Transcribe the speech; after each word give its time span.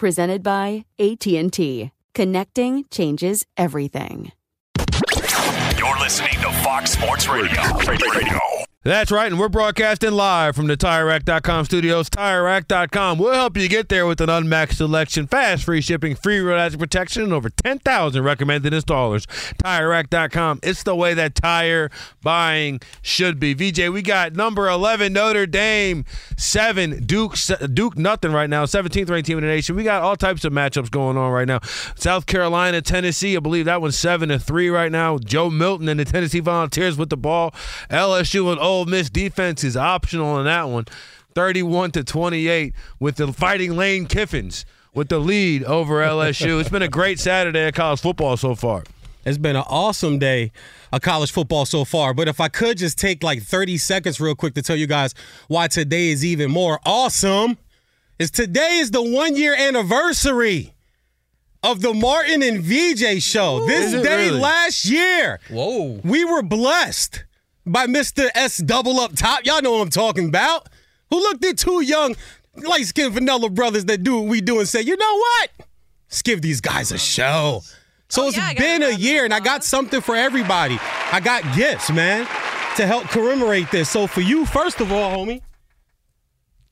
Presented 0.00 0.42
by 0.42 0.86
AT&T. 0.98 1.90
Connecting 2.14 2.84
changes 2.90 3.44
everything. 3.58 4.32
You're 5.76 5.98
listening 6.00 6.40
to 6.40 6.50
Fox 6.62 6.92
Sports 6.92 7.28
Radio. 7.28 7.60
Radio. 7.86 8.59
That's 8.82 9.12
right, 9.12 9.30
and 9.30 9.38
we're 9.38 9.50
broadcasting 9.50 10.12
live 10.12 10.56
from 10.56 10.66
the 10.66 10.74
TireRack.com 10.74 11.66
studios. 11.66 12.08
TireRack.com 12.08 13.18
will 13.18 13.34
help 13.34 13.58
you 13.58 13.68
get 13.68 13.90
there 13.90 14.06
with 14.06 14.22
an 14.22 14.30
unmatched 14.30 14.78
selection, 14.78 15.26
fast, 15.26 15.64
free 15.64 15.82
shipping, 15.82 16.14
free 16.14 16.40
road 16.40 16.56
hazard 16.56 16.80
protection, 16.80 17.24
and 17.24 17.34
over 17.34 17.50
10,000 17.50 18.22
recommended 18.22 18.72
installers. 18.72 19.26
TireRack.com, 19.62 20.60
it's 20.62 20.82
the 20.82 20.96
way 20.96 21.12
that 21.12 21.34
tire 21.34 21.90
buying 22.22 22.80
should 23.02 23.38
be. 23.38 23.52
VJ, 23.52 23.90
we 23.90 24.00
got 24.00 24.32
number 24.32 24.66
11 24.66 25.12
Notre 25.12 25.44
Dame, 25.44 26.06
7 26.38 27.04
Duke, 27.04 27.34
Duke 27.74 27.98
nothing 27.98 28.32
right 28.32 28.48
now, 28.48 28.64
17th 28.64 29.10
ranked 29.10 29.26
team 29.26 29.36
in 29.36 29.44
the 29.44 29.50
nation. 29.50 29.76
We 29.76 29.84
got 29.84 30.00
all 30.00 30.16
types 30.16 30.46
of 30.46 30.54
matchups 30.54 30.90
going 30.90 31.18
on 31.18 31.30
right 31.32 31.46
now. 31.46 31.60
South 31.96 32.24
Carolina, 32.24 32.80
Tennessee, 32.80 33.36
I 33.36 33.40
believe 33.40 33.66
that 33.66 33.82
one's 33.82 33.98
7 33.98 34.30
to 34.30 34.38
3 34.38 34.70
right 34.70 34.90
now. 34.90 35.18
Joe 35.18 35.50
Milton 35.50 35.86
and 35.90 36.00
the 36.00 36.06
Tennessee 36.06 36.40
Volunteers 36.40 36.96
with 36.96 37.10
the 37.10 37.18
ball. 37.18 37.54
LSU 37.90 38.50
and 38.50 38.69
Ole 38.70 38.86
Miss 38.86 39.10
defense 39.10 39.64
is 39.64 39.76
optional 39.76 40.38
in 40.38 40.44
that 40.44 40.68
one. 40.68 40.86
31 41.34 41.90
to 41.92 42.04
28 42.04 42.72
with 42.98 43.16
the 43.16 43.32
fighting 43.32 43.76
Lane 43.76 44.06
Kiffins 44.06 44.64
with 44.94 45.08
the 45.08 45.18
lead 45.18 45.64
over 45.64 46.00
LSU. 46.00 46.60
it's 46.60 46.70
been 46.70 46.82
a 46.82 46.88
great 46.88 47.18
Saturday 47.18 47.66
of 47.66 47.74
college 47.74 48.00
football 48.00 48.36
so 48.36 48.54
far. 48.54 48.84
It's 49.24 49.38
been 49.38 49.56
an 49.56 49.64
awesome 49.66 50.18
day 50.18 50.52
of 50.92 51.02
college 51.02 51.30
football 51.32 51.66
so 51.66 51.84
far. 51.84 52.14
But 52.14 52.28
if 52.28 52.40
I 52.40 52.48
could 52.48 52.78
just 52.78 52.96
take 52.96 53.22
like 53.22 53.42
30 53.42 53.76
seconds 53.78 54.20
real 54.20 54.34
quick 54.34 54.54
to 54.54 54.62
tell 54.62 54.76
you 54.76 54.86
guys 54.86 55.14
why 55.48 55.68
today 55.68 56.08
is 56.08 56.24
even 56.24 56.50
more 56.50 56.80
awesome, 56.86 57.58
is 58.18 58.30
today 58.30 58.78
is 58.78 58.92
the 58.92 59.02
one 59.02 59.36
year 59.36 59.54
anniversary 59.54 60.74
of 61.62 61.82
the 61.82 61.92
Martin 61.92 62.42
and 62.42 62.62
VJ 62.62 63.22
show. 63.22 63.62
Ooh, 63.62 63.66
this 63.66 63.92
day 64.02 64.28
really? 64.28 64.40
last 64.40 64.84
year. 64.84 65.40
Whoa. 65.50 66.00
We 66.02 66.24
were 66.24 66.42
blessed 66.42 67.24
by 67.66 67.86
Mr. 67.86 68.28
S 68.34 68.58
double 68.58 68.98
up 69.00 69.14
top. 69.14 69.44
Y'all 69.44 69.62
know 69.62 69.72
what 69.72 69.82
I'm 69.82 69.90
talking 69.90 70.28
about. 70.28 70.68
Who 71.10 71.18
looked 71.18 71.44
at 71.44 71.58
two 71.58 71.82
young 71.82 72.14
light 72.56 72.86
skinned 72.86 73.14
vanilla 73.14 73.50
brothers 73.50 73.84
that 73.86 74.02
do 74.02 74.18
what 74.20 74.28
we 74.28 74.40
do 74.40 74.58
and 74.58 74.68
say, 74.68 74.80
you 74.82 74.96
know 74.96 75.16
what? 75.16 75.50
Let's 76.08 76.22
give 76.22 76.42
these 76.42 76.60
guys 76.60 76.90
a 76.92 76.98
show. 76.98 77.62
So 78.08 78.24
Oh, 78.24 78.28
it's 78.28 78.36
yeah, 78.36 78.52
been 78.54 78.82
a 78.82 78.86
a 78.86 78.88
round 78.88 78.94
of 78.94 79.00
year 79.00 79.24
and 79.24 79.32
I 79.34 79.40
got 79.40 79.62
something 79.64 80.00
for 80.00 80.16
everybody. 80.16 80.78
I 81.12 81.20
got 81.20 81.42
gifts, 81.56 81.90
man, 81.90 82.26
to 82.76 82.86
help 82.86 83.08
commemorate 83.08 83.70
this. 83.70 83.88
So 83.90 84.06
for 84.06 84.20
you, 84.20 84.46
first 84.46 84.80
of 84.80 84.90
all, 84.92 85.16
homie, 85.16 85.42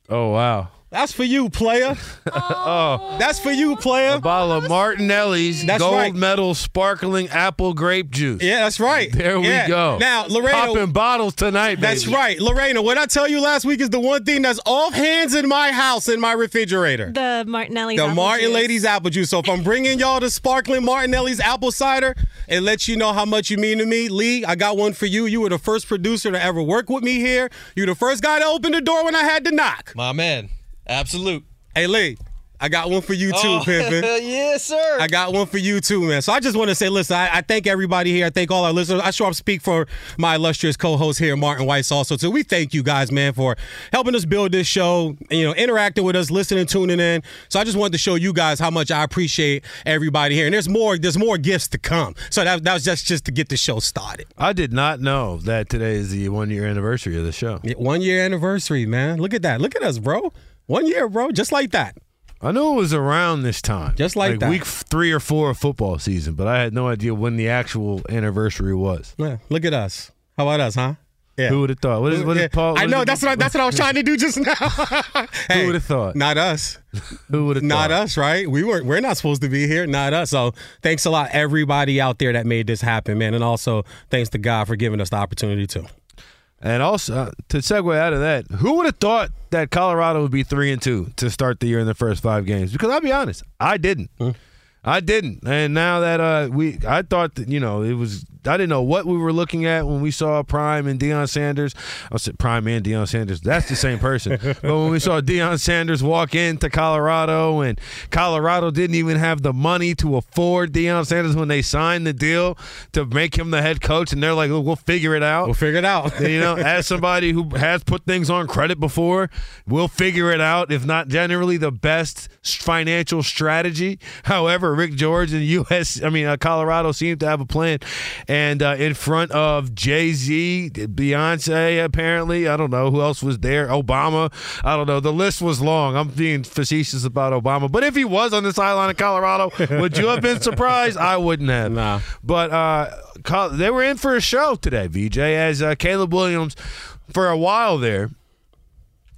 Oh, 0.08 0.30
wow. 0.30 0.68
That's 0.90 1.12
for 1.12 1.24
you, 1.24 1.50
player. 1.50 1.96
Oh, 2.32 3.16
That's 3.18 3.38
for 3.38 3.50
you, 3.50 3.76
player. 3.76 4.14
a 4.16 4.20
bottle 4.20 4.52
of 4.52 4.68
Martinelli's 4.68 5.64
That's 5.64 5.80
gold 5.82 5.94
right. 5.94 6.14
medal 6.14 6.54
sparkling 6.54 7.28
apple 7.28 7.74
grape 7.74 8.10
juice. 8.10 8.42
Yeah, 8.42 8.60
that's 8.60 8.80
right. 8.80 9.10
There 9.12 9.38
we 9.40 9.48
Yeah. 9.48 9.68
go. 9.68 9.98
Now, 9.98 10.26
Lorena, 10.26 10.52
Popping 10.52 10.92
bottles 10.92 11.34
tonight, 11.34 11.76
baby. 11.76 11.82
That's 11.82 12.06
right. 12.06 12.38
Lorena, 12.40 12.80
what 12.82 12.96
I 12.98 13.06
tell 13.06 13.28
you 13.28 13.40
last 13.40 13.64
week 13.64 13.80
is 13.80 13.90
the 13.90 14.00
one 14.00 14.24
thing 14.24 14.42
that's 14.42 14.60
off 14.66 14.94
hands 14.94 15.34
in 15.34 15.48
my 15.48 15.72
house 15.72 16.08
in 16.08 16.20
my 16.20 16.32
refrigerator. 16.32 17.10
The 17.12 17.44
Martinelli's 17.46 17.98
The 17.98 18.04
apple 18.04 18.14
Martin 18.14 18.46
juice. 18.46 18.54
Ladies 18.54 18.84
apple 18.84 19.10
juice. 19.10 19.30
So 19.30 19.38
if 19.40 19.48
I'm 19.48 19.62
bringing 19.62 19.98
y'all 19.98 20.20
the 20.20 20.30
sparkling 20.30 20.84
Martinelli's 20.84 21.40
apple 21.40 21.72
cider, 21.72 22.14
it 22.46 22.60
lets 22.62 22.88
you 22.88 22.96
know 22.96 23.12
how 23.12 23.24
much 23.24 23.50
you 23.50 23.56
mean 23.58 23.78
to 23.78 23.86
me. 23.86 24.08
Lee, 24.08 24.44
I 24.44 24.54
got 24.54 24.76
one 24.76 24.92
for 24.92 25.06
you. 25.06 25.26
You 25.26 25.40
were 25.42 25.48
the 25.50 25.58
first 25.58 25.86
producer 25.86 26.30
to 26.30 26.42
ever 26.42 26.62
work 26.62 26.88
with 26.88 27.02
me 27.04 27.14
here. 27.20 27.50
You're 27.76 27.86
the 27.86 27.94
first 27.94 28.22
guy 28.22 28.38
to 28.38 28.44
open 28.46 28.72
the 28.72 28.80
door 28.80 29.04
when 29.04 29.14
I 29.16 29.22
had 29.24 29.44
to 29.44 29.50
knock. 29.50 29.92
My 29.94 30.12
man. 30.12 30.48
Absolute. 30.88 31.44
Hey, 31.74 31.86
Lee, 31.86 32.16
I 32.60 32.68
got 32.68 32.90
one 32.90 33.02
for 33.02 33.12
you 33.12 33.30
too, 33.30 33.36
Oh, 33.44 33.62
Pimpin. 33.64 34.02
yes, 34.02 34.64
sir. 34.64 34.96
I 34.98 35.06
got 35.06 35.32
one 35.32 35.46
for 35.46 35.58
you 35.58 35.80
too, 35.80 36.02
man. 36.08 36.22
So 36.22 36.32
I 36.32 36.40
just 36.40 36.56
want 36.56 36.70
to 36.70 36.74
say, 36.74 36.88
listen, 36.88 37.14
I, 37.16 37.36
I 37.36 37.40
thank 37.42 37.68
everybody 37.68 38.10
here. 38.10 38.26
I 38.26 38.30
thank 38.30 38.50
all 38.50 38.64
our 38.64 38.72
listeners. 38.72 39.00
I 39.04 39.12
sure 39.12 39.28
I 39.28 39.30
speak 39.30 39.62
for 39.62 39.86
my 40.16 40.34
illustrious 40.34 40.76
co-host 40.76 41.20
here, 41.20 41.36
Martin 41.36 41.66
Weiss, 41.66 41.92
also 41.92 42.16
too. 42.16 42.32
We 42.32 42.42
thank 42.42 42.74
you 42.74 42.82
guys, 42.82 43.12
man, 43.12 43.32
for 43.32 43.54
helping 43.92 44.16
us 44.16 44.24
build 44.24 44.50
this 44.50 44.66
show. 44.66 45.14
You 45.30 45.44
know, 45.44 45.54
interacting 45.54 46.02
with 46.02 46.16
us, 46.16 46.32
listening, 46.32 46.66
tuning 46.66 46.98
in. 46.98 47.22
So 47.48 47.60
I 47.60 47.64
just 47.64 47.76
wanted 47.76 47.92
to 47.92 47.98
show 47.98 48.16
you 48.16 48.32
guys 48.32 48.58
how 48.58 48.70
much 48.70 48.90
I 48.90 49.04
appreciate 49.04 49.64
everybody 49.86 50.34
here. 50.34 50.46
And 50.46 50.54
there's 50.54 50.68
more. 50.68 50.98
There's 50.98 51.18
more 51.18 51.38
gifts 51.38 51.68
to 51.68 51.78
come. 51.78 52.16
So 52.30 52.42
that, 52.42 52.64
that 52.64 52.74
was 52.74 52.82
just 52.82 53.06
just 53.06 53.24
to 53.26 53.30
get 53.30 53.50
the 53.50 53.56
show 53.56 53.78
started. 53.78 54.26
I 54.36 54.52
did 54.52 54.72
not 54.72 54.98
know 55.00 55.36
that 55.42 55.68
today 55.68 55.94
is 55.94 56.10
the 56.10 56.28
one 56.30 56.50
year 56.50 56.66
anniversary 56.66 57.16
of 57.16 57.24
the 57.24 57.30
show. 57.32 57.60
Yeah, 57.62 57.74
One 57.74 58.00
year 58.00 58.24
anniversary, 58.24 58.84
man. 58.84 59.18
Look 59.18 59.32
at 59.32 59.42
that. 59.42 59.60
Look 59.60 59.76
at 59.76 59.84
us, 59.84 59.98
bro. 59.98 60.32
One 60.68 60.86
year, 60.86 61.08
bro. 61.08 61.32
Just 61.32 61.50
like 61.50 61.72
that. 61.72 61.96
I 62.40 62.52
knew 62.52 62.72
it 62.72 62.76
was 62.76 62.94
around 62.94 63.42
this 63.42 63.60
time. 63.60 63.96
Just 63.96 64.14
like 64.14 64.38
that. 64.38 64.48
week 64.48 64.64
three 64.64 65.10
or 65.10 65.18
four 65.18 65.50
of 65.50 65.58
football 65.58 65.98
season, 65.98 66.34
but 66.34 66.46
I 66.46 66.60
had 66.62 66.72
no 66.72 66.86
idea 66.86 67.12
when 67.12 67.36
the 67.36 67.48
actual 67.48 68.00
anniversary 68.08 68.76
was. 68.76 69.14
Yeah, 69.18 69.38
look 69.48 69.64
at 69.64 69.74
us. 69.74 70.12
How 70.36 70.44
about 70.46 70.60
us, 70.60 70.76
huh? 70.76 70.94
Yeah. 71.36 71.48
Who 71.48 71.60
would 71.62 71.70
have 71.70 71.78
thought? 71.80 72.00
What 72.02 72.12
is, 72.12 72.22
what 72.24 72.36
is 72.36 72.42
Yeah. 72.42 72.48
Paul? 72.48 72.74
what 72.74 72.82
I 72.82 72.86
know 72.86 73.00
it- 73.00 73.06
that's 73.06 73.22
what 73.22 73.30
I, 73.32 73.34
that's 73.36 73.54
what 73.54 73.62
I 73.62 73.66
was 73.66 73.76
trying 73.76 73.94
to 73.94 74.02
do 74.02 74.16
just 74.16 74.38
now. 74.38 74.54
Hey, 75.48 75.66
would've 75.66 75.84
thought? 75.84 76.14
Not 76.16 76.36
us. 76.36 76.78
Who 77.30 77.46
would 77.46 77.56
have 77.56 77.62
thought? 77.62 77.66
Not 77.68 77.90
thought? 77.90 78.02
us, 78.02 78.16
right? 78.16 78.48
We 78.48 78.62
weren't. 78.64 78.86
We're 78.86 79.00
not 79.00 79.16
supposed 79.16 79.42
to 79.42 79.48
be 79.48 79.66
here. 79.66 79.86
Not 79.86 80.12
us. 80.12 80.30
So 80.30 80.52
thanks 80.82 81.06
a 81.06 81.10
lot, 81.10 81.30
everybody 81.32 82.00
out 82.00 82.18
there 82.18 82.32
that 82.32 82.44
made 82.46 82.66
this 82.66 82.80
happen, 82.82 83.18
man. 83.18 83.34
And 83.34 83.42
also 83.42 83.84
thanks 84.10 84.30
to 84.30 84.38
God 84.38 84.66
for 84.66 84.76
giving 84.76 85.00
us 85.00 85.10
the 85.10 85.16
opportunity 85.16 85.66
to. 85.68 85.86
And 86.60 86.82
also 86.82 87.14
uh, 87.14 87.30
to 87.50 87.58
segue 87.58 87.96
out 87.96 88.12
of 88.12 88.20
that, 88.20 88.46
who 88.50 88.74
would 88.74 88.86
have 88.86 88.96
thought 88.96 89.30
that 89.50 89.70
Colorado 89.70 90.22
would 90.22 90.32
be 90.32 90.42
three 90.42 90.72
and 90.72 90.82
two 90.82 91.12
to 91.16 91.30
start 91.30 91.60
the 91.60 91.68
year 91.68 91.78
in 91.78 91.86
the 91.86 91.94
first 91.94 92.22
five 92.22 92.46
games? 92.46 92.72
Because 92.72 92.90
I'll 92.90 93.00
be 93.00 93.12
honest, 93.12 93.44
I 93.60 93.76
didn't. 93.76 94.10
Hmm. 94.18 94.30
I 94.84 95.00
didn't. 95.00 95.46
And 95.46 95.74
now 95.74 96.00
that 96.00 96.20
uh, 96.20 96.48
we, 96.50 96.78
I 96.86 97.02
thought 97.02 97.34
that 97.36 97.48
you 97.48 97.60
know 97.60 97.82
it 97.82 97.92
was 97.92 98.24
I 98.46 98.56
didn't 98.56 98.68
know 98.68 98.82
what 98.82 99.06
we 99.06 99.16
were 99.16 99.32
looking 99.32 99.66
at 99.66 99.86
when 99.86 100.00
we 100.00 100.10
saw 100.10 100.42
Prime 100.42 100.86
and 100.86 100.98
Deion 100.98 101.28
Sanders. 101.28 101.74
I 102.10 102.16
said 102.16 102.38
Prime 102.38 102.66
and 102.66 102.84
Deion 102.84 103.08
Sanders. 103.08 103.40
That's 103.40 103.68
the 103.68 103.76
same 103.76 103.98
person. 103.98 104.38
but 104.42 104.62
when 104.62 104.90
we 104.90 104.98
saw 104.98 105.20
Deion 105.20 105.58
Sanders 105.60 106.02
walk 106.02 106.34
into 106.34 106.70
Colorado 106.70 107.60
and 107.60 107.80
Colorado 108.10 108.70
didn't 108.70 108.96
even 108.96 109.16
have 109.16 109.42
the 109.42 109.52
money 109.52 109.94
to 109.96 110.16
afford 110.16 110.72
Deion 110.72 111.06
Sanders 111.06 111.36
when 111.36 111.48
they 111.48 111.62
signed 111.62 112.06
the 112.06 112.12
deal 112.12 112.58
to 112.92 113.04
make 113.06 113.36
him 113.36 113.50
the 113.50 113.62
head 113.62 113.80
coach, 113.80 114.12
and 114.12 114.22
they're 114.22 114.34
like, 114.34 114.50
"We'll 114.50 114.76
figure 114.76 115.14
it 115.14 115.22
out." 115.22 115.46
We'll 115.46 115.54
figure 115.54 115.78
it 115.78 115.84
out. 115.84 116.20
you 116.20 116.40
know, 116.40 116.56
as 116.56 116.86
somebody 116.86 117.32
who 117.32 117.48
has 117.56 117.84
put 117.84 118.04
things 118.04 118.30
on 118.30 118.46
credit 118.46 118.80
before, 118.80 119.30
we'll 119.66 119.88
figure 119.88 120.30
it 120.30 120.40
out. 120.40 120.72
If 120.72 120.84
not 120.84 121.08
generally 121.08 121.56
the 121.56 121.72
best 121.72 122.28
financial 122.42 123.22
strategy. 123.22 123.98
However, 124.24 124.74
Rick 124.74 124.94
George 124.94 125.32
and 125.32 125.42
U.S. 125.42 126.02
I 126.02 126.10
mean 126.10 126.26
uh, 126.26 126.36
Colorado 126.36 126.92
seem 126.92 127.18
to 127.18 127.26
have 127.26 127.40
a 127.40 127.46
plan, 127.46 127.78
and 128.28 128.62
uh, 128.62 128.76
in 128.78 128.92
front 128.92 129.30
of 129.30 129.74
Jay 129.74 130.12
Z, 130.12 130.70
Beyonce, 130.74 131.82
apparently, 131.82 132.46
I 132.46 132.58
don't 132.58 132.70
know 132.70 132.90
who 132.90 133.00
else 133.00 133.22
was 133.22 133.38
there. 133.38 133.68
Obama, 133.68 134.30
I 134.62 134.76
don't 134.76 134.86
know. 134.86 135.00
The 135.00 135.12
list 135.12 135.40
was 135.40 135.62
long. 135.62 135.96
I'm 135.96 136.08
being 136.08 136.44
facetious 136.44 137.04
about 137.04 137.32
Obama, 137.32 137.72
but 137.72 137.82
if 137.82 137.96
he 137.96 138.04
was 138.04 138.34
on 138.34 138.44
the 138.44 138.52
sideline 138.52 138.90
of 138.90 138.98
Colorado, 138.98 139.50
would 139.80 139.96
you 139.96 140.08
have 140.08 140.20
been 140.20 140.40
surprised? 140.40 140.98
I 140.98 141.16
wouldn't 141.16 141.48
have. 141.48 141.72
Nah. 141.72 142.00
But 142.22 142.50
uh, 142.50 143.48
they 143.52 143.70
were 143.70 143.82
in 143.82 143.96
for 143.96 144.14
a 144.14 144.20
show 144.20 144.56
today, 144.56 144.86
VJ, 144.86 145.18
as 145.18 145.62
uh, 145.62 145.74
Caleb 145.74 146.12
Williams, 146.12 146.54
for 147.12 147.28
a 147.28 147.36
while 147.36 147.78
there, 147.78 148.10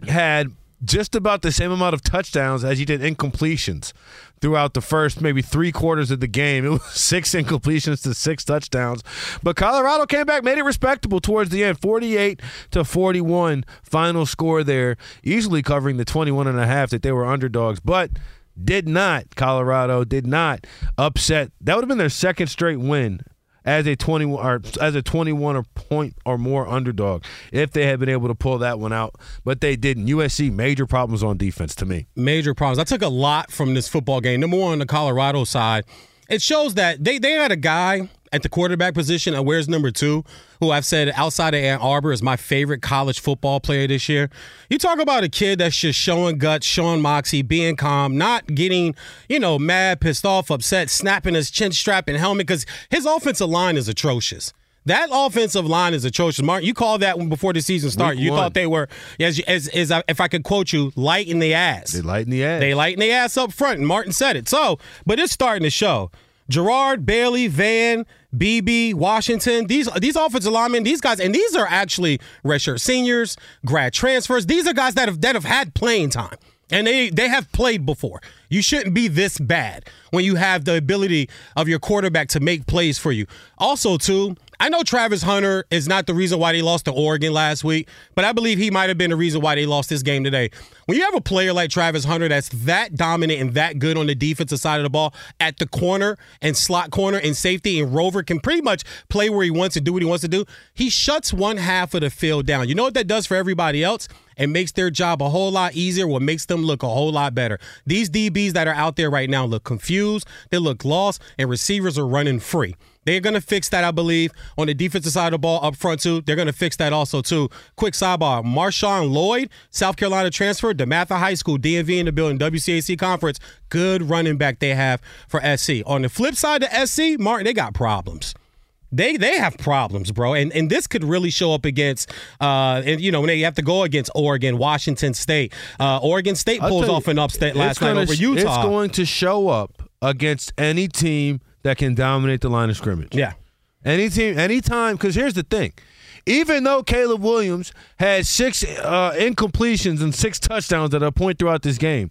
had 0.06 0.52
just 0.84 1.14
about 1.14 1.42
the 1.42 1.52
same 1.52 1.70
amount 1.70 1.94
of 1.94 2.02
touchdowns 2.02 2.64
as 2.64 2.78
he 2.78 2.84
did 2.84 3.00
incompletions 3.00 3.92
throughout 4.40 4.74
the 4.74 4.80
first 4.80 5.20
maybe 5.20 5.42
three 5.42 5.70
quarters 5.72 6.10
of 6.10 6.20
the 6.20 6.26
game. 6.26 6.64
It 6.64 6.70
was 6.70 6.84
six 6.92 7.34
incompletions 7.34 8.02
to 8.02 8.14
six 8.14 8.44
touchdowns. 8.44 9.02
But 9.42 9.56
Colorado 9.56 10.06
came 10.06 10.26
back, 10.26 10.44
made 10.44 10.58
it 10.58 10.62
respectable 10.62 11.20
towards 11.20 11.50
the 11.50 11.64
end. 11.64 11.80
48 11.80 12.40
to 12.72 12.84
41 12.84 13.64
final 13.82 14.26
score 14.26 14.64
there, 14.64 14.96
easily 15.22 15.62
covering 15.62 15.96
the 15.96 16.04
21 16.04 16.46
and 16.46 16.58
a 16.58 16.66
half 16.66 16.90
that 16.90 17.02
they 17.02 17.12
were 17.12 17.26
underdogs. 17.26 17.80
But 17.80 18.10
did 18.62 18.88
not, 18.88 19.36
Colorado 19.36 20.04
did 20.04 20.26
not 20.26 20.66
upset. 20.98 21.52
That 21.60 21.76
would 21.76 21.84
have 21.84 21.88
been 21.88 21.98
their 21.98 22.08
second 22.08 22.48
straight 22.48 22.78
win 22.78 23.20
as 23.64 23.86
a 23.86 23.96
21 23.96 24.44
or 24.44 24.60
as 24.80 24.94
a 24.94 25.02
21 25.02 25.56
or 25.56 25.62
point 25.74 26.14
or 26.24 26.38
more 26.38 26.68
underdog 26.68 27.24
if 27.52 27.72
they 27.72 27.86
had 27.86 28.00
been 28.00 28.08
able 28.08 28.28
to 28.28 28.34
pull 28.34 28.58
that 28.58 28.78
one 28.78 28.92
out. 28.92 29.14
But 29.44 29.60
they 29.60 29.76
didn't. 29.76 30.06
USC 30.06 30.52
major 30.52 30.86
problems 30.86 31.22
on 31.22 31.36
defense 31.36 31.74
to 31.76 31.86
me. 31.86 32.06
Major 32.16 32.54
problems. 32.54 32.78
I 32.78 32.84
took 32.84 33.02
a 33.02 33.08
lot 33.08 33.50
from 33.50 33.74
this 33.74 33.88
football 33.88 34.20
game. 34.20 34.40
Number 34.40 34.58
one 34.58 34.72
on 34.72 34.78
the 34.78 34.86
Colorado 34.86 35.44
side. 35.44 35.84
It 36.28 36.42
shows 36.42 36.74
that 36.74 37.02
they 37.02 37.18
they 37.18 37.32
had 37.32 37.50
a 37.50 37.56
guy 37.56 38.08
at 38.32 38.42
the 38.42 38.48
quarterback 38.48 38.94
position 38.94 39.34
and 39.34 39.44
where's 39.44 39.68
number 39.68 39.90
two 39.90 40.24
who 40.60 40.70
I've 40.70 40.84
said 40.84 41.12
outside 41.16 41.54
of 41.54 41.62
Ann 41.62 41.78
Arbor 41.80 42.12
is 42.12 42.22
my 42.22 42.36
favorite 42.36 42.82
college 42.82 43.20
football 43.20 43.60
player 43.60 43.86
this 43.86 44.08
year. 44.08 44.30
You 44.68 44.78
talk 44.78 45.00
about 45.00 45.24
a 45.24 45.28
kid 45.28 45.58
that's 45.58 45.76
just 45.76 45.98
showing 45.98 46.38
guts, 46.38 46.66
showing 46.66 47.00
moxie, 47.00 47.42
being 47.42 47.76
calm, 47.76 48.16
not 48.16 48.46
getting, 48.54 48.94
you 49.28 49.40
know, 49.40 49.58
mad, 49.58 50.00
pissed 50.00 50.24
off, 50.24 50.50
upset, 50.50 50.90
snapping 50.90 51.34
his 51.34 51.50
chin 51.50 51.72
strap 51.72 52.08
and 52.08 52.16
helmet 52.16 52.46
because 52.46 52.66
his 52.90 53.06
offensive 53.06 53.48
line 53.48 53.76
is 53.76 53.88
atrocious. 53.88 54.52
That 54.86 55.08
offensive 55.12 55.66
line 55.66 55.92
is 55.92 56.04
atrocious. 56.04 56.42
Martin, 56.42 56.66
you 56.66 56.72
called 56.72 57.02
that 57.02 57.18
one 57.18 57.28
before 57.28 57.52
the 57.52 57.60
season 57.60 57.90
started. 57.90 58.16
Week 58.16 58.24
you 58.24 58.30
one. 58.32 58.40
thought 58.40 58.54
they 58.54 58.66
were, 58.66 58.88
as, 59.18 59.38
as, 59.40 59.68
as 59.68 59.90
I, 59.90 60.02
if 60.08 60.20
I 60.20 60.28
could 60.28 60.42
quote 60.42 60.72
you, 60.72 60.90
light 60.96 61.28
in 61.28 61.38
the 61.38 61.52
ass. 61.52 61.92
they 61.92 62.00
lighten 62.00 62.30
the 62.30 62.44
ass 62.44 62.60
They 62.60 62.74
lighten 62.74 63.00
the 63.00 63.12
ass 63.12 63.36
up 63.36 63.52
front, 63.52 63.78
and 63.78 63.86
Martin 63.86 64.12
said 64.12 64.36
it. 64.36 64.48
So, 64.48 64.78
but 65.04 65.18
it's 65.18 65.32
starting 65.32 65.64
to 65.64 65.70
show. 65.70 66.10
Gerard, 66.50 67.06
Bailey, 67.06 67.46
Van, 67.46 68.04
BB, 68.36 68.94
Washington, 68.94 69.66
these 69.66 69.88
these 70.00 70.16
offensive 70.16 70.52
linemen, 70.52 70.82
these 70.82 71.00
guys, 71.00 71.20
and 71.20 71.34
these 71.34 71.56
are 71.56 71.66
actually 71.68 72.20
redshirt 72.44 72.80
seniors, 72.80 73.36
grad 73.64 73.92
transfers. 73.92 74.46
These 74.46 74.66
are 74.66 74.74
guys 74.74 74.94
that 74.94 75.08
have 75.08 75.20
that 75.22 75.34
have 75.34 75.44
had 75.44 75.74
playing 75.74 76.10
time. 76.10 76.36
And 76.72 76.86
they 76.86 77.10
they 77.10 77.28
have 77.28 77.50
played 77.52 77.86
before. 77.86 78.20
You 78.48 78.62
shouldn't 78.62 78.94
be 78.94 79.08
this 79.08 79.38
bad 79.38 79.88
when 80.10 80.24
you 80.24 80.36
have 80.36 80.64
the 80.64 80.76
ability 80.76 81.28
of 81.56 81.68
your 81.68 81.78
quarterback 81.78 82.28
to 82.28 82.40
make 82.40 82.66
plays 82.66 82.98
for 82.98 83.12
you. 83.12 83.26
Also, 83.58 83.96
too, 83.96 84.36
I 84.62 84.68
know 84.68 84.82
Travis 84.82 85.22
Hunter 85.22 85.64
is 85.70 85.88
not 85.88 86.06
the 86.06 86.12
reason 86.12 86.38
why 86.38 86.52
they 86.52 86.60
lost 86.60 86.84
to 86.84 86.92
Oregon 86.92 87.32
last 87.32 87.64
week, 87.64 87.88
but 88.14 88.26
I 88.26 88.32
believe 88.32 88.58
he 88.58 88.70
might 88.70 88.90
have 88.90 88.98
been 88.98 89.08
the 89.08 89.16
reason 89.16 89.40
why 89.40 89.54
they 89.54 89.64
lost 89.64 89.88
this 89.88 90.02
game 90.02 90.22
today. 90.22 90.50
When 90.84 90.98
you 90.98 91.04
have 91.04 91.14
a 91.14 91.20
player 91.22 91.54
like 91.54 91.70
Travis 91.70 92.04
Hunter 92.04 92.28
that's 92.28 92.50
that 92.50 92.94
dominant 92.94 93.40
and 93.40 93.54
that 93.54 93.78
good 93.78 93.96
on 93.96 94.06
the 94.06 94.14
defensive 94.14 94.60
side 94.60 94.76
of 94.76 94.82
the 94.82 94.90
ball 94.90 95.14
at 95.40 95.56
the 95.56 95.66
corner 95.66 96.18
and 96.42 96.54
slot 96.54 96.90
corner 96.90 97.16
and 97.16 97.34
safety, 97.34 97.80
and 97.80 97.94
Rover 97.94 98.22
can 98.22 98.38
pretty 98.38 98.60
much 98.60 98.84
play 99.08 99.30
where 99.30 99.44
he 99.44 99.50
wants 99.50 99.72
to 99.74 99.80
do 99.80 99.94
what 99.94 100.02
he 100.02 100.08
wants 100.08 100.20
to 100.20 100.28
do, 100.28 100.44
he 100.74 100.90
shuts 100.90 101.32
one 101.32 101.56
half 101.56 101.94
of 101.94 102.02
the 102.02 102.10
field 102.10 102.44
down. 102.44 102.68
You 102.68 102.74
know 102.74 102.84
what 102.84 102.94
that 102.94 103.06
does 103.06 103.24
for 103.24 103.36
everybody 103.36 103.82
else? 103.82 104.08
It 104.36 104.48
makes 104.48 104.72
their 104.72 104.90
job 104.90 105.22
a 105.22 105.30
whole 105.30 105.50
lot 105.50 105.74
easier, 105.74 106.06
what 106.06 106.20
makes 106.20 106.44
them 106.44 106.66
look 106.66 106.82
a 106.82 106.88
whole 106.88 107.12
lot 107.12 107.34
better. 107.34 107.58
These 107.86 108.10
DBs 108.10 108.52
that 108.52 108.68
are 108.68 108.74
out 108.74 108.96
there 108.96 109.08
right 109.08 109.30
now 109.30 109.46
look 109.46 109.64
confused, 109.64 110.28
they 110.50 110.58
look 110.58 110.84
lost, 110.84 111.22
and 111.38 111.48
receivers 111.48 111.98
are 111.98 112.06
running 112.06 112.40
free. 112.40 112.74
They're 113.04 113.20
going 113.20 113.34
to 113.34 113.40
fix 113.40 113.68
that, 113.70 113.82
I 113.82 113.90
believe, 113.90 114.30
on 114.58 114.66
the 114.66 114.74
defensive 114.74 115.12
side 115.12 115.28
of 115.28 115.32
the 115.32 115.38
ball 115.38 115.64
up 115.64 115.76
front, 115.76 116.00
too. 116.00 116.20
They're 116.20 116.36
going 116.36 116.46
to 116.46 116.52
fix 116.52 116.76
that 116.76 116.92
also, 116.92 117.22
too. 117.22 117.48
Quick 117.76 117.94
sidebar 117.94 118.44
Marshawn 118.44 119.10
Lloyd, 119.10 119.48
South 119.70 119.96
Carolina 119.96 120.30
transfer, 120.30 120.74
DeMatha 120.74 121.18
High 121.18 121.34
School, 121.34 121.58
DMV 121.58 121.98
in 121.98 122.06
the 122.06 122.12
building, 122.12 122.38
WCAC 122.38 122.98
conference. 122.98 123.38
Good 123.70 124.02
running 124.02 124.36
back 124.36 124.58
they 124.58 124.74
have 124.74 125.00
for 125.28 125.40
SC. 125.56 125.82
On 125.86 126.02
the 126.02 126.08
flip 126.08 126.34
side 126.34 126.62
of 126.62 126.88
SC, 126.88 127.18
Martin, 127.18 127.44
they 127.44 127.54
got 127.54 127.74
problems. 127.74 128.34
They 128.92 129.16
they 129.16 129.38
have 129.38 129.56
problems, 129.56 130.10
bro, 130.10 130.34
and 130.34 130.52
and 130.52 130.68
this 130.68 130.88
could 130.88 131.04
really 131.04 131.30
show 131.30 131.54
up 131.54 131.64
against, 131.64 132.10
uh, 132.40 132.82
and 132.84 133.00
you 133.00 133.12
know 133.12 133.20
when 133.20 133.28
they 133.28 133.38
have 133.40 133.54
to 133.54 133.62
go 133.62 133.84
against 133.84 134.10
Oregon, 134.16 134.58
Washington 134.58 135.14
State. 135.14 135.52
Uh, 135.78 135.98
Oregon 136.02 136.34
State 136.34 136.60
pulls 136.60 136.88
off 136.88 137.06
an 137.06 137.16
upset 137.16 137.54
last 137.54 137.80
night 137.80 137.96
over 137.96 138.12
Utah. 138.12 138.40
It's 138.40 138.64
going 138.64 138.90
to 138.90 139.04
show 139.04 139.48
up 139.48 139.80
against 140.02 140.52
any 140.58 140.88
team 140.88 141.40
that 141.62 141.76
can 141.78 141.94
dominate 141.94 142.40
the 142.40 142.48
line 142.48 142.70
of 142.70 142.76
scrimmage. 142.76 143.14
yeah, 143.14 143.32
Any 143.84 144.08
team, 144.08 144.38
anytime. 144.38 144.96
Because 144.96 145.14
here's 145.14 145.34
the 145.34 145.42
thing: 145.42 145.72
even 146.26 146.64
though 146.64 146.82
Caleb 146.82 147.22
Williams 147.22 147.72
had 147.98 148.26
six 148.26 148.64
uh, 148.64 149.12
incompletions 149.18 150.02
and 150.02 150.14
six 150.14 150.38
touchdowns 150.38 150.94
at 150.94 151.02
a 151.02 151.12
point 151.12 151.38
throughout 151.38 151.62
this 151.62 151.78
game, 151.78 152.10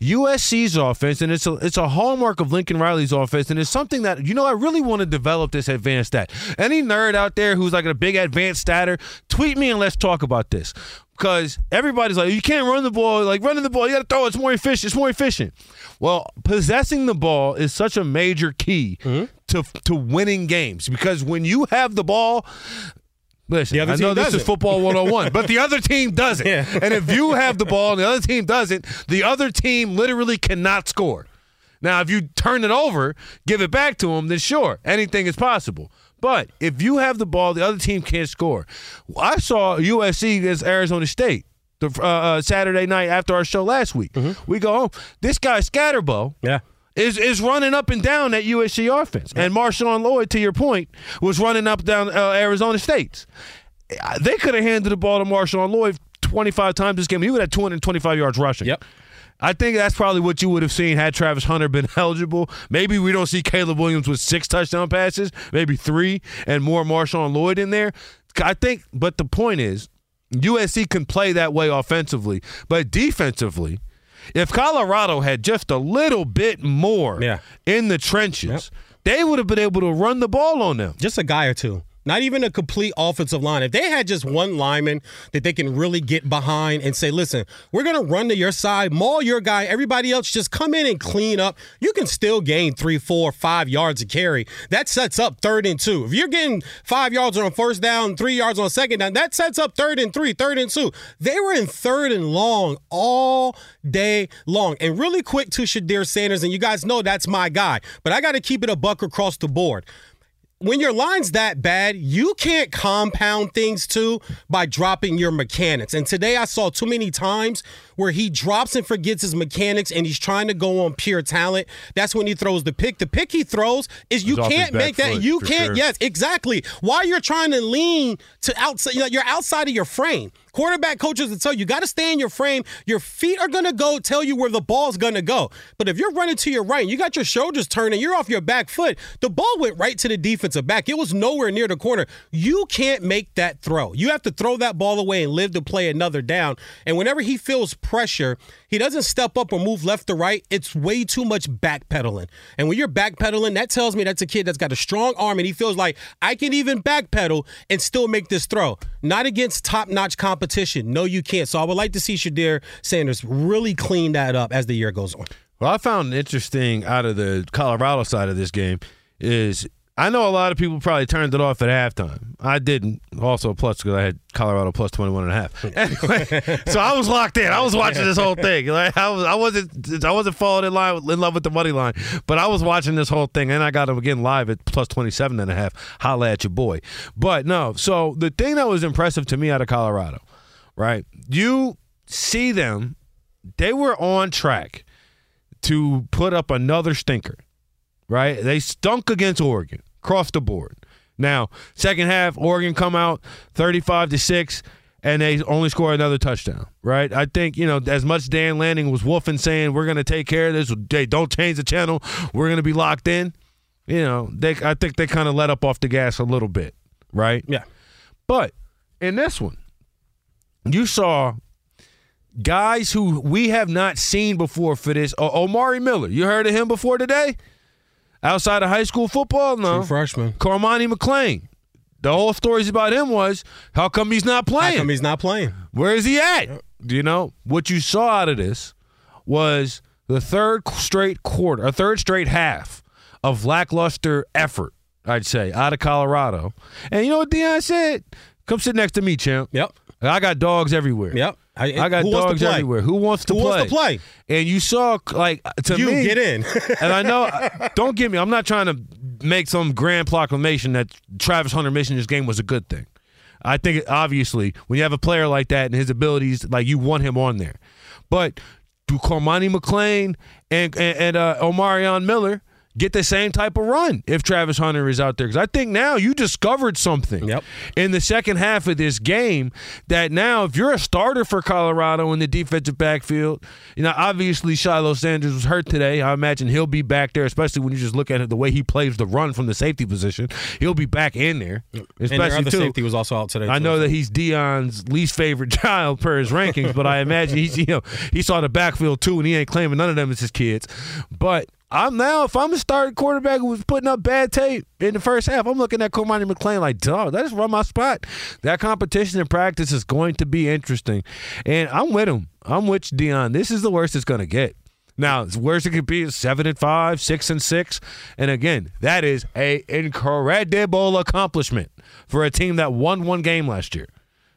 USC's 0.00 0.76
offense, 0.76 1.22
and 1.22 1.32
it's 1.32 1.46
a 1.46 1.54
it's 1.54 1.76
a 1.76 1.88
hallmark 1.88 2.40
of 2.40 2.52
Lincoln 2.52 2.78
Riley's 2.78 3.12
offense, 3.12 3.50
and 3.50 3.58
it's 3.58 3.70
something 3.70 4.02
that 4.02 4.26
you 4.26 4.34
know 4.34 4.44
I 4.44 4.52
really 4.52 4.80
want 4.80 5.00
to 5.00 5.06
develop 5.06 5.52
this 5.52 5.68
advanced 5.68 6.08
stat. 6.08 6.30
Any 6.58 6.82
nerd 6.82 7.14
out 7.14 7.36
there 7.36 7.56
who's 7.56 7.72
like 7.72 7.84
a 7.86 7.94
big 7.94 8.16
advanced 8.16 8.60
statter, 8.60 8.98
tweet 9.28 9.56
me 9.56 9.70
and 9.70 9.78
let's 9.78 9.96
talk 9.96 10.22
about 10.22 10.50
this. 10.50 10.74
Because 11.16 11.58
everybody's 11.70 12.16
like, 12.16 12.32
you 12.32 12.42
can't 12.42 12.66
run 12.66 12.82
the 12.82 12.90
ball. 12.90 13.22
Like 13.24 13.42
running 13.42 13.62
the 13.62 13.70
ball, 13.70 13.86
you 13.86 13.94
got 13.94 14.08
to 14.08 14.14
throw. 14.14 14.24
it. 14.24 14.28
It's 14.28 14.36
more 14.36 14.52
efficient. 14.52 14.84
It's 14.92 14.96
more 14.96 15.08
efficient. 15.08 15.54
Well, 16.00 16.26
possessing 16.44 17.06
the 17.06 17.14
ball 17.14 17.54
is 17.54 17.72
such 17.72 17.96
a 17.96 18.02
major 18.04 18.52
key 18.52 18.98
to 19.02 19.62
to 19.84 19.94
winning 19.94 20.46
games 20.46 20.88
because 20.88 21.22
when 21.22 21.44
you 21.44 21.66
have 21.70 21.94
the 21.94 22.04
ball, 22.04 22.44
Listen, 23.48 23.78
I 23.78 23.84
know 23.96 24.14
this 24.14 24.28
is 24.28 24.32
doesn't. 24.34 24.40
football 24.46 24.80
101, 24.80 25.30
but 25.32 25.46
the 25.48 25.58
other 25.58 25.78
team 25.78 26.12
doesn't. 26.12 26.46
Yeah. 26.54 26.64
And 26.82 26.94
if 26.94 27.10
you 27.12 27.32
have 27.34 27.58
the 27.58 27.66
ball 27.66 27.92
and 27.92 28.00
the 28.00 28.08
other 28.08 28.20
team 28.26 28.46
doesn't, 28.46 28.86
the 29.06 29.22
other 29.22 29.50
team 29.50 29.96
literally 29.96 30.38
cannot 30.38 30.88
score. 30.88 31.26
Now, 31.82 32.00
if 32.00 32.08
you 32.08 32.22
turn 32.22 32.64
it 32.64 32.70
over, 32.70 33.14
give 33.46 33.60
it 33.60 33.70
back 33.70 33.98
to 33.98 34.06
them, 34.06 34.28
then 34.28 34.38
sure, 34.38 34.78
anything 34.84 35.26
is 35.26 35.36
possible. 35.36 35.92
But 36.24 36.48
if 36.58 36.80
you 36.80 36.96
have 36.96 37.18
the 37.18 37.26
ball, 37.26 37.52
the 37.52 37.62
other 37.62 37.76
team 37.76 38.00
can't 38.00 38.26
score. 38.26 38.66
I 39.14 39.36
saw 39.36 39.76
USC 39.76 40.38
against 40.38 40.62
Arizona 40.64 41.06
State 41.06 41.44
the 41.80 42.00
uh, 42.02 42.06
uh, 42.06 42.40
Saturday 42.40 42.86
night 42.86 43.10
after 43.10 43.34
our 43.34 43.44
show 43.44 43.62
last 43.62 43.94
week. 43.94 44.16
We 44.46 44.58
go 44.58 44.72
home. 44.72 44.90
This 45.20 45.36
guy 45.36 45.58
Skattebo 45.58 46.34
yeah. 46.40 46.60
is 46.96 47.18
is 47.18 47.42
running 47.42 47.74
up 47.74 47.90
and 47.90 48.02
down 48.02 48.30
that 48.30 48.44
USC 48.44 48.88
offense. 49.02 49.34
And 49.36 49.52
Marshawn 49.52 50.00
Lloyd, 50.00 50.30
to 50.30 50.38
your 50.38 50.54
point, 50.54 50.88
was 51.20 51.38
running 51.38 51.66
up 51.66 51.84
down 51.84 52.08
uh, 52.08 52.30
Arizona 52.30 52.78
State's. 52.78 53.26
They 54.22 54.38
could 54.38 54.54
have 54.54 54.64
handed 54.64 54.88
the 54.88 54.96
ball 54.96 55.18
to 55.18 55.26
Marshawn 55.26 55.72
Lloyd 55.72 55.98
25 56.22 56.74
times 56.74 56.96
this 56.96 57.06
game. 57.06 57.20
He 57.20 57.30
would 57.30 57.42
have 57.42 57.50
225 57.50 58.16
yards 58.16 58.38
rushing. 58.38 58.66
Yep. 58.66 58.82
I 59.44 59.52
think 59.52 59.76
that's 59.76 59.94
probably 59.94 60.20
what 60.20 60.40
you 60.42 60.48
would 60.50 60.62
have 60.62 60.72
seen 60.72 60.96
had 60.96 61.14
Travis 61.14 61.44
Hunter 61.44 61.68
been 61.68 61.86
eligible. 61.96 62.48
Maybe 62.70 62.98
we 62.98 63.12
don't 63.12 63.26
see 63.26 63.42
Caleb 63.42 63.78
Williams 63.78 64.08
with 64.08 64.20
six 64.20 64.48
touchdown 64.48 64.88
passes, 64.88 65.30
maybe 65.52 65.76
three, 65.76 66.22
and 66.46 66.62
more 66.62 66.84
Marshawn 66.84 67.34
Lloyd 67.34 67.58
in 67.58 67.70
there. 67.70 67.92
I 68.42 68.54
think, 68.54 68.82
but 68.92 69.18
the 69.18 69.24
point 69.24 69.60
is, 69.60 69.88
USC 70.34 70.88
can 70.88 71.06
play 71.06 71.32
that 71.32 71.52
way 71.52 71.68
offensively, 71.68 72.42
but 72.68 72.90
defensively, 72.90 73.78
if 74.34 74.50
Colorado 74.50 75.20
had 75.20 75.44
just 75.44 75.70
a 75.70 75.76
little 75.76 76.24
bit 76.24 76.62
more 76.62 77.22
Yeah. 77.22 77.38
in 77.66 77.88
the 77.88 77.98
trenches, 77.98 78.70
they 79.04 79.22
would 79.22 79.38
have 79.38 79.46
been 79.46 79.58
able 79.58 79.82
to 79.82 79.92
run 79.92 80.20
the 80.20 80.28
ball 80.28 80.62
on 80.62 80.78
them. 80.78 80.94
Just 80.98 81.18
a 81.18 81.22
guy 81.22 81.44
or 81.46 81.54
two. 81.54 81.82
Not 82.04 82.22
even 82.22 82.44
a 82.44 82.50
complete 82.50 82.92
offensive 82.96 83.42
line. 83.42 83.62
If 83.62 83.72
they 83.72 83.88
had 83.88 84.06
just 84.06 84.24
one 84.24 84.56
lineman 84.56 85.00
that 85.32 85.42
they 85.42 85.52
can 85.52 85.74
really 85.74 86.00
get 86.00 86.28
behind 86.28 86.82
and 86.82 86.94
say, 86.94 87.10
listen, 87.10 87.46
we're 87.72 87.82
going 87.82 87.96
to 87.96 88.12
run 88.12 88.28
to 88.28 88.36
your 88.36 88.52
side, 88.52 88.92
maul 88.92 89.22
your 89.22 89.40
guy, 89.40 89.64
everybody 89.64 90.12
else 90.12 90.30
just 90.30 90.50
come 90.50 90.74
in 90.74 90.86
and 90.86 91.00
clean 91.00 91.40
up, 91.40 91.58
you 91.80 91.92
can 91.92 92.06
still 92.06 92.40
gain 92.40 92.74
three, 92.74 92.98
four, 92.98 93.32
five 93.32 93.68
yards 93.68 94.02
of 94.02 94.08
carry. 94.08 94.46
That 94.70 94.88
sets 94.88 95.18
up 95.18 95.40
third 95.40 95.66
and 95.66 95.80
two. 95.80 96.04
If 96.04 96.12
you're 96.12 96.28
getting 96.28 96.62
five 96.84 97.12
yards 97.12 97.38
on 97.38 97.50
first 97.52 97.80
down, 97.80 98.16
three 98.16 98.34
yards 98.34 98.58
on 98.58 98.68
second 98.70 98.98
down, 98.98 99.14
that 99.14 99.34
sets 99.34 99.58
up 99.58 99.76
third 99.76 99.98
and 99.98 100.12
three, 100.12 100.32
third 100.32 100.58
and 100.58 100.70
two. 100.70 100.92
They 101.20 101.38
were 101.40 101.52
in 101.52 101.66
third 101.66 102.12
and 102.12 102.32
long 102.32 102.76
all 102.90 103.56
day 103.88 104.28
long. 104.46 104.76
And 104.80 104.98
really 104.98 105.22
quick 105.22 105.50
to 105.50 105.62
Shedeur 105.62 106.06
Sanders, 106.06 106.42
and 106.42 106.52
you 106.52 106.58
guys 106.58 106.84
know 106.84 107.02
that's 107.02 107.26
my 107.26 107.48
guy, 107.48 107.80
but 108.02 108.12
I 108.12 108.20
got 108.20 108.32
to 108.32 108.40
keep 108.40 108.62
it 108.62 108.70
a 108.70 108.76
buck 108.76 109.02
across 109.02 109.36
the 109.36 109.48
board 109.48 109.84
when 110.64 110.80
your 110.80 110.92
line's 110.92 111.32
that 111.32 111.62
bad, 111.62 111.96
you 111.96 112.34
can't 112.34 112.72
compound 112.72 113.54
things 113.54 113.86
too 113.86 114.20
by 114.48 114.66
dropping 114.66 115.18
your 115.18 115.30
mechanics. 115.30 115.94
And 115.94 116.06
today 116.06 116.36
I 116.36 116.44
saw 116.44 116.70
too 116.70 116.86
many 116.86 117.10
times 117.10 117.62
where 117.96 118.10
he 118.10 118.28
drops 118.30 118.74
and 118.74 118.86
forgets 118.86 119.22
his 119.22 119.34
mechanics 119.34 119.90
and 119.92 120.06
he's 120.06 120.18
trying 120.18 120.48
to 120.48 120.54
go 120.54 120.84
on 120.84 120.94
pure 120.94 121.22
talent. 121.22 121.68
That's 121.94 122.14
when 122.14 122.26
he 122.26 122.34
throws 122.34 122.64
the 122.64 122.72
pick. 122.72 122.98
The 122.98 123.06
pick 123.06 123.32
he 123.32 123.44
throws 123.44 123.88
is 124.10 124.24
you 124.24 124.36
his 124.36 124.48
can't 124.48 124.74
make 124.74 124.96
that. 124.96 125.12
foot, 125.14 125.22
You 125.22 125.40
can't. 125.40 125.66
sure. 125.66 125.76
Yes, 125.76 125.96
exactly. 126.00 126.64
Why 126.80 127.02
you're 127.02 127.20
trying 127.20 127.52
to 127.52 127.60
lean 127.60 128.18
to 128.42 128.54
outside? 128.56 128.94
You 128.94 129.00
know, 129.00 129.06
you're 129.06 129.24
outside 129.26 129.68
of 129.68 129.74
your 129.74 129.84
frame. 129.84 130.32
Quarterback 130.54 131.00
coaches 131.00 131.30
will 131.30 131.38
tell 131.38 131.52
you, 131.52 131.58
you 131.58 131.66
got 131.66 131.80
to 131.80 131.86
stay 131.88 132.12
in 132.12 132.20
your 132.20 132.28
frame. 132.28 132.62
Your 132.86 133.00
feet 133.00 133.40
are 133.40 133.48
going 133.48 133.64
to 133.64 133.72
go 133.72 133.98
tell 133.98 134.22
you 134.22 134.36
where 134.36 134.50
the 134.50 134.60
ball's 134.60 134.96
going 134.96 135.14
to 135.14 135.22
go. 135.22 135.50
But 135.78 135.88
if 135.88 135.98
you're 135.98 136.12
running 136.12 136.36
to 136.36 136.50
your 136.50 136.62
right, 136.62 136.86
you 136.86 136.96
got 136.96 137.16
your 137.16 137.24
shoulders 137.24 137.66
turning, 137.66 138.00
you're 138.00 138.14
off 138.14 138.28
your 138.28 138.40
back 138.40 138.68
foot, 138.70 138.96
the 139.20 139.28
ball 139.28 139.52
went 139.58 139.76
right 139.78 139.98
to 139.98 140.06
the 140.06 140.16
defensive 140.16 140.64
back. 140.64 140.88
It 140.88 140.96
was 140.96 141.12
nowhere 141.12 141.50
near 141.50 141.66
the 141.66 141.76
corner. 141.76 142.06
You 142.30 142.66
can't 142.68 143.02
make 143.02 143.34
that 143.34 143.60
throw. 143.62 143.92
You 143.94 144.10
have 144.10 144.22
to 144.22 144.30
throw 144.30 144.56
that 144.58 144.78
ball 144.78 145.00
away 145.00 145.24
and 145.24 145.32
live 145.32 145.50
to 145.54 145.62
play 145.62 145.90
another 145.90 146.22
down. 146.22 146.54
And 146.86 146.96
whenever 146.96 147.20
he 147.20 147.36
feels 147.36 147.74
pressure, 147.74 148.38
he 148.74 148.78
doesn't 148.78 149.04
step 149.04 149.38
up 149.38 149.52
or 149.52 149.60
move 149.60 149.84
left 149.84 150.08
to 150.08 150.16
right. 150.16 150.44
It's 150.50 150.74
way 150.74 151.04
too 151.04 151.24
much 151.24 151.48
backpedaling. 151.48 152.28
And 152.58 152.66
when 152.66 152.76
you're 152.76 152.88
backpedaling, 152.88 153.54
that 153.54 153.70
tells 153.70 153.94
me 153.94 154.02
that's 154.02 154.20
a 154.20 154.26
kid 154.26 154.46
that's 154.46 154.58
got 154.58 154.72
a 154.72 154.76
strong 154.76 155.14
arm 155.16 155.38
and 155.38 155.46
he 155.46 155.52
feels 155.52 155.76
like 155.76 155.96
I 156.20 156.34
can 156.34 156.52
even 156.52 156.82
backpedal 156.82 157.46
and 157.70 157.80
still 157.80 158.08
make 158.08 158.28
this 158.28 158.46
throw. 158.46 158.76
Not 159.00 159.26
against 159.26 159.64
top 159.64 159.88
notch 159.88 160.16
competition. 160.16 160.92
No, 160.92 161.04
you 161.04 161.22
can't. 161.22 161.48
So 161.48 161.60
I 161.60 161.64
would 161.64 161.76
like 161.76 161.92
to 161.92 162.00
see 162.00 162.14
Shedeur 162.16 162.62
Sanders 162.82 163.22
really 163.22 163.74
clean 163.74 164.10
that 164.12 164.34
up 164.34 164.52
as 164.52 164.66
the 164.66 164.74
year 164.74 164.90
goes 164.90 165.14
on. 165.14 165.26
Well, 165.60 165.72
I 165.72 165.78
found 165.78 166.12
interesting 166.12 166.84
out 166.84 167.04
of 167.04 167.14
the 167.14 167.46
Colorado 167.52 168.02
side 168.02 168.28
of 168.28 168.36
this 168.36 168.50
game 168.50 168.80
is 169.20 169.68
I 169.96 170.10
know 170.10 170.26
a 170.26 170.30
lot 170.30 170.50
of 170.50 170.58
people 170.58 170.80
probably 170.80 171.06
turned 171.06 171.34
it 171.34 171.40
off 171.40 171.62
at 171.62 171.68
halftime. 171.68 172.34
I 172.40 172.58
didn't. 172.58 173.00
Also, 173.22 173.54
plus 173.54 173.76
because 173.76 173.94
I 173.94 174.02
had 174.02 174.18
Colorado 174.32 174.72
plus 174.72 174.90
21 174.90 175.22
and 175.22 175.32
a 175.32 175.34
half. 175.34 175.64
Anyway, 175.76 176.58
so 176.66 176.80
I 176.80 176.96
was 176.96 177.08
locked 177.08 177.36
in. 177.36 177.52
I 177.52 177.60
was 177.60 177.76
watching 177.76 178.04
this 178.04 178.16
whole 178.18 178.34
thing. 178.34 178.66
Like, 178.66 178.96
I, 178.96 179.08
was, 179.10 179.24
I 179.24 179.34
wasn't 179.34 180.04
I 180.04 180.10
wasn't 180.10 180.34
falling 180.34 180.64
in 180.66 180.74
line 180.74 180.96
in 180.96 181.20
love 181.20 181.34
with 181.34 181.44
the 181.44 181.50
money 181.50 181.70
line, 181.70 181.94
but 182.26 182.38
I 182.38 182.48
was 182.48 182.62
watching 182.62 182.96
this 182.96 183.08
whole 183.08 183.26
thing, 183.26 183.52
and 183.52 183.62
I 183.62 183.70
got 183.70 183.84
them 183.84 183.96
again 183.98 184.22
live 184.22 184.50
at 184.50 184.64
plus 184.64 184.88
27 184.88 185.38
and 185.38 185.50
a 185.50 185.54
half. 185.54 185.72
Holla 186.00 186.30
at 186.32 186.42
your 186.42 186.50
boy. 186.50 186.80
But 187.16 187.46
no, 187.46 187.72
so 187.74 188.14
the 188.18 188.30
thing 188.30 188.56
that 188.56 188.66
was 188.66 188.82
impressive 188.82 189.26
to 189.26 189.36
me 189.36 189.50
out 189.50 189.60
of 189.60 189.68
Colorado, 189.68 190.20
right? 190.74 191.06
You 191.28 191.76
see 192.06 192.50
them, 192.50 192.96
they 193.58 193.72
were 193.72 194.00
on 194.00 194.30
track 194.32 194.84
to 195.62 196.08
put 196.10 196.34
up 196.34 196.50
another 196.50 196.94
stinker, 196.94 197.38
right? 198.08 198.42
They 198.42 198.60
stunk 198.60 199.10
against 199.10 199.40
Oregon 199.40 199.82
across 200.02 200.30
the 200.30 200.40
board. 200.40 200.76
Now, 201.16 201.48
second 201.74 202.08
half, 202.08 202.36
Oregon 202.36 202.74
come 202.74 202.96
out 202.96 203.20
35 203.54 204.10
to 204.10 204.18
6 204.18 204.62
and 205.02 205.20
they 205.22 205.42
only 205.42 205.68
score 205.68 205.92
another 205.92 206.18
touchdown, 206.18 206.66
right? 206.82 207.12
I 207.12 207.26
think, 207.26 207.56
you 207.56 207.66
know, 207.66 207.78
as 207.86 208.04
much 208.04 208.28
Dan 208.28 208.58
Lanning 208.58 208.90
was 208.90 209.02
woofing 209.02 209.38
saying 209.38 209.74
we're 209.74 209.84
going 209.84 209.98
to 209.98 210.04
take 210.04 210.26
care 210.26 210.48
of 210.48 210.54
this, 210.54 210.74
they 210.90 211.06
don't 211.06 211.30
change 211.30 211.58
the 211.58 211.62
channel, 211.62 212.02
we're 212.32 212.46
going 212.46 212.56
to 212.56 212.62
be 212.62 212.72
locked 212.72 213.06
in. 213.06 213.34
You 213.86 214.02
know, 214.02 214.30
they 214.32 214.56
I 214.62 214.72
think 214.74 214.96
they 214.96 215.06
kind 215.06 215.28
of 215.28 215.34
let 215.34 215.50
up 215.50 215.62
off 215.62 215.78
the 215.78 215.88
gas 215.88 216.18
a 216.18 216.24
little 216.24 216.48
bit, 216.48 216.74
right? 217.12 217.44
Yeah. 217.46 217.64
But 218.26 218.54
in 218.98 219.16
this 219.16 219.42
one, 219.42 219.58
you 220.64 220.86
saw 220.86 221.34
guys 222.42 222.92
who 222.92 223.20
we 223.20 223.50
have 223.50 223.68
not 223.68 223.98
seen 223.98 224.38
before 224.38 224.74
for 224.74 224.94
this. 224.94 225.14
O- 225.18 225.44
Omari 225.44 225.80
Miller, 225.80 226.08
you 226.08 226.24
heard 226.24 226.46
of 226.46 226.54
him 226.54 226.66
before 226.66 226.96
today? 226.96 227.36
Outside 228.24 228.62
of 228.62 228.70
high 228.70 228.84
school 228.84 229.06
football, 229.06 229.56
no. 229.56 229.76
True 229.76 229.86
freshman. 229.86 230.32
Cormani 230.34 230.90
McClain. 230.90 231.42
The 232.00 232.12
whole 232.12 232.32
stories 232.32 232.68
about 232.68 232.92
him 232.92 233.10
was 233.10 233.44
how 233.74 233.88
come 233.88 234.10
he's 234.10 234.24
not 234.24 234.46
playing? 234.46 234.72
How 234.72 234.78
come 234.78 234.88
he's 234.88 235.02
not 235.02 235.20
playing? 235.20 235.52
Where 235.72 235.94
is 235.94 236.04
he 236.04 236.18
at? 236.18 236.60
Do 236.84 236.96
you 236.96 237.02
know 237.02 237.32
what 237.44 237.70
you 237.70 237.80
saw 237.80 238.08
out 238.20 238.28
of 238.28 238.36
this 238.36 238.74
was 239.24 239.80
the 240.06 240.20
third 240.20 240.66
straight 240.68 241.22
quarter, 241.22 241.64
a 241.64 241.72
third 241.72 241.98
straight 242.00 242.28
half 242.28 242.82
of 243.22 243.44
lackluster 243.44 244.26
effort. 244.34 244.74
I'd 245.06 245.26
say 245.26 245.52
out 245.52 245.72
of 245.72 245.78
Colorado. 245.78 246.52
And 246.90 247.04
you 247.04 247.10
know 247.10 247.18
what 247.18 247.30
Deion 247.30 247.62
said? 247.62 248.04
Come 248.46 248.58
sit 248.58 248.76
next 248.76 248.92
to 248.92 249.02
me, 249.02 249.16
champ. 249.16 249.48
Yep. 249.52 249.72
I 250.02 250.20
got 250.20 250.38
dogs 250.38 250.72
everywhere. 250.74 251.16
Yep. 251.16 251.38
I, 251.56 251.72
I 251.78 251.88
got 251.88 252.02
who 252.02 252.10
dogs 252.10 252.42
everywhere. 252.42 252.80
Who 252.80 252.94
wants 252.94 253.24
to 253.26 253.34
Who 253.34 253.40
play? 253.40 253.50
wants 253.50 253.64
to 253.70 253.76
play? 253.76 254.00
And 254.28 254.46
you 254.48 254.58
saw 254.58 254.98
like 255.12 255.42
to 255.64 255.78
You 255.78 255.86
me, 255.86 256.02
get 256.02 256.18
in. 256.18 256.44
and 256.80 256.92
I 256.92 257.02
know, 257.02 257.30
don't 257.76 257.96
get 257.96 258.10
me. 258.10 258.18
I'm 258.18 258.30
not 258.30 258.44
trying 258.44 258.66
to 258.66 258.80
make 259.22 259.48
some 259.48 259.72
grand 259.72 260.08
proclamation 260.08 260.72
that 260.72 260.88
Travis 261.18 261.52
Hunter 261.52 261.70
missing 261.70 261.96
this 261.96 262.06
game 262.06 262.26
was 262.26 262.38
a 262.38 262.42
good 262.42 262.68
thing. 262.68 262.86
I 263.42 263.56
think 263.58 263.84
obviously 263.88 264.54
when 264.66 264.78
you 264.78 264.82
have 264.82 264.92
a 264.92 264.98
player 264.98 265.28
like 265.28 265.48
that 265.48 265.66
and 265.66 265.74
his 265.74 265.90
abilities, 265.90 266.48
like 266.48 266.66
you 266.66 266.78
want 266.78 267.02
him 267.02 267.16
on 267.16 267.36
there. 267.36 267.54
But 268.10 268.40
do 268.88 268.98
Cormani 268.98 269.54
McClain 269.54 270.16
and 270.50 270.76
and, 270.76 270.98
and 270.98 271.16
uh, 271.16 271.36
Omarion 271.40 272.04
Miller 272.04 272.42
get 272.76 272.92
the 272.92 273.04
same 273.04 273.30
type 273.32 273.56
of 273.56 273.64
run 273.66 274.02
if 274.06 274.22
Travis 274.22 274.58
Hunter 274.58 274.88
is 274.88 275.00
out 275.00 275.16
there? 275.16 275.26
Because 275.28 275.36
I 275.36 275.46
think 275.46 275.70
now 275.70 275.96
you 275.96 276.14
discovered 276.14 276.76
something 276.76 277.28
Yep. 277.28 277.44
in 277.76 277.90
the 277.92 278.00
second 278.00 278.36
half 278.38 278.66
of 278.66 278.76
this 278.76 278.98
game 278.98 279.52
that 279.88 280.10
now 280.12 280.44
if 280.44 280.56
you're 280.56 280.72
a 280.72 280.78
starter 280.78 281.24
for 281.24 281.40
Colorado 281.42 282.12
in 282.12 282.18
the 282.18 282.26
defensive 282.26 282.76
backfield, 282.78 283.44
you 283.76 283.82
know 283.82 283.92
obviously 283.96 284.54
Shiloh 284.56 284.94
Sanders 284.94 285.32
was 285.34 285.44
hurt 285.44 285.66
today. 285.66 286.02
I 286.02 286.12
imagine 286.12 286.48
he'll 286.48 286.66
be 286.66 286.82
back 286.82 287.12
there, 287.12 287.24
especially 287.24 287.62
when 287.62 287.72
you 287.72 287.78
just 287.78 287.94
look 287.94 288.10
at 288.10 288.20
it 288.20 288.28
the 288.30 288.36
way 288.36 288.50
he 288.50 288.62
plays 288.62 288.96
the 288.96 289.06
run 289.06 289.32
from 289.32 289.46
the 289.46 289.54
safety 289.54 289.86
position. 289.86 290.28
He'll 290.60 290.74
be 290.74 290.86
back 290.86 291.16
in 291.16 291.38
there, 291.38 291.64
and 291.72 291.86
their 291.98 292.06
especially 292.10 292.38
other 292.38 292.50
too. 292.50 292.58
safety 292.58 292.82
was 292.82 292.94
also 292.94 293.16
out 293.16 293.30
today. 293.30 293.48
I 293.48 293.58
too. 293.58 293.64
know 293.64 293.78
that 293.78 293.90
he's 293.90 294.10
Deion's 294.10 294.88
least 294.88 295.14
favorite 295.16 295.50
child 295.62 296.00
per 296.00 296.18
his 296.18 296.30
rankings, 296.30 296.74
but 296.74 296.86
I 296.86 296.98
imagine 296.98 297.38
he's 297.38 297.56
you 297.56 297.66
know 297.66 297.80
he 298.12 298.22
saw 298.22 298.40
the 298.40 298.48
backfield 298.48 299.00
too, 299.00 299.18
and 299.18 299.26
he 299.26 299.34
ain't 299.36 299.48
claiming 299.48 299.78
none 299.78 299.90
of 299.90 299.96
them 299.96 300.10
as 300.10 300.20
his 300.20 300.30
kids. 300.30 300.66
But 301.16 301.46
I'm 301.74 301.96
now 301.96 302.22
if 302.22 302.36
I'm 302.36 302.52
a 302.52 302.58
starting 302.58 302.94
quarterback 302.94 303.40
who 303.40 303.46
was 303.46 303.64
putting 303.64 303.88
up 303.88 304.00
bad 304.00 304.30
tape 304.30 304.64
in 304.78 304.94
the 304.94 305.00
first 305.00 305.26
half, 305.26 305.44
I'm 305.44 305.58
looking 305.58 305.82
at 305.82 305.90
Cormani 305.90 306.30
McClain 306.30 306.60
like, 306.60 306.78
dog, 306.78 307.12
that 307.12 307.22
just 307.22 307.34
run 307.34 307.50
my 307.50 307.62
spot. 307.62 308.06
That 308.42 308.60
competition 308.60 309.20
in 309.20 309.26
practice 309.26 309.72
is 309.72 309.82
going 309.82 310.14
to 310.16 310.26
be 310.26 310.48
interesting, 310.48 311.02
and 311.44 311.68
I'm 311.70 311.92
with 311.92 312.08
him. 312.08 312.28
I'm 312.42 312.68
with 312.68 312.82
Deion. 312.82 313.32
This 313.32 313.50
is 313.50 313.62
the 313.62 313.72
worst 313.72 313.96
it's 313.96 314.04
going 314.04 314.20
to 314.20 314.26
get. 314.26 314.56
Now, 314.96 315.22
as 315.22 315.36
worst 315.36 315.66
it 315.66 315.70
could 315.70 315.86
be 315.86 316.02
is 316.02 316.14
seven 316.14 316.46
and 316.46 316.56
five, 316.56 317.00
six 317.00 317.28
and 317.28 317.42
six, 317.42 317.80
and 318.16 318.30
again, 318.30 318.70
that 318.80 319.02
is 319.02 319.26
a 319.34 319.64
incredible 319.68 320.96
accomplishment 320.96 321.72
for 322.06 322.24
a 322.24 322.30
team 322.30 322.54
that 322.54 322.72
won 322.72 323.02
one 323.02 323.20
game 323.20 323.48
last 323.48 323.74
year. 323.74 323.88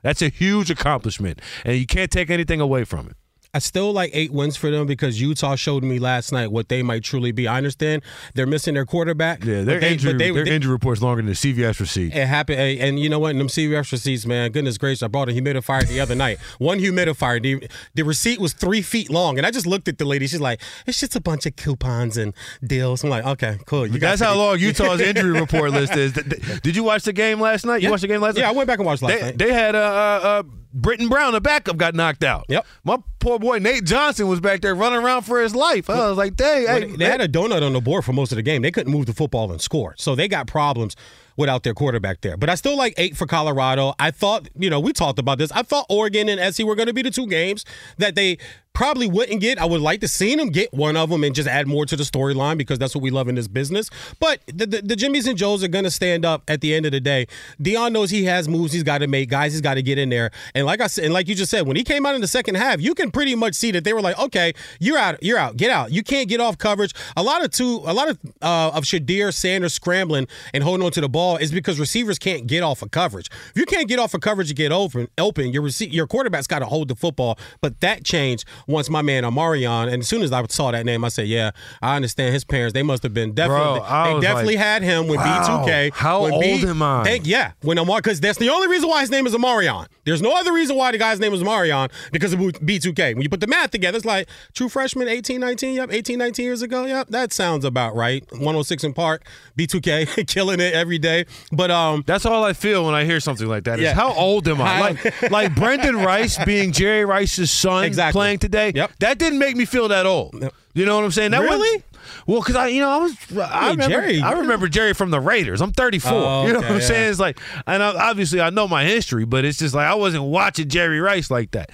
That's 0.02 0.24
a 0.24 0.30
huge 0.30 0.72
accomplishment, 0.72 1.40
and 1.64 1.78
you 1.78 1.86
can't 1.86 2.10
take 2.10 2.32
anything 2.32 2.62
away 2.62 2.84
from 2.84 3.10
it. 3.10 3.16
I 3.58 3.60
still 3.60 3.92
like 3.92 4.12
eight 4.14 4.32
wins 4.32 4.56
for 4.56 4.70
them 4.70 4.86
because 4.86 5.20
Utah 5.20 5.56
showed 5.56 5.84
me 5.84 5.98
last 5.98 6.32
night 6.32 6.52
what 6.52 6.70
they 6.70 6.84
might 6.84 7.04
truly 7.04 7.32
be. 7.32 7.48
I 7.48 7.58
understand 7.58 8.04
they're 8.36 8.46
missing 8.46 8.76
their 8.76 8.86
quarterback. 8.86 9.44
Yeah, 9.44 9.64
their 9.64 9.80
they- 9.80 9.94
injury 9.94 10.14
they- 10.14 10.30
their 10.30 10.46
they- 10.46 10.56
injury 10.56 10.72
report's 10.72 11.02
longer 11.02 11.24
than 11.24 11.26
the 11.30 11.34
CVS 11.36 11.80
receipt. 11.80 12.14
It 12.16 12.28
happened, 12.28 12.60
and 12.60 13.00
you 13.00 13.10
know 13.10 13.18
what? 13.18 13.32
In 13.32 13.40
them 13.40 13.50
CVS 13.50 13.92
receipts, 13.92 14.28
man, 14.28 14.52
goodness 14.52 14.78
gracious, 14.78 15.02
I 15.02 15.08
bought 15.08 15.28
a 15.28 15.32
humidifier 15.32 15.88
the 15.88 16.00
other 16.00 16.14
night. 16.14 16.38
One 16.60 16.80
humidifier, 16.80 17.42
the, 17.42 17.68
the 17.96 18.04
receipt 18.04 18.40
was 18.40 18.54
three 18.54 18.84
feet 18.84 19.10
long, 19.10 19.40
and 19.40 19.48
I 19.48 19.50
just 19.50 19.66
looked 19.66 19.88
at 19.88 19.98
the 19.98 20.06
lady. 20.06 20.28
She's 20.28 20.40
like, 20.40 20.62
"It's 20.86 21.00
just 21.00 21.16
a 21.16 21.20
bunch 21.20 21.48
of 21.48 21.56
coupons 21.56 22.16
and 22.16 22.36
deals." 22.64 23.04
I'm 23.04 23.10
like, 23.10 23.26
"Okay, 23.26 23.58
cool." 23.66 23.88
You 23.88 23.98
That's 24.00 24.22
how 24.22 24.36
long 24.36 24.60
Utah's 24.60 25.02
injury 25.10 25.32
report 25.32 25.72
list 25.72 25.96
is. 25.96 26.14
Did- 26.14 26.76
you 26.76 26.84
watch 26.84 27.04
the 27.06 27.14
game 27.14 27.42
last 27.42 27.66
night? 27.66 27.78
You 27.82 27.86
Yeah. 27.88 27.90
watched 27.90 28.02
the 28.04 28.08
game 28.08 28.22
last 28.22 28.36
night? 28.36 28.42
Yeah, 28.42 28.50
I 28.50 28.52
went 28.52 28.68
back 28.68 28.78
and 28.78 28.86
watched 28.86 29.02
last 29.02 29.16
they, 29.20 29.22
night. 29.26 29.38
They 29.40 29.52
had 29.52 29.74
uh, 29.74 29.80
uh, 29.80 30.28
uh, 30.28 30.44
Britton 30.82 31.10
Brown, 31.10 31.34
the 31.34 31.42
backup, 31.42 31.78
got 31.78 31.96
knocked 31.96 32.24
out. 32.24 32.46
Yep. 32.50 32.66
My 32.84 32.98
poor 33.20 33.40
boy 33.40 33.58
Nate 33.60 33.84
Johnson 33.84 34.28
was 34.28 34.40
back 34.40 34.62
there 34.62 34.76
running 34.76 35.00
around 35.04 35.24
for 35.24 35.42
his 35.42 35.56
life. 35.56 35.90
I 35.90 36.08
was 36.08 36.18
like, 36.18 36.36
dang, 36.36 36.66
Well, 36.66 36.80
hey, 36.80 36.86
they, 36.86 36.96
they 36.98 37.06
had 37.06 37.22
a 37.22 37.28
donut 37.28 37.66
on 37.66 37.74
the 37.74 37.82
board 37.82 38.06
for 38.06 38.14
most 38.14 38.32
of 38.32 38.36
the 38.36 38.44
game. 38.44 38.62
They 38.62 38.72
couldn't 38.72 38.92
move 38.92 39.08
the 39.08 39.14
football 39.14 39.52
and 39.52 39.60
score. 39.60 39.96
So 39.98 40.16
they 40.16 40.28
got 40.28 40.48
problems 40.48 40.96
without 41.36 41.64
their 41.64 41.74
quarterback 41.74 42.22
there. 42.22 42.36
But 42.36 42.50
I 42.50 42.56
still 42.56 42.76
like 42.76 42.94
eight 42.98 43.16
for 43.16 43.26
Colorado. 43.26 43.94
I 44.00 44.12
thought, 44.12 44.50
you 44.58 44.70
know, 44.70 44.80
we 44.80 44.92
talked 44.92 45.20
about 45.20 45.38
this. 45.38 45.52
I 45.52 45.62
thought 45.62 45.86
Oregon 45.90 46.30
and 46.30 46.54
SC 46.54 46.64
were 46.64 46.76
going 46.76 46.88
to 46.88 46.94
be 46.94 47.04
the 47.04 47.12
two 47.12 47.28
games 47.28 47.64
that 47.98 48.16
they 48.16 48.38
probably 48.74 49.08
wouldn't 49.08 49.42
get. 49.42 49.60
I 49.60 49.66
would 49.66 49.82
like 49.82 50.02
to 50.02 50.08
see 50.08 50.34
him 50.34 50.50
get 50.50 50.74
one 50.74 50.96
of 50.96 51.10
them 51.10 51.24
and 51.24 51.34
just 51.34 51.48
add 51.48 51.68
more 51.68 51.86
to 51.86 51.96
the 51.96 52.04
storyline 52.04 52.58
because 52.58 52.78
that's 52.78 52.94
what 52.94 53.02
we 53.02 53.10
love 53.10 53.28
in 53.28 53.36
this 53.36 53.48
business. 53.48 53.90
But 54.20 54.42
the, 54.46 54.66
the, 54.68 54.82
the 54.82 54.96
Jimmys 54.96 55.28
and 55.28 55.38
Joes 55.38 55.64
are 55.64 55.68
going 55.68 55.84
to 55.84 55.92
stand 55.92 56.26
up 56.26 56.44
at 56.48 56.62
the 56.62 56.76
end 56.76 56.86
of 56.86 56.92
the 56.92 57.00
day. 57.00 57.28
Deion 57.60 57.92
knows 57.92 58.12
he 58.12 58.26
has 58.26 58.48
moves 58.48 58.74
he's 58.74 58.84
got 58.84 59.00
to 59.00 59.08
make, 59.08 59.30
guys 59.30 59.54
he's 59.54 59.62
got 59.62 59.76
to 59.76 59.82
get 59.82 59.98
in 59.98 60.10
there. 60.10 60.32
And 60.54 60.66
like 60.66 60.82
I 60.82 60.88
said, 60.88 61.06
and 61.06 61.14
like 61.14 61.28
you 61.28 61.36
just 61.36 61.50
said, 61.50 61.66
when 61.66 61.76
he 61.76 61.84
came 61.84 62.06
out 62.06 62.16
in 62.16 62.22
the 62.22 62.28
second 62.28 62.56
half, 62.56 62.80
you 62.80 62.94
can 62.94 63.10
pretty 63.10 63.36
much 63.36 63.56
see 63.56 63.72
that 63.72 63.84
they 63.84 63.94
were 63.94 64.02
like, 64.02 64.18
okay, 64.20 64.54
you're 64.80 64.98
out, 64.98 65.22
you're 65.24 65.40
out, 65.40 65.58
get 65.58 65.72
out. 65.72 65.92
You 65.92 66.04
can't 66.04 66.30
get 66.30 66.40
off 66.40 66.58
coverage. 66.58 66.94
A 67.16 67.24
lot 67.24 67.44
of 67.44 67.52
two, 67.52 67.82
a 67.86 67.94
lot 67.94 68.10
of 68.10 68.20
uh, 68.42 68.72
of 68.74 68.84
Shedeur 68.84 69.34
Sanders 69.34 69.74
scrambling 69.74 70.28
and 70.54 70.64
holding 70.64 70.86
on 70.86 70.92
to 70.92 71.02
the 71.02 71.10
ball 71.10 71.38
is 71.38 71.52
because 71.52 71.80
receivers 71.80 72.20
can't 72.20 72.46
get 72.46 72.62
off 72.62 72.82
of 72.82 72.92
coverage. 72.92 73.30
If 73.50 73.58
you 73.58 73.66
can't 73.66 73.88
get 73.88 74.00
off 74.00 74.14
of 74.14 74.22
coverage 74.22 74.50
to 74.50 74.54
get 74.54 74.72
open, 74.72 75.08
open 75.18 75.52
your 75.52 75.64
rece- 75.64 75.92
your 75.92 76.06
quarterback's 76.06 76.48
got 76.48 76.60
to 76.60 76.66
hold 76.66 76.90
the 76.90 76.96
football. 76.96 77.40
But 77.62 77.82
that 77.82 78.04
changed 78.04 78.46
once 78.68 78.90
my 78.90 79.02
man 79.02 79.24
Omarion, 79.24 79.92
and 79.92 80.02
as 80.02 80.08
soon 80.08 80.22
as 80.22 80.32
I 80.32 80.46
saw 80.50 80.72
that 80.72 80.86
name, 80.86 81.04
I 81.04 81.10
said, 81.10 81.28
yeah, 81.28 81.52
I 81.82 81.96
understand 81.96 82.34
his 82.34 82.44
parents. 82.44 82.74
They 82.74 82.84
must 82.84 83.02
have 83.04 83.14
been 83.14 83.34
definitely, 83.34 83.80
Bro, 83.80 84.16
they 84.16 84.20
definitely 84.28 84.56
like, 84.56 84.66
had 84.66 84.84
him 84.84 85.08
when 85.08 85.18
wow, 85.20 85.66
B2K. 85.66 85.94
how 85.94 86.24
when 86.24 86.34
old 86.34 86.42
B, 86.44 86.68
am 86.68 86.82
I? 86.82 87.04
They, 87.04 87.20
yeah, 87.24 87.54
when 87.62 87.80
Omar, 87.80 88.00
because 88.02 88.20
that's 88.20 88.38
the 88.38 88.50
only 88.50 88.68
reason 88.68 88.90
why 88.90 89.02
his 89.02 89.10
name 89.10 89.26
is 89.26 89.34
Omarion. 89.34 89.88
There's 90.06 90.22
no 90.22 90.38
other 90.38 90.54
reason 90.54 90.76
why 90.76 90.92
the 90.92 90.98
guy's 90.98 91.20
name 91.20 91.34
is 91.34 91.42
Omarion 91.42 91.92
because 92.12 92.34
of 92.34 92.40
B2K. 92.40 93.14
When 93.16 93.22
you 93.24 93.30
put 93.30 93.40
the 93.40 93.48
math 93.48 93.72
together, 93.72 93.98
it's 93.98 94.06
like 94.06 94.28
true 94.54 94.70
freshman, 94.70 95.08
18, 95.08 95.40
19, 95.40 95.76
yep, 95.76 95.92
18, 95.92 96.18
19 96.20 96.44
years 96.46 96.62
ago, 96.62 96.86
yep, 96.86 97.08
that 97.10 97.32
sounds 97.34 97.66
about 97.66 97.96
right. 97.96 98.24
106 98.32 98.84
in 98.84 98.94
Park, 98.94 99.26
B2K, 99.58 100.28
killing 100.28 100.60
it 100.60 100.74
every 100.74 100.98
day. 101.00 101.26
But 101.52 101.72
um, 101.72 102.04
That's 102.06 102.26
all 102.26 102.44
I 102.44 102.54
feel 102.54 102.86
when 102.86 102.96
I 102.96 103.06
hear 103.06 103.20
something 103.20 103.48
like 103.48 103.64
that. 103.66 103.80
Is 103.80 103.84
Yeah. 103.84 103.94
how 103.94 104.14
old 104.14 104.48
am 104.48 104.62
I? 104.62 104.80
Like, 104.80 105.32
like 105.32 105.56
Brendan 105.56 105.98
Rice 105.98 106.44
being 106.46 106.72
Jerry 106.72 107.06
Rice's 107.06 107.52
son 107.52 107.84
Exactly. 107.88 108.18
playing 108.20 108.40
today. 108.48 108.72
Yep. 108.76 108.92
That 109.00 109.18
didn't 109.18 109.40
make 109.40 109.56
me 109.56 109.66
feel 109.66 109.88
that 109.90 110.06
old. 110.06 110.34
You 110.74 110.86
know 110.86 110.96
what 110.96 111.06
I'm 111.06 111.12
saying? 111.12 111.32
That 111.32 111.42
Really? 111.42 111.84
Well, 112.26 112.40
because 112.40 112.56
I, 112.56 112.68
you 112.68 112.82
know, 112.82 112.90
I 112.90 112.98
was, 112.98 113.16
I 113.38 113.66
Hey, 113.66 113.72
remember, 113.72 114.02
Jerry. 114.02 114.22
I 114.22 114.32
remember 114.34 114.68
Jerry 114.68 114.94
from 114.94 115.12
the 115.12 115.20
Raiders. 115.20 115.62
I'm 115.62 115.72
34. 115.72 116.12
Oh, 116.14 116.48
you 116.48 116.54
know 116.54 116.60
what 116.60 116.72
I'm 116.72 116.80
yeah. 116.80 116.86
saying? 116.86 117.10
It's 117.10 117.20
like, 117.20 117.40
and 117.66 117.84
I, 117.84 118.10
obviously 118.10 118.42
I 118.42 118.50
know 118.50 118.68
my 118.68 118.84
history, 118.84 119.26
but 119.26 119.46
it's 119.46 119.60
just 119.60 119.76
like 119.76 119.88
I 119.88 119.96
wasn't 119.96 120.24
watching 120.24 120.70
Jerry 120.70 121.00
Rice 121.00 121.30
like 121.30 121.52
that. 121.52 121.72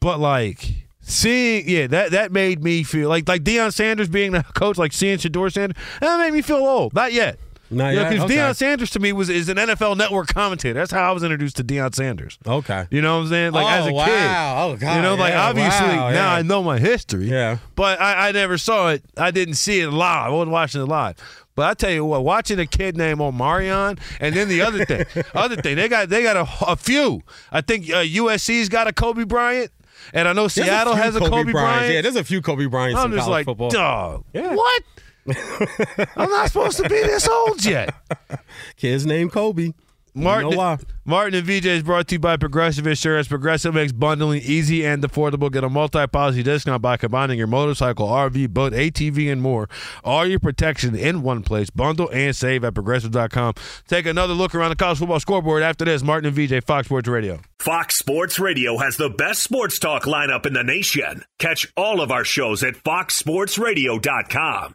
But 0.00 0.20
like 0.20 0.68
seeing, 1.00 1.68
yeah, 1.68 1.86
that 1.88 2.12
that 2.12 2.32
made 2.32 2.62
me 2.62 2.82
feel 2.82 3.08
like 3.08 3.28
like 3.28 3.42
Deion 3.42 3.72
Sanders 3.72 4.08
being 4.08 4.32
the 4.32 4.42
coach, 4.54 4.78
like 4.78 4.92
seeing 4.92 5.18
Shedeur 5.18 5.52
Sanders, 5.52 5.76
that 6.00 6.18
made 6.18 6.32
me 6.32 6.42
feel 6.42 6.58
old. 6.58 6.94
Not 6.94 7.12
yet. 7.12 7.38
Not 7.72 7.94
yet? 7.94 8.10
Because 8.10 8.24
Okay. 8.26 8.36
Deion 8.36 8.54
Sanders 8.56 8.90
to 8.90 9.00
me 9.00 9.12
was 9.12 9.28
is 9.28 9.48
an 9.48 9.56
NFL 9.56 9.96
Network 9.96 10.28
commentator. 10.28 10.74
That's 10.74 10.92
how 10.92 11.08
I 11.08 11.12
was 11.12 11.22
introduced 11.22 11.56
to 11.56 11.64
Deion 11.64 11.94
Sanders. 11.94 12.38
okay. 12.46 12.86
You 12.90 13.00
know 13.02 13.16
what 13.16 13.22
I'm 13.24 13.28
saying? 13.30 13.52
Like 13.52 13.64
Oh, 13.66 13.68
as 13.68 13.86
a 13.86 13.92
wow. 13.92 14.04
kid. 14.04 14.12
Oh, 14.14 14.76
God, 14.76 14.96
You 14.96 15.02
know, 15.02 15.14
like 15.14 15.34
obviously 15.34 15.86
wow, 15.96 16.10
now 16.10 16.30
yeah. 16.32 16.32
I 16.34 16.42
know 16.42 16.62
my 16.62 16.78
history. 16.78 17.26
Yeah. 17.30 17.58
But 17.74 18.00
I, 18.00 18.28
I 18.28 18.32
never 18.32 18.58
saw 18.58 18.90
it. 18.90 19.02
I 19.16 19.30
didn't 19.30 19.54
see 19.54 19.80
it 19.80 19.90
live. 19.90 20.26
I 20.26 20.30
wasn't 20.30 20.50
watching 20.52 20.80
it 20.82 20.86
live. 20.86 21.16
But 21.54 21.68
I 21.68 21.74
tell 21.74 21.90
you 21.90 22.04
what, 22.04 22.24
watching 22.24 22.58
a 22.58 22.66
kid 22.66 22.96
named 22.96 23.20
Omarion, 23.20 23.98
and 24.20 24.34
then 24.34 24.48
the 24.48 24.62
other 24.62 24.86
thing, 24.86 25.04
other 25.34 25.56
thing, 25.56 25.76
they 25.76 25.86
got 25.86 26.08
they 26.08 26.22
got 26.22 26.36
a, 26.38 26.48
a 26.66 26.76
few. 26.76 27.20
I 27.50 27.60
think 27.60 27.90
uh, 27.90 27.96
USC's 28.02 28.70
got 28.70 28.86
a 28.88 28.92
Kobe 28.94 29.24
Bryant, 29.24 29.70
and 30.14 30.26
I 30.28 30.32
know 30.32 30.48
Seattle 30.48 30.94
few 30.94 31.02
has 31.02 31.14
a 31.14 31.18
Kobe, 31.20 31.30
Bryants. 31.30 31.52
Bryant. 31.52 31.94
Yeah, 31.94 32.00
there's 32.00 32.16
a 32.16 32.24
few 32.24 32.40
Kobe 32.40 32.64
Bryants 32.66 32.98
I'm 32.98 33.12
in 33.12 33.18
just 33.18 33.26
college 33.26 33.40
like, 33.40 33.44
football. 33.44 33.68
dog. 33.70 34.24
Yeah. 34.32 34.54
What? 34.54 34.82
I'm 36.16 36.30
not 36.30 36.48
supposed 36.48 36.78
to 36.78 36.88
be 36.88 37.00
this 37.02 37.28
old 37.28 37.64
yet. 37.64 37.94
Kid's 38.76 39.06
named 39.06 39.32
Kobe. 39.32 39.72
Martin, 40.14 40.50
You 40.50 40.56
know 40.56 40.58
why? 40.58 40.76
Martin 41.06 41.36
and 41.38 41.46
VJ 41.46 41.64
is 41.64 41.82
brought 41.82 42.06
to 42.08 42.16
you 42.16 42.18
by 42.18 42.36
Progressive 42.36 42.86
Insurance. 42.86 43.28
Progressive 43.28 43.72
makes 43.72 43.92
bundling 43.92 44.42
easy 44.44 44.84
and 44.84 45.02
affordable. 45.02 45.50
Get 45.50 45.64
a 45.64 45.70
multi-policy 45.70 46.42
discount 46.42 46.82
by 46.82 46.98
combining 46.98 47.38
your 47.38 47.46
motorcycle, 47.46 48.06
RV, 48.06 48.50
boat, 48.50 48.74
ATV, 48.74 49.32
and 49.32 49.40
more. 49.40 49.70
All 50.04 50.26
your 50.26 50.38
protection 50.38 50.94
in 50.94 51.22
one 51.22 51.42
place. 51.42 51.70
Bundle 51.70 52.10
and 52.12 52.36
save 52.36 52.62
at 52.62 52.74
progressive.com. 52.74 53.54
Take 53.88 54.04
another 54.04 54.34
look 54.34 54.54
around 54.54 54.68
the 54.68 54.76
college 54.76 54.98
football 54.98 55.18
scoreboard 55.18 55.62
after 55.62 55.86
this. 55.86 56.02
Martin 56.02 56.28
and 56.28 56.36
VJ, 56.36 56.62
Fox 56.62 56.88
Sports 56.88 57.08
Radio. 57.08 57.40
Fox 57.58 57.96
Sports 57.96 58.38
Radio 58.38 58.76
has 58.76 58.98
the 58.98 59.08
best 59.08 59.42
sports 59.42 59.78
talk 59.78 60.02
lineup 60.02 60.44
in 60.44 60.52
the 60.52 60.62
nation. 60.62 61.24
Catch 61.38 61.72
all 61.74 62.02
of 62.02 62.10
our 62.10 62.24
shows 62.24 62.62
at 62.62 62.74
foxsportsradio.com. 62.74 64.74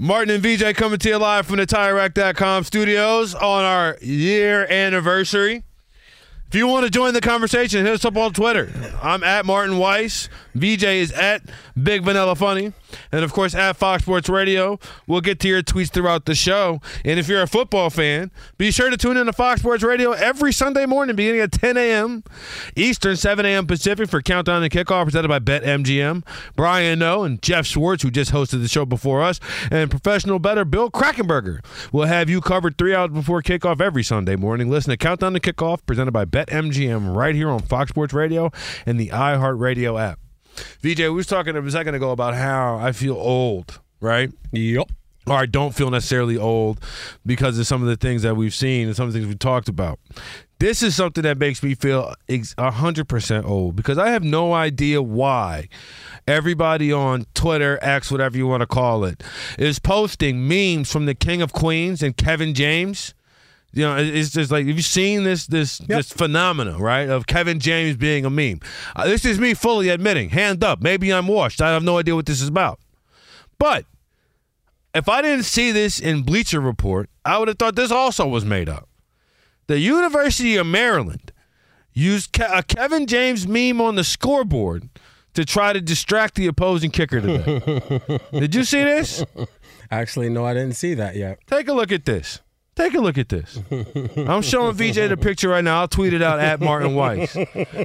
Martin 0.00 0.32
and 0.32 0.40
VJ 0.40 0.76
coming 0.76 0.96
to 0.96 1.08
you 1.08 1.16
live 1.18 1.44
from 1.44 1.56
the 1.56 1.66
TireRack.com 1.66 2.62
studios 2.62 3.34
on 3.34 3.64
our 3.64 3.98
year 4.00 4.64
anniversary. 4.70 5.64
If 6.46 6.54
you 6.54 6.68
want 6.68 6.84
to 6.84 6.90
join 6.90 7.14
the 7.14 7.20
conversation, 7.20 7.84
hit 7.84 7.94
us 7.94 8.04
up 8.04 8.16
on 8.16 8.32
Twitter. 8.32 8.70
I'm 9.02 9.24
at 9.24 9.44
Martin 9.44 9.76
Weiss. 9.76 10.28
VJ 10.54 10.84
is 10.84 11.10
at 11.10 11.42
Big 11.82 12.04
Vanilla 12.04 12.36
Funny. 12.36 12.72
And 13.12 13.24
of 13.24 13.32
course, 13.32 13.54
at 13.54 13.76
Fox 13.76 14.02
Sports 14.02 14.28
Radio, 14.28 14.78
we'll 15.06 15.20
get 15.20 15.40
to 15.40 15.48
your 15.48 15.62
tweets 15.62 15.90
throughout 15.90 16.24
the 16.24 16.34
show. 16.34 16.80
And 17.04 17.18
if 17.18 17.28
you're 17.28 17.42
a 17.42 17.46
football 17.46 17.90
fan, 17.90 18.30
be 18.56 18.70
sure 18.70 18.90
to 18.90 18.96
tune 18.96 19.16
in 19.16 19.26
to 19.26 19.32
Fox 19.32 19.60
Sports 19.60 19.82
Radio 19.82 20.12
every 20.12 20.52
Sunday 20.52 20.86
morning, 20.86 21.16
beginning 21.16 21.40
at 21.40 21.52
10 21.52 21.76
a.m. 21.76 22.24
Eastern, 22.76 23.16
7 23.16 23.44
a.m. 23.44 23.66
Pacific 23.66 24.08
for 24.08 24.22
Countdown 24.22 24.62
and 24.62 24.72
Kickoff, 24.72 25.04
presented 25.04 25.28
by 25.28 25.38
BetMGM. 25.38 26.24
Brian 26.56 26.98
Noe 26.98 27.24
and 27.24 27.40
Jeff 27.42 27.66
Schwartz, 27.66 28.02
who 28.02 28.10
just 28.10 28.32
hosted 28.32 28.62
the 28.62 28.68
show 28.68 28.84
before 28.84 29.22
us, 29.22 29.40
and 29.70 29.90
professional 29.90 30.38
bettor 30.38 30.64
Bill 30.64 30.90
Krackomberger 30.90 31.64
will 31.92 32.06
have 32.06 32.28
you 32.28 32.40
covered 32.40 32.78
three 32.78 32.94
hours 32.94 33.10
before 33.10 33.42
kickoff 33.42 33.80
every 33.80 34.02
Sunday 34.02 34.36
morning. 34.36 34.70
Listen 34.70 34.90
to 34.90 34.96
Countdown 34.96 35.34
to 35.34 35.40
Kickoff, 35.40 35.84
presented 35.86 36.12
by 36.12 36.24
BetMGM, 36.24 37.14
right 37.14 37.34
here 37.34 37.50
on 37.50 37.60
Fox 37.60 37.90
Sports 37.90 38.12
Radio 38.12 38.50
and 38.86 38.98
the 38.98 39.08
iHeartRadio 39.08 40.00
app. 40.00 40.20
VJ, 40.80 41.00
we 41.00 41.10
was 41.10 41.26
talking 41.26 41.56
a 41.56 41.70
second 41.70 41.94
ago 41.94 42.10
about 42.10 42.34
how 42.34 42.78
I 42.78 42.92
feel 42.92 43.14
old, 43.14 43.80
right? 44.00 44.30
Yep. 44.52 44.90
Or 45.26 45.34
I 45.34 45.46
don't 45.46 45.74
feel 45.74 45.90
necessarily 45.90 46.38
old 46.38 46.80
because 47.26 47.58
of 47.58 47.66
some 47.66 47.82
of 47.82 47.88
the 47.88 47.96
things 47.96 48.22
that 48.22 48.36
we've 48.36 48.54
seen 48.54 48.86
and 48.86 48.96
some 48.96 49.06
of 49.06 49.12
the 49.12 49.18
things 49.18 49.28
we've 49.28 49.38
talked 49.38 49.68
about. 49.68 49.98
This 50.58 50.82
is 50.82 50.96
something 50.96 51.22
that 51.22 51.38
makes 51.38 51.62
me 51.62 51.74
feel 51.74 52.14
ex- 52.28 52.54
100% 52.54 53.44
old 53.44 53.76
because 53.76 53.96
I 53.96 54.10
have 54.10 54.24
no 54.24 54.54
idea 54.54 55.00
why 55.00 55.68
everybody 56.26 56.92
on 56.92 57.26
Twitter, 57.34 57.78
X, 57.80 58.10
whatever 58.10 58.36
you 58.36 58.46
want 58.46 58.62
to 58.62 58.66
call 58.66 59.04
it, 59.04 59.22
is 59.58 59.78
posting 59.78 60.48
memes 60.48 60.90
from 60.90 61.06
the 61.06 61.14
King 61.14 61.42
of 61.42 61.52
Queens 61.52 62.02
and 62.02 62.16
Kevin 62.16 62.54
James. 62.54 63.14
You 63.72 63.82
know, 63.82 63.96
it's 63.96 64.30
just 64.30 64.50
like 64.50 64.66
you've 64.66 64.76
you 64.76 64.82
seen 64.82 65.24
this 65.24 65.46
this 65.46 65.80
yep. 65.80 65.88
this 65.88 66.12
phenomena, 66.12 66.78
right? 66.78 67.08
Of 67.08 67.26
Kevin 67.26 67.60
James 67.60 67.96
being 67.96 68.24
a 68.24 68.30
meme. 68.30 68.60
Uh, 68.96 69.06
this 69.06 69.24
is 69.24 69.38
me 69.38 69.54
fully 69.54 69.90
admitting, 69.90 70.30
hand 70.30 70.64
up. 70.64 70.80
Maybe 70.80 71.12
I'm 71.12 71.28
washed. 71.28 71.60
I 71.60 71.70
have 71.72 71.82
no 71.82 71.98
idea 71.98 72.14
what 72.14 72.26
this 72.26 72.40
is 72.40 72.48
about. 72.48 72.80
But 73.58 73.84
if 74.94 75.08
I 75.08 75.20
didn't 75.20 75.44
see 75.44 75.70
this 75.70 76.00
in 76.00 76.22
Bleacher 76.22 76.60
Report, 76.60 77.10
I 77.24 77.38
would 77.38 77.48
have 77.48 77.58
thought 77.58 77.76
this 77.76 77.90
also 77.90 78.26
was 78.26 78.44
made 78.44 78.68
up. 78.68 78.88
The 79.66 79.78
University 79.78 80.56
of 80.56 80.66
Maryland 80.66 81.30
used 81.92 82.32
Ke- 82.32 82.50
a 82.50 82.62
Kevin 82.62 83.06
James 83.06 83.46
meme 83.46 83.80
on 83.82 83.96
the 83.96 84.04
scoreboard 84.04 84.88
to 85.34 85.44
try 85.44 85.72
to 85.72 85.80
distract 85.80 86.36
the 86.36 86.46
opposing 86.46 86.90
kicker 86.90 87.20
today. 87.20 88.18
Did 88.32 88.54
you 88.54 88.64
see 88.64 88.82
this? 88.82 89.24
Actually, 89.90 90.30
no, 90.30 90.44
I 90.44 90.54
didn't 90.54 90.74
see 90.74 90.94
that 90.94 91.16
yet. 91.16 91.38
Take 91.46 91.68
a 91.68 91.72
look 91.72 91.92
at 91.92 92.06
this. 92.06 92.40
Take 92.78 92.94
a 92.94 93.00
look 93.00 93.18
at 93.18 93.28
this. 93.28 93.58
I'm 94.16 94.40
showing 94.40 94.72
VJ 94.76 95.08
the 95.08 95.16
picture 95.20 95.48
right 95.48 95.64
now. 95.64 95.80
I'll 95.80 95.88
tweet 95.88 96.14
it 96.14 96.22
out 96.22 96.38
at 96.38 96.60
Martin 96.60 96.94
Weiss. 96.94 97.36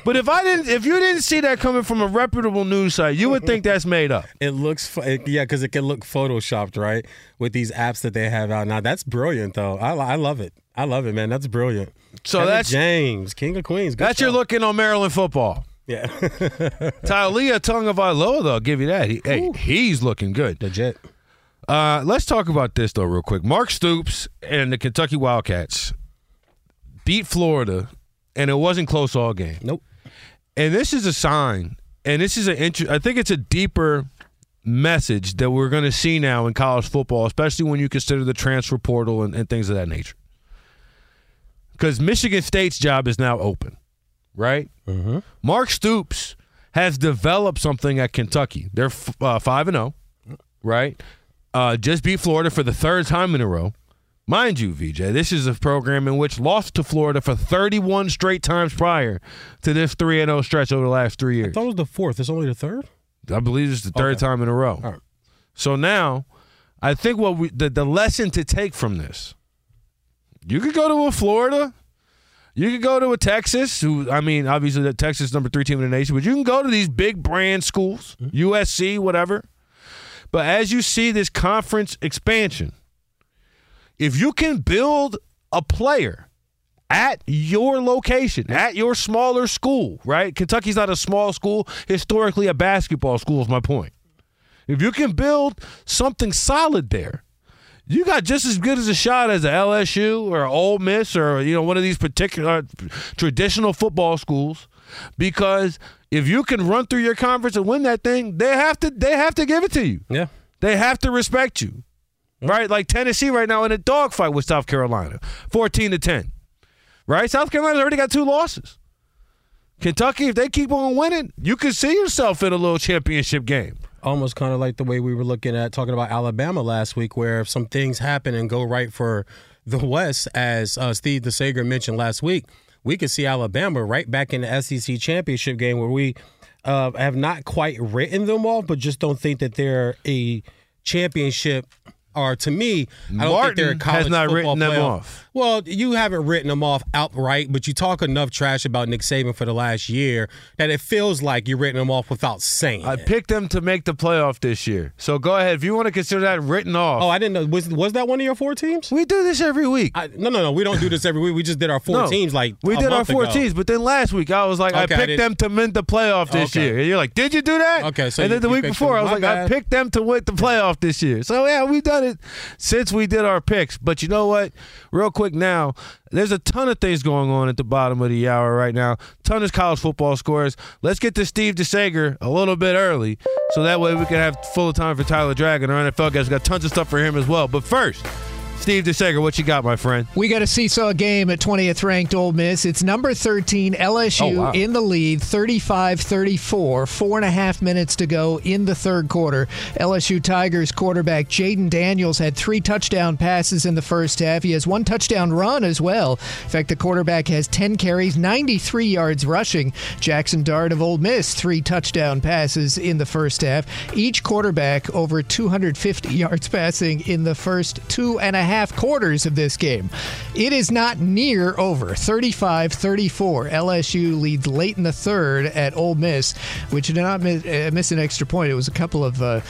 But 0.06 0.16
if 0.16 0.30
I 0.30 0.44
didn't, 0.44 0.68
if 0.68 0.86
you 0.86 1.00
didn't 1.00 1.24
see 1.24 1.40
that 1.40 1.60
coming 1.60 1.82
from 1.82 2.00
a 2.00 2.06
reputable 2.06 2.64
news 2.64 2.94
site, 2.94 3.16
you 3.16 3.32
would 3.32 3.44
think 3.44 3.64
that's 3.64 3.88
made 3.88 4.12
up. 4.12 4.26
It 4.40 4.52
looks, 4.52 4.96
yeah, 4.96 5.46
because 5.46 5.64
it 5.64 5.72
can 5.72 5.86
look 5.86 6.02
photoshopped, 6.02 6.78
right? 6.78 7.08
With 7.40 7.54
these 7.54 7.72
apps 7.72 8.02
that 8.02 8.14
they 8.14 8.30
have 8.30 8.52
out 8.52 8.68
now. 8.68 8.82
That's 8.82 9.04
brilliant, 9.04 9.56
though. 9.56 9.80
I, 9.80 9.96
I 9.96 10.14
love 10.16 10.40
it. 10.40 10.54
I 10.76 10.86
love 10.86 11.08
it, 11.08 11.16
man. 11.16 11.30
That's 11.30 11.48
brilliant. 11.48 11.92
So 12.24 12.38
Kevin 12.38 12.54
that's 12.54 12.70
James, 12.70 13.34
King 13.34 13.58
of 13.58 13.64
Queens. 13.64 13.96
Good 13.96 14.06
that's 14.06 14.22
your 14.22 14.30
looking 14.30 14.62
on 14.62 14.76
Maryland 14.76 15.12
football. 15.12 15.66
Yeah. 15.88 16.06
Taulia 16.06 17.60
Tagovailoa, 17.60 18.44
though, 18.44 18.54
I'll 18.54 18.60
give 18.60 18.80
you 18.80 18.88
that. 18.88 19.10
He, 19.10 19.22
hey, 19.26 19.52
he's 19.54 20.04
looking 20.04 20.34
good. 20.34 20.62
Legit. 20.62 20.98
Uh, 21.68 22.02
let's 22.06 22.26
talk 22.26 22.50
about 22.50 22.76
this 22.76 22.94
though, 22.94 23.04
real 23.04 23.22
quick. 23.22 23.44
Mark 23.44 23.72
Stoops 23.72 24.28
and 24.42 24.72
the 24.72 24.78
Kentucky 24.78 25.16
Wildcats 25.16 25.94
beat 27.06 27.28
Florida, 27.28 27.90
and 28.36 28.50
it 28.50 28.56
wasn't 28.56 28.88
close 28.90 29.16
all 29.16 29.34
game. 29.34 29.58
Nope. 29.62 29.84
And 30.56 30.74
this 30.74 30.94
is 30.94 31.06
a 31.06 31.14
sign, 31.14 31.78
and 32.06 32.22
this 32.22 32.38
is 32.38 32.48
an 32.48 32.58
int- 32.58 32.90
I 32.90 33.00
think 33.00 33.18
it's 33.18 33.32
a 33.32 33.38
deeper 33.38 34.06
message 34.66 35.36
that 35.38 35.52
we're 35.52 35.70
going 35.70 35.84
to 35.84 35.92
see 35.92 36.20
now 36.20 36.48
in 36.48 36.54
college 36.54 36.88
football, 36.88 37.26
especially 37.26 37.70
when 37.70 37.80
you 37.80 37.90
consider 37.90 38.24
the 38.24 38.34
transfer 38.34 38.78
portal 38.78 39.24
and, 39.24 39.34
and 39.36 39.50
things 39.50 39.70
of 39.70 39.76
that 39.76 39.88
nature. 39.88 40.16
Because 41.74 42.00
Michigan 42.00 42.42
State's 42.42 42.78
job 42.78 43.08
is 43.08 43.18
now 43.18 43.40
open, 43.40 43.78
right? 44.36 44.70
Mm-hmm. 44.88 45.20
Mark 45.42 45.70
Stoops 45.70 46.36
has 46.74 46.98
developed 46.98 47.60
something 47.60 48.00
at 48.00 48.14
Kentucky. 48.14 48.70
They're 48.74 48.86
f- 48.86 49.16
uh, 49.22 49.40
five 49.40 49.68
and 49.68 49.76
zero, 49.76 49.94
right? 50.62 51.02
Uh, 51.54 51.78
just 51.78 52.04
beat 52.04 52.20
Florida 52.20 52.50
for 52.50 52.64
the 52.64 52.74
third 52.74 53.08
time 53.08 53.36
in 53.36 53.42
a 53.42 53.48
row. 53.48 53.74
Mind 54.26 54.60
you, 54.60 54.72
VJ, 54.74 54.98
this 55.14 55.32
is 55.34 55.48
a 55.48 55.54
program 55.54 56.08
in 56.08 56.18
which 56.18 56.40
lost 56.40 56.76
to 56.76 56.84
Florida 56.84 57.20
for 57.20 57.36
31 57.36 58.10
straight 58.10 58.42
times 58.42 58.74
prior 58.74 59.20
to 59.64 59.74
this 59.74 59.96
3 59.96 60.20
0 60.20 60.42
stretch 60.42 60.72
over 60.72 60.84
the 60.84 60.90
last 60.90 61.20
three 61.20 61.36
years. 61.38 61.50
I 61.50 61.52
thought 61.54 61.64
it 61.64 61.66
was 61.68 61.76
the 61.76 61.86
fourth. 61.86 62.20
It's 62.22 62.30
only 62.30 62.48
the 62.48 62.56
third? 62.56 62.88
I 63.34 63.40
believe 63.42 63.72
it's 63.72 63.82
the 63.82 63.92
third 63.92 64.14
Okay. 64.16 64.20
time 64.26 64.42
in 64.42 64.48
a 64.48 64.54
row. 64.54 64.80
All 64.84 64.92
right. 64.92 65.00
So 65.54 65.76
now, 65.76 66.26
I 66.82 66.94
think 66.94 67.18
what 67.20 67.38
we 67.38 67.50
the, 67.50 67.70
the 67.70 67.86
lesson 67.86 68.30
to 68.32 68.44
take 68.46 68.74
from 68.74 68.98
this, 68.98 69.36
you 70.48 70.60
could 70.62 70.74
go 70.74 70.88
to 70.88 71.06
a 71.08 71.12
Florida, 71.12 71.74
you 72.56 72.72
could 72.72 72.82
go 72.82 73.00
to 73.02 73.12
a 73.12 73.18
Texas, 73.18 73.82
who 73.82 74.10
I 74.10 74.22
mean, 74.22 74.48
obviously 74.48 74.84
the 74.84 74.94
Texas 74.94 75.28
is 75.28 75.34
number 75.34 75.50
three 75.50 75.64
team 75.66 75.82
in 75.84 75.90
the 75.92 75.96
nation, 75.98 76.16
but 76.16 76.24
you 76.24 76.34
can 76.34 76.44
go 76.44 76.64
to 76.64 76.70
these 76.70 76.88
big 76.90 77.22
brand 77.22 77.64
schools, 77.66 78.16
USC, 78.22 79.00
whatever. 79.00 79.44
But 80.34 80.48
as 80.48 80.72
you 80.72 80.82
see 80.82 81.12
this 81.12 81.30
conference 81.30 81.96
expansion, 82.02 82.74
if 84.00 84.20
you 84.20 84.34
can 84.34 84.58
build 84.62 85.18
a 85.52 85.62
player 85.62 86.28
at 86.90 87.24
your 87.28 87.80
location, 87.80 88.50
at 88.50 88.76
your 88.76 88.96
smaller 88.96 89.46
school, 89.46 90.02
right? 90.04 90.36
Kentucky's 90.36 90.76
not 90.76 90.90
a 90.90 90.96
small 90.96 91.34
school, 91.34 91.68
historically 91.88 92.48
a 92.48 92.56
basketball 92.56 93.20
school 93.20 93.44
is 93.44 93.48
my 93.48 93.60
point. 93.60 93.94
If 94.68 94.82
you 94.82 94.92
can 94.92 95.12
build 95.12 95.64
something 95.86 96.34
solid 96.34 96.90
there, 96.90 97.24
you 97.86 98.04
got 98.04 98.24
just 98.24 98.46
as 98.46 98.58
good 98.58 98.80
as 98.80 98.88
a 98.88 98.96
shot 98.96 99.30
as 99.30 99.46
a 99.46 99.52
LSU 99.52 100.32
or 100.32 100.46
Ole 100.46 100.80
Miss 100.80 101.16
or 101.16 101.44
you 101.44 101.54
know 101.54 101.62
one 101.62 101.78
of 101.78 101.84
these 101.84 102.00
particular 102.00 102.64
traditional 103.18 103.72
football 103.72 104.18
schools 104.18 104.68
because 105.16 105.78
if 106.14 106.28
you 106.28 106.44
can 106.44 106.68
run 106.68 106.86
through 106.86 107.00
your 107.00 107.16
conference 107.16 107.56
and 107.56 107.66
win 107.66 107.84
that 107.84 108.04
thing, 108.04 108.38
they 108.38 108.52
have 108.56 108.80
to 108.82 108.92
they 108.92 109.18
have 109.18 109.34
to 109.36 109.46
give 109.46 109.64
it 109.64 109.72
to 109.74 109.86
you. 109.86 110.02
Yeah. 110.10 110.28
They 110.60 110.78
have 110.78 111.00
to 111.00 111.12
respect 111.12 111.62
you. 111.62 111.84
Right? 112.42 112.70
Like 112.70 112.88
Tennessee 112.88 113.30
right 113.30 113.48
now 113.48 113.64
in 113.64 113.72
a 113.72 113.78
dogfight 113.78 114.34
with 114.34 114.46
South 114.46 114.68
Carolina. 114.68 115.20
14 115.50 115.92
to 115.92 116.00
10. 116.00 116.32
Right? 117.08 117.32
South 117.32 117.52
Carolina's 117.52 117.80
already 117.80 117.98
got 117.98 118.12
two 118.12 118.26
losses. 118.26 118.78
Kentucky, 119.80 120.28
if 120.28 120.36
they 120.36 120.50
keep 120.50 120.72
on 120.72 120.96
winning, 120.96 121.34
you 121.42 121.56
can 121.56 121.74
see 121.74 121.94
yourself 121.94 122.44
in 122.44 122.54
a 122.54 122.58
little 122.58 122.78
championship 122.78 123.46
game. 123.46 123.80
Almost 124.04 124.36
kind 124.36 124.54
of 124.54 124.60
like 124.60 124.78
the 124.78 124.84
way 124.84 125.00
we 125.00 125.16
were 125.16 125.24
looking 125.24 125.56
at 125.56 125.72
talking 125.72 125.94
about 125.94 126.12
Alabama 126.12 126.62
last 126.62 126.96
week, 126.96 127.18
where 127.18 127.40
if 127.40 127.50
some 127.50 127.66
things 127.66 128.00
happen 128.00 128.36
and 128.36 128.50
go 128.50 128.62
right 128.62 128.92
for 128.92 129.26
the 129.66 129.84
West, 129.86 130.28
as 130.36 130.78
uh, 130.78 130.94
Steve 130.94 131.24
DeSager 131.24 131.66
mentioned 131.66 131.98
last 131.98 132.22
week, 132.22 132.46
we 132.84 132.98
could 132.98 133.12
see 133.12 133.26
Alabama 133.26 133.84
right 133.84 134.10
back 134.10 134.34
in 134.34 134.42
the 134.42 134.62
SEC 134.62 135.00
championship 135.00 135.58
game 135.58 135.80
where 135.80 135.90
we 135.90 136.16
uh, 136.66 136.92
have 136.92 137.16
not 137.16 137.46
quite 137.46 137.80
written 137.80 138.26
them 138.26 138.46
off, 138.46 138.68
but 138.68 138.80
just 138.80 139.00
don't 139.00 139.20
think 139.20 139.40
that 139.40 139.56
they're 139.56 139.96
a 140.06 140.44
championship. 140.84 141.66
Or 142.16 142.36
to 142.36 142.52
me, 142.52 142.88
I 143.20 143.24
don't 143.24 143.32
Martin 143.32 143.44
think 143.48 143.56
they're 143.58 143.72
a 143.72 143.76
college 143.78 144.04
has 144.04 144.10
not 144.10 144.30
football 144.30 144.56
written 144.56 144.60
them 144.60 144.72
playoff. 144.72 144.90
off. 145.00 145.30
Well, 145.34 145.62
you 145.66 145.94
haven't 145.94 146.26
written 146.28 146.48
them 146.50 146.62
off 146.64 146.84
outright, 146.94 147.52
but 147.52 147.66
you 147.66 147.74
talk 147.74 148.04
enough 148.04 148.30
trash 148.30 148.66
about 148.66 148.88
Nick 148.88 149.02
Saban 149.02 149.34
for 149.36 149.46
the 149.46 149.54
last 149.54 149.90
year 149.90 150.30
that 150.58 150.70
it 150.70 150.80
feels 150.80 151.24
like 151.24 151.48
you're 151.48 151.58
written 151.58 151.80
them 151.80 151.90
off 151.90 152.12
without 152.12 152.42
saying. 152.44 152.86
I 152.86 152.94
it. 152.94 153.06
picked 153.08 153.30
them 153.30 153.48
to 153.50 153.60
make 153.62 153.86
the 153.86 153.96
playoff 153.96 154.40
this 154.42 154.68
year. 154.68 154.94
So 154.98 155.18
go 155.18 155.36
ahead. 155.36 155.56
If 155.56 155.64
you 155.64 155.74
want 155.76 155.88
to 155.88 155.92
consider 155.92 156.22
that 156.22 156.42
written 156.44 156.76
off. 156.76 157.02
Oh, 157.02 157.10
I 157.10 157.18
didn't 157.18 157.34
know. 157.34 157.46
Was 157.48 157.68
was 157.70 157.94
that 157.94 158.08
one 158.08 158.20
of 158.20 158.24
your 158.24 158.36
four 158.36 158.54
teams? 158.54 158.92
we 158.92 159.06
do 159.06 159.24
this 159.24 159.42
every 159.42 159.68
week. 159.68 159.92
I, 159.96 160.08
no, 160.08 160.30
no, 160.30 160.44
no. 160.44 160.52
We 160.52 160.64
don't 160.64 160.80
do 160.80 160.88
this 160.90 161.04
every 161.06 161.20
week. 161.22 161.34
We 161.34 161.42
just 161.42 161.58
did 161.58 161.72
our 161.72 161.80
four 161.80 161.98
No, 162.04 162.08
teams. 162.08 162.32
Like 162.34 162.56
we 162.62 162.76
did 162.78 162.94
our 162.94 163.04
four 163.04 163.24
ago. 163.24 163.34
teams, 163.34 163.56
but 163.56 163.66
then 163.66 163.82
last 163.82 164.14
week 164.14 164.30
I 164.30 164.46
was 164.46 164.60
like, 164.60 164.76
I 164.76 164.84
Okay, 164.84 164.94
I 164.94 164.98
picked 164.98 165.08
didn't- 165.08 165.38
them 165.40 165.50
to 165.50 165.56
win 165.56 165.72
the 165.74 165.84
playoff 165.84 166.30
this 166.30 166.56
Okay. 166.56 166.64
year. 166.64 166.78
And 166.78 166.88
you're 166.88 166.98
like, 166.98 167.16
did 167.16 167.34
you 167.34 167.42
do 167.42 167.58
that? 167.58 167.86
Okay, 167.86 168.12
so 168.12 168.22
and 168.22 168.30
you- 168.30 168.36
then 168.36 168.42
the 168.44 168.50
you 168.50 168.54
week 168.62 168.64
before 168.72 168.98
them. 168.98 169.08
I 169.08 169.12
was 169.14 169.22
My 169.22 169.28
like, 169.34 169.46
I 169.46 169.48
picked 169.48 169.72
them 169.72 169.90
to 169.92 170.02
win 170.04 170.22
the 170.26 170.32
playoff 170.34 170.80
this 170.80 171.02
year. 171.02 171.24
So 171.24 171.48
yeah, 171.48 171.64
we've 171.64 171.82
done 171.82 172.03
it 172.04 172.20
since 172.58 172.92
we 172.92 173.08
did 173.08 173.26
our 173.26 173.42
picks. 173.42 173.78
But 173.78 174.02
you 174.02 174.08
know 174.08 174.28
what? 174.28 174.52
Real 174.92 175.12
quick 175.12 175.34
now, 175.34 175.74
there's 176.12 176.32
a 176.32 176.40
ton 176.40 176.70
of 176.70 176.80
things 176.80 177.02
going 177.02 177.30
on 177.30 177.50
at 177.50 177.58
the 177.58 177.64
bottom 177.64 178.02
of 178.02 178.10
the 178.10 178.28
hour 178.28 178.56
right 178.56 178.76
now. 178.76 178.98
Ton 179.24 179.42
of 179.44 179.52
college 179.52 179.80
football 179.80 180.16
scores. 180.16 180.56
Let's 180.82 181.00
get 181.00 181.16
to 181.16 181.26
Steve 181.26 181.56
DeSager 181.56 182.18
a 182.22 182.30
little 182.30 182.56
bit 182.56 182.76
early, 182.76 183.18
so 183.52 183.64
that 183.64 183.80
way 183.80 183.96
we 183.96 184.06
can 184.06 184.18
have 184.18 184.38
full 184.54 184.74
time 184.74 184.96
for 184.98 185.04
Tyler 185.04 185.34
Dragon. 185.34 185.70
Our 185.70 185.92
NFL 185.92 186.14
guys 186.14 186.30
got 186.30 186.46
tons 186.46 186.66
of 186.66 186.72
stuff 186.72 186.90
for 186.90 187.00
him 187.00 187.18
as 187.18 187.28
well. 187.28 187.48
But 187.48 187.64
first. 187.64 188.06
Steve 188.64 188.86
DeSager, 188.86 189.22
what 189.22 189.38
you 189.38 189.44
got, 189.44 189.66
my 189.66 189.76
friend? 189.76 190.08
We 190.16 190.30
got 190.30 190.42
a 190.42 190.48
seesaw 190.48 190.94
game 190.94 191.30
at 191.30 191.40
20th 191.42 191.84
ranked 191.84 192.16
Ole 192.16 192.32
Miss. 192.32 192.64
It's 192.64 192.82
number 192.82 193.14
13 193.14 193.74
LSU 193.74 194.22
Oh, 194.38 194.40
wow. 194.40 194.52
in 194.54 194.72
the 194.72 194.80
lead, 194.80 195.22
35 195.22 196.00
34. 196.00 196.88
Four 196.88 197.18
and 197.18 197.26
a 197.26 197.30
half 197.30 197.62
minutes 197.62 197.98
to 197.98 198.08
go 198.08 198.40
in 198.46 198.64
the 198.64 198.74
third 198.74 199.10
quarter. 199.10 199.50
LSU 199.82 200.24
Tigers 200.24 200.72
quarterback 200.72 201.28
Jayden 201.28 201.70
Daniels 201.70 202.20
had 202.20 202.38
three 202.38 202.62
touchdown 202.62 203.18
passes 203.18 203.66
in 203.66 203.76
the 203.76 203.82
first 203.82 204.20
half. 204.20 204.44
He 204.44 204.52
has 204.54 204.66
one 204.66 204.86
touchdown 204.86 205.34
run 205.34 205.66
as 205.66 205.82
well. 205.82 206.14
In 206.14 206.50
fact, 206.50 206.70
the 206.70 206.78
quarterback 206.78 207.28
has 207.28 207.50
10 207.50 207.76
carries, 207.76 208.16
93 208.16 208.86
yards 208.86 209.26
rushing. 209.26 209.74
Jackson 210.00 210.42
Dart 210.42 210.72
of 210.72 210.82
Ole 210.82 211.00
Miss, 211.00 211.34
three 211.36 211.60
touchdown 211.62 212.22
passes 212.22 212.78
in 212.78 212.98
the 212.98 213.06
first 213.06 213.42
half. 213.42 213.66
Each 213.94 214.24
quarterback 214.24 214.90
over 214.96 215.22
250 215.22 216.14
yards 216.14 216.48
passing 216.48 217.02
in 217.02 217.26
the 217.26 217.36
first 217.36 217.82
two 217.90 218.22
and 218.22 218.38
a 218.38 218.42
half 218.42 218.53
quarters 218.76 219.26
of 219.26 219.36
this 219.36 219.58
game. 219.58 219.90
It 220.36 220.54
is 220.54 220.72
not 220.72 221.00
near 221.00 221.58
over. 221.60 221.96
35 221.96 222.74
34. 222.74 223.50
LSU 223.50 224.20
leads 224.20 224.48
late 224.48 224.78
in 224.78 224.84
the 224.84 224.92
third 224.92 225.48
at 225.48 225.76
Ole 225.76 225.96
Miss, 225.96 226.38
which 226.70 226.88
did 226.88 226.98
not 226.98 227.22
miss, 227.22 227.46
uh, 227.46 227.72
miss 227.74 227.92
an 227.92 228.00
extra 228.00 228.28
point. 228.28 228.52
It 228.52 228.56
was 228.56 228.68
a 228.68 228.72
couple 228.72 229.04
of 229.04 229.22
uh, 229.22 229.42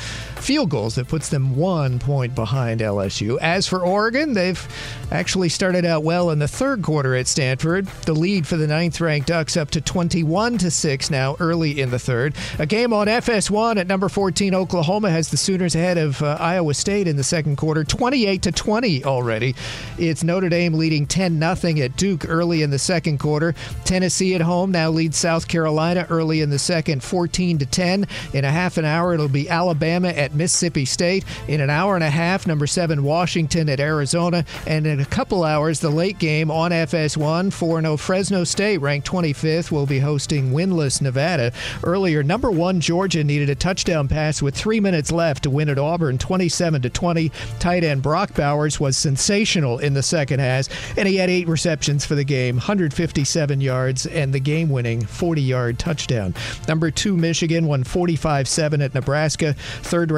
field 0.43 0.69
goals 0.69 0.95
that 0.95 1.08
puts 1.08 1.29
them 1.29 1.56
one 1.56 1.99
point 1.99 2.36
behind 2.36 2.82
LSU. 2.82 3.38
As 3.41 3.67
for 3.67 3.79
Oregon, 3.86 4.34
they've 4.34 4.67
actually 5.12 5.49
started 5.49 5.86
out 5.86 6.03
well 6.03 6.29
in 6.32 6.39
the 6.39 6.47
third 6.47 6.82
quarter 6.82 7.15
at 7.15 7.27
Stanford. 7.27 7.88
The 8.06 8.13
lead 8.13 8.45
for 8.45 8.58
the 8.58 8.67
ninth 8.67 8.99
ranked 8.99 9.27
Ducks 9.27 9.56
up 9.56 9.71
to 9.71 9.82
21 9.82 10.58
to 10.60 10.69
6 10.69 11.10
now 11.10 11.38
early 11.39 11.79
in 11.79 11.91
the 11.91 11.99
third. 11.99 12.36
A 12.60 12.65
game 12.65 12.91
on 12.91 13.08
FS1 13.08 13.77
at 13.77 13.88
number 13.88 14.10
14 14.10 14.53
Oklahoma 14.53 15.10
has 15.10 15.29
the 15.29 15.38
Sooners 15.38 15.75
ahead 15.75 15.97
of 15.97 16.21
uh, 16.21 16.38
Iowa 16.39 16.73
State 16.73 17.08
in 17.08 17.15
the 17.15 17.23
second 17.23 17.56
quarter, 17.56 17.84
28 17.84 18.41
to 18.41 18.51
20 18.51 19.06
already. 19.06 19.56
It's 19.97 20.23
Notre 20.23 20.49
Dame 20.49 20.73
leading 20.73 21.06
10 21.06 21.39
0 21.39 21.77
at 21.84 21.95
Duke 21.95 22.25
early 22.27 22.63
in 22.63 22.69
the 22.69 22.79
second 22.79 23.19
quarter. 23.19 23.56
Tennessee 23.86 24.36
at 24.36 24.41
home 24.41 24.71
now 24.71 24.89
leads 24.89 25.17
South 25.17 25.47
Carolina 25.47 26.06
early 26.10 26.41
in 26.41 26.49
the 26.49 26.60
second, 26.60 27.01
14 27.03 27.60
to 27.60 27.65
10. 27.65 28.08
In 28.34 28.45
a 28.45 28.51
half 28.51 28.77
an 28.77 28.86
hour, 28.86 29.13
it'll 29.13 29.27
be 29.27 29.49
Alabama 29.49 30.10
at 30.10 30.33
Mississippi 30.34 30.86
State. 30.86 31.26
In 31.48 31.62
an 31.62 31.69
hour 31.69 31.96
and 31.96 32.04
a 32.04 32.10
half, 32.10 32.48
number 32.48 32.67
seven 32.67 33.04
Washington 33.04 33.69
at 33.69 33.80
Arizona, 33.80 34.46
and 34.67 34.86
in 34.88 35.00
a 35.00 35.06
couple 35.06 35.43
hours, 35.43 35.80
the 35.80 35.89
late 35.89 36.19
game 36.19 36.50
on 36.50 36.72
FS1, 36.72 37.52
4 37.52 37.82
0 37.82 37.98
Fresno 37.98 38.43
State, 38.43 38.78
ranked 38.80 39.10
25th, 39.10 39.72
will 39.72 39.86
be 39.86 40.00
hosting 40.00 40.52
winless 40.52 41.02
Nevada. 41.02 41.52
Earlier, 41.84 42.24
number 42.24 42.52
one 42.52 42.80
Georgia 42.80 43.24
needed 43.24 43.50
a 43.50 43.56
touchdown 43.56 44.08
pass 44.08 44.41
with 44.41 44.56
three 44.56 44.80
minutes 44.80 45.12
left 45.12 45.43
to 45.43 45.50
win 45.50 45.69
at 45.69 45.80
Auburn, 45.80 46.17
27 46.17 46.82
to 46.82 46.89
20. 46.89 47.32
Tight 47.60 47.84
end 47.84 48.02
Brock 48.02 48.34
Bowers 48.36 48.80
was 48.80 48.98
sensational 48.98 49.80
in 49.80 49.93
the 49.93 50.04
second 50.04 50.39
half, 50.39 50.54
and 50.98 51.08
he 51.08 51.15
had 51.15 51.30
eight 51.30 51.48
receptions 51.48 52.06
for 52.06 52.15
the 52.15 52.24
game, 52.24 52.56
157 52.56 53.62
yards, 53.62 54.06
and 54.06 54.34
the 54.34 54.39
game-winning 54.39 55.02
40-yard 55.02 55.80
touchdown. 55.80 56.34
Number 56.67 56.91
two 56.91 57.17
Michigan 57.17 57.65
won 57.65 57.84
45-7 57.84 58.84
at 58.84 58.93
Nebraska. 58.93 59.56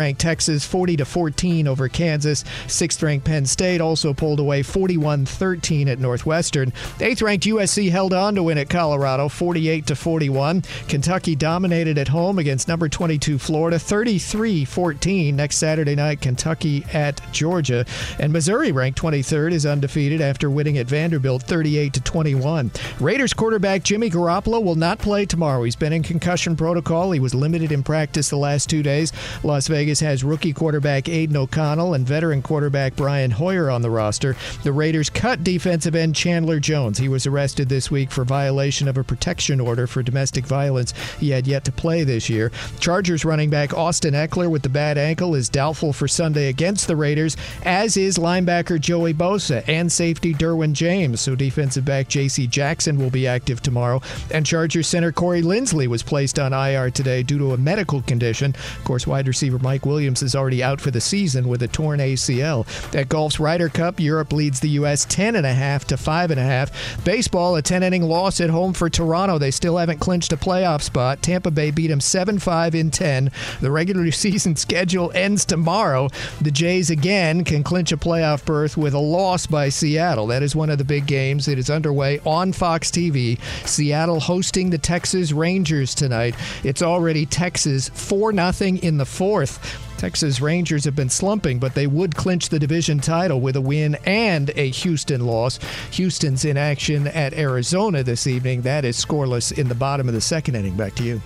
Third-ranked 0.06 0.22
Texas 0.22 0.64
40 0.64 0.98
to 0.98 1.06
14 1.06 1.68
over 1.68 1.90
Kansas. 1.90 2.44
Sixth-ranked 2.68 3.26
Penn 3.26 3.48
State 3.48 3.82
also 3.82 4.14
pulled 4.14 4.40
away 4.40 4.62
41-13 4.62 5.88
at 5.88 5.98
Northwestern. 5.98 6.72
Eighth-ranked 7.00 7.46
USC 7.46 7.90
held 7.90 8.14
on 8.14 8.36
to 8.36 8.44
win 8.44 8.60
at 8.60 8.70
Colorado 8.70 9.28
48 9.30 9.88
to 9.88 9.96
41. 9.96 10.62
Kentucky 10.88 11.36
dominated 11.36 11.98
at 11.98 12.10
home 12.10 12.38
against 12.38 12.68
number 12.68 12.88
22 12.88 13.40
Florida 13.40 13.78
33-14 13.78 15.34
next 15.34 15.58
Saturday 15.58 15.96
night 15.96 16.22
Kentucky 16.22 16.86
at 16.94 17.20
Georgia 17.34 17.84
and 18.20 18.32
Missouri 18.32 18.72
ranked 18.72 19.02
23rd 19.02 19.54
is 19.54 19.66
undefeated 19.66 20.22
after 20.22 20.52
winning 20.52 20.78
at 20.78 20.86
Vanderbilt 20.86 21.42
38 21.42 21.94
to 21.94 22.02
21. 22.02 22.70
Raiders 23.00 23.34
quarterback 23.34 23.82
Jimmy 23.82 24.12
Garoppolo 24.12 24.64
will 24.64 24.76
not 24.76 25.00
play 25.00 25.26
tomorrow. 25.26 25.64
He's 25.64 25.76
been 25.76 25.94
in 25.94 26.04
concussion 26.04 26.56
protocol. 26.56 27.10
He 27.12 27.20
was 27.20 27.34
limited 27.34 27.72
in 27.72 27.82
practice 27.82 28.30
the 28.30 28.38
last 28.38 28.70
2 28.70 28.84
days. 28.84 29.12
Las 29.44 29.68
Vegas 29.68 29.85
has 29.86 30.24
rookie 30.24 30.54
quarterback 30.54 31.08
Aidan 31.08 31.38
O'Connell 31.38 31.94
and 31.94 32.08
veteran 32.08 32.42
quarterback 32.42 32.96
Brian 32.96 33.32
Hoyer 33.32 33.70
on 33.70 33.82
the 33.82 33.90
roster. 33.90 34.36
The 34.64 34.72
Raiders 34.72 35.10
cut 35.10 35.44
defensive 35.44 35.96
end 35.96 36.16
Chandler 36.16 36.60
Jones. 36.60 36.98
He 36.98 37.10
was 37.10 37.26
arrested 37.28 37.70
this 37.70 37.92
week 37.92 38.12
for 38.12 38.24
violation 38.24 38.88
of 38.88 38.98
a 38.98 39.04
protection 39.04 39.60
order 39.60 39.88
for 39.88 40.04
domestic 40.04 40.46
violence. 40.46 40.94
He 41.20 41.30
had 41.30 41.48
yet 41.48 41.66
to 41.66 41.72
play 41.72 42.04
this 42.04 42.30
year. 42.30 42.52
Chargers 42.80 43.26
running 43.26 43.50
back 43.50 43.74
Austin 43.74 44.14
Ekeler 44.14 44.50
with 44.50 44.62
the 44.62 44.70
bad 44.70 44.98
ankle 44.98 45.36
is 45.36 45.50
doubtful 45.50 45.94
for 45.94 46.08
Sunday 46.08 46.50
against 46.50 46.88
the 46.88 46.96
Raiders, 46.96 47.38
as 47.64 47.98
is 47.98 48.18
linebacker 48.18 48.80
Joey 48.80 49.14
Bosa 49.14 49.64
and 49.68 49.92
safety 49.92 50.34
Derwin 50.34 50.74
James. 50.74 51.22
So 51.22 51.36
defensive 51.36 51.86
back 51.86 52.08
J.C. 52.08 52.48
Jackson 52.48 52.98
will 52.98 53.10
be 53.10 53.28
active 53.28 53.62
tomorrow. 53.62 54.02
And 54.32 54.46
Chargers 54.46 54.88
center 54.88 55.12
Corey 55.12 55.42
Linsley 55.42 55.88
was 55.88 56.04
placed 56.04 56.40
on 56.40 56.54
IR 56.54 56.92
today 56.92 57.24
due 57.24 57.38
to 57.38 57.54
a 57.54 57.58
medical 57.58 58.02
condition. 58.04 58.56
Of 58.78 58.84
course, 58.84 59.06
wide 59.06 59.28
receiver 59.28 59.60
Mike 59.60 59.75
Williams 59.84 60.22
is 60.22 60.36
already 60.36 60.62
out 60.62 60.80
for 60.80 60.92
the 60.92 61.02
season 61.02 61.48
with 61.48 61.64
a 61.64 61.68
torn 61.68 62.00
ACL. 62.00 62.68
At 62.96 63.10
golf's 63.10 63.40
Ryder 63.40 63.70
Cup, 63.70 64.00
Europe 64.00 64.32
leads 64.32 64.60
the 64.60 64.70
U.S. 64.70 65.08
10.5 65.08 65.86
to 65.86 65.96
5.5. 65.96 67.04
Baseball, 67.04 67.56
a 67.56 67.64
10 67.64 67.82
inning 67.82 68.04
loss 68.04 68.40
at 68.40 68.52
home 68.52 68.74
for 68.74 68.90
Toronto. 68.90 69.40
They 69.40 69.50
still 69.50 69.78
haven't 69.78 70.00
clinched 70.00 70.32
a 70.34 70.38
playoff 70.38 70.84
spot. 70.84 71.24
Tampa 71.24 71.50
Bay 71.50 71.72
beat 71.72 71.88
them 71.88 72.00
7 72.00 72.38
5 72.38 72.76
in 72.76 72.92
10. 72.92 73.32
The 73.62 73.72
regular 73.72 74.12
season 74.12 74.56
schedule 74.56 75.12
ends 75.16 75.46
tomorrow. 75.46 76.10
The 76.42 76.52
Jays 76.52 76.90
again 76.90 77.44
can 77.44 77.64
clinch 77.64 77.92
a 77.92 77.98
playoff 77.98 78.46
berth 78.46 78.78
with 78.78 78.94
a 78.94 79.00
loss 79.00 79.48
by 79.48 79.70
Seattle. 79.70 80.28
That 80.28 80.44
is 80.44 80.56
one 80.56 80.70
of 80.70 80.78
the 80.78 80.84
big 80.84 81.08
games. 81.08 81.48
It 81.48 81.58
is 81.58 81.70
underway 81.70 82.20
on 82.26 82.54
Fox 82.54 82.92
TV. 82.92 83.40
Seattle 83.66 84.20
hosting 84.20 84.70
the 84.70 84.78
Texas 84.78 85.32
Rangers 85.32 85.96
tonight. 85.96 86.36
It's 86.64 86.82
already 86.82 87.26
Texas 87.26 87.90
4 87.90 88.34
0 88.52 88.78
in 88.82 88.98
the 88.98 89.06
fourth. 89.06 89.65
Texas 89.98 90.42
Rangers 90.42 90.86
have 90.86 90.96
been 90.96 91.10
slumping, 91.10 91.60
but 91.60 91.74
they 91.74 91.88
would 91.88 92.16
clinch 92.16 92.50
the 92.50 92.60
division 92.60 93.00
title 93.00 93.42
with 93.42 93.56
a 93.56 93.62
win 93.62 93.96
and 94.06 94.52
a 94.56 94.70
Houston 94.70 95.26
loss. 95.26 95.60
Houston's 95.92 96.46
in 96.46 96.58
action 96.58 97.08
at 97.08 97.34
Arizona 97.34 98.04
this 98.04 98.28
evening. 98.28 98.62
That 98.62 98.86
is 98.86 99.04
scoreless 99.04 99.58
in 99.58 99.68
the 99.68 99.76
bottom 99.76 100.08
of 100.08 100.14
the 100.14 100.22
second 100.22 100.56
inning. 100.56 100.76
Back 100.76 100.96
to 100.96 101.04
you. 101.04 101.22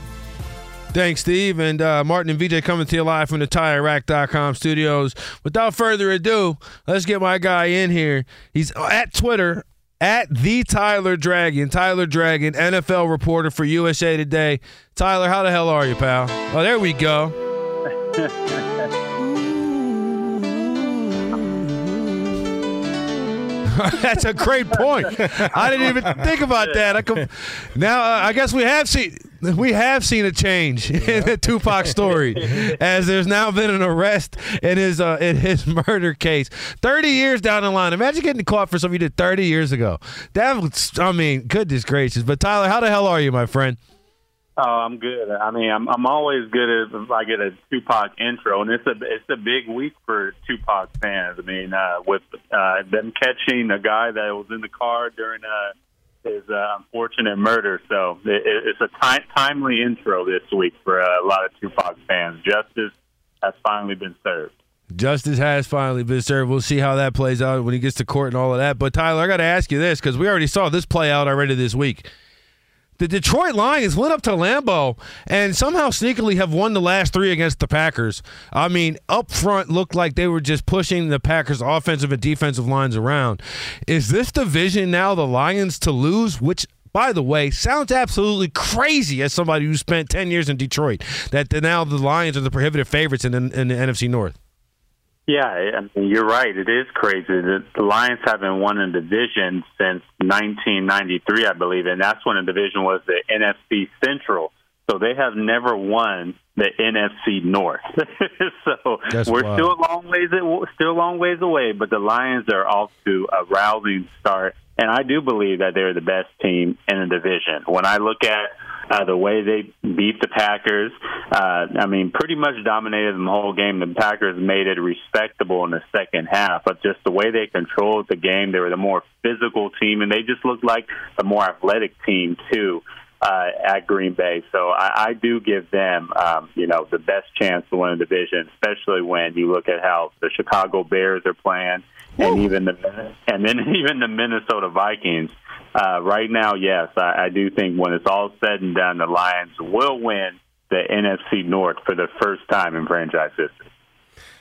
Thanks, 0.91 1.21
Steve. 1.21 1.59
And 1.59 1.81
uh, 1.81 2.03
Martin 2.03 2.31
and 2.31 2.39
VJ 2.39 2.63
coming 2.63 2.87
to 2.87 2.95
you 2.95 3.03
live 3.03 3.29
from 3.29 3.39
the 3.39 3.47
TireRack.com 3.47 4.55
studios. 4.55 5.13
Without 5.43 5.75
further 5.75 6.09
ado, 6.11 6.57
let's 6.87 7.05
get 7.05 7.21
my 7.21 7.37
guy 7.37 7.65
in 7.65 7.91
here. 7.91 8.25
He's 8.53 8.71
at 8.71 9.13
Twitter 9.13 9.65
at 10.01 10.33
the 10.33 10.63
Tyler 10.63 11.15
Dragon. 11.15 11.69
Tyler 11.69 12.07
Dragon, 12.07 12.53
NFL 12.53 13.09
reporter 13.09 13.51
for 13.51 13.65
USA 13.65 14.17
Today. 14.17 14.61
Tyler, 14.95 15.29
how 15.29 15.43
the 15.43 15.51
hell 15.51 15.69
are 15.69 15.85
you, 15.85 15.95
pal? 15.95 16.25
Oh, 16.57 16.63
there 16.63 16.79
we 16.79 16.93
go. 16.93 17.48
That's 24.01 24.25
a 24.25 24.33
great 24.33 24.69
point. 24.69 25.07
I 25.17 25.69
didn't 25.69 25.87
even 25.87 26.03
think 26.25 26.41
about 26.41 26.73
that. 26.73 26.97
I 26.97 27.01
com- 27.01 27.27
now 27.75 28.01
uh, 28.01 28.19
I 28.23 28.33
guess 28.33 28.51
we 28.51 28.63
have 28.63 28.89
seen 28.89 29.17
we 29.41 29.71
have 29.71 30.03
seen 30.03 30.25
a 30.25 30.33
change 30.33 30.91
in 31.07 31.23
the 31.23 31.37
Tupac 31.37 31.85
story, 31.85 32.35
as 32.81 33.07
there's 33.07 33.27
now 33.27 33.51
been 33.51 33.69
an 33.69 33.81
arrest 33.81 34.35
in 34.61 34.77
his 34.77 34.99
uh, 34.99 35.17
in 35.21 35.37
his 35.37 35.65
murder 35.87 36.13
case. 36.13 36.49
Thirty 36.81 37.09
years 37.09 37.39
down 37.39 37.63
the 37.63 37.69
line, 37.69 37.93
imagine 37.93 38.21
getting 38.21 38.43
caught 38.43 38.69
for 38.69 38.79
something 38.79 38.95
you 38.95 39.07
did 39.07 39.15
thirty 39.15 39.45
years 39.45 39.71
ago. 39.71 39.99
That 40.33 40.61
was, 40.61 40.91
I 40.99 41.13
mean, 41.13 41.43
goodness 41.43 41.85
gracious. 41.85 42.23
But 42.23 42.41
Tyler, 42.41 42.67
how 42.67 42.81
the 42.81 42.89
hell 42.89 43.07
are 43.07 43.21
you, 43.21 43.31
my 43.31 43.45
friend? 43.45 43.77
Oh, 44.61 44.81
I'm 44.85 44.97
good. 44.97 45.31
I 45.31 45.51
mean, 45.51 45.71
I'm 45.71 45.87
I'm 45.87 46.05
always 46.05 46.49
good 46.51 46.89
if 46.93 47.09
I 47.11 47.23
get 47.23 47.39
a 47.39 47.51
Tupac 47.69 48.19
intro, 48.19 48.61
and 48.61 48.69
it's 48.69 48.85
a 48.85 48.91
it's 48.91 49.29
a 49.29 49.37
big 49.37 49.73
week 49.73 49.93
for 50.05 50.33
Tupac 50.47 50.89
fans. 50.99 51.39
I 51.39 51.43
mean, 51.43 51.73
uh, 51.73 52.01
with 52.05 52.23
uh, 52.51 52.83
them 52.91 53.13
catching 53.17 53.71
a 53.71 53.79
guy 53.79 54.11
that 54.11 54.35
was 54.35 54.47
in 54.49 54.59
the 54.59 54.67
car 54.67 55.11
during 55.11 55.43
uh, 55.45 55.71
his 56.29 56.43
uh, 56.49 56.77
unfortunate 56.77 57.37
murder, 57.37 57.81
so 57.87 58.19
it, 58.25 58.43
it's 58.65 58.81
a 58.81 58.89
ti- 59.01 59.23
timely 59.33 59.81
intro 59.81 60.25
this 60.25 60.43
week 60.51 60.73
for 60.83 61.01
uh, 61.01 61.23
a 61.23 61.25
lot 61.25 61.45
of 61.45 61.51
Tupac 61.61 61.97
fans. 62.05 62.43
Justice 62.43 62.91
has 63.41 63.53
finally 63.63 63.95
been 63.95 64.15
served. 64.23 64.55
Justice 64.93 65.37
has 65.37 65.67
finally 65.67 66.03
been 66.03 66.21
served. 66.21 66.49
We'll 66.49 66.59
see 66.59 66.79
how 66.79 66.95
that 66.95 67.13
plays 67.13 67.41
out 67.41 67.63
when 67.63 67.73
he 67.73 67.79
gets 67.79 67.95
to 67.97 68.05
court 68.05 68.33
and 68.33 68.35
all 68.35 68.51
of 68.51 68.57
that. 68.57 68.77
But 68.77 68.91
Tyler, 68.91 69.21
I 69.21 69.27
got 69.27 69.37
to 69.37 69.43
ask 69.43 69.71
you 69.71 69.79
this 69.79 70.01
because 70.01 70.17
we 70.17 70.27
already 70.27 70.47
saw 70.47 70.67
this 70.67 70.85
play 70.85 71.11
out 71.11 71.29
already 71.29 71.55
this 71.55 71.73
week. 71.73 72.09
The 72.99 73.07
Detroit 73.07 73.55
Lions 73.55 73.95
went 73.95 74.11
up 74.11 74.21
to 74.23 74.31
Lambeau 74.31 74.99
and 75.25 75.55
somehow 75.55 75.87
sneakily 75.87 76.35
have 76.35 76.53
won 76.53 76.73
the 76.73 76.81
last 76.81 77.13
three 77.13 77.31
against 77.31 77.59
the 77.59 77.67
Packers. 77.67 78.21
I 78.51 78.67
mean, 78.67 78.97
up 79.07 79.31
front 79.31 79.69
looked 79.69 79.95
like 79.95 80.15
they 80.15 80.27
were 80.27 80.41
just 80.41 80.65
pushing 80.65 81.07
the 81.07 81.19
Packers' 81.19 81.61
offensive 81.61 82.11
and 82.11 82.21
defensive 82.21 82.67
lines 82.67 82.97
around. 82.97 83.41
Is 83.87 84.09
this 84.09 84.33
division 84.33 84.91
now 84.91 85.15
the 85.15 85.25
Lions 85.25 85.79
to 85.79 85.91
lose? 85.91 86.41
Which 86.41 86.67
by 86.91 87.13
the 87.13 87.23
way, 87.23 87.51
sounds 87.51 87.91
absolutely 87.91 88.49
crazy 88.49 89.21
as 89.21 89.33
somebody 89.33 89.65
who 89.65 89.77
spent 89.77 90.09
10 90.09 90.29
years 90.29 90.49
in 90.49 90.57
Detroit, 90.57 91.01
that 91.31 91.51
now 91.61 91.85
the 91.85 91.97
Lions 91.97 92.35
are 92.35 92.41
the 92.41 92.51
prohibitive 92.51 92.87
favorites 92.87 93.23
in, 93.23 93.33
in, 93.33 93.51
in 93.53 93.69
the 93.69 93.75
NFC 93.75 94.09
North. 94.09 94.37
Yeah, 95.29 95.45
I 95.45 95.81
mean, 95.81 96.09
you're 96.09 96.25
right. 96.25 96.57
It 96.57 96.67
is 96.67 96.87
crazy. 96.95 97.27
The, 97.27 97.63
the 97.75 97.83
Lions 97.83 98.19
haven't 98.25 98.59
won 98.59 98.79
a 98.79 98.91
division 98.91 99.63
since 99.77 100.01
1993, 100.17 101.45
I 101.45 101.53
believe, 101.53 101.85
and 101.85 102.01
that's 102.01 102.25
when 102.25 102.37
the 102.37 102.51
division 102.51 102.81
was 102.81 103.01
the 103.05 103.21
NFC 103.29 103.89
Central. 104.03 104.51
So 104.89 104.97
they 104.97 105.13
have 105.15 105.33
never 105.35 105.77
won 105.77 106.33
the 106.55 106.69
NFC 106.79 107.45
North. 107.45 107.81
so 108.65 108.97
That's 109.11 109.29
we're 109.29 109.43
wild. 109.43 109.59
still 109.59 109.73
a 109.73 109.79
long 109.79 110.07
ways 110.07 110.29
still 110.73 110.89
a 110.89 110.97
long 110.97 111.19
ways 111.19 111.37
away, 111.41 111.73
but 111.73 111.91
the 111.91 111.99
Lions 111.99 112.47
are 112.51 112.67
off 112.67 112.89
to 113.05 113.27
a 113.31 113.45
rousing 113.45 114.09
start, 114.21 114.55
and 114.79 114.89
I 114.89 115.03
do 115.03 115.21
believe 115.21 115.59
that 115.59 115.75
they're 115.75 115.93
the 115.93 116.01
best 116.01 116.29
team 116.41 116.79
in 116.87 116.99
the 117.01 117.05
division. 117.05 117.65
When 117.67 117.85
I 117.85 117.97
look 117.97 118.23
at 118.23 118.49
uh, 118.89 119.05
the 119.05 119.15
way 119.15 119.43
they 119.43 119.73
beat 119.83 120.19
the 120.19 120.27
Packers, 120.27 120.91
uh, 121.31 121.67
I 121.79 121.85
mean, 121.85 122.11
pretty 122.11 122.35
much 122.35 122.55
dominated 122.63 123.13
the 123.13 123.29
whole 123.29 123.53
game. 123.53 123.79
The 123.79 123.93
Packers 123.93 124.35
made 124.39 124.67
it 124.67 124.79
respectable 124.79 125.63
in 125.65 125.71
the 125.71 125.83
second 125.95 126.27
half, 126.31 126.63
but 126.65 126.81
just 126.81 126.99
the 127.03 127.11
way 127.11 127.31
they 127.31 127.47
controlled 127.47 128.07
the 128.09 128.15
game, 128.15 128.51
they 128.51 128.59
were 128.59 128.69
the 128.69 128.77
more 128.77 129.03
physical 129.21 129.69
team, 129.79 130.01
and 130.01 130.11
they 130.11 130.23
just 130.23 130.43
looked 130.43 130.63
like 130.63 130.87
a 131.17 131.23
more 131.23 131.43
athletic 131.43 131.93
team 132.05 132.35
too 132.51 132.81
uh, 133.21 133.49
at 133.63 133.87
Green 133.87 134.13
Bay. 134.13 134.43
So 134.51 134.69
I, 134.69 135.09
I 135.09 135.13
do 135.13 135.39
give 135.39 135.69
them, 135.71 136.11
um, 136.13 136.49
you 136.55 136.67
know, 136.67 136.87
the 136.89 136.99
best 136.99 137.27
chance 137.35 137.65
to 137.69 137.77
win 137.77 137.97
the 137.97 138.05
division, 138.05 138.49
especially 138.53 139.01
when 139.01 139.33
you 139.35 139.51
look 139.51 139.67
at 139.67 139.81
how 139.81 140.11
the 140.21 140.29
Chicago 140.35 140.83
Bears 140.83 141.23
are 141.25 141.33
playing, 141.33 141.83
and 142.17 142.39
even 142.39 142.65
the 142.65 143.13
and 143.27 143.45
then 143.45 143.59
even 143.75 143.99
the 143.99 144.07
Minnesota 144.07 144.69
Vikings. 144.69 145.31
Uh, 145.79 146.01
right 146.01 146.29
now, 146.29 146.55
yes, 146.55 146.89
I, 146.97 147.25
I 147.25 147.29
do 147.29 147.49
think 147.49 147.79
when 147.79 147.93
it's 147.93 148.05
all 148.05 148.31
said 148.41 148.61
and 148.61 148.75
done, 148.75 148.97
the 148.97 149.05
Lions 149.05 149.53
will 149.59 149.97
win 149.97 150.31
the 150.69 150.81
NFC 150.89 151.45
North 151.45 151.77
for 151.85 151.95
the 151.95 152.07
first 152.21 152.41
time 152.51 152.75
in 152.75 152.85
franchise 152.85 153.31
history. 153.37 153.68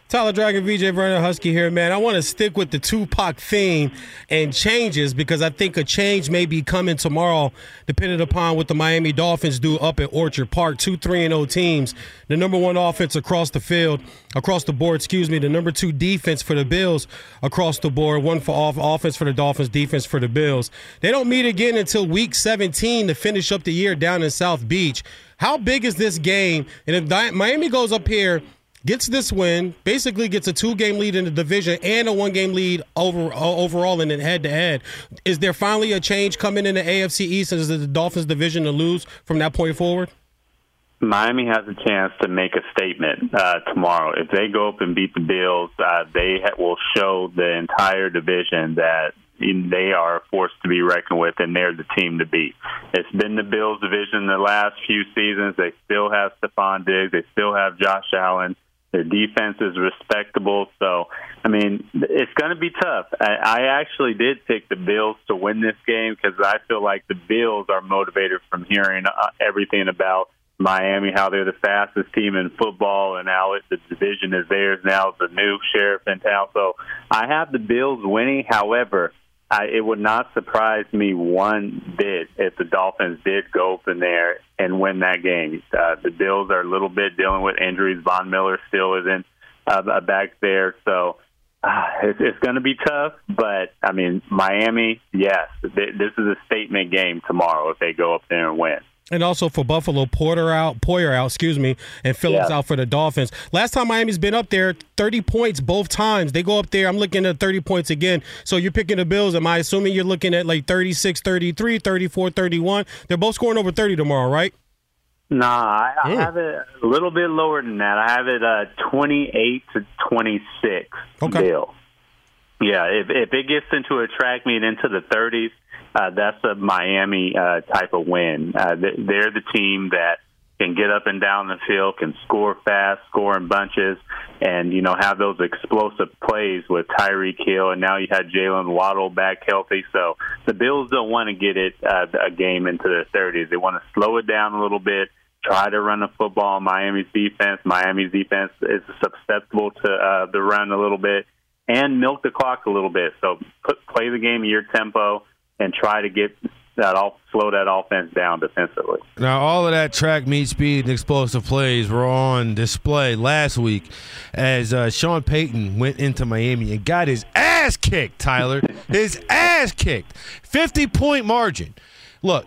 Tyler 0.08 0.32
Dragon, 0.32 0.64
VJ 0.64 0.94
Vernon 0.94 1.22
Huskey 1.22 1.52
here, 1.52 1.70
man. 1.70 1.92
I 1.92 1.98
want 1.98 2.14
to 2.16 2.22
stick 2.22 2.56
with 2.56 2.70
the 2.70 2.78
Tupac 2.78 3.38
theme 3.38 3.92
and 4.30 4.54
changes 4.54 5.12
because 5.12 5.42
I 5.42 5.50
think 5.50 5.76
a 5.76 5.84
change 5.84 6.30
may 6.30 6.46
be 6.46 6.62
coming 6.62 6.96
tomorrow, 6.96 7.52
depending 7.84 8.22
upon 8.22 8.56
what 8.56 8.68
the 8.68 8.74
Miami 8.74 9.12
Dolphins 9.12 9.58
do 9.58 9.76
up 9.80 10.00
at 10.00 10.08
Orchard 10.10 10.50
Park. 10.50 10.78
Two, 10.78 10.96
three, 10.96 11.26
and 11.26 11.34
O 11.34 11.44
teams. 11.44 11.94
The 12.28 12.38
number 12.38 12.56
one 12.56 12.78
offense 12.78 13.16
across 13.16 13.50
the 13.50 13.60
field, 13.60 14.00
across 14.34 14.64
the 14.64 14.72
board, 14.72 14.96
excuse 14.96 15.28
me. 15.28 15.38
The 15.40 15.50
number 15.50 15.70
two 15.70 15.92
defense 15.92 16.40
for 16.40 16.54
the 16.54 16.64
Bills 16.64 17.06
across 17.42 17.78
the 17.78 17.90
board. 17.90 18.22
One 18.22 18.40
for 18.40 18.52
off- 18.52 18.78
offense 18.78 19.14
for 19.14 19.26
the 19.26 19.34
Dolphins, 19.34 19.68
defense 19.68 20.06
for 20.06 20.20
the 20.20 20.28
Bills. 20.28 20.70
They 21.00 21.10
don't 21.10 21.28
meet 21.28 21.44
again 21.44 21.76
until 21.76 22.06
week 22.06 22.34
17 22.34 23.08
to 23.08 23.14
finish 23.14 23.52
up 23.52 23.64
the 23.64 23.74
year 23.74 23.94
down 23.94 24.22
in 24.22 24.30
South 24.30 24.66
Beach. 24.66 25.04
How 25.36 25.58
big 25.58 25.84
is 25.84 25.96
this 25.96 26.16
game? 26.18 26.64
And 26.86 26.96
if 26.96 27.34
Miami 27.34 27.68
goes 27.68 27.92
up 27.92 28.08
here, 28.08 28.42
gets 28.88 29.06
this 29.06 29.30
win, 29.30 29.74
basically 29.84 30.28
gets 30.28 30.48
a 30.48 30.52
two-game 30.52 30.98
lead 30.98 31.14
in 31.14 31.26
the 31.26 31.30
division 31.30 31.78
and 31.82 32.08
a 32.08 32.12
one-game 32.12 32.54
lead 32.54 32.82
over 32.96 33.30
overall 33.34 34.00
in 34.00 34.10
it 34.10 34.18
head-to-head. 34.18 34.82
Is 35.26 35.40
there 35.40 35.52
finally 35.52 35.92
a 35.92 36.00
change 36.00 36.38
coming 36.38 36.64
in 36.64 36.74
the 36.74 36.82
AFC 36.82 37.20
East? 37.20 37.52
Is 37.52 37.68
the 37.68 37.86
Dolphins 37.86 38.24
division 38.24 38.64
to 38.64 38.70
lose 38.70 39.06
from 39.26 39.38
that 39.40 39.52
point 39.52 39.76
forward? 39.76 40.10
Miami 41.00 41.46
has 41.46 41.68
a 41.68 41.74
chance 41.86 42.14
to 42.22 42.28
make 42.28 42.52
a 42.56 42.62
statement 42.72 43.34
uh, 43.34 43.60
tomorrow. 43.72 44.18
If 44.18 44.30
they 44.30 44.48
go 44.48 44.70
up 44.70 44.80
and 44.80 44.94
beat 44.94 45.12
the 45.12 45.20
Bills, 45.20 45.70
uh, 45.78 46.04
they 46.14 46.38
ha- 46.42 46.56
will 46.58 46.78
show 46.96 47.30
the 47.36 47.58
entire 47.58 48.08
division 48.08 48.76
that 48.76 49.12
they 49.38 49.92
are 49.92 50.16
a 50.16 50.20
force 50.30 50.50
to 50.62 50.68
be 50.68 50.80
reckoned 50.80 51.20
with, 51.20 51.34
and 51.38 51.54
they're 51.54 51.76
the 51.76 51.84
team 51.96 52.18
to 52.20 52.26
beat. 52.26 52.54
It's 52.94 53.10
been 53.12 53.36
the 53.36 53.44
Bills' 53.44 53.80
division 53.82 54.26
the 54.26 54.38
last 54.38 54.76
few 54.86 55.02
seasons. 55.14 55.56
They 55.56 55.72
still 55.84 56.10
have 56.10 56.32
Stefon 56.42 56.86
Diggs. 56.86 57.12
They 57.12 57.22
still 57.32 57.54
have 57.54 57.78
Josh 57.78 58.06
Allen. 58.14 58.56
Their 58.90 59.04
defense 59.04 59.58
is 59.60 59.76
respectable. 59.76 60.68
So, 60.78 61.08
I 61.44 61.48
mean, 61.48 61.88
it's 61.92 62.32
going 62.34 62.50
to 62.50 62.60
be 62.60 62.70
tough. 62.70 63.06
I, 63.20 63.34
I 63.34 63.80
actually 63.80 64.14
did 64.14 64.46
pick 64.46 64.68
the 64.68 64.76
Bills 64.76 65.16
to 65.26 65.36
win 65.36 65.60
this 65.60 65.76
game 65.86 66.14
because 66.14 66.38
I 66.42 66.56
feel 66.68 66.82
like 66.82 67.06
the 67.06 67.14
Bills 67.14 67.66
are 67.68 67.82
motivated 67.82 68.40
from 68.50 68.64
hearing 68.64 69.04
uh, 69.06 69.30
everything 69.40 69.88
about 69.88 70.30
Miami, 70.58 71.12
how 71.14 71.28
they're 71.28 71.44
the 71.44 71.52
fastest 71.52 72.12
team 72.14 72.34
in 72.34 72.50
football, 72.50 73.16
and 73.16 73.28
how 73.28 73.54
it, 73.54 73.62
the 73.70 73.76
division 73.88 74.34
is 74.34 74.48
theirs 74.48 74.80
now. 74.84 75.14
A 75.20 75.28
new 75.28 75.58
sheriff 75.74 76.02
in 76.06 76.20
town. 76.20 76.48
So 76.54 76.74
I 77.10 77.28
have 77.28 77.52
the 77.52 77.58
Bills 77.58 78.00
winning. 78.02 78.44
However, 78.48 79.12
I, 79.50 79.64
it 79.74 79.80
would 79.80 79.98
not 79.98 80.32
surprise 80.34 80.84
me 80.92 81.14
one 81.14 81.94
bit 81.96 82.28
if 82.36 82.56
the 82.56 82.64
Dolphins 82.64 83.20
did 83.24 83.50
go 83.50 83.74
up 83.74 83.88
in 83.88 83.98
there 83.98 84.40
and 84.58 84.78
win 84.78 85.00
that 85.00 85.22
game. 85.22 85.62
Uh, 85.72 85.96
the 86.02 86.10
Bills 86.10 86.50
are 86.50 86.60
a 86.60 86.68
little 86.68 86.90
bit 86.90 87.16
dealing 87.16 87.42
with 87.42 87.56
injuries. 87.58 88.02
Von 88.04 88.28
Miller 88.28 88.58
still 88.68 88.94
isn't 89.00 89.24
uh, 89.66 90.00
back 90.00 90.34
there, 90.42 90.74
so 90.84 91.16
uh, 91.62 91.84
it's, 92.02 92.18
it's 92.20 92.38
going 92.40 92.56
to 92.56 92.60
be 92.60 92.74
tough. 92.74 93.14
But 93.28 93.72
I 93.82 93.92
mean, 93.92 94.20
Miami, 94.30 95.00
yes, 95.14 95.48
th- 95.62 95.96
this 95.98 96.12
is 96.18 96.26
a 96.26 96.36
statement 96.46 96.92
game 96.92 97.22
tomorrow 97.26 97.70
if 97.70 97.78
they 97.78 97.94
go 97.94 98.14
up 98.14 98.22
there 98.28 98.50
and 98.50 98.58
win. 98.58 98.80
And 99.10 99.22
also 99.22 99.48
for 99.48 99.64
Buffalo, 99.64 100.04
Porter 100.04 100.50
out, 100.52 100.82
Poyer 100.82 101.14
out, 101.14 101.26
excuse 101.26 101.58
me, 101.58 101.76
and 102.04 102.14
Phillips 102.14 102.50
Yeah. 102.50 102.58
out 102.58 102.66
for 102.66 102.76
the 102.76 102.84
Dolphins. 102.84 103.32
Last 103.52 103.70
time 103.72 103.88
Miami's 103.88 104.18
been 104.18 104.34
up 104.34 104.50
there, 104.50 104.74
30 104.98 105.22
points 105.22 105.60
both 105.60 105.88
times. 105.88 106.32
They 106.32 106.42
go 106.42 106.58
up 106.58 106.68
there, 106.70 106.86
I'm 106.88 106.98
looking 106.98 107.24
at 107.24 107.38
30 107.40 107.60
points 107.62 107.88
again. 107.88 108.22
So 108.44 108.56
you're 108.56 108.70
picking 108.72 108.98
the 108.98 109.06
Bills. 109.06 109.34
Am 109.34 109.46
I 109.46 109.58
assuming 109.58 109.94
you're 109.94 110.04
looking 110.04 110.34
at 110.34 110.44
like 110.44 110.66
36, 110.66 111.22
33, 111.22 111.78
34, 111.78 112.28
31? 112.30 112.84
They're 113.08 113.16
both 113.16 113.36
scoring 113.36 113.56
over 113.56 113.72
30 113.72 113.96
tomorrow, 113.96 114.30
right? 114.30 114.52
Nah, 115.30 115.46
I, 115.46 115.94
I 116.04 116.08
Mm. 116.10 116.16
have 116.18 116.36
it 116.36 116.54
a 116.82 116.86
little 116.86 117.10
bit 117.10 117.30
lower 117.30 117.62
than 117.62 117.78
that. 117.78 117.96
I 117.98 118.10
have 118.12 118.28
it 118.28 118.42
uh, 118.42 118.64
28 118.90 119.62
to 119.74 119.86
26 120.10 120.88
Okay. 121.22 121.40
Bill. 121.42 121.74
Yeah, 122.60 122.86
if 122.86 123.06
if 123.08 123.32
it 123.32 123.46
gets 123.46 123.66
into 123.72 124.00
a 124.00 124.08
track 124.08 124.44
meet 124.44 124.62
into 124.64 124.88
the 124.88 125.00
30s, 125.00 125.50
uh, 125.94 126.10
that's 126.10 126.42
a 126.44 126.54
Miami 126.54 127.34
uh, 127.36 127.60
type 127.62 127.92
of 127.92 128.06
win. 128.06 128.52
Uh, 128.56 128.74
they're 128.76 129.30
the 129.30 129.42
team 129.54 129.90
that 129.90 130.18
can 130.58 130.74
get 130.74 130.90
up 130.90 131.06
and 131.06 131.20
down 131.20 131.46
the 131.46 131.56
field, 131.66 131.96
can 131.98 132.14
score 132.24 132.56
fast, 132.64 133.00
score 133.08 133.36
in 133.36 133.46
bunches, 133.46 133.96
and 134.40 134.72
you 134.72 134.82
know 134.82 134.94
have 134.98 135.16
those 135.16 135.38
explosive 135.40 136.08
plays 136.20 136.64
with 136.68 136.86
Tyreek 136.88 137.36
Hill, 137.44 137.70
and 137.70 137.80
now 137.80 137.98
you 137.98 138.08
had 138.10 138.30
Jaylen 138.30 138.68
Waddle 138.68 139.08
back 139.08 139.44
healthy. 139.46 139.84
So 139.92 140.16
the 140.46 140.54
Bills 140.54 140.90
don't 140.90 141.10
want 141.10 141.28
to 141.28 141.34
get 141.34 141.56
it 141.56 141.74
uh, 141.82 142.06
a 142.26 142.30
game 142.30 142.66
into 142.66 142.84
the 142.84 143.04
30s. 143.16 143.50
They 143.50 143.56
want 143.56 143.76
to 143.76 143.82
slow 143.94 144.16
it 144.16 144.26
down 144.26 144.54
a 144.54 144.62
little 144.62 144.80
bit, 144.80 145.08
try 145.44 145.70
to 145.70 145.80
run 145.80 146.00
the 146.00 146.08
football. 146.18 146.60
Miami's 146.60 147.06
defense, 147.14 147.60
Miami's 147.64 148.10
defense 148.10 148.52
is 148.62 148.82
susceptible 149.00 149.70
to 149.70 149.92
uh, 149.92 150.26
the 150.26 150.42
run 150.42 150.72
a 150.72 150.80
little 150.80 150.98
bit, 150.98 151.26
and 151.68 152.00
milk 152.00 152.22
the 152.22 152.30
clock 152.30 152.66
a 152.66 152.70
little 152.70 152.90
bit. 152.90 153.12
So 153.20 153.38
put, 153.64 153.86
play 153.86 154.08
the 154.08 154.18
game 154.18 154.42
at 154.42 154.48
your 154.48 154.64
tempo 154.74 155.22
and 155.58 155.72
try 155.74 156.02
to 156.02 156.08
get 156.08 156.36
that 156.76 156.94
off, 156.94 157.14
slow 157.32 157.50
that 157.50 157.66
offense 157.68 158.12
down 158.14 158.40
defensively. 158.40 159.00
Now, 159.18 159.40
all 159.40 159.66
of 159.66 159.72
that 159.72 159.92
track 159.92 160.26
meet 160.26 160.48
speed 160.48 160.84
and 160.84 160.92
explosive 160.92 161.44
plays 161.44 161.88
were 161.88 162.06
on 162.06 162.54
display 162.54 163.16
last 163.16 163.58
week 163.58 163.90
as 164.32 164.72
uh, 164.72 164.88
Sean 164.88 165.22
Payton 165.22 165.78
went 165.78 165.98
into 165.98 166.24
Miami 166.24 166.72
and 166.72 166.84
got 166.84 167.08
his 167.08 167.24
ass 167.34 167.76
kicked, 167.76 168.20
Tyler. 168.20 168.62
his 168.88 169.20
ass 169.28 169.72
kicked. 169.72 170.16
50 170.16 170.86
point 170.86 171.26
margin. 171.26 171.74
Look, 172.22 172.46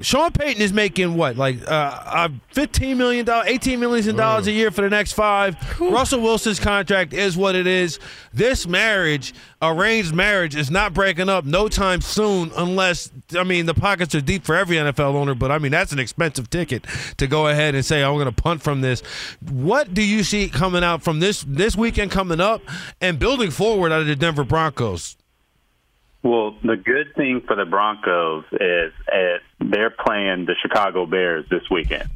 Sean 0.00 0.32
Payton 0.32 0.62
is 0.62 0.72
making 0.72 1.14
what, 1.14 1.36
like 1.36 1.60
uh, 1.68 2.02
uh, 2.04 2.28
$15 2.54 2.96
million, 2.96 3.26
$18 3.26 3.78
million 3.78 4.18
a 4.18 4.50
year 4.50 4.70
for 4.70 4.80
the 4.80 4.90
next 4.90 5.12
five. 5.12 5.56
Russell 5.80 6.20
Wilson's 6.20 6.58
contract 6.58 7.12
is 7.12 7.36
what 7.36 7.54
it 7.54 7.66
is. 7.66 7.98
This 8.32 8.66
marriage, 8.66 9.34
arranged 9.60 10.14
marriage, 10.14 10.56
is 10.56 10.70
not 10.70 10.94
breaking 10.94 11.28
up 11.28 11.44
no 11.44 11.68
time 11.68 12.00
soon 12.00 12.50
unless, 12.56 13.12
I 13.36 13.44
mean, 13.44 13.66
the 13.66 13.74
pockets 13.74 14.14
are 14.14 14.20
deep 14.20 14.44
for 14.44 14.54
every 14.54 14.76
NFL 14.76 15.14
owner, 15.14 15.34
but 15.34 15.50
I 15.50 15.58
mean, 15.58 15.72
that's 15.72 15.92
an 15.92 15.98
expensive 15.98 16.48
ticket 16.48 16.86
to 17.18 17.26
go 17.26 17.48
ahead 17.48 17.74
and 17.74 17.84
say, 17.84 18.02
I'm 18.02 18.14
going 18.14 18.26
to 18.26 18.32
punt 18.32 18.62
from 18.62 18.80
this. 18.80 19.02
What 19.50 19.92
do 19.92 20.02
you 20.02 20.24
see 20.24 20.48
coming 20.48 20.82
out 20.82 21.02
from 21.02 21.20
this, 21.20 21.44
this 21.46 21.76
weekend 21.76 22.10
coming 22.10 22.40
up 22.40 22.62
and 23.00 23.18
building 23.18 23.50
forward 23.50 23.92
out 23.92 24.00
of 24.00 24.06
the 24.06 24.16
Denver 24.16 24.44
Broncos? 24.44 25.16
Well, 26.22 26.56
the 26.62 26.76
good 26.76 27.14
thing 27.16 27.42
for 27.46 27.56
the 27.56 27.64
Broncos 27.64 28.44
is, 28.52 28.92
is 28.92 29.40
they're 29.58 29.90
playing 29.90 30.46
the 30.46 30.54
Chicago 30.60 31.06
Bears 31.06 31.46
this 31.50 31.62
weekend. 31.70 32.08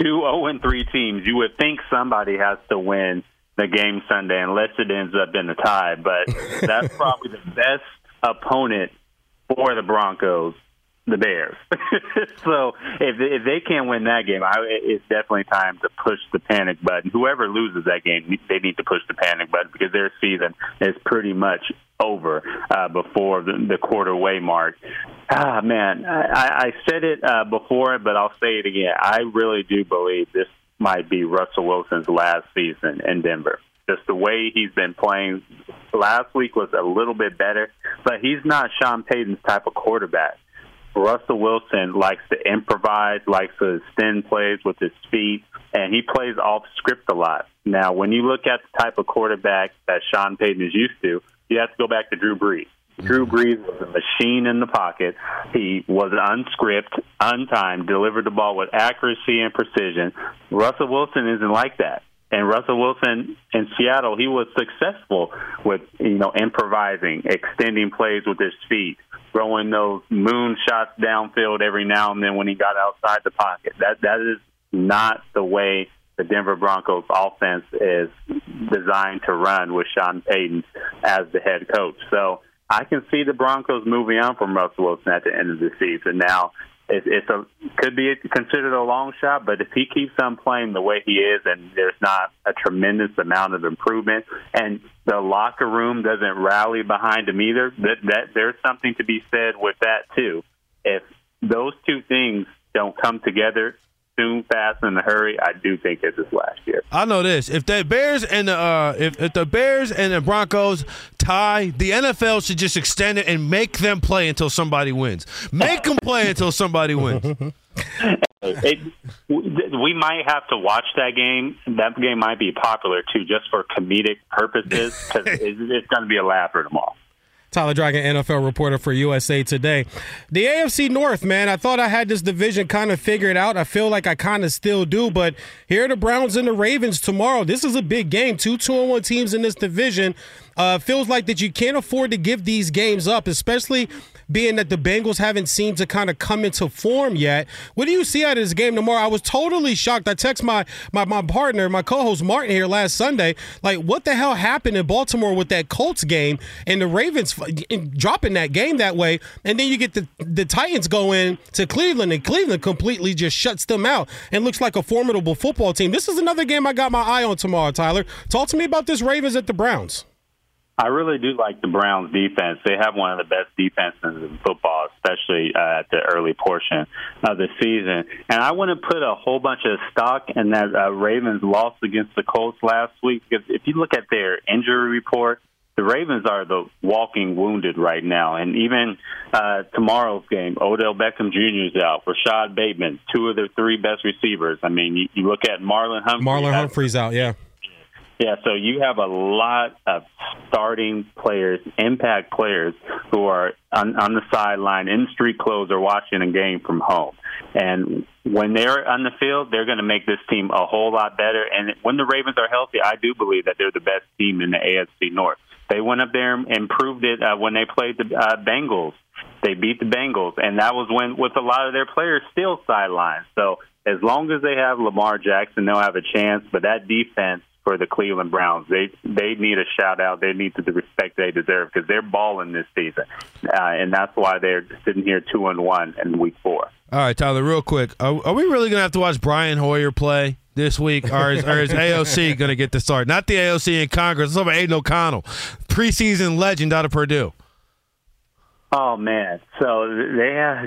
Two 0.00 0.20
zero 0.20 0.46
and 0.46 0.62
3 0.62 0.84
teams. 0.86 1.26
You 1.26 1.36
would 1.36 1.58
think 1.58 1.80
somebody 1.90 2.38
has 2.38 2.58
to 2.70 2.78
win 2.78 3.22
the 3.56 3.66
game 3.66 4.02
Sunday 4.08 4.40
unless 4.40 4.70
it 4.78 4.90
ends 4.90 5.14
up 5.14 5.34
in 5.34 5.50
a 5.50 5.54
tie, 5.54 5.96
but 5.96 6.34
that's 6.62 6.96
probably 6.96 7.32
the 7.32 7.50
best 7.50 7.84
opponent 8.22 8.92
for 9.48 9.74
the 9.74 9.82
Broncos, 9.82 10.54
the 11.06 11.18
Bears. 11.18 11.56
so 12.44 12.72
if 13.00 13.16
if 13.18 13.44
they 13.44 13.60
can't 13.60 13.88
win 13.88 14.04
that 14.04 14.22
game, 14.26 14.42
I, 14.42 14.54
it's 14.66 15.04
definitely 15.08 15.44
time 15.44 15.78
to 15.82 15.88
push 16.02 16.20
the 16.32 16.38
panic 16.38 16.78
button. 16.82 17.10
Whoever 17.10 17.48
loses 17.48 17.84
that 17.84 18.04
game, 18.04 18.38
they 18.48 18.58
need 18.58 18.76
to 18.78 18.84
push 18.84 19.02
the 19.08 19.14
panic 19.14 19.50
button 19.50 19.70
because 19.72 19.92
their 19.92 20.12
season 20.20 20.54
is 20.80 20.94
pretty 21.04 21.32
much 21.32 21.72
over 22.02 22.42
uh, 22.70 22.88
before 22.88 23.42
the, 23.42 23.52
the 23.68 23.78
quarter 23.78 24.14
way 24.14 24.38
mark. 24.40 24.76
Ah, 25.30 25.60
man, 25.62 26.04
I, 26.04 26.66
I 26.66 26.72
said 26.88 27.04
it 27.04 27.20
uh, 27.22 27.44
before, 27.44 27.98
but 27.98 28.16
I'll 28.16 28.32
say 28.40 28.58
it 28.58 28.66
again. 28.66 28.92
I 28.98 29.20
really 29.32 29.62
do 29.62 29.84
believe 29.84 30.32
this 30.32 30.48
might 30.78 31.08
be 31.08 31.24
Russell 31.24 31.66
Wilson's 31.66 32.08
last 32.08 32.46
season 32.54 33.00
in 33.06 33.22
Denver. 33.22 33.60
Just 33.88 34.06
the 34.06 34.14
way 34.14 34.50
he's 34.52 34.72
been 34.72 34.94
playing. 34.94 35.42
Last 35.92 36.34
week 36.34 36.56
was 36.56 36.70
a 36.72 36.82
little 36.82 37.14
bit 37.14 37.36
better, 37.36 37.70
but 38.04 38.20
he's 38.20 38.44
not 38.44 38.70
Sean 38.80 39.02
Payton's 39.02 39.38
type 39.46 39.66
of 39.66 39.74
quarterback. 39.74 40.38
Russell 40.94 41.38
Wilson 41.38 41.94
likes 41.94 42.22
to 42.30 42.36
improvise, 42.50 43.20
likes 43.26 43.52
to 43.60 43.76
extend 43.76 44.26
plays 44.28 44.58
with 44.64 44.78
his 44.78 44.92
feet, 45.10 45.44
and 45.72 45.94
he 45.94 46.02
plays 46.02 46.36
off 46.36 46.62
script 46.76 47.10
a 47.10 47.14
lot. 47.14 47.46
Now, 47.64 47.92
when 47.92 48.10
you 48.10 48.22
look 48.22 48.46
at 48.46 48.60
the 48.62 48.82
type 48.82 48.98
of 48.98 49.06
quarterback 49.06 49.72
that 49.86 50.00
Sean 50.12 50.36
Payton 50.36 50.62
is 50.62 50.74
used 50.74 51.00
to, 51.02 51.22
you 51.50 51.58
have 51.58 51.70
to 51.70 51.76
go 51.78 51.86
back 51.86 52.10
to 52.10 52.16
Drew 52.16 52.36
Brees. 52.36 52.68
Drew 52.98 53.26
mm-hmm. 53.26 53.34
Brees 53.34 53.58
was 53.58 53.80
a 53.82 53.86
machine 53.86 54.46
in 54.46 54.60
the 54.60 54.66
pocket. 54.66 55.16
He 55.52 55.84
was 55.88 56.12
unscripted, 56.12 57.02
untimed, 57.20 57.86
delivered 57.86 58.24
the 58.24 58.30
ball 58.30 58.56
with 58.56 58.70
accuracy 58.72 59.40
and 59.40 59.52
precision. 59.52 60.12
Russell 60.50 60.88
Wilson 60.88 61.28
isn't 61.28 61.52
like 61.52 61.78
that. 61.78 62.02
And 62.32 62.46
Russell 62.46 62.80
Wilson 62.80 63.36
in 63.52 63.68
Seattle, 63.76 64.16
he 64.16 64.28
was 64.28 64.46
successful 64.56 65.32
with 65.64 65.80
you 65.98 66.18
know 66.18 66.32
improvising, 66.40 67.22
extending 67.24 67.90
plays 67.90 68.22
with 68.24 68.38
his 68.38 68.52
feet, 68.68 68.98
throwing 69.32 69.70
those 69.70 70.02
moon 70.10 70.56
shots 70.68 70.92
downfield 71.00 71.60
every 71.60 71.84
now 71.84 72.12
and 72.12 72.22
then 72.22 72.36
when 72.36 72.46
he 72.46 72.54
got 72.54 72.76
outside 72.76 73.22
the 73.24 73.32
pocket. 73.32 73.72
That 73.80 74.00
that 74.02 74.20
is 74.20 74.40
not 74.70 75.22
the 75.34 75.42
way 75.42 75.88
the 76.20 76.24
Denver 76.24 76.54
Broncos 76.54 77.04
offense 77.08 77.64
is 77.72 78.10
designed 78.70 79.22
to 79.24 79.32
run 79.32 79.72
with 79.72 79.86
Sean 79.96 80.20
Payton 80.20 80.64
as 81.02 81.20
the 81.32 81.40
head 81.40 81.66
coach. 81.74 81.96
So 82.10 82.40
I 82.68 82.84
can 82.84 83.06
see 83.10 83.22
the 83.24 83.32
Broncos 83.32 83.84
moving 83.86 84.18
on 84.18 84.36
from 84.36 84.54
Russell 84.54 84.84
Wilson 84.84 85.12
at 85.12 85.24
the 85.24 85.34
end 85.34 85.50
of 85.50 85.60
the 85.60 85.70
season. 85.78 86.18
Now, 86.18 86.52
it, 86.90 87.04
it's 87.06 87.28
a 87.30 87.46
could 87.78 87.96
be 87.96 88.12
considered 88.30 88.76
a 88.76 88.82
long 88.82 89.14
shot, 89.18 89.46
but 89.46 89.62
if 89.62 89.68
he 89.74 89.86
keeps 89.86 90.12
on 90.20 90.36
playing 90.36 90.74
the 90.74 90.82
way 90.82 91.02
he 91.06 91.12
is, 91.12 91.40
and 91.46 91.70
there's 91.74 91.94
not 92.02 92.32
a 92.44 92.52
tremendous 92.52 93.16
amount 93.16 93.54
of 93.54 93.64
improvement, 93.64 94.26
and 94.52 94.80
the 95.06 95.20
locker 95.20 95.66
room 95.66 96.02
doesn't 96.02 96.38
rally 96.38 96.82
behind 96.82 97.30
him 97.30 97.40
either, 97.40 97.72
that, 97.78 97.96
that 98.02 98.24
there's 98.34 98.56
something 98.66 98.94
to 98.98 99.04
be 99.04 99.20
said 99.30 99.54
with 99.56 99.76
that 99.80 100.02
too. 100.14 100.42
If 100.84 101.02
those 101.40 101.72
two 101.86 102.02
things 102.06 102.46
don't 102.74 102.94
come 103.00 103.20
together 103.24 103.76
soon, 104.20 104.42
fast, 104.44 104.82
in 104.82 104.96
a 104.96 105.02
hurry, 105.02 105.38
I 105.40 105.52
do 105.52 105.76
think 105.76 106.00
this 106.00 106.14
is 106.18 106.30
last 106.32 106.60
year. 106.66 106.82
I 106.92 107.04
know 107.04 107.22
this: 107.22 107.48
if 107.48 107.64
the 107.66 107.84
Bears 107.84 108.24
and 108.24 108.48
the 108.48 108.56
uh, 108.56 108.94
if, 108.98 109.20
if 109.20 109.32
the 109.32 109.46
Bears 109.46 109.90
and 109.90 110.12
the 110.12 110.20
Broncos 110.20 110.84
tie, 111.18 111.72
the 111.76 111.90
NFL 111.90 112.44
should 112.46 112.58
just 112.58 112.76
extend 112.76 113.18
it 113.18 113.26
and 113.26 113.50
make 113.50 113.78
them 113.78 114.00
play 114.00 114.28
until 114.28 114.50
somebody 114.50 114.92
wins. 114.92 115.26
Make 115.52 115.84
them 115.84 115.96
play 116.02 116.28
until 116.28 116.52
somebody 116.52 116.94
wins. 116.94 117.24
It, 118.42 118.78
we 119.28 119.92
might 119.92 120.22
have 120.26 120.48
to 120.48 120.56
watch 120.56 120.86
that 120.96 121.10
game. 121.14 121.58
That 121.76 122.00
game 122.00 122.18
might 122.20 122.38
be 122.38 122.52
popular 122.52 123.02
too, 123.12 123.26
just 123.26 123.50
for 123.50 123.64
comedic 123.64 124.16
purposes, 124.30 124.98
because 125.06 125.26
it's 125.40 125.86
going 125.88 126.02
to 126.02 126.08
be 126.08 126.16
a 126.16 126.24
laugher 126.24 126.62
tomorrow. 126.62 126.94
Tyler 127.50 127.74
Dragon, 127.74 128.16
NFL 128.16 128.44
reporter 128.44 128.78
for 128.78 128.92
USA 128.92 129.42
Today. 129.42 129.84
The 130.30 130.44
AFC 130.46 130.88
North, 130.88 131.24
man, 131.24 131.48
I 131.48 131.56
thought 131.56 131.80
I 131.80 131.88
had 131.88 132.08
this 132.08 132.22
division 132.22 132.68
kind 132.68 132.92
of 132.92 133.00
figured 133.00 133.36
out. 133.36 133.56
I 133.56 133.64
feel 133.64 133.88
like 133.88 134.06
I 134.06 134.14
kind 134.14 134.44
of 134.44 134.52
still 134.52 134.84
do, 134.84 135.10
but 135.10 135.34
here 135.66 135.84
are 135.84 135.88
the 135.88 135.96
Browns 135.96 136.36
and 136.36 136.46
the 136.46 136.52
Ravens 136.52 137.00
tomorrow. 137.00 137.42
This 137.42 137.64
is 137.64 137.74
a 137.74 137.82
big 137.82 138.08
game. 138.08 138.36
Two 138.36 138.56
two 138.56 138.74
and 138.74 138.90
one 138.90 139.02
teams 139.02 139.34
in 139.34 139.42
this 139.42 139.54
division. 139.54 140.14
Uh, 140.56 140.78
feels 140.78 141.08
like 141.08 141.26
that 141.26 141.40
you 141.40 141.50
can't 141.50 141.76
afford 141.76 142.10
to 142.10 142.18
give 142.18 142.44
these 142.44 142.70
games 142.70 143.08
up, 143.08 143.26
especially 143.26 143.88
being 144.30 144.56
that 144.56 144.70
the 144.70 144.76
Bengals 144.76 145.18
haven't 145.18 145.46
seemed 145.46 145.76
to 145.78 145.86
kind 145.86 146.10
of 146.10 146.18
come 146.18 146.44
into 146.44 146.68
form 146.68 147.16
yet. 147.16 147.46
What 147.74 147.86
do 147.86 147.92
you 147.92 148.04
see 148.04 148.24
out 148.24 148.38
of 148.38 148.44
this 148.44 148.54
game 148.54 148.74
tomorrow? 148.74 149.00
I 149.00 149.06
was 149.06 149.22
totally 149.22 149.74
shocked. 149.74 150.08
I 150.08 150.14
text 150.14 150.42
my 150.42 150.64
my, 150.92 151.04
my 151.04 151.22
partner, 151.22 151.68
my 151.68 151.82
co-host 151.82 152.22
Martin 152.22 152.50
here 152.50 152.66
last 152.66 152.94
Sunday, 152.96 153.34
like 153.62 153.78
what 153.78 154.04
the 154.04 154.14
hell 154.14 154.34
happened 154.34 154.76
in 154.76 154.86
Baltimore 154.86 155.34
with 155.34 155.48
that 155.48 155.68
Colts 155.68 156.04
game 156.04 156.38
and 156.66 156.80
the 156.80 156.86
Ravens 156.86 157.34
dropping 157.96 158.34
that 158.34 158.52
game 158.52 158.76
that 158.78 158.96
way, 158.96 159.20
and 159.44 159.58
then 159.58 159.68
you 159.68 159.76
get 159.76 159.94
the 159.94 160.06
the 160.18 160.44
Titans 160.44 160.88
go 160.88 161.12
in 161.12 161.38
to 161.52 161.66
Cleveland 161.66 162.12
and 162.12 162.24
Cleveland 162.24 162.62
completely 162.62 163.14
just 163.14 163.36
shuts 163.36 163.64
them 163.64 163.86
out 163.86 164.08
and 164.32 164.44
looks 164.44 164.60
like 164.60 164.76
a 164.76 164.82
formidable 164.82 165.34
football 165.34 165.72
team. 165.72 165.90
This 165.90 166.08
is 166.08 166.18
another 166.18 166.44
game 166.44 166.66
I 166.66 166.72
got 166.72 166.92
my 166.92 167.02
eye 167.02 167.24
on 167.24 167.36
tomorrow, 167.36 167.72
Tyler. 167.72 168.04
Talk 168.28 168.48
to 168.48 168.56
me 168.56 168.64
about 168.64 168.86
this 168.86 169.02
Ravens 169.02 169.36
at 169.36 169.46
the 169.46 169.52
Browns. 169.52 170.04
I 170.80 170.86
really 170.86 171.18
do 171.18 171.36
like 171.36 171.60
the 171.60 171.68
Browns 171.68 172.10
defense. 172.10 172.58
They 172.64 172.72
have 172.80 172.94
one 172.94 173.12
of 173.12 173.18
the 173.18 173.28
best 173.28 173.54
defenses 173.54 174.22
in 174.22 174.38
football, 174.42 174.88
especially 174.96 175.52
uh, 175.54 175.80
at 175.80 175.90
the 175.90 175.98
early 175.98 176.32
portion 176.32 176.86
of 177.22 177.36
the 177.36 177.48
season. 177.60 178.04
And 178.30 178.40
I 178.40 178.52
want 178.52 178.70
to 178.70 178.88
put 178.88 179.02
a 179.02 179.14
whole 179.14 179.40
bunch 179.40 179.60
of 179.66 179.78
stock 179.92 180.28
in 180.34 180.50
that 180.50 180.74
uh, 180.74 180.90
Ravens 180.90 181.42
loss 181.42 181.74
against 181.84 182.16
the 182.16 182.22
Colts 182.22 182.56
last 182.62 182.94
week. 183.02 183.22
Because 183.28 183.44
if 183.50 183.62
you 183.66 183.74
look 183.74 183.92
at 183.92 184.04
their 184.10 184.38
injury 184.48 184.88
report, 184.88 185.42
the 185.76 185.82
Ravens 185.82 186.24
are 186.24 186.46
the 186.46 186.64
walking 186.82 187.36
wounded 187.36 187.76
right 187.76 188.02
now. 188.02 188.36
And 188.36 188.56
even 188.56 188.96
uh, 189.34 189.64
tomorrow's 189.74 190.24
game, 190.30 190.56
Odell 190.58 190.94
Beckham 190.94 191.30
Jr. 191.30 191.76
is 191.76 191.82
out. 191.82 192.04
Rashod 192.06 192.56
Bateman, 192.56 193.00
two 193.14 193.28
of 193.28 193.36
their 193.36 193.48
three 193.54 193.76
best 193.76 194.02
receivers. 194.02 194.58
I 194.62 194.70
mean, 194.70 194.96
you, 194.96 195.08
you 195.12 195.28
look 195.28 195.40
at 195.44 195.60
Marlon 195.60 196.02
Humphrey. 196.02 196.26
Marlon 196.26 196.54
Humphrey's 196.54 196.96
out, 196.96 197.12
yeah. 197.12 197.34
Yeah, 198.20 198.34
so 198.44 198.52
you 198.52 198.82
have 198.82 198.98
a 198.98 199.06
lot 199.06 199.76
of 199.86 200.02
starting 200.48 201.06
players, 201.16 201.60
impact 201.78 202.30
players 202.30 202.74
who 203.10 203.24
are 203.24 203.52
on, 203.72 203.98
on 203.98 204.12
the 204.12 204.20
sideline 204.30 204.88
in 204.88 205.08
street 205.14 205.38
clothes 205.38 205.70
or 205.70 205.80
watching 205.80 206.20
a 206.20 206.30
game 206.30 206.60
from 206.60 206.82
home. 206.84 207.16
And 207.54 208.04
when 208.22 208.52
they're 208.52 208.86
on 208.86 209.04
the 209.04 209.10
field, 209.18 209.48
they're 209.50 209.64
going 209.64 209.78
to 209.78 209.88
make 209.88 210.04
this 210.04 210.18
team 210.28 210.50
a 210.50 210.66
whole 210.66 210.92
lot 210.92 211.16
better. 211.16 211.46
And 211.50 211.72
when 211.80 211.96
the 211.96 212.04
Ravens 212.04 212.36
are 212.36 212.48
healthy, 212.50 212.76
I 212.84 212.96
do 213.00 213.14
believe 213.16 213.46
that 213.46 213.54
they're 213.56 213.72
the 213.72 213.80
best 213.80 214.04
team 214.18 214.42
in 214.42 214.50
the 214.50 214.58
AFC 214.58 215.14
North. 215.14 215.38
They 215.70 215.80
went 215.80 216.02
up 216.02 216.10
there 216.12 216.34
and 216.34 216.68
proved 216.68 217.04
it 217.04 217.22
uh, 217.22 217.38
when 217.38 217.54
they 217.54 217.64
played 217.64 217.96
the 217.96 218.14
uh, 218.14 218.36
Bengals. 218.36 218.92
They 219.42 219.54
beat 219.54 219.80
the 219.80 219.86
Bengals, 219.86 220.34
and 220.36 220.58
that 220.58 220.74
was 220.74 220.88
when 220.90 221.16
with 221.16 221.36
a 221.36 221.40
lot 221.40 221.68
of 221.68 221.72
their 221.72 221.86
players 221.86 222.20
still 222.32 222.60
sidelined. 222.68 223.24
So 223.34 223.56
as 223.86 224.02
long 224.02 224.30
as 224.30 224.42
they 224.42 224.56
have 224.56 224.78
Lamar 224.78 225.16
Jackson, 225.16 225.64
they'll 225.64 225.80
have 225.80 225.96
a 225.96 226.02
chance. 226.02 226.44
But 226.52 226.62
that 226.62 226.86
defense 226.86 227.42
for 227.64 227.76
the 227.76 227.86
Cleveland 227.86 228.30
Browns. 228.30 228.66
They 228.68 228.90
they 229.04 229.34
need 229.34 229.58
a 229.58 229.64
shout 229.78 230.00
out. 230.00 230.20
They 230.20 230.32
need 230.32 230.54
the 230.54 230.72
respect 230.72 231.16
they 231.16 231.30
deserve 231.30 231.70
because 231.72 231.86
they're 231.88 232.02
balling 232.02 232.52
this 232.52 232.66
season, 232.74 233.04
uh, 233.44 233.50
and 233.52 233.92
that's 233.92 234.16
why 234.16 234.38
they're 234.38 234.66
sitting 234.84 235.04
here 235.04 235.22
two 235.32 235.48
and 235.48 235.60
one 235.62 235.94
in 236.02 236.18
week 236.18 236.34
four. 236.42 236.70
All 236.92 236.98
right, 236.98 237.16
Tyler, 237.16 237.42
real 237.42 237.62
quick, 237.62 237.94
are, 238.00 238.20
are 238.26 238.34
we 238.34 238.42
really 238.44 238.68
going 238.68 238.78
to 238.78 238.82
have 238.82 238.92
to 238.92 239.00
watch 239.00 239.20
Brian 239.20 239.58
Hoyer 239.58 239.92
play? 239.92 240.36
This 240.56 240.80
week, 240.80 241.10
or 241.10 241.30
is, 241.30 241.44
or 241.44 241.60
is 241.60 241.70
AOC 241.70 242.36
going 242.36 242.48
to 242.48 242.56
get 242.56 242.72
the 242.72 242.80
start? 242.80 243.06
Not 243.06 243.28
the 243.28 243.34
AOC 243.36 243.84
in 243.84 243.88
Congress. 243.88 244.30
It's 244.30 244.36
over 244.36 244.50
Aidan 244.50 244.74
O'Connell, 244.74 245.22
preseason 245.68 246.36
legend 246.38 246.72
out 246.72 246.84
of 246.84 246.90
Purdue. 246.90 247.32
Oh 248.72 248.96
man! 248.96 249.40
So 249.60 249.88
they 249.88 250.34
have 250.34 250.58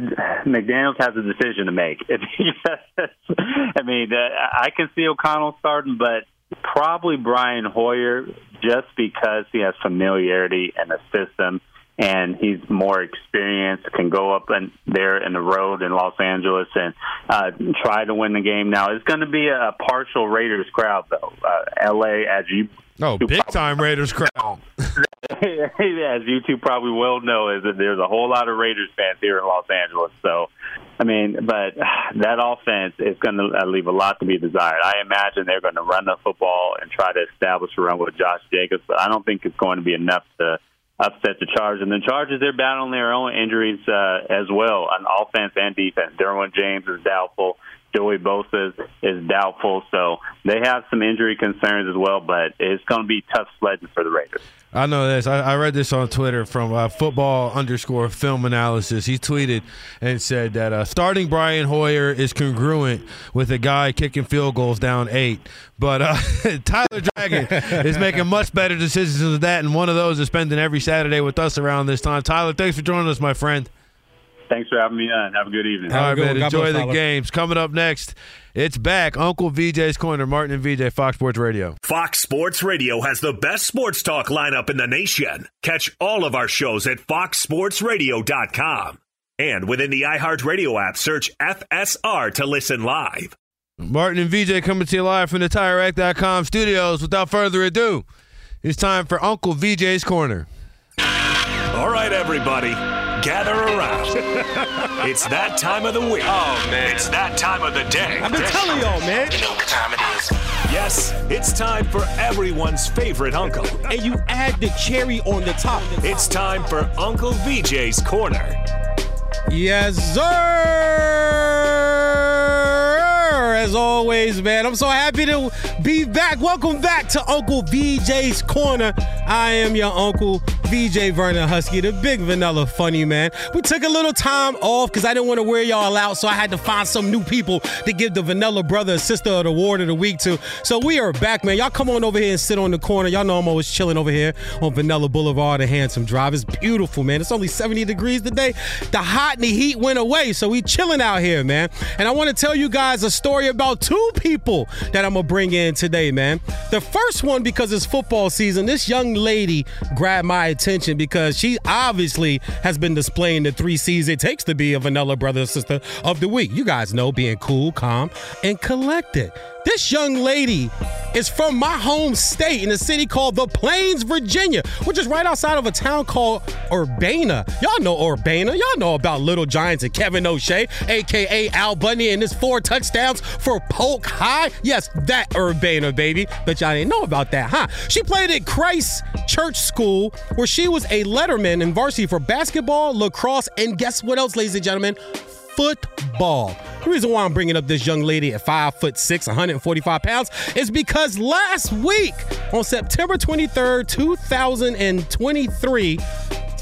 McDaniels 0.46 0.96
has 1.00 1.16
a 1.16 1.22
decision 1.22 1.68
to 1.68 1.72
make. 1.72 2.00
I 2.10 3.82
mean, 3.84 4.10
I 4.14 4.70
can 4.76 4.90
see 4.96 5.08
O'Connell 5.08 5.56
starting, 5.60 5.98
but 5.98 6.24
probably 6.62 7.18
Brian 7.18 7.66
Hoyer 7.66 8.26
just 8.62 8.88
because 8.96 9.46
he 9.52 9.60
has 9.60 9.74
familiarity 9.82 10.74
in 10.82 10.90
the 10.90 11.00
system 11.12 11.62
and 11.98 12.36
he's 12.36 12.60
more 12.70 13.04
experienced, 13.04 13.86
can 13.94 14.10
go 14.10 14.36
up 14.36 14.46
and 14.50 14.72
there 14.88 15.24
in 15.24 15.34
the 15.34 15.40
road 15.40 15.84
in 15.84 15.92
Los 15.92 16.16
Angeles 16.20 16.68
and 16.74 16.94
uh, 17.30 17.52
try 17.84 18.04
to 18.04 18.16
win 18.16 18.34
the 18.34 18.42
game. 18.42 18.72
Now 18.72 18.88
it's 18.96 19.04
going 19.04 19.20
to 19.20 19.30
be 19.30 19.48
a 19.48 19.74
partial 19.74 20.28
Raiders 20.28 20.66
crowd 20.74 21.06
though. 21.12 21.34
Uh, 21.44 21.66
L.A. 21.80 22.26
as 22.26 22.46
you 22.50 22.68
oh 23.02 23.18
big 23.18 23.46
time 23.48 23.80
Raiders 23.80 24.14
crowd. 24.14 24.62
as 25.44 26.22
you 26.26 26.42
two 26.46 26.58
probably 26.58 26.92
well 26.92 27.22
know, 27.22 27.50
is 27.50 27.64
that 27.64 27.78
there's 27.78 28.00
a 28.00 28.08
whole 28.08 28.30
lot 28.30 28.50
of 28.50 28.58
Raiders 28.58 28.90
fans 28.96 29.18
here 29.22 29.40
in 29.40 29.46
Los 29.46 29.66
Angeles. 29.70 30.12
So, 30.22 30.48
I 31.00 31.04
mean, 31.04 31.38
but 31.46 31.76
that 32.22 32.40
offense 32.40 32.96
is 33.00 33.18
going 33.20 33.38
to 33.38 33.58
uh, 33.58 33.66
leave 33.66 33.88
a 33.88 33.92
lot 33.92 34.20
to 34.20 34.26
be 34.26 34.38
desired. 34.38 34.80
I 34.84 35.02
imagine 35.02 35.46
they're 35.46 35.62
going 35.62 35.76
to 35.76 35.84
run 35.84 36.06
the 36.06 36.18
football 36.24 36.76
and 36.82 36.92
try 36.92 37.14
to 37.14 37.26
establish 37.34 37.72
a 37.78 37.82
run 37.82 38.00
with 38.00 38.18
Josh 38.18 38.42
Jacobs, 38.52 38.84
but 38.88 39.00
I 39.00 39.08
don't 39.08 39.26
think 39.26 39.42
it's 39.46 39.58
going 39.58 39.78
to 39.78 39.84
be 39.84 39.94
enough 39.94 40.24
to 40.40 40.58
upset 41.00 41.40
the 41.40 41.48
Chargers. 41.56 41.82
And 41.82 41.92
the 41.92 42.02
Chargers, 42.06 42.40
they're 42.40 42.56
battling 42.56 42.92
their 42.92 43.14
own 43.14 43.34
injuries 43.36 43.80
uh, 43.88 44.28
as 44.30 44.48
well 44.52 44.88
on 44.92 45.06
offense 45.06 45.54
and 45.56 45.76
defense. 45.76 46.14
Derwin 46.18 46.54
James 46.54 46.86
is 46.88 47.04
doubtful. 47.04 47.58
Joey 47.96 48.18
Bosa 48.18 48.70
is, 48.70 48.86
is 49.02 49.28
doubtful. 49.28 49.84
So 49.92 50.18
they 50.46 50.60
have 50.64 50.84
some 50.90 51.02
injury 51.02 51.36
concerns 51.36 51.90
as 51.90 51.96
well, 51.96 52.20
but 52.20 52.54
it's 52.60 52.84
going 52.86 53.02
to 53.02 53.08
be 53.08 53.24
tough 53.34 53.48
sledding 53.60 53.90
for 53.94 54.04
the 54.04 54.10
Raiders. 54.10 54.42
I 54.76 54.88
know 54.88 55.08
this. 55.08 55.28
I, 55.28 55.40
I 55.40 55.56
read 55.56 55.76
this 55.76 55.94
on 55.94 56.08
Twitter 56.08 56.48
from 56.48 56.74
uh, 56.74 56.90
football 56.90 57.52
underscore 57.52 58.10
film 58.10 58.44
analysis. 58.44 59.06
He 59.06 59.20
tweeted 59.20 59.62
and 60.02 60.20
said 60.20 60.54
that 60.54 60.74
uh, 60.74 60.84
starting 60.84 61.28
Brian 61.28 61.68
Hoyer 61.68 62.12
is 62.12 62.34
congruent 62.34 63.06
with 63.36 63.52
a 63.52 63.60
guy 63.60 63.92
kicking 63.92 64.24
field 64.24 64.56
goals 64.56 64.80
down 64.80 65.10
eight. 65.12 65.48
But 65.78 66.02
uh, 66.02 66.18
Tyler 66.66 67.02
Dragon 67.16 67.48
is 67.86 68.00
making 68.00 68.26
much 68.26 68.52
better 68.52 68.76
decisions 68.76 69.20
than 69.20 69.42
that, 69.42 69.64
and 69.64 69.76
one 69.76 69.90
of 69.90 69.96
those 69.96 70.20
is 70.20 70.26
spending 70.28 70.58
every 70.58 70.80
Saturday 70.80 71.22
with 71.22 71.38
us 71.38 71.60
around 71.60 71.86
this 71.86 72.02
time. 72.02 72.24
Tyler, 72.24 72.54
thanks 72.54 72.76
for 72.76 72.84
joining 72.84 73.10
us, 73.10 73.20
my 73.20 73.36
friend. 73.36 73.70
Thanks 74.50 74.70
for 74.70 74.80
having 74.80 74.98
me 74.98 75.10
on. 75.12 75.34
Have 75.34 75.48
a 75.48 75.50
good 75.50 75.66
evening. 75.66 75.92
All 75.92 76.14
right, 76.14 76.18
man. 76.18 76.38
God 76.38 76.46
Enjoy 76.46 76.60
bless, 76.60 76.74
the 76.74 76.80
Tyler. 76.80 76.94
games. 76.94 77.32
Coming 77.32 77.58
up 77.58 77.72
next, 77.72 78.14
it's 78.54 78.78
back. 78.78 79.18
Uncle 79.18 79.52
VJ's 79.52 79.98
Corner, 79.98 80.26
Martin 80.28 80.54
and 80.54 80.64
VJ, 80.64 80.94
Fox 80.94 81.18
Sports 81.18 81.38
Radio. 81.38 81.76
Fox 81.84 82.20
Sports 82.20 82.64
Radio 82.64 83.02
has 83.02 83.20
the 83.20 83.34
best 83.34 83.66
sports 83.66 84.02
talk 84.04 84.28
lineup 84.28 84.70
in 84.70 84.78
the 84.78 84.88
nation. 84.88 85.48
Catch 85.62 85.96
all 86.00 86.24
of 86.26 86.36
our 86.36 86.48
shows 86.48 86.88
at 86.88 87.00
foxsportsradio.com. 87.00 89.00
And 89.40 89.68
within 89.68 89.90
the 89.90 90.04
iHeartRadio 90.04 90.90
app, 90.90 90.96
search 90.96 91.32
FSR 91.42 92.32
to 92.36 92.46
listen 92.46 92.84
live. 92.84 93.36
Martin 93.80 94.22
and 94.22 94.30
VJ 94.30 94.64
coming 94.64 94.86
to 94.86 94.96
you 94.96 95.04
live 95.04 95.32
from 95.32 95.40
the 95.40 95.50
TireRack.com 95.50 96.46
studios. 96.46 97.02
Without 97.02 97.30
further 97.30 97.64
ado, 97.64 98.06
it's 98.62 98.78
time 98.78 99.08
for 99.08 99.22
Uncle 99.24 99.56
VJ's 99.56 100.04
Corner. 100.04 100.46
All 101.00 101.90
right, 101.90 102.14
everybody, 102.14 102.72
gather 103.24 103.54
around. 103.54 104.08
it's 105.10 105.26
that 105.28 105.58
time 105.58 105.86
of 105.86 105.94
the 105.94 106.02
week. 106.02 106.24
Oh, 106.26 106.68
man. 106.70 106.94
It's 106.94 107.08
that 107.10 107.38
time 107.38 107.64
of 107.64 107.74
the 107.74 107.84
day. 107.86 108.20
I've 108.20 108.32
been 108.32 108.42
telling 108.44 108.82
y'all, 108.82 109.00
man. 109.02 109.32
You 109.32 109.40
know 109.40 109.52
what 109.52 109.68
time 109.68 109.94
it 109.94 110.00
is. 110.18 110.30
Yes, 110.72 111.14
it's 111.30 111.54
time 111.54 111.86
for 111.86 112.04
everyone's 112.18 112.88
favorite 112.88 113.34
uncle. 113.34 113.66
And 113.86 114.04
you 114.04 114.16
add 114.28 114.60
the 114.60 114.70
cherry 114.78 115.22
on 115.22 115.44
the 115.44 115.54
top. 115.54 115.82
It's 116.04 116.28
time 116.28 116.66
for 116.66 116.92
Uncle 116.98 117.32
VJ's 117.32 118.02
Corner. 118.02 118.62
Yes, 119.50 119.96
sir. 120.14 120.24
As 123.64 123.76
always, 123.76 124.42
man, 124.42 124.66
I'm 124.66 124.76
so 124.76 124.90
happy 124.90 125.26
to 125.26 125.50
be 125.82 126.04
back. 126.04 126.42
Welcome 126.42 126.82
back 126.82 127.08
to 127.08 127.26
Uncle 127.32 127.64
VJ's 127.64 128.42
Corner. 128.42 128.94
I 129.26 129.52
am 129.52 129.74
your 129.74 129.94
uncle, 129.94 130.40
VJ 130.66 131.14
Vernon 131.14 131.48
Huskey, 131.48 131.82
the 131.82 131.94
big 131.94 132.20
vanilla 132.20 132.66
funny 132.66 133.06
man. 133.06 133.32
We 133.54 133.62
took 133.62 133.84
a 133.84 133.88
little 133.88 134.12
time 134.12 134.58
off 134.58 134.90
because 134.90 135.06
I 135.06 135.14
didn't 135.14 135.30
want 135.30 135.38
to 135.38 135.44
wear 135.44 135.62
y'all 135.62 135.96
out, 135.96 136.18
so 136.18 136.28
I 136.28 136.34
had 136.34 136.52
to 136.52 136.58
find 136.58 136.86
some 136.86 137.10
new 137.10 137.24
people 137.24 137.62
to 137.62 137.94
give 137.94 138.16
the 138.16 138.22
vanilla 138.22 138.64
brother, 138.64 138.98
sister 138.98 139.30
of 139.30 139.46
the 139.46 139.50
award 139.50 139.80
of 139.80 139.88
the 139.88 139.96
week 139.96 140.18
to. 140.20 140.38
So 140.66 140.80
we 140.80 141.00
are 141.00 141.14
back, 141.14 141.46
man. 141.46 141.56
Y'all 141.56 141.70
come 141.70 141.90
on 141.90 142.04
over 142.04 142.20
here 142.20 142.32
and 142.32 142.40
sit 142.40 142.60
on 142.60 142.72
the 142.72 142.80
corner. 142.80 143.08
Y'all 143.08 143.24
know 143.24 143.40
I'm 143.40 143.48
always 143.48 143.72
chilling 143.72 143.96
over 143.96 144.12
here 144.12 144.34
on 144.62 144.74
Vanilla 144.74 145.08
Boulevard 145.08 145.62
and 145.62 145.70
Handsome 145.70 146.04
Drive. 146.04 146.34
It's 146.34 146.44
beautiful, 146.44 147.06
man. 147.06 147.22
It's 147.22 147.32
only 147.32 147.48
70 147.48 147.86
degrees 147.86 148.24
today. 148.24 148.56
The 148.92 148.98
hot 148.98 149.36
and 149.36 149.44
the 149.44 149.52
heat 149.52 149.78
went 149.78 150.00
away, 150.00 150.34
so 150.34 150.50
we 150.50 150.62
chilling 150.62 151.00
out 151.00 151.22
here, 151.22 151.46
man. 151.46 151.70
And 151.98 152.10
I 152.10 152.12
want 152.12 152.30
to 152.30 152.36
tell 152.36 152.54
you 152.54 152.68
guys 152.68 153.04
a 153.04 153.12
story 153.12 153.53
about 153.54 153.80
two 153.80 154.12
people 154.16 154.68
that 154.92 155.06
I'm 155.06 155.14
gonna 155.14 155.24
bring 155.24 155.54
in 155.54 155.76
today, 155.76 156.12
man. 156.12 156.42
The 156.72 156.82
first 156.82 157.24
one, 157.24 157.44
because 157.44 157.72
it's 157.72 157.86
football 157.86 158.30
season, 158.30 158.66
this 158.66 158.90
young 158.90 159.14
lady 159.14 159.66
grabbed 159.96 160.28
my 160.28 160.48
attention 160.48 160.98
because 160.98 161.38
she 161.38 161.58
obviously 161.66 162.42
has 162.64 162.78
been 162.78 162.94
displaying 162.94 163.44
the 163.44 163.52
three 163.52 163.78
C's 163.78 164.08
it 164.08 164.20
takes 164.20 164.44
to 164.46 164.56
be 164.56 164.74
a 164.74 164.80
vanilla 164.80 165.16
brother 165.16 165.42
or 165.42 165.46
sister 165.46 165.80
of 166.04 166.20
the 166.20 166.28
week. 166.28 166.52
You 166.52 166.66
guys 166.66 166.94
know 166.94 167.12
being 167.12 167.38
cool, 167.38 167.72
calm, 167.72 168.10
and 168.44 168.60
collected. 168.60 169.32
This 169.66 169.92
young 169.92 170.16
lady 170.16 170.70
is 171.16 171.30
from 171.30 171.58
my 171.58 171.78
home 171.78 172.16
state 172.16 172.64
in 172.64 172.72
a 172.72 172.78
city 172.78 173.06
called 173.06 173.36
The 173.36 173.48
Plains, 173.48 174.04
Virginia, 174.04 174.62
which 174.84 174.98
is 174.98 175.08
right 175.08 175.26
outside 175.26 175.58
of 175.58 175.66
a 175.66 175.72
town 175.72 176.06
called 176.06 176.42
Urbana. 176.72 177.46
Y'all 177.62 177.80
know 177.80 178.10
Urbana. 178.10 178.56
Y'all 178.56 178.78
know 178.78 178.96
about 178.96 179.22
Little 179.22 179.46
Giants 179.46 179.84
and 179.84 179.94
Kevin 179.94 180.28
O'Shea, 180.28 180.68
aka 180.90 181.50
Al 181.50 181.76
Bundy, 181.76 182.10
and 182.10 182.22
his 182.22 182.34
four 182.34 182.60
touchdowns 182.60 183.22
for 183.22 183.62
Polk 183.70 184.06
High. 184.06 184.52
Yes, 184.64 184.90
that 185.06 185.34
Urbana, 185.36 185.94
baby. 185.94 186.28
But 186.46 186.60
y'all 186.60 186.74
didn't 186.74 186.90
know 186.90 187.04
about 187.04 187.32
that, 187.32 187.50
huh? 187.50 187.68
She 187.88 188.04
played 188.04 188.32
at 188.32 188.46
Christ 188.46 189.04
Church 189.28 189.58
School, 189.58 190.14
where 190.36 190.48
she 190.48 190.68
was 190.68 190.84
a 190.86 191.04
letterman 191.06 191.62
in 191.62 191.74
varsity 191.74 192.06
for 192.06 192.20
basketball, 192.20 192.98
lacrosse, 192.98 193.48
and 193.58 193.78
guess 193.78 194.04
what 194.04 194.18
else, 194.18 194.36
ladies 194.36 194.56
and 194.56 194.64
gentlemen? 194.64 194.98
Football. 195.56 196.56
The 196.84 196.90
reason 196.90 197.12
why 197.12 197.24
I'm 197.24 197.34
bringing 197.34 197.56
up 197.56 197.68
this 197.68 197.88
young 197.88 198.04
lady 198.04 198.34
at 198.34 198.46
five 198.46 198.76
foot 198.76 198.98
six, 198.98 199.28
145 199.28 200.02
pounds, 200.02 200.30
is 200.56 200.70
because 200.70 201.18
last 201.18 201.72
week 201.72 202.14
on 202.52 202.64
September 202.64 203.18
23rd, 203.18 203.88
2023, 203.88 206.00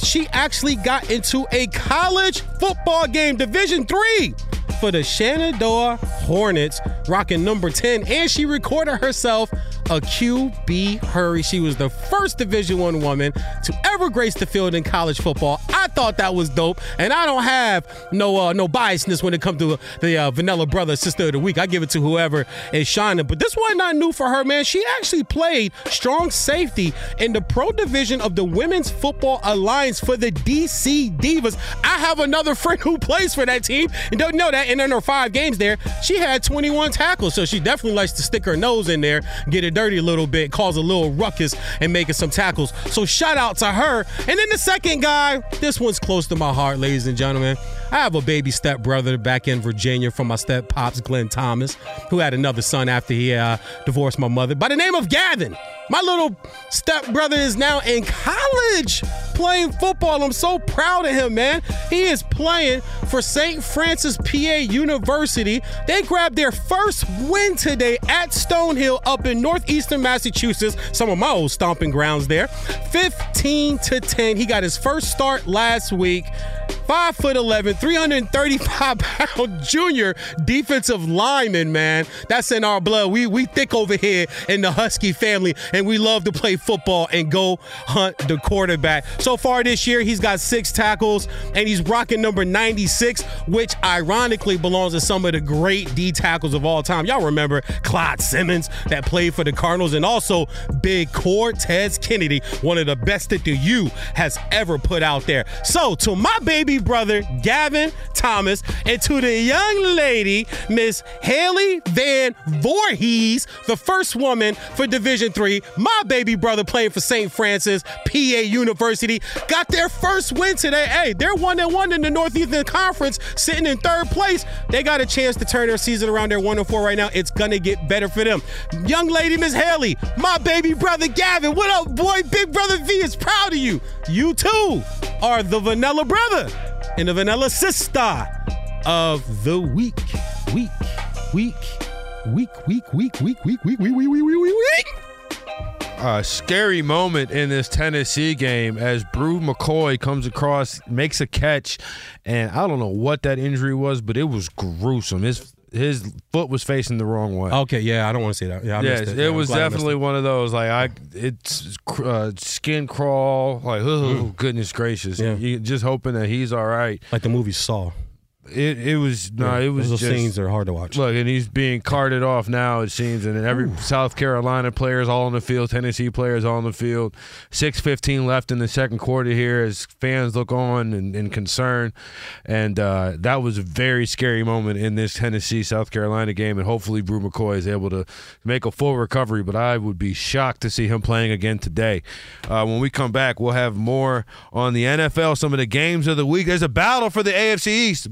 she 0.03 0.27
actually 0.27 0.75
got 0.75 1.09
into 1.09 1.45
a 1.51 1.67
college 1.67 2.41
football 2.59 3.07
game, 3.07 3.37
Division 3.37 3.85
Three, 3.85 4.33
for 4.79 4.91
the 4.91 5.03
Shenandoah 5.03 5.97
Hornets, 5.97 6.81
rocking 7.07 7.43
number 7.43 7.69
10, 7.69 8.07
and 8.07 8.29
she 8.29 8.45
recorded 8.45 8.97
herself 8.97 9.51
a 9.91 9.99
QB 9.99 11.03
hurry. 11.03 11.43
She 11.43 11.59
was 11.59 11.75
the 11.75 11.89
first 11.89 12.37
Division 12.37 12.77
One 12.77 13.01
woman 13.01 13.33
to 13.33 13.73
ever 13.83 14.09
grace 14.09 14.33
the 14.33 14.45
field 14.45 14.73
in 14.73 14.83
college 14.83 15.19
football. 15.19 15.59
I 15.69 15.87
thought 15.87 16.17
that 16.17 16.33
was 16.33 16.49
dope, 16.49 16.79
and 16.97 17.11
I 17.11 17.25
don't 17.25 17.43
have 17.43 17.85
no 18.13 18.37
uh, 18.39 18.53
no 18.53 18.69
biasness 18.69 19.21
when 19.21 19.33
it 19.33 19.41
comes 19.41 19.59
to 19.59 19.77
the 19.99 20.17
uh, 20.17 20.31
Vanilla 20.31 20.65
Brother 20.65 20.95
Sister 20.95 21.25
of 21.25 21.33
the 21.33 21.39
Week. 21.39 21.57
I 21.57 21.65
give 21.65 21.83
it 21.83 21.89
to 21.89 21.99
whoever 21.99 22.45
is 22.71 22.87
shining. 22.87 23.25
But 23.27 23.39
this 23.39 23.53
one 23.53 23.77
not 23.77 23.97
new 23.97 24.13
for 24.13 24.29
her, 24.29 24.45
man. 24.45 24.63
She 24.63 24.81
actually 24.97 25.25
played 25.25 25.73
strong 25.87 26.31
safety 26.31 26.93
in 27.19 27.33
the 27.33 27.41
pro 27.41 27.73
division 27.73 28.21
of 28.21 28.37
the 28.37 28.45
Women's 28.45 28.89
Football 28.89 29.41
Alliance 29.43 29.99
for 29.99 30.15
the 30.15 30.31
DC 30.31 31.17
Divas. 31.17 31.57
I 31.83 31.97
have 31.99 32.19
another 32.19 32.55
friend 32.55 32.79
who 32.79 32.97
plays 32.97 33.35
for 33.35 33.45
that 33.45 33.65
team 33.65 33.89
and 34.09 34.17
don't 34.17 34.35
know 34.35 34.51
that. 34.51 34.67
And 34.67 34.79
in 34.79 34.91
her 34.91 35.01
five 35.01 35.33
games 35.33 35.57
there, 35.57 35.77
she 36.01 36.17
had 36.17 36.43
21 36.43 36.91
tackles, 36.93 37.35
so 37.35 37.43
she 37.43 37.59
definitely 37.59 37.97
likes 37.97 38.13
to 38.13 38.21
stick 38.21 38.45
her 38.45 38.55
nose 38.55 38.87
in 38.87 39.01
there, 39.01 39.21
get 39.49 39.65
it 39.65 39.73
dirty 39.81 39.97
a 39.97 40.03
little 40.03 40.27
bit, 40.27 40.51
cause 40.51 40.77
a 40.77 40.81
little 40.81 41.11
ruckus, 41.11 41.55
and 41.79 41.91
making 41.91 42.13
some 42.13 42.29
tackles. 42.29 42.71
So 42.91 43.03
shout 43.03 43.37
out 43.37 43.57
to 43.57 43.71
her. 43.71 44.05
And 44.27 44.37
then 44.37 44.49
the 44.51 44.57
second 44.59 45.01
guy, 45.01 45.39
this 45.59 45.79
one's 45.79 45.97
close 45.97 46.27
to 46.27 46.35
my 46.35 46.53
heart, 46.53 46.77
ladies 46.77 47.07
and 47.07 47.17
gentlemen. 47.17 47.57
I 47.91 47.95
have 47.95 48.13
a 48.13 48.21
baby 48.21 48.51
step 48.51 48.81
brother 48.81 49.17
back 49.17 49.47
in 49.47 49.59
Virginia 49.59 50.11
from 50.11 50.27
my 50.27 50.35
step 50.35 50.69
pops, 50.69 51.01
Glenn 51.01 51.29
Thomas, 51.29 51.75
who 52.11 52.19
had 52.19 52.35
another 52.35 52.61
son 52.61 52.89
after 52.89 53.15
he 53.15 53.33
uh, 53.33 53.57
divorced 53.85 54.19
my 54.19 54.27
mother 54.27 54.53
by 54.53 54.67
the 54.67 54.75
name 54.75 54.93
of 54.93 55.09
Gavin. 55.09 55.57
My 55.91 55.99
little 55.99 56.33
stepbrother 56.69 57.35
is 57.35 57.57
now 57.57 57.81
in 57.81 58.05
college 58.05 59.01
playing 59.35 59.73
football. 59.73 60.23
I'm 60.23 60.31
so 60.31 60.57
proud 60.57 61.05
of 61.05 61.11
him, 61.11 61.33
man. 61.33 61.61
He 61.89 62.03
is 62.03 62.23
playing 62.23 62.79
for 63.09 63.21
St. 63.21 63.61
Francis 63.61 64.15
PA 64.15 64.37
University. 64.37 65.61
They 65.87 66.01
grabbed 66.03 66.37
their 66.37 66.53
first 66.53 67.03
win 67.23 67.57
today 67.57 67.97
at 68.07 68.29
Stonehill 68.29 69.01
up 69.05 69.25
in 69.25 69.41
northeastern 69.41 70.01
Massachusetts, 70.01 70.77
some 70.93 71.09
of 71.09 71.17
my 71.17 71.27
old 71.27 71.51
stomping 71.51 71.91
grounds 71.91 72.25
there. 72.25 72.47
15 72.47 73.79
to 73.79 73.99
10. 73.99 74.37
He 74.37 74.45
got 74.45 74.63
his 74.63 74.77
first 74.77 75.11
start 75.11 75.45
last 75.45 75.91
week. 75.91 76.23
Five 76.71 77.15
foot 77.15 77.37
11, 77.37 77.75
335 77.75 78.97
pound 78.97 79.63
junior 79.63 80.15
defensive 80.43 81.07
lineman, 81.07 81.71
man. 81.71 82.05
That's 82.27 82.51
in 82.51 82.63
our 82.63 82.81
blood. 82.81 83.11
We 83.11 83.27
we 83.27 83.45
thick 83.45 83.73
over 83.73 83.95
here 83.95 84.25
in 84.49 84.61
the 84.61 84.71
Huskey 84.71 85.15
family, 85.15 85.55
and 85.73 85.87
we 85.87 85.97
love 85.97 86.23
to 86.25 86.31
play 86.31 86.55
football 86.55 87.07
and 87.11 87.31
go 87.31 87.59
hunt 87.61 88.17
the 88.27 88.37
quarterback. 88.37 89.05
So 89.19 89.37
far 89.37 89.63
this 89.63 89.85
year, 89.87 90.01
he's 90.01 90.19
got 90.19 90.39
six 90.39 90.71
tackles, 90.71 91.27
and 91.55 91.67
he's 91.67 91.81
rocking 91.81 92.21
number 92.21 92.45
96, 92.45 93.23
which 93.47 93.73
ironically 93.83 94.57
belongs 94.57 94.93
to 94.93 95.01
some 95.01 95.25
of 95.25 95.33
the 95.33 95.41
great 95.41 95.93
D 95.95 96.11
tackles 96.11 96.53
of 96.53 96.65
all 96.65 96.83
time. 96.83 97.05
Y'all 97.05 97.23
remember 97.23 97.61
Clyde 97.83 98.21
Simmons 98.21 98.69
that 98.87 99.05
played 99.05 99.33
for 99.33 99.43
the 99.43 99.51
Cardinals, 99.51 99.93
and 99.93 100.05
also 100.05 100.47
Big 100.81 101.11
Cortez 101.11 101.97
Kennedy, 101.97 102.41
one 102.61 102.77
of 102.77 102.85
the 102.85 102.95
best 102.95 103.29
that 103.29 103.43
the 103.43 103.55
U 103.55 103.89
has 104.13 104.37
ever 104.51 104.77
put 104.77 105.03
out 105.03 105.23
there. 105.23 105.45
So 105.63 105.95
to 105.95 106.15
my 106.15 106.37
baby 106.43 106.60
brother, 106.63 107.23
Gavin 107.41 107.91
Thomas, 108.13 108.61
and 108.85 109.01
to 109.01 109.19
the 109.19 109.39
young 109.39 109.83
lady, 109.95 110.47
Miss 110.69 111.03
Haley 111.21 111.81
Van 111.89 112.35
Voorhis, 112.47 113.47
the 113.65 113.75
first 113.75 114.15
woman 114.15 114.55
for 114.75 114.85
Division 114.85 115.31
Three, 115.31 115.61
my 115.77 116.01
baby 116.07 116.35
brother 116.35 116.63
playing 116.63 116.91
for 116.91 116.99
St. 116.99 117.31
Francis 117.31 117.83
PA 118.05 118.17
University, 118.17 119.21
got 119.47 119.67
their 119.69 119.89
first 119.89 120.33
win 120.33 120.55
today. 120.55 120.85
Hey, 120.85 121.13
they're 121.13 121.35
one 121.35 121.59
and 121.59 121.73
one 121.73 121.91
in 121.91 122.01
the 122.01 122.11
Northeastern 122.11 122.63
Conference, 122.63 123.19
sitting 123.35 123.65
in 123.65 123.77
third 123.77 124.07
place. 124.07 124.45
They 124.69 124.83
got 124.83 125.01
a 125.01 125.05
chance 125.05 125.35
to 125.37 125.45
turn 125.45 125.67
their 125.67 125.77
season 125.77 126.09
around. 126.09 126.29
They're 126.29 126.39
one 126.39 126.59
and 126.59 126.67
four 126.67 126.83
right 126.83 126.97
now. 126.97 127.09
It's 127.13 127.31
gonna 127.31 127.59
get 127.59 127.87
better 127.87 128.07
for 128.07 128.23
them. 128.23 128.41
Young 128.85 129.07
lady, 129.07 129.37
Miss 129.37 129.53
Haley, 129.53 129.97
my 130.17 130.37
baby 130.37 130.73
brother 130.73 131.07
Gavin, 131.07 131.55
what 131.55 131.69
up, 131.71 131.95
boy? 131.95 132.21
Big 132.29 132.51
brother 132.51 132.77
V 132.77 132.93
is 132.93 133.15
proud 133.15 133.51
of 133.51 133.57
you. 133.57 133.81
You 134.07 134.33
too 134.33 134.83
are 135.21 135.43
the 135.43 135.59
vanilla 135.59 136.03
brother 136.03 136.49
and 136.97 137.07
the 137.07 137.13
vanilla 137.13 137.49
sister 137.49 138.27
of 138.85 139.43
the 139.43 139.59
week. 139.59 139.95
Week, 140.53 140.69
week, 141.33 141.53
week, 142.25 142.49
week, 142.67 142.93
week, 142.93 143.21
week, 143.21 143.45
week, 143.45 143.45
week, 143.45 143.63
week, 143.63 143.79
week, 143.79 143.79
week, 143.79 144.09
week, 144.09 144.23
week, 144.23 144.55
week. 144.77 144.87
A 145.99 146.23
scary 146.23 146.81
moment 146.81 147.29
in 147.29 147.49
this 147.49 147.69
Tennessee 147.69 148.33
game 148.33 148.79
as 148.79 149.03
Bru 149.13 149.39
McCoy 149.39 149.99
comes 149.99 150.25
across, 150.25 150.81
makes 150.87 151.21
a 151.21 151.27
catch, 151.27 151.77
and 152.25 152.49
I 152.49 152.65
don't 152.67 152.79
know 152.79 152.87
what 152.87 153.21
that 153.21 153.37
injury 153.37 153.75
was, 153.75 154.01
but 154.01 154.17
it 154.17 154.23
was 154.23 154.49
gruesome. 154.49 155.21
His 155.21 155.53
his 155.71 156.13
foot 156.31 156.49
was 156.49 156.63
facing 156.63 156.97
the 156.97 157.05
wrong 157.05 157.37
way. 157.37 157.49
Okay, 157.51 157.79
yeah, 157.79 158.07
I 158.07 158.11
don't 158.11 158.21
want 158.21 158.35
to 158.35 158.37
see 158.37 158.47
that. 158.47 158.63
Yeah, 158.63 158.77
I 158.77 158.81
missed 158.81 159.03
it, 159.03 159.09
it. 159.09 159.17
Yeah, 159.17 159.27
I'm 159.29 159.35
was 159.35 159.47
glad 159.47 159.59
I 159.59 159.63
missed 159.63 159.73
definitely 159.73 159.93
it. 159.93 159.99
one 159.99 160.15
of 160.15 160.23
those 160.23 160.53
like 160.53 160.69
I 160.69 160.89
it's 161.13 161.77
uh, 162.03 162.31
skin 162.37 162.87
crawl 162.87 163.61
like 163.63 163.81
oh 163.83 164.33
goodness 164.35 164.73
gracious. 164.73 165.19
Mm. 165.19 165.23
Yeah. 165.23 165.35
You 165.35 165.59
just 165.59 165.83
hoping 165.83 166.13
that 166.13 166.27
he's 166.27 166.51
all 166.51 166.65
right. 166.65 167.01
like 167.11 167.21
the 167.21 167.29
movie 167.29 167.53
Saw. 167.53 167.91
It 168.51 168.79
it 168.79 168.97
was 168.97 169.31
no, 169.31 169.59
it 169.59 169.69
was 169.69 169.89
those 169.89 169.99
just 169.99 170.11
scenes 170.11 170.39
are 170.39 170.49
hard 170.49 170.67
to 170.67 170.73
watch. 170.73 170.97
Look, 170.97 171.15
and 171.15 171.27
he's 171.27 171.47
being 171.47 171.81
carted 171.81 172.23
off 172.23 172.49
now. 172.49 172.81
It 172.81 172.91
seems, 172.91 173.25
and 173.25 173.37
every 173.45 173.75
South 173.77 174.15
Carolina 174.15 174.71
players 174.71 175.07
all 175.07 175.25
on 175.25 175.33
the 175.33 175.41
field, 175.41 175.69
Tennessee 175.69 176.09
players 176.09 176.43
all 176.43 176.57
on 176.57 176.63
the 176.63 176.73
field. 176.73 177.15
Six 177.49 177.79
fifteen 177.79 178.25
left 178.25 178.51
in 178.51 178.59
the 178.59 178.67
second 178.67 178.97
quarter 178.97 179.31
here 179.31 179.63
as 179.63 179.85
fans 179.99 180.35
look 180.35 180.51
on 180.51 180.93
and, 180.93 181.15
and 181.15 181.31
concern, 181.31 181.93
and 182.45 182.79
uh, 182.79 183.13
that 183.17 183.41
was 183.41 183.57
a 183.57 183.61
very 183.61 184.05
scary 184.05 184.43
moment 184.43 184.79
in 184.79 184.95
this 184.95 185.15
Tennessee 185.15 185.63
South 185.63 185.91
Carolina 185.91 186.33
game. 186.33 186.57
And 186.57 186.67
hopefully, 186.67 187.01
Bru 187.01 187.19
McCoy 187.19 187.57
is 187.57 187.67
able 187.67 187.89
to 187.89 188.05
make 188.43 188.65
a 188.65 188.71
full 188.71 188.97
recovery. 188.97 189.43
But 189.43 189.55
I 189.55 189.77
would 189.77 189.97
be 189.97 190.13
shocked 190.13 190.61
to 190.61 190.69
see 190.69 190.87
him 190.87 191.01
playing 191.01 191.31
again 191.31 191.59
today. 191.59 192.03
Uh, 192.47 192.65
when 192.65 192.79
we 192.79 192.89
come 192.89 193.11
back, 193.11 193.39
we'll 193.39 193.53
have 193.53 193.75
more 193.75 194.25
on 194.51 194.73
the 194.73 194.83
NFL, 194.83 195.37
some 195.37 195.53
of 195.53 195.59
the 195.59 195.65
games 195.65 196.07
of 196.07 196.17
the 196.17 196.25
week. 196.25 196.47
There's 196.47 196.61
a 196.61 196.69
battle 196.69 197.09
for 197.09 197.23
the 197.23 197.31
AFC 197.31 197.67
East. 197.67 198.11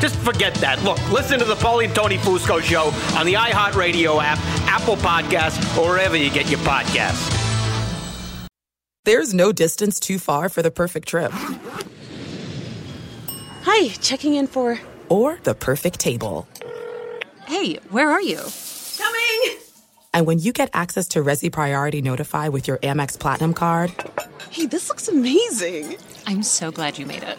Just 0.00 0.16
forget 0.16 0.54
that. 0.56 0.82
Look, 0.82 0.98
listen 1.10 1.38
to 1.38 1.44
the 1.44 1.54
Paulie 1.54 1.86
and 1.86 1.94
Tony 1.94 2.18
Fusco 2.18 2.60
show 2.60 2.92
on 3.18 3.26
the 3.26 3.34
iHeartRadio 3.34 4.22
app, 4.22 4.38
Apple 4.68 4.96
Podcasts, 4.96 5.76
or 5.76 5.90
wherever 5.90 6.16
you 6.16 6.30
get 6.30 6.50
your 6.50 6.60
podcasts. 6.60 7.34
There's 9.04 9.32
no 9.32 9.52
distance 9.52 9.98
too 9.98 10.18
far 10.18 10.48
for 10.48 10.62
the 10.62 10.70
perfect 10.70 11.08
trip. 11.08 11.32
Hi, 13.62 13.88
checking 14.00 14.34
in 14.34 14.46
for. 14.46 14.78
Or 15.08 15.38
the 15.44 15.54
perfect 15.54 15.98
table. 15.98 16.46
Hey, 17.46 17.76
where 17.90 18.10
are 18.10 18.20
you? 18.20 18.42
Coming! 18.98 19.58
And 20.12 20.26
when 20.26 20.38
you 20.38 20.52
get 20.52 20.68
access 20.74 21.08
to 21.08 21.20
Resy 21.20 21.50
Priority 21.50 22.02
Notify 22.02 22.48
with 22.48 22.68
your 22.68 22.78
Amex 22.78 23.18
Platinum 23.18 23.54
card 23.54 23.92
Hey, 24.50 24.66
this 24.66 24.88
looks 24.88 25.08
amazing. 25.08 25.96
I'm 26.26 26.42
so 26.42 26.70
glad 26.70 26.98
you 26.98 27.06
made 27.06 27.22
it. 27.22 27.38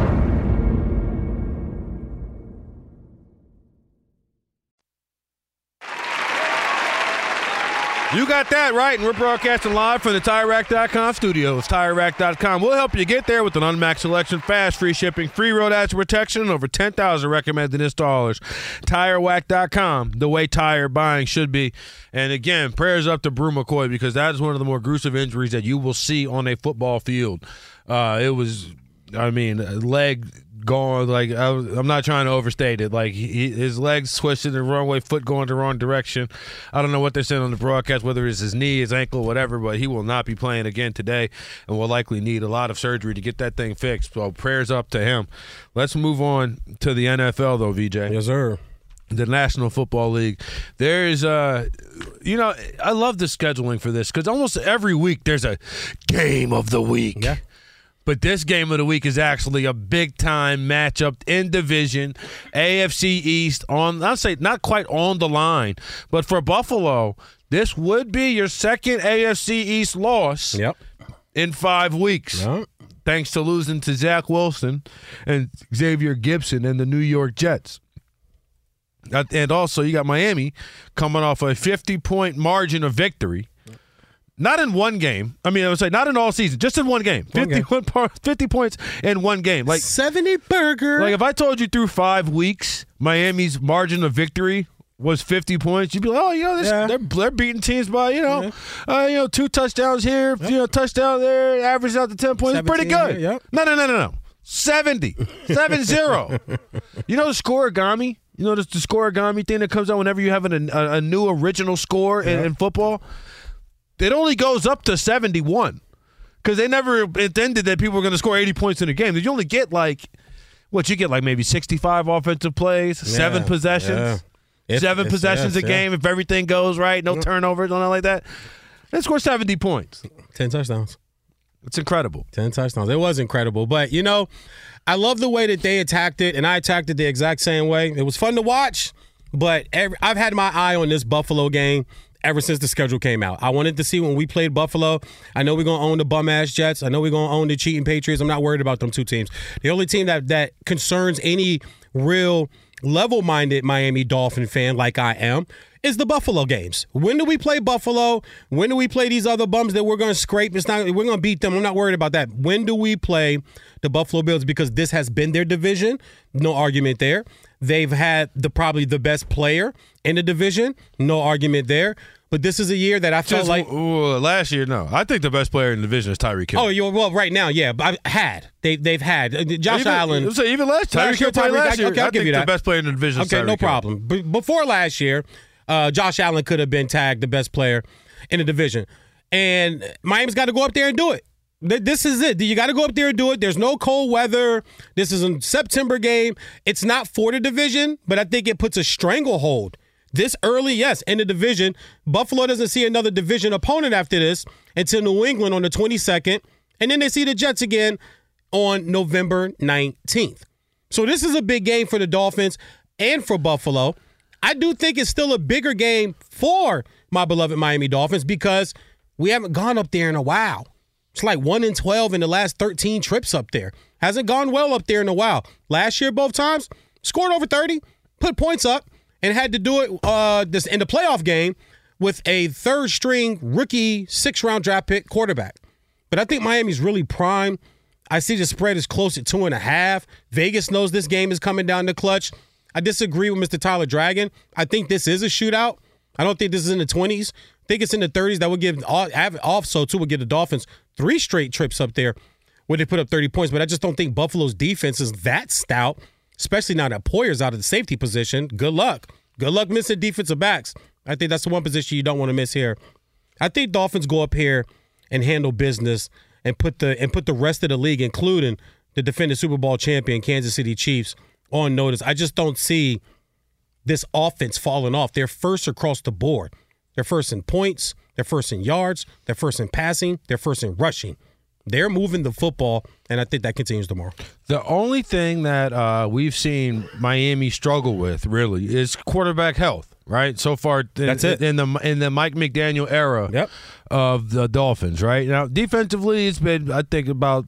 You 8.13 8.27
got 8.27 8.49
that 8.49 8.73
right, 8.73 8.99
and 8.99 9.07
we're 9.07 9.13
broadcasting 9.13 9.73
live 9.73 10.01
from 10.01 10.11
the 10.11 10.19
TireRack.com 10.19 11.13
studios. 11.13 11.65
TireRack.com 11.65 12.61
will 12.61 12.73
help 12.73 12.93
you 12.93 13.05
get 13.05 13.25
there 13.25 13.41
with 13.41 13.55
an 13.55 13.63
unmatched 13.63 14.01
selection, 14.01 14.41
fast, 14.41 14.77
free 14.77 14.91
shipping, 14.91 15.29
free 15.29 15.51
road 15.51 15.71
accident 15.71 16.09
protection, 16.09 16.41
and 16.41 16.51
over 16.51 16.67
10,000 16.67 17.29
recommended 17.29 17.79
installers. 17.79 18.41
TireRack.com, 18.81 20.11
the 20.17 20.27
way 20.27 20.45
tire 20.45 20.89
buying 20.89 21.25
should 21.25 21.53
be. 21.53 21.71
And 22.11 22.33
again, 22.33 22.73
prayers 22.73 23.07
up 23.07 23.21
to 23.21 23.31
Bru 23.31 23.49
McCoy 23.49 23.89
because 23.89 24.13
that 24.15 24.35
is 24.35 24.41
one 24.41 24.51
of 24.51 24.59
the 24.59 24.65
more 24.65 24.81
gruesome 24.81 25.15
injuries 25.15 25.51
that 25.51 25.63
you 25.63 25.77
will 25.77 25.93
see 25.93 26.27
on 26.27 26.47
a 26.47 26.57
football 26.57 26.99
field. 26.99 27.45
Uh, 27.87 28.19
it 28.21 28.31
was, 28.31 28.71
I 29.17 29.31
mean, 29.31 29.79
leg 29.81 30.25
going 30.65 31.07
like 31.07 31.31
I, 31.31 31.49
I'm 31.49 31.87
not 31.87 32.03
trying 32.03 32.25
to 32.25 32.31
overstate 32.31 32.81
it. 32.81 32.91
Like 32.91 33.13
he, 33.13 33.49
his 33.51 33.79
legs 33.79 34.15
twisted 34.15 34.53
the 34.53 34.63
wrong 34.63 34.87
way, 34.87 34.99
foot 34.99 35.25
going 35.25 35.47
the 35.47 35.55
wrong 35.55 35.77
direction. 35.77 36.29
I 36.71 36.81
don't 36.81 36.91
know 36.91 36.99
what 36.99 37.13
they're 37.13 37.23
saying 37.23 37.41
on 37.41 37.51
the 37.51 37.57
broadcast, 37.57 38.03
whether 38.03 38.27
it's 38.27 38.39
his 38.39 38.55
knee, 38.55 38.79
his 38.79 38.93
ankle, 38.93 39.23
whatever. 39.23 39.59
But 39.59 39.79
he 39.79 39.87
will 39.87 40.03
not 40.03 40.25
be 40.25 40.35
playing 40.35 40.65
again 40.65 40.93
today, 40.93 41.29
and 41.67 41.77
will 41.77 41.87
likely 41.87 42.21
need 42.21 42.43
a 42.43 42.47
lot 42.47 42.71
of 42.71 42.79
surgery 42.79 43.13
to 43.13 43.21
get 43.21 43.37
that 43.39 43.55
thing 43.55 43.75
fixed. 43.75 44.13
So 44.13 44.31
prayers 44.31 44.71
up 44.71 44.89
to 44.91 45.01
him. 45.01 45.27
Let's 45.75 45.95
move 45.95 46.21
on 46.21 46.59
to 46.79 46.93
the 46.93 47.05
NFL 47.05 47.59
though, 47.59 47.71
VJ. 47.71 48.13
Yes, 48.13 48.25
sir. 48.25 48.57
The 49.09 49.25
National 49.25 49.69
Football 49.69 50.11
League. 50.11 50.39
There's 50.77 51.25
uh 51.25 51.67
you 52.21 52.37
know, 52.37 52.53
I 52.81 52.91
love 52.91 53.17
the 53.17 53.25
scheduling 53.25 53.81
for 53.81 53.91
this 53.91 54.09
because 54.11 54.27
almost 54.27 54.55
every 54.57 54.95
week 54.95 55.25
there's 55.25 55.43
a 55.43 55.57
game 56.07 56.53
of 56.53 56.69
the 56.69 56.81
week. 56.81 57.17
Yeah. 57.19 57.37
But 58.03 58.21
this 58.21 58.43
game 58.43 58.71
of 58.71 58.79
the 58.79 58.85
week 58.85 59.05
is 59.05 59.17
actually 59.17 59.65
a 59.65 59.73
big 59.73 60.17
time 60.17 60.61
matchup 60.67 61.17
in 61.27 61.51
division, 61.51 62.13
AFC 62.53 63.03
East 63.03 63.63
on 63.69 64.01
I'll 64.03 64.17
say 64.17 64.35
not 64.39 64.61
quite 64.63 64.87
on 64.87 65.19
the 65.19 65.29
line, 65.29 65.75
but 66.09 66.25
for 66.25 66.41
Buffalo, 66.41 67.15
this 67.51 67.77
would 67.77 68.11
be 68.11 68.31
your 68.31 68.47
second 68.47 69.01
AFC 69.01 69.51
East 69.51 69.95
loss 69.95 70.55
Yep. 70.55 70.77
in 71.35 71.51
five 71.51 71.93
weeks. 71.93 72.43
Yep. 72.43 72.65
Thanks 73.05 73.31
to 73.31 73.41
losing 73.41 73.81
to 73.81 73.93
Zach 73.95 74.29
Wilson 74.29 74.83
and 75.25 75.49
Xavier 75.73 76.15
Gipson 76.15 76.67
and 76.69 76.79
the 76.79 76.85
New 76.85 76.97
York 76.97 77.35
Jets. 77.35 77.79
And 79.31 79.51
also, 79.51 79.81
you 79.81 79.91
got 79.93 80.05
Miami 80.05 80.53
coming 80.95 81.23
off 81.23 81.41
a 81.41 81.55
50 81.55 81.97
point 81.97 82.37
margin 82.37 82.83
of 82.83 82.93
victory 82.93 83.47
not 84.41 84.59
in 84.59 84.73
one 84.73 84.97
game. 84.97 85.35
I 85.45 85.49
mean, 85.51 85.63
I 85.65 85.69
would 85.69 85.79
say 85.79 85.89
not 85.89 86.07
in 86.07 86.17
all 86.17 86.31
season, 86.31 86.59
just 86.59 86.77
in 86.77 86.87
one 86.87 87.03
game. 87.03 87.25
One 87.31 87.49
50, 87.49 87.63
game. 87.63 87.83
par- 87.83 88.11
50 88.21 88.47
points 88.47 88.77
in 89.03 89.21
one 89.21 89.41
game. 89.41 89.65
Like 89.65 89.81
70 89.81 90.37
burger. 90.49 90.99
Like 90.99 91.13
if 91.13 91.21
I 91.21 91.31
told 91.31 91.59
you 91.59 91.67
through 91.67 91.87
five 91.87 92.27
weeks, 92.27 92.85
Miami's 92.99 93.61
margin 93.61 94.03
of 94.03 94.13
victory 94.13 94.67
was 94.97 95.21
50 95.21 95.57
points, 95.57 95.93
you'd 95.93 96.03
be 96.03 96.09
like, 96.09 96.21
oh, 96.21 96.31
you 96.31 96.43
know, 96.43 96.57
this, 96.57 96.69
they're, 96.69 96.97
they're 96.97 97.31
beating 97.31 97.61
teams 97.61 97.89
by, 97.89 98.11
you 98.11 98.21
know, 98.21 98.51
uh, 98.87 99.07
you 99.09 99.15
know, 99.15 99.27
two 99.27 99.47
touchdowns 99.47 100.03
here, 100.03 100.35
you 100.41 100.51
know, 100.51 100.67
touchdown 100.67 101.19
there, 101.19 101.63
average 101.63 101.95
out 101.95 102.09
to 102.11 102.15
10 102.15 102.37
points. 102.37 102.59
It's 102.59 102.67
pretty 102.67 102.85
good. 102.85 103.17
here, 103.17 103.31
yep. 103.31 103.43
No, 103.51 103.63
no, 103.63 103.75
no, 103.75 103.87
no, 103.87 103.97
no. 103.97 104.13
70. 104.43 105.15
7 105.47 105.83
0. 105.83 106.39
You 107.07 107.17
know 107.17 107.25
the 107.25 107.31
scorigami? 107.31 108.17
You 108.37 108.45
know 108.45 108.55
the, 108.55 108.63
the 108.63 108.79
scorigami 108.79 109.45
thing 109.45 109.59
that 109.59 109.69
comes 109.69 109.89
out 109.89 109.97
whenever 109.97 110.21
you 110.21 110.29
have 110.29 110.45
an, 110.45 110.69
a, 110.71 110.93
a 110.93 111.01
new 111.01 111.27
original 111.27 111.77
score 111.77 112.21
in, 112.21 112.45
in 112.45 112.55
football? 112.55 113.01
It 114.01 114.13
only 114.13 114.35
goes 114.35 114.65
up 114.65 114.83
to 114.83 114.97
71 114.97 115.81
because 116.43 116.57
they 116.57 116.67
never 116.67 117.03
intended 117.03 117.65
that 117.65 117.79
people 117.79 117.95
were 117.95 118.01
going 118.01 118.13
to 118.13 118.17
score 118.17 118.37
80 118.37 118.53
points 118.53 118.81
in 118.81 118.89
a 118.89 118.93
game. 118.93 119.15
You 119.15 119.31
only 119.31 119.45
get 119.45 119.71
like, 119.71 120.09
what, 120.69 120.89
you 120.89 120.95
get 120.95 121.09
like 121.09 121.23
maybe 121.23 121.43
65 121.43 122.07
offensive 122.07 122.55
plays, 122.55 122.99
seven 122.99 123.43
possessions, 123.43 123.99
yeah. 124.67 124.75
If- 124.75 124.81
seven 124.81 125.07
if- 125.07 125.11
possessions 125.11 125.55
yes, 125.55 125.63
a 125.63 125.67
yeah. 125.67 125.73
game 125.73 125.93
if 125.93 126.05
everything 126.05 126.45
goes 126.45 126.77
right, 126.77 127.03
no 127.03 127.19
turnovers, 127.19 127.69
nothing 127.69 127.89
like 127.89 128.03
that. 128.03 128.23
They 128.91 129.01
score 129.01 129.19
70 129.19 129.55
points. 129.55 130.03
10 130.35 130.49
touchdowns. 130.49 130.97
It's 131.65 131.77
incredible. 131.77 132.25
10 132.31 132.51
touchdowns. 132.51 132.89
It 132.89 132.99
was 132.99 133.19
incredible. 133.19 133.65
But, 133.67 133.91
you 133.91 134.03
know, 134.03 134.27
I 134.87 134.95
love 134.95 135.19
the 135.19 135.29
way 135.29 135.47
that 135.47 135.61
they 135.61 135.79
attacked 135.79 136.21
it, 136.21 136.35
and 136.35 136.45
I 136.45 136.57
attacked 136.57 136.89
it 136.89 136.97
the 136.97 137.05
exact 137.05 137.41
same 137.41 137.67
way. 137.67 137.93
It 137.95 138.01
was 138.03 138.17
fun 138.17 138.35
to 138.35 138.41
watch, 138.41 138.91
but 139.31 139.67
every, 139.71 139.95
I've 140.01 140.17
had 140.17 140.33
my 140.33 140.49
eye 140.49 140.75
on 140.75 140.89
this 140.89 141.03
Buffalo 141.03 141.49
game 141.49 141.85
ever 142.23 142.41
since 142.41 142.59
the 142.59 142.67
schedule 142.67 142.99
came 142.99 143.23
out. 143.23 143.41
I 143.41 143.49
wanted 143.49 143.77
to 143.77 143.83
see 143.83 143.99
when 143.99 144.15
we 144.15 144.27
played 144.27 144.53
Buffalo. 144.53 144.99
I 145.35 145.43
know 145.43 145.55
we're 145.55 145.63
to 145.63 145.71
own 145.71 145.97
the 145.97 146.05
bum 146.05 146.29
ass 146.29 146.51
Jets. 146.51 146.83
I 146.83 146.89
know 146.89 147.01
we're 147.01 147.11
to 147.11 147.17
own 147.17 147.47
the 147.47 147.55
cheating 147.55 147.83
Patriots. 147.83 148.21
I'm 148.21 148.27
not 148.27 148.41
worried 148.41 148.61
about 148.61 148.79
them 148.79 148.91
two 148.91 149.03
teams. 149.03 149.29
The 149.61 149.69
only 149.69 149.85
team 149.85 150.05
that, 150.07 150.27
that 150.27 150.51
concerns 150.65 151.19
any 151.23 151.59
real 151.93 152.49
level 152.83 153.21
minded 153.21 153.63
Miami 153.63 154.03
Dolphin 154.03 154.47
fan 154.47 154.75
like 154.75 154.97
I 154.97 155.13
am 155.13 155.45
is 155.83 155.97
the 155.97 156.05
Buffalo 156.05 156.45
games. 156.45 156.85
When 156.91 157.17
do 157.17 157.25
we 157.25 157.37
play 157.37 157.59
Buffalo? 157.59 158.21
When 158.49 158.69
do 158.69 158.75
we 158.75 158.87
play 158.87 159.09
these 159.09 159.25
other 159.25 159.47
bums 159.47 159.73
that 159.73 159.83
we're 159.83 159.97
going 159.97 160.11
to 160.11 160.15
scrape? 160.15 160.55
It's 160.55 160.67
not 160.67 160.85
we're 160.85 161.05
going 161.05 161.17
to 161.17 161.21
beat 161.21 161.41
them. 161.41 161.55
I'm 161.55 161.63
not 161.63 161.75
worried 161.75 161.95
about 161.95 162.11
that. 162.11 162.29
When 162.29 162.65
do 162.65 162.75
we 162.75 162.95
play 162.95 163.39
the 163.81 163.89
Buffalo 163.89 164.21
Bills 164.21 164.45
because 164.45 164.71
this 164.71 164.91
has 164.91 165.09
been 165.09 165.31
their 165.31 165.45
division? 165.45 165.99
No 166.33 166.53
argument 166.53 166.99
there. 166.99 167.25
They've 167.61 167.91
had 167.91 168.31
the 168.35 168.49
probably 168.49 168.85
the 168.85 168.97
best 168.99 169.29
player 169.29 169.73
in 170.03 170.15
the 170.15 170.23
division. 170.23 170.75
No 170.99 171.21
argument 171.21 171.67
there. 171.67 171.95
But 172.31 172.41
this 172.43 172.59
is 172.61 172.71
a 172.71 172.77
year 172.77 172.97
that 172.99 173.11
I 173.13 173.21
felt 173.23 173.41
Just, 173.41 173.49
like 173.49 173.67
ooh, 173.69 174.17
last 174.17 174.51
year, 174.53 174.65
no. 174.65 174.87
I 174.91 175.03
think 175.03 175.21
the 175.21 175.29
best 175.29 175.51
player 175.51 175.73
in 175.73 175.79
the 175.81 175.87
division 175.87 176.13
is 176.13 176.17
Tyreek 176.17 176.49
Hill. 176.49 176.61
Oh, 176.61 176.67
you 176.69 176.85
well 176.89 177.11
right 177.11 177.31
now, 177.31 177.49
yeah. 177.49 177.73
But 177.73 177.99
I 178.05 178.09
had 178.09 178.47
they 178.61 178.77
they've 178.77 179.01
had 179.01 179.35
uh, 179.35 179.43
Josh 179.43 179.81
even, 179.81 179.91
Allen. 179.93 180.31
So 180.31 180.43
even 180.43 180.67
last 180.67 180.91
Tyreek 180.93 181.15
Hill 181.19 181.31
Tyreek- 181.31 181.51
last 181.51 181.77
year. 181.77 181.89
Okay, 181.89 181.99
I'll 182.01 182.07
I 182.07 182.11
give 182.11 182.25
you 182.25 182.31
that. 182.31 182.41
the 182.41 182.45
best 182.45 182.63
player 182.63 182.79
in 182.79 182.85
the 182.85 182.91
division. 182.91 183.21
is 183.21 183.31
Okay, 183.33 183.41
no 183.43 183.49
Hill. 183.49 183.57
problem. 183.57 183.99
B- 184.07 184.21
before 184.21 184.65
last 184.65 185.01
year, 185.01 185.25
uh, 185.67 185.91
Josh 185.91 186.19
Allen 186.21 186.43
could 186.45 186.59
have 186.59 186.69
been 186.69 186.87
tagged 186.87 187.21
the 187.21 187.27
best 187.27 187.51
player 187.51 187.83
in 188.29 188.39
the 188.39 188.45
division, 188.45 188.85
and 189.31 189.83
Miami's 190.01 190.33
got 190.35 190.45
to 190.45 190.53
go 190.53 190.63
up 190.63 190.73
there 190.73 190.87
and 190.87 190.95
do 190.97 191.11
it. 191.11 191.25
Th- 191.67 191.81
This 191.81 192.05
is 192.05 192.21
it. 192.21 192.41
You 192.41 192.55
got 192.55 192.67
to 192.67 192.73
go 192.73 192.85
up 192.85 192.95
there 192.95 193.09
and 193.09 193.17
do 193.17 193.31
it. 193.31 193.41
There's 193.41 193.57
no 193.57 193.77
cold 193.77 194.11
weather. 194.11 194.63
This 194.95 195.11
is 195.11 195.23
a 195.23 195.39
September 195.41 195.97
game. 195.97 196.35
It's 196.65 196.83
not 196.83 197.07
for 197.07 197.31
the 197.31 197.39
division, 197.39 197.97
but 198.07 198.19
I 198.19 198.23
think 198.23 198.47
it 198.47 198.57
puts 198.59 198.77
a 198.77 198.83
stranglehold. 198.83 199.77
This 200.13 200.35
early, 200.43 200.73
yes, 200.73 201.01
in 201.03 201.19
the 201.19 201.25
division. 201.25 201.75
Buffalo 202.05 202.45
doesn't 202.45 202.67
see 202.67 202.85
another 202.85 203.11
division 203.11 203.53
opponent 203.53 203.93
after 203.93 204.19
this 204.19 204.45
until 204.75 205.01
New 205.01 205.25
England 205.25 205.53
on 205.53 205.61
the 205.61 205.69
22nd. 205.69 206.41
And 206.79 206.91
then 206.91 206.99
they 206.99 207.09
see 207.09 207.23
the 207.23 207.33
Jets 207.33 207.61
again 207.61 207.97
on 208.51 208.91
November 208.91 209.49
19th. 209.61 210.41
So 210.89 211.05
this 211.05 211.23
is 211.23 211.35
a 211.35 211.41
big 211.41 211.63
game 211.63 211.87
for 211.87 211.97
the 211.97 212.07
Dolphins 212.07 212.57
and 212.99 213.23
for 213.23 213.37
Buffalo. 213.37 213.95
I 214.43 214.53
do 214.53 214.73
think 214.73 214.97
it's 214.97 215.09
still 215.09 215.33
a 215.33 215.39
bigger 215.39 215.73
game 215.73 216.15
for 216.19 216.83
my 217.11 217.23
beloved 217.23 217.57
Miami 217.57 217.87
Dolphins 217.87 218.25
because 218.25 218.73
we 219.17 219.29
haven't 219.29 219.53
gone 219.53 219.77
up 219.77 219.91
there 219.91 220.09
in 220.09 220.15
a 220.15 220.21
while. 220.21 220.67
It's 221.13 221.23
like 221.23 221.39
1 221.39 221.63
in 221.63 221.73
12 221.73 222.13
in 222.13 222.21
the 222.21 222.27
last 222.27 222.57
13 222.57 223.01
trips 223.01 223.33
up 223.33 223.51
there. 223.51 223.71
Hasn't 223.97 224.27
gone 224.27 224.51
well 224.51 224.73
up 224.73 224.87
there 224.87 225.01
in 225.01 225.07
a 225.07 225.13
while. 225.13 225.45
Last 225.69 225.99
year, 226.01 226.11
both 226.11 226.33
times, 226.33 226.69
scored 227.03 227.31
over 227.31 227.45
30, 227.45 227.81
put 228.19 228.37
points 228.37 228.65
up, 228.65 228.89
and 229.21 229.33
had 229.37 229.51
to 229.51 229.59
do 229.59 229.81
it 229.81 229.91
uh, 230.03 230.45
this 230.47 230.65
in 230.65 230.79
the 230.79 230.85
playoff 230.85 231.23
game 231.23 231.55
with 231.99 232.21
a 232.25 232.47
third 232.47 232.89
string 232.89 233.39
rookie 233.41 234.07
six 234.07 234.43
round 234.43 234.63
draft 234.63 234.87
pick 234.87 235.07
quarterback. 235.09 235.57
But 236.09 236.19
I 236.19 236.25
think 236.25 236.41
Miami's 236.41 236.79
really 236.79 237.03
prime. 237.03 237.59
I 238.09 238.19
see 238.19 238.35
the 238.35 238.45
spread 238.45 238.75
is 238.75 238.87
close 238.87 239.17
at 239.17 239.25
two 239.25 239.45
and 239.45 239.53
a 239.53 239.59
half. 239.59 240.05
Vegas 240.31 240.71
knows 240.71 240.91
this 240.91 241.07
game 241.07 241.31
is 241.31 241.39
coming 241.39 241.65
down 241.65 241.85
the 241.85 241.93
clutch. 241.93 242.31
I 242.73 242.81
disagree 242.81 243.29
with 243.29 243.49
Mr. 243.49 243.59
Tyler 243.59 243.85
Dragon. 243.85 244.31
I 244.57 244.65
think 244.65 244.89
this 244.89 245.07
is 245.07 245.23
a 245.23 245.27
shootout. 245.27 245.77
I 246.17 246.23
don't 246.23 246.37
think 246.37 246.51
this 246.51 246.65
is 246.65 246.71
in 246.71 246.79
the 246.79 246.85
20s. 246.85 247.31
Think 247.71 247.83
it's 247.83 247.93
in 247.93 248.01
the 248.01 248.09
30s. 248.09 248.39
That 248.39 248.49
would 248.49 248.59
give 248.59 248.83
also 248.85 249.85
too 249.85 249.97
would 249.97 250.09
give 250.09 250.19
the 250.19 250.25
Dolphins 250.25 250.67
three 250.97 251.17
straight 251.17 251.53
trips 251.53 251.79
up 251.79 251.93
there 251.93 252.15
where 252.67 252.75
they 252.75 252.83
put 252.83 252.99
up 252.99 253.09
30 253.09 253.29
points. 253.29 253.49
But 253.49 253.61
I 253.61 253.65
just 253.65 253.81
don't 253.81 253.95
think 253.95 254.13
Buffalo's 254.13 254.53
defense 254.53 254.99
is 254.99 255.13
that 255.23 255.51
stout, 255.51 255.97
especially 256.37 256.75
now 256.75 256.89
that 256.89 257.05
Poyer's 257.05 257.41
out 257.41 257.53
of 257.53 257.59
the 257.59 257.63
safety 257.63 257.95
position. 257.95 258.47
Good 258.47 258.73
luck. 258.73 259.09
Good 259.39 259.53
luck 259.53 259.69
missing 259.69 260.01
defensive 260.01 260.37
backs. 260.37 260.73
I 261.05 261.15
think 261.15 261.29
that's 261.29 261.45
the 261.45 261.49
one 261.49 261.63
position 261.63 261.95
you 261.95 262.03
don't 262.03 262.19
want 262.19 262.27
to 262.27 262.33
miss 262.33 262.51
here. 262.51 262.77
I 263.39 263.47
think 263.47 263.71
Dolphins 263.71 264.05
go 264.05 264.21
up 264.21 264.33
here 264.33 264.65
and 265.09 265.23
handle 265.23 265.53
business 265.53 266.09
and 266.43 266.57
put 266.57 266.79
the 266.79 267.01
and 267.01 267.13
put 267.13 267.25
the 267.25 267.31
rest 267.31 267.63
of 267.63 267.69
the 267.69 267.77
league, 267.77 268.01
including 268.01 268.57
the 268.95 269.01
defending 269.01 269.37
Super 269.37 269.57
Bowl 269.57 269.77
champion 269.77 270.19
Kansas 270.19 270.55
City 270.55 270.75
Chiefs, 270.75 271.15
on 271.51 271.73
notice. 271.73 272.01
I 272.01 272.15
just 272.15 272.35
don't 272.35 272.57
see 272.57 272.99
this 273.85 274.03
offense 274.13 274.57
falling 274.57 274.93
off. 274.93 275.13
They're 275.13 275.25
first 275.25 275.69
across 275.69 276.01
the 276.01 276.11
board. 276.11 276.51
They're 276.95 277.03
first 277.03 277.31
in 277.31 277.43
points. 277.43 277.93
They're 278.15 278.25
first 278.25 278.51
in 278.51 278.61
yards. 278.61 279.05
They're 279.25 279.35
first 279.35 279.59
in 279.59 279.69
passing. 279.69 280.19
They're 280.27 280.37
first 280.37 280.63
in 280.63 280.75
rushing. 280.75 281.17
They're 281.65 281.89
moving 281.89 282.23
the 282.23 282.31
football, 282.31 282.85
and 283.09 283.21
I 283.21 283.23
think 283.23 283.43
that 283.43 283.55
continues 283.55 283.87
tomorrow. 283.87 284.13
The 284.47 284.63
only 284.63 285.03
thing 285.03 285.43
that 285.43 285.71
uh, 285.71 286.07
we've 286.09 286.35
seen 286.35 286.89
Miami 286.99 287.49
struggle 287.49 287.97
with 287.97 288.25
really 288.25 288.75
is 288.75 288.95
quarterback 288.95 289.57
health. 289.57 289.95
Right, 290.07 290.37
so 290.37 290.55
far 290.55 290.81
in, 290.81 290.89
That's 290.95 291.23
it. 291.23 291.41
in 291.41 291.55
the 291.55 291.67
in 291.83 291.99
the 291.99 292.09
Mike 292.09 292.33
McDaniel 292.33 292.91
era 292.91 293.47
of 293.89 294.31
the 294.31 294.47
Dolphins. 294.49 295.01
Right 295.01 295.27
now, 295.27 295.45
defensively, 295.47 296.27
it's 296.27 296.39
been 296.39 296.71
I 296.71 296.81
think 296.81 297.07
about 297.07 297.45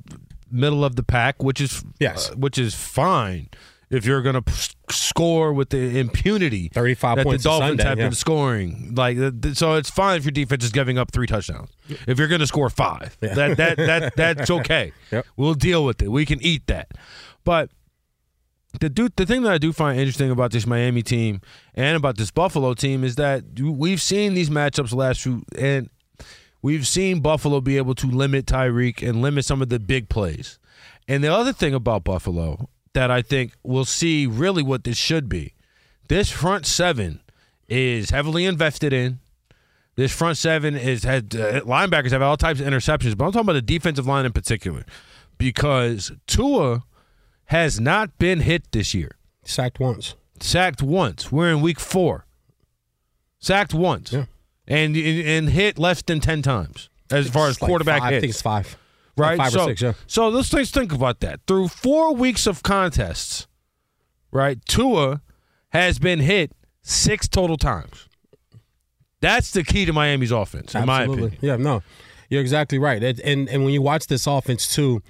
middle 0.50 0.86
of 0.86 0.96
the 0.96 1.04
pack, 1.04 1.44
which 1.44 1.60
is 1.60 1.84
yes, 2.00 2.30
uh, 2.30 2.36
which 2.36 2.58
is 2.58 2.74
fine 2.76 3.50
if 3.94 4.06
you're 4.06 4.22
going 4.22 4.42
to 4.42 4.74
score 4.90 5.54
with 5.54 5.70
the 5.70 6.00
impunity 6.00 6.70
35 6.70 7.18
that 7.18 7.24
points 7.24 7.44
the 7.44 7.50
Dolphins 7.50 7.70
Sunday, 7.70 7.84
have 7.84 7.98
yeah. 8.00 8.06
been 8.06 8.16
scoring. 8.16 8.94
Like 8.96 9.18
so, 9.54 9.76
it's 9.76 9.90
fine 9.90 10.18
if 10.18 10.26
your 10.26 10.32
defense 10.32 10.64
is 10.64 10.72
giving 10.72 10.98
up 10.98 11.12
three 11.12 11.28
touchdowns. 11.28 11.70
If 12.08 12.18
you're 12.18 12.28
going 12.28 12.42
to 12.42 12.48
score 12.48 12.70
five, 12.70 13.18
Yeah. 13.22 13.34
that 13.36 13.58
that 13.58 13.78
that 13.78 14.16
that's 14.18 14.50
okay. 14.50 14.92
Yep. 15.12 15.26
We'll 15.38 15.54
deal 15.54 15.86
with 15.86 16.02
it. 16.02 16.12
We 16.12 16.26
can 16.26 16.42
eat 16.42 16.68
that. 16.68 16.92
But 17.44 17.70
the 18.80 18.90
do, 18.90 19.10
the 19.16 19.26
thing 19.26 19.44
that 19.44 19.52
I 19.54 19.58
do 19.58 19.72
find 19.72 20.00
interesting 20.00 20.32
about 20.32 20.52
this 20.52 20.66
Miami 20.66 21.04
team 21.04 21.42
and 21.76 21.96
about 21.96 22.18
this 22.18 22.32
Buffalo 22.32 22.74
team 22.74 23.04
is 23.04 23.16
that 23.16 23.44
we've 23.60 24.02
seen 24.02 24.34
these 24.34 24.50
matchups 24.50 24.90
the 24.90 24.96
last 24.96 25.22
few 25.22 25.44
and 25.58 25.90
we've 26.62 26.88
seen 26.88 27.20
Buffalo 27.20 27.62
be 27.62 27.78
able 27.78 27.94
to 27.96 28.08
limit 28.08 28.48
Tyreek 28.48 29.08
and 29.08 29.22
limit 29.22 29.46
some 29.46 29.62
of 29.62 29.70
the 29.70 29.80
big 29.80 30.10
plays. 30.10 30.58
And 31.08 31.24
the 31.24 31.32
other 31.32 31.54
thing 31.54 31.74
about 31.74 32.04
Buffalo 32.04 32.70
that 32.94 33.12
I 33.12 33.22
think 33.22 33.54
we'll 33.64 33.86
see 33.86 34.26
really 34.26 34.64
what 34.64 34.84
this 34.84 34.98
should 34.98 35.28
be. 35.30 35.54
This 36.08 36.30
front 36.32 36.66
seven 36.66 37.22
is 37.68 38.12
heavily 38.12 38.46
invested 38.46 38.94
in. 38.94 39.20
This 39.96 40.12
front 40.16 40.38
seven 40.38 40.76
is 40.76 41.04
had 41.04 41.36
uh, 41.36 41.62
linebackers 41.62 42.12
have 42.12 42.22
all 42.22 42.38
types 42.38 42.60
of 42.60 42.66
interceptions, 42.66 43.16
but 43.18 43.26
I'm 43.26 43.32
talking 43.32 43.46
about 43.46 43.54
the 43.54 43.62
defensive 43.62 44.08
line 44.08 44.26
in 44.26 44.32
particular 44.32 44.86
because 45.38 46.12
Tua 46.26 46.84
has 47.46 47.80
not 47.80 48.18
been 48.18 48.40
hit 48.40 48.72
this 48.72 48.94
year. 48.94 49.18
Sacked 49.44 49.80
once. 49.80 50.16
Sacked 50.40 50.82
once. 50.82 51.32
We're 51.32 51.52
in 51.52 51.62
week 51.62 51.80
four. 51.80 52.26
Sacked 53.40 53.74
once. 53.74 54.14
Yeah. 54.14 54.26
And 54.68 54.96
and 54.96 55.50
hit 55.50 55.78
less 55.78 56.02
than 56.02 56.22
ten 56.22 56.42
times 56.42 56.90
as 57.12 57.30
far 57.30 57.50
as 57.50 57.62
like 57.62 57.70
quarterback 57.70 58.02
five. 58.02 58.12
hits. 58.12 58.18
I 58.18 58.22
think 58.22 58.30
it's 58.32 58.42
five. 58.42 58.78
Right. 59.16 59.38
Like 59.38 59.46
five 59.46 59.52
so, 59.52 59.62
or 59.62 59.68
six, 59.68 59.82
yeah. 59.82 59.94
so 60.08 60.30
let's 60.30 60.52
let's 60.54 60.72
think 60.72 60.92
about 60.92 61.20
that. 61.20 61.42
Through 61.46 61.68
four 61.68 62.16
weeks 62.16 62.48
of 62.48 62.64
contests, 62.64 63.48
right? 64.32 64.58
Tua 64.66 65.22
has 65.70 66.00
been 66.00 66.20
hit 66.20 66.52
six 66.82 67.28
total 67.28 67.58
times. 67.58 68.08
That's 69.22 69.52
the 69.52 69.64
key 69.64 69.86
to 69.86 69.94
Miami's 69.94 70.32
offense, 70.32 70.74
in 70.74 70.86
my 70.86 71.02
Absolutely. 71.02 71.28
opinion. 71.28 71.60
Yeah, 71.60 71.64
no, 71.64 71.84
you're 72.30 72.42
exactly 72.42 72.80
right. 72.80 73.04
It, 73.04 73.20
and 73.20 73.48
and 73.50 73.64
when 73.64 73.74
you 73.74 73.84
watch 73.84 74.08
this 74.08 74.26
offense 74.26 74.74
too, 74.74 75.04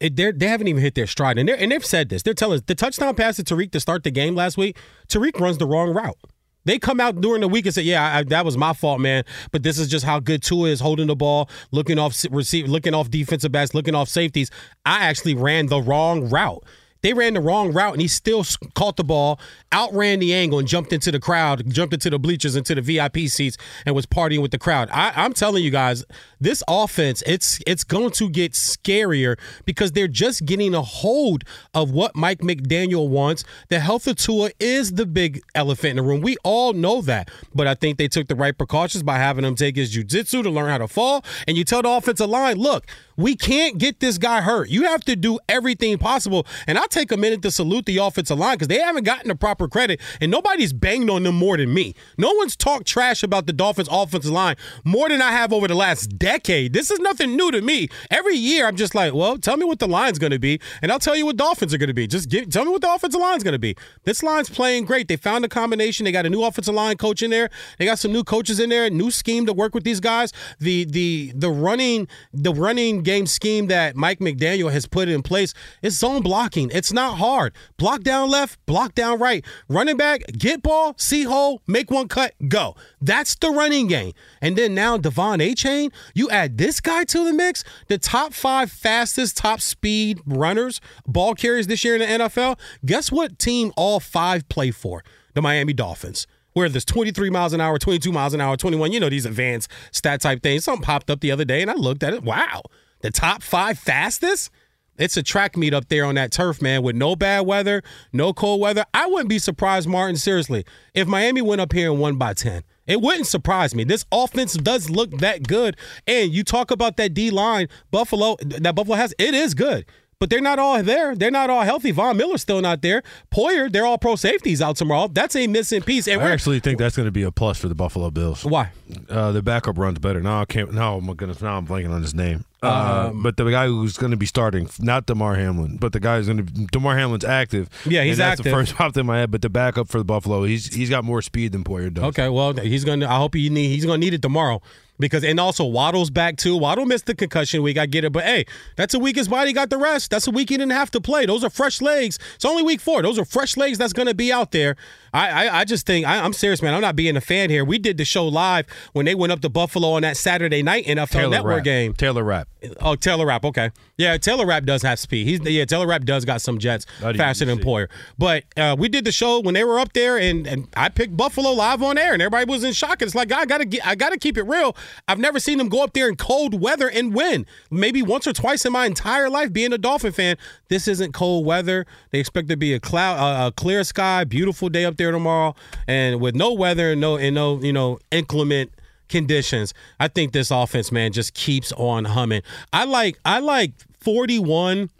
it, 0.00 0.16
they're, 0.16 0.32
they 0.32 0.48
haven't 0.48 0.68
even 0.68 0.82
hit 0.82 0.94
their 0.94 1.06
stride. 1.06 1.38
And, 1.38 1.48
they're, 1.48 1.58
and 1.58 1.72
they've 1.72 1.84
said 1.84 2.08
this. 2.08 2.22
They're 2.22 2.34
telling 2.34 2.56
us 2.56 2.64
the 2.66 2.74
touchdown 2.74 3.14
pass 3.14 3.36
to 3.36 3.44
Tyreek 3.44 3.70
to 3.72 3.80
start 3.80 4.02
the 4.02 4.10
game 4.10 4.34
last 4.34 4.56
week, 4.56 4.76
Tyreek 5.08 5.38
runs 5.40 5.58
the 5.58 5.66
wrong 5.66 5.90
route. 5.94 6.18
They 6.66 6.78
come 6.78 7.00
out 7.00 7.20
during 7.20 7.40
the 7.40 7.48
week 7.48 7.64
and 7.64 7.74
say, 7.74 7.82
"Yeah, 7.82 8.18
I, 8.18 8.22
that 8.24 8.44
was 8.44 8.58
my 8.58 8.72
fault, 8.74 9.00
man." 9.00 9.24
But 9.52 9.62
this 9.62 9.78
is 9.78 9.88
just 9.88 10.04
how 10.04 10.20
good 10.20 10.42
Tua 10.42 10.68
is 10.68 10.80
holding 10.80 11.06
the 11.06 11.16
ball, 11.16 11.48
looking 11.70 11.98
off 11.98 12.24
receive, 12.30 12.68
looking 12.68 12.92
off 12.92 13.08
defensive 13.08 13.52
backs, 13.52 13.72
looking 13.72 13.94
off 13.94 14.08
safeties. 14.08 14.50
I 14.84 15.04
actually 15.06 15.34
ran 15.34 15.66
the 15.66 15.80
wrong 15.80 16.28
route. 16.28 16.62
They 17.06 17.12
ran 17.12 17.34
the 17.34 17.40
wrong 17.40 17.72
route, 17.72 17.92
and 17.92 18.02
he 18.02 18.08
still 18.08 18.44
caught 18.74 18.96
the 18.96 19.04
ball, 19.04 19.38
outran 19.72 20.18
the 20.18 20.34
angle, 20.34 20.58
and 20.58 20.66
jumped 20.66 20.92
into 20.92 21.12
the 21.12 21.20
crowd, 21.20 21.70
jumped 21.70 21.94
into 21.94 22.10
the 22.10 22.18
bleachers, 22.18 22.56
into 22.56 22.74
the 22.74 22.82
VIP 22.82 23.28
seats, 23.28 23.56
and 23.84 23.94
was 23.94 24.06
partying 24.06 24.42
with 24.42 24.50
the 24.50 24.58
crowd. 24.58 24.88
I, 24.90 25.12
I'm 25.14 25.32
telling 25.32 25.62
you 25.62 25.70
guys, 25.70 26.04
this 26.40 26.64
offense, 26.66 27.22
it's 27.24 27.60
it's 27.64 27.84
going 27.84 28.10
to 28.10 28.28
get 28.28 28.54
scarier 28.54 29.38
because 29.64 29.92
they're 29.92 30.08
just 30.08 30.46
getting 30.46 30.74
a 30.74 30.82
hold 30.82 31.44
of 31.74 31.92
what 31.92 32.16
Mike 32.16 32.40
McDaniel 32.40 33.08
wants. 33.08 33.44
The 33.68 33.78
health 33.78 34.08
of 34.08 34.16
Tua 34.16 34.50
is 34.58 34.94
the 34.94 35.06
big 35.06 35.42
elephant 35.54 35.90
in 35.90 35.96
the 35.98 36.02
room. 36.02 36.22
We 36.22 36.36
all 36.42 36.72
know 36.72 37.02
that, 37.02 37.30
but 37.54 37.68
I 37.68 37.74
think 37.74 37.98
they 37.98 38.08
took 38.08 38.26
the 38.26 38.34
right 38.34 38.58
precautions 38.58 39.04
by 39.04 39.18
having 39.18 39.44
him 39.44 39.54
take 39.54 39.76
his 39.76 39.96
jujitsu 39.96 40.42
to 40.42 40.50
learn 40.50 40.70
how 40.70 40.78
to 40.78 40.88
fall. 40.88 41.24
And 41.46 41.56
you 41.56 41.62
tell 41.62 41.82
the 41.82 41.88
offensive 41.88 42.28
line, 42.28 42.56
look, 42.56 42.84
we 43.16 43.34
can't 43.34 43.78
get 43.78 44.00
this 44.00 44.18
guy 44.18 44.40
hurt. 44.40 44.68
You 44.68 44.84
have 44.84 45.04
to 45.04 45.16
do 45.16 45.38
everything 45.48 45.98
possible. 45.98 46.46
And 46.66 46.78
I'll 46.78 46.88
take 46.88 47.12
a 47.12 47.16
minute 47.16 47.42
to 47.42 47.50
salute 47.50 47.86
the 47.86 47.98
offensive 47.98 48.38
line 48.38 48.56
because 48.56 48.68
they 48.68 48.78
haven't 48.78 49.04
gotten 49.04 49.28
the 49.28 49.34
proper 49.34 49.68
credit, 49.68 50.00
and 50.20 50.30
nobody's 50.30 50.72
banged 50.72 51.10
on 51.10 51.22
them 51.22 51.36
more 51.36 51.56
than 51.56 51.72
me. 51.72 51.94
No 52.18 52.32
one's 52.32 52.56
talked 52.56 52.86
trash 52.86 53.22
about 53.22 53.46
the 53.46 53.52
Dolphins' 53.52 53.88
offensive 53.90 54.32
line 54.32 54.56
more 54.84 55.08
than 55.08 55.22
I 55.22 55.32
have 55.32 55.52
over 55.52 55.68
the 55.68 55.74
last 55.74 56.18
decade. 56.18 56.72
This 56.72 56.90
is 56.90 56.98
nothing 57.00 57.36
new 57.36 57.50
to 57.50 57.60
me. 57.60 57.88
Every 58.10 58.36
year, 58.36 58.66
I'm 58.66 58.76
just 58.76 58.94
like, 58.94 59.14
well, 59.14 59.38
tell 59.38 59.56
me 59.56 59.64
what 59.64 59.78
the 59.78 59.88
line's 59.88 60.18
going 60.18 60.32
to 60.32 60.38
be, 60.38 60.60
and 60.82 60.92
I'll 60.92 60.98
tell 60.98 61.16
you 61.16 61.26
what 61.26 61.36
Dolphins 61.36 61.72
are 61.74 61.78
going 61.78 61.88
to 61.88 61.94
be. 61.94 62.06
Just 62.06 62.28
give, 62.28 62.50
tell 62.50 62.64
me 62.64 62.70
what 62.70 62.80
the 62.80 62.92
offensive 62.92 63.20
line's 63.20 63.42
going 63.42 63.52
to 63.52 63.58
be. 63.58 63.76
This 64.04 64.22
line's 64.22 64.50
playing 64.50 64.84
great. 64.84 65.08
They 65.08 65.16
found 65.16 65.44
a 65.44 65.48
combination. 65.48 66.04
They 66.04 66.12
got 66.12 66.26
a 66.26 66.30
new 66.30 66.42
offensive 66.42 66.74
line 66.74 66.96
coach 66.96 67.22
in 67.22 67.30
there. 67.30 67.50
They 67.78 67.84
got 67.84 67.98
some 67.98 68.12
new 68.12 68.24
coaches 68.24 68.60
in 68.60 68.70
there. 68.70 68.88
New 68.90 69.10
scheme 69.10 69.46
to 69.46 69.52
work 69.52 69.74
with 69.74 69.84
these 69.84 70.00
guys. 70.00 70.32
The 70.58 70.84
the 70.84 71.32
the 71.34 71.50
running 71.50 72.08
the 72.32 72.52
running 72.52 73.02
game 73.06 73.24
scheme 73.24 73.68
that 73.68 73.94
Mike 73.94 74.18
McDaniel 74.18 74.72
has 74.72 74.84
put 74.84 75.08
in 75.08 75.22
place 75.22 75.54
is 75.80 75.96
zone 75.96 76.22
blocking. 76.22 76.70
It's 76.74 76.92
not 76.92 77.18
hard. 77.18 77.54
Block 77.76 78.02
down 78.02 78.28
left, 78.28 78.58
block 78.66 78.96
down 78.96 79.20
right. 79.20 79.44
Running 79.68 79.96
back, 79.96 80.22
get 80.36 80.60
ball, 80.60 80.94
see 80.98 81.22
hole, 81.22 81.62
make 81.68 81.88
one 81.88 82.08
cut, 82.08 82.34
go. 82.48 82.74
That's 83.00 83.36
the 83.36 83.50
running 83.50 83.86
game. 83.86 84.12
And 84.42 84.56
then 84.56 84.74
now 84.74 84.98
De'Von 84.98 85.38
Achane, 85.38 85.92
you 86.14 86.28
add 86.30 86.58
this 86.58 86.80
guy 86.80 87.04
to 87.04 87.24
the 87.24 87.32
mix, 87.32 87.62
the 87.86 87.96
top 87.96 88.34
five 88.34 88.72
fastest, 88.72 89.36
top 89.36 89.60
speed 89.60 90.20
runners, 90.26 90.80
ball 91.06 91.36
carriers 91.36 91.68
this 91.68 91.84
year 91.84 91.94
in 91.94 92.00
the 92.00 92.24
NFL. 92.24 92.58
Guess 92.84 93.12
what 93.12 93.38
team 93.38 93.72
all 93.76 94.00
five 94.00 94.48
play 94.48 94.72
for? 94.72 95.04
The 95.34 95.42
Miami 95.42 95.74
Dolphins 95.74 96.26
where 96.54 96.70
there's 96.70 96.86
23 96.86 97.28
miles 97.28 97.52
an 97.52 97.60
hour, 97.60 97.78
22 97.78 98.10
miles 98.10 98.32
an 98.32 98.40
hour, 98.40 98.56
21, 98.56 98.90
you 98.90 98.98
know, 98.98 99.10
these 99.10 99.26
advanced 99.26 99.70
stat 99.92 100.22
type 100.22 100.42
things. 100.42 100.64
Something 100.64 100.82
popped 100.82 101.10
up 101.10 101.20
the 101.20 101.30
other 101.30 101.44
day 101.44 101.60
and 101.60 101.70
I 101.70 101.74
looked 101.74 102.02
at 102.02 102.14
it. 102.14 102.22
Wow, 102.22 102.62
the 103.00 103.10
top 103.10 103.42
five 103.42 103.78
fastest? 103.78 104.50
It's 104.98 105.16
a 105.16 105.22
track 105.22 105.56
meet 105.56 105.74
up 105.74 105.88
there 105.88 106.06
on 106.06 106.14
that 106.14 106.32
turf, 106.32 106.62
man, 106.62 106.82
with 106.82 106.96
no 106.96 107.16
bad 107.16 107.46
weather, 107.46 107.82
no 108.12 108.32
cold 108.32 108.60
weather. 108.60 108.84
I 108.94 109.06
wouldn't 109.06 109.28
be 109.28 109.38
surprised, 109.38 109.88
Martin, 109.88 110.16
seriously, 110.16 110.64
if 110.94 111.06
Miami 111.06 111.42
went 111.42 111.60
up 111.60 111.72
here 111.72 111.90
and 111.90 112.00
won 112.00 112.16
by 112.16 112.32
10. 112.32 112.62
It 112.86 113.00
wouldn't 113.00 113.26
surprise 113.26 113.74
me. 113.74 113.84
This 113.84 114.04
offense 114.12 114.54
does 114.54 114.88
look 114.88 115.10
that 115.18 115.46
good. 115.46 115.76
And 116.06 116.32
you 116.32 116.44
talk 116.44 116.70
about 116.70 116.96
that 116.96 117.14
D 117.14 117.30
line, 117.30 117.68
Buffalo, 117.90 118.36
that 118.40 118.74
Buffalo 118.74 118.96
has, 118.96 119.12
it 119.18 119.34
is 119.34 119.54
good. 119.54 119.84
But 120.18 120.30
they're 120.30 120.40
not 120.40 120.58
all 120.58 120.82
there. 120.82 121.14
They're 121.14 121.30
not 121.30 121.50
all 121.50 121.60
healthy. 121.60 121.90
Von 121.90 122.16
Miller's 122.16 122.40
still 122.40 122.62
not 122.62 122.80
there. 122.80 123.02
Poyer, 123.30 123.70
they're 123.70 123.84
all 123.84 123.98
pro 123.98 124.16
safeties 124.16 124.62
out 124.62 124.76
tomorrow. 124.76 125.08
That's 125.08 125.36
a 125.36 125.46
missing 125.46 125.82
piece. 125.82 126.08
And 126.08 126.22
I 126.22 126.30
actually 126.30 126.58
think 126.58 126.78
that's 126.78 126.96
going 126.96 127.04
to 127.04 127.12
be 127.12 127.22
a 127.22 127.30
plus 127.30 127.58
for 127.58 127.68
the 127.68 127.74
Buffalo 127.74 128.10
Bills. 128.10 128.42
Why? 128.42 128.70
Uh, 129.10 129.32
the 129.32 129.42
backup 129.42 129.76
runs 129.76 129.98
better. 129.98 130.22
Now 130.22 130.40
I 130.40 130.46
can't. 130.46 130.72
Now 130.72 130.98
my 131.00 131.12
goodness. 131.12 131.42
Now 131.42 131.58
I'm 131.58 131.66
blanking 131.66 131.90
on 131.90 132.00
his 132.00 132.14
name. 132.14 132.46
Uh, 132.62 133.08
um, 133.10 133.22
but 133.22 133.36
the 133.36 133.44
guy 133.50 133.66
who's 133.66 133.98
going 133.98 134.12
to 134.12 134.16
be 134.16 134.24
starting, 134.24 134.70
not 134.80 135.04
Damar 135.04 135.34
Hamlin, 135.34 135.76
but 135.76 135.92
the 135.92 136.00
guy 136.00 136.16
who's 136.16 136.26
going 136.28 136.46
to 136.46 136.66
Damar 136.68 136.96
Hamlin's 136.96 137.24
active. 137.24 137.68
Yeah, 137.84 138.02
he's 138.02 138.18
active. 138.18 138.18
that's 138.18 138.40
active. 138.40 138.44
the 138.44 138.50
first 138.50 138.74
popped 138.76 138.96
in 138.96 139.04
my 139.04 139.18
head. 139.18 139.30
But 139.30 139.42
the 139.42 139.50
backup 139.50 139.88
for 139.88 139.98
the 139.98 140.04
Buffalo, 140.04 140.44
he's 140.44 140.74
he's 140.74 140.88
got 140.88 141.04
more 141.04 141.20
speed 141.20 141.52
than 141.52 141.62
Poyer 141.62 141.92
does. 141.92 142.04
Okay, 142.04 142.30
well 142.30 142.54
he's 142.54 142.84
going 142.84 143.00
to. 143.00 143.10
I 143.10 143.18
hope 143.18 143.34
he 143.34 143.50
need. 143.50 143.68
He's 143.68 143.84
going 143.84 144.00
to 144.00 144.04
need 144.04 144.14
it 144.14 144.22
tomorrow 144.22 144.62
because 144.98 145.24
and 145.24 145.38
also 145.38 145.64
Waddle's 145.64 146.10
back 146.10 146.36
too. 146.36 146.56
Waddle 146.56 146.86
missed 146.86 147.06
the 147.06 147.14
concussion 147.14 147.62
week. 147.62 147.78
I 147.78 147.86
get 147.86 148.04
it, 148.04 148.12
but 148.12 148.24
hey, 148.24 148.46
that's 148.76 148.94
a 148.94 148.98
week 148.98 149.16
his 149.16 149.28
body 149.28 149.52
got 149.52 149.70
the 149.70 149.78
rest. 149.78 150.10
That's 150.10 150.26
a 150.26 150.30
week 150.30 150.50
he 150.50 150.56
didn't 150.56 150.72
have 150.72 150.90
to 150.92 151.00
play. 151.00 151.26
Those 151.26 151.44
are 151.44 151.50
fresh 151.50 151.80
legs. 151.80 152.18
It's 152.34 152.44
only 152.44 152.62
week 152.62 152.80
four. 152.80 153.02
Those 153.02 153.18
are 153.18 153.24
fresh 153.24 153.56
legs 153.56 153.78
that's 153.78 153.92
going 153.92 154.08
to 154.08 154.14
be 154.14 154.32
out 154.32 154.52
there. 154.52 154.76
I, 155.16 155.46
I, 155.46 155.60
I 155.60 155.64
just 155.64 155.86
think 155.86 156.06
I, 156.06 156.16
am 156.16 156.34
serious, 156.34 156.60
man. 156.60 156.74
I'm 156.74 156.82
not 156.82 156.94
being 156.94 157.16
a 157.16 157.20
fan 157.22 157.48
here. 157.48 157.64
We 157.64 157.78
did 157.78 157.96
the 157.96 158.04
show 158.04 158.28
live 158.28 158.66
when 158.92 159.06
they 159.06 159.14
went 159.14 159.32
up 159.32 159.40
to 159.40 159.48
Buffalo 159.48 159.92
on 159.92 160.02
that 160.02 160.16
Saturday 160.16 160.62
night 160.62 160.84
NFL 160.84 161.08
Taylor 161.08 161.30
Network 161.30 161.56
Rapp. 161.56 161.64
game. 161.64 161.94
Taylor 161.94 162.22
Rapp. 162.22 162.48
Oh, 162.80 162.96
Taylor 162.96 163.26
Rapp. 163.26 163.44
Okay, 163.44 163.70
yeah, 163.96 164.18
Taylor 164.18 164.44
Rapp 164.44 164.64
does 164.64 164.82
have 164.82 164.98
speed. 164.98 165.26
He's 165.26 165.40
yeah, 165.40 165.64
Taylor 165.64 165.86
Rapp 165.86 166.04
does 166.04 166.24
got 166.26 166.42
some 166.42 166.58
jets 166.58 166.84
faster 167.00 167.46
than 167.46 167.58
Poyer. 167.58 167.88
But 168.18 168.44
uh, 168.56 168.76
we 168.78 168.88
did 168.88 169.04
the 169.04 169.12
show 169.12 169.40
when 169.40 169.54
they 169.54 169.64
were 169.64 169.78
up 169.78 169.94
there, 169.94 170.18
and, 170.18 170.46
and 170.46 170.68
I 170.76 170.90
picked 170.90 171.16
Buffalo 171.16 171.52
live 171.52 171.82
on 171.82 171.96
air, 171.96 172.12
and 172.12 172.20
everybody 172.20 172.50
was 172.50 172.62
in 172.62 172.74
shock. 172.74 173.00
It's 173.00 173.14
like 173.14 173.32
I 173.32 173.46
gotta 173.46 173.66
I 173.84 173.94
gotta 173.94 174.18
keep 174.18 174.36
it 174.36 174.42
real. 174.42 174.76
I've 175.08 175.18
never 175.18 175.40
seen 175.40 175.56
them 175.56 175.68
go 175.70 175.82
up 175.82 175.94
there 175.94 176.08
in 176.08 176.16
cold 176.16 176.60
weather 176.60 176.90
and 176.90 177.14
win. 177.14 177.46
Maybe 177.70 178.02
once 178.02 178.26
or 178.26 178.34
twice 178.34 178.66
in 178.66 178.72
my 178.72 178.84
entire 178.84 179.30
life 179.30 179.52
being 179.52 179.72
a 179.72 179.78
Dolphin 179.78 180.12
fan. 180.12 180.36
This 180.68 180.88
isn't 180.88 181.14
cold 181.14 181.46
weather. 181.46 181.86
They 182.10 182.18
expect 182.18 182.48
to 182.48 182.56
be 182.56 182.74
a 182.74 182.80
cloud, 182.80 183.18
uh, 183.18 183.48
a 183.48 183.52
clear 183.52 183.84
sky, 183.84 184.24
beautiful 184.24 184.68
day 184.68 184.84
up 184.84 184.96
there 184.96 185.05
tomorrow, 185.12 185.54
and 185.86 186.20
with 186.20 186.34
no 186.34 186.52
weather 186.52 186.92
and 186.92 187.00
no 187.00 187.16
and 187.16 187.34
no 187.34 187.60
you 187.60 187.72
know 187.72 187.98
inclement 188.10 188.72
conditions. 189.08 189.74
I 190.00 190.08
think 190.08 190.32
this 190.32 190.50
offense, 190.50 190.90
man, 190.90 191.12
just 191.12 191.34
keeps 191.34 191.72
on 191.72 192.04
humming. 192.04 192.42
I 192.72 192.84
like 192.84 193.18
I 193.24 193.40
like 193.40 193.72
41 194.00 194.90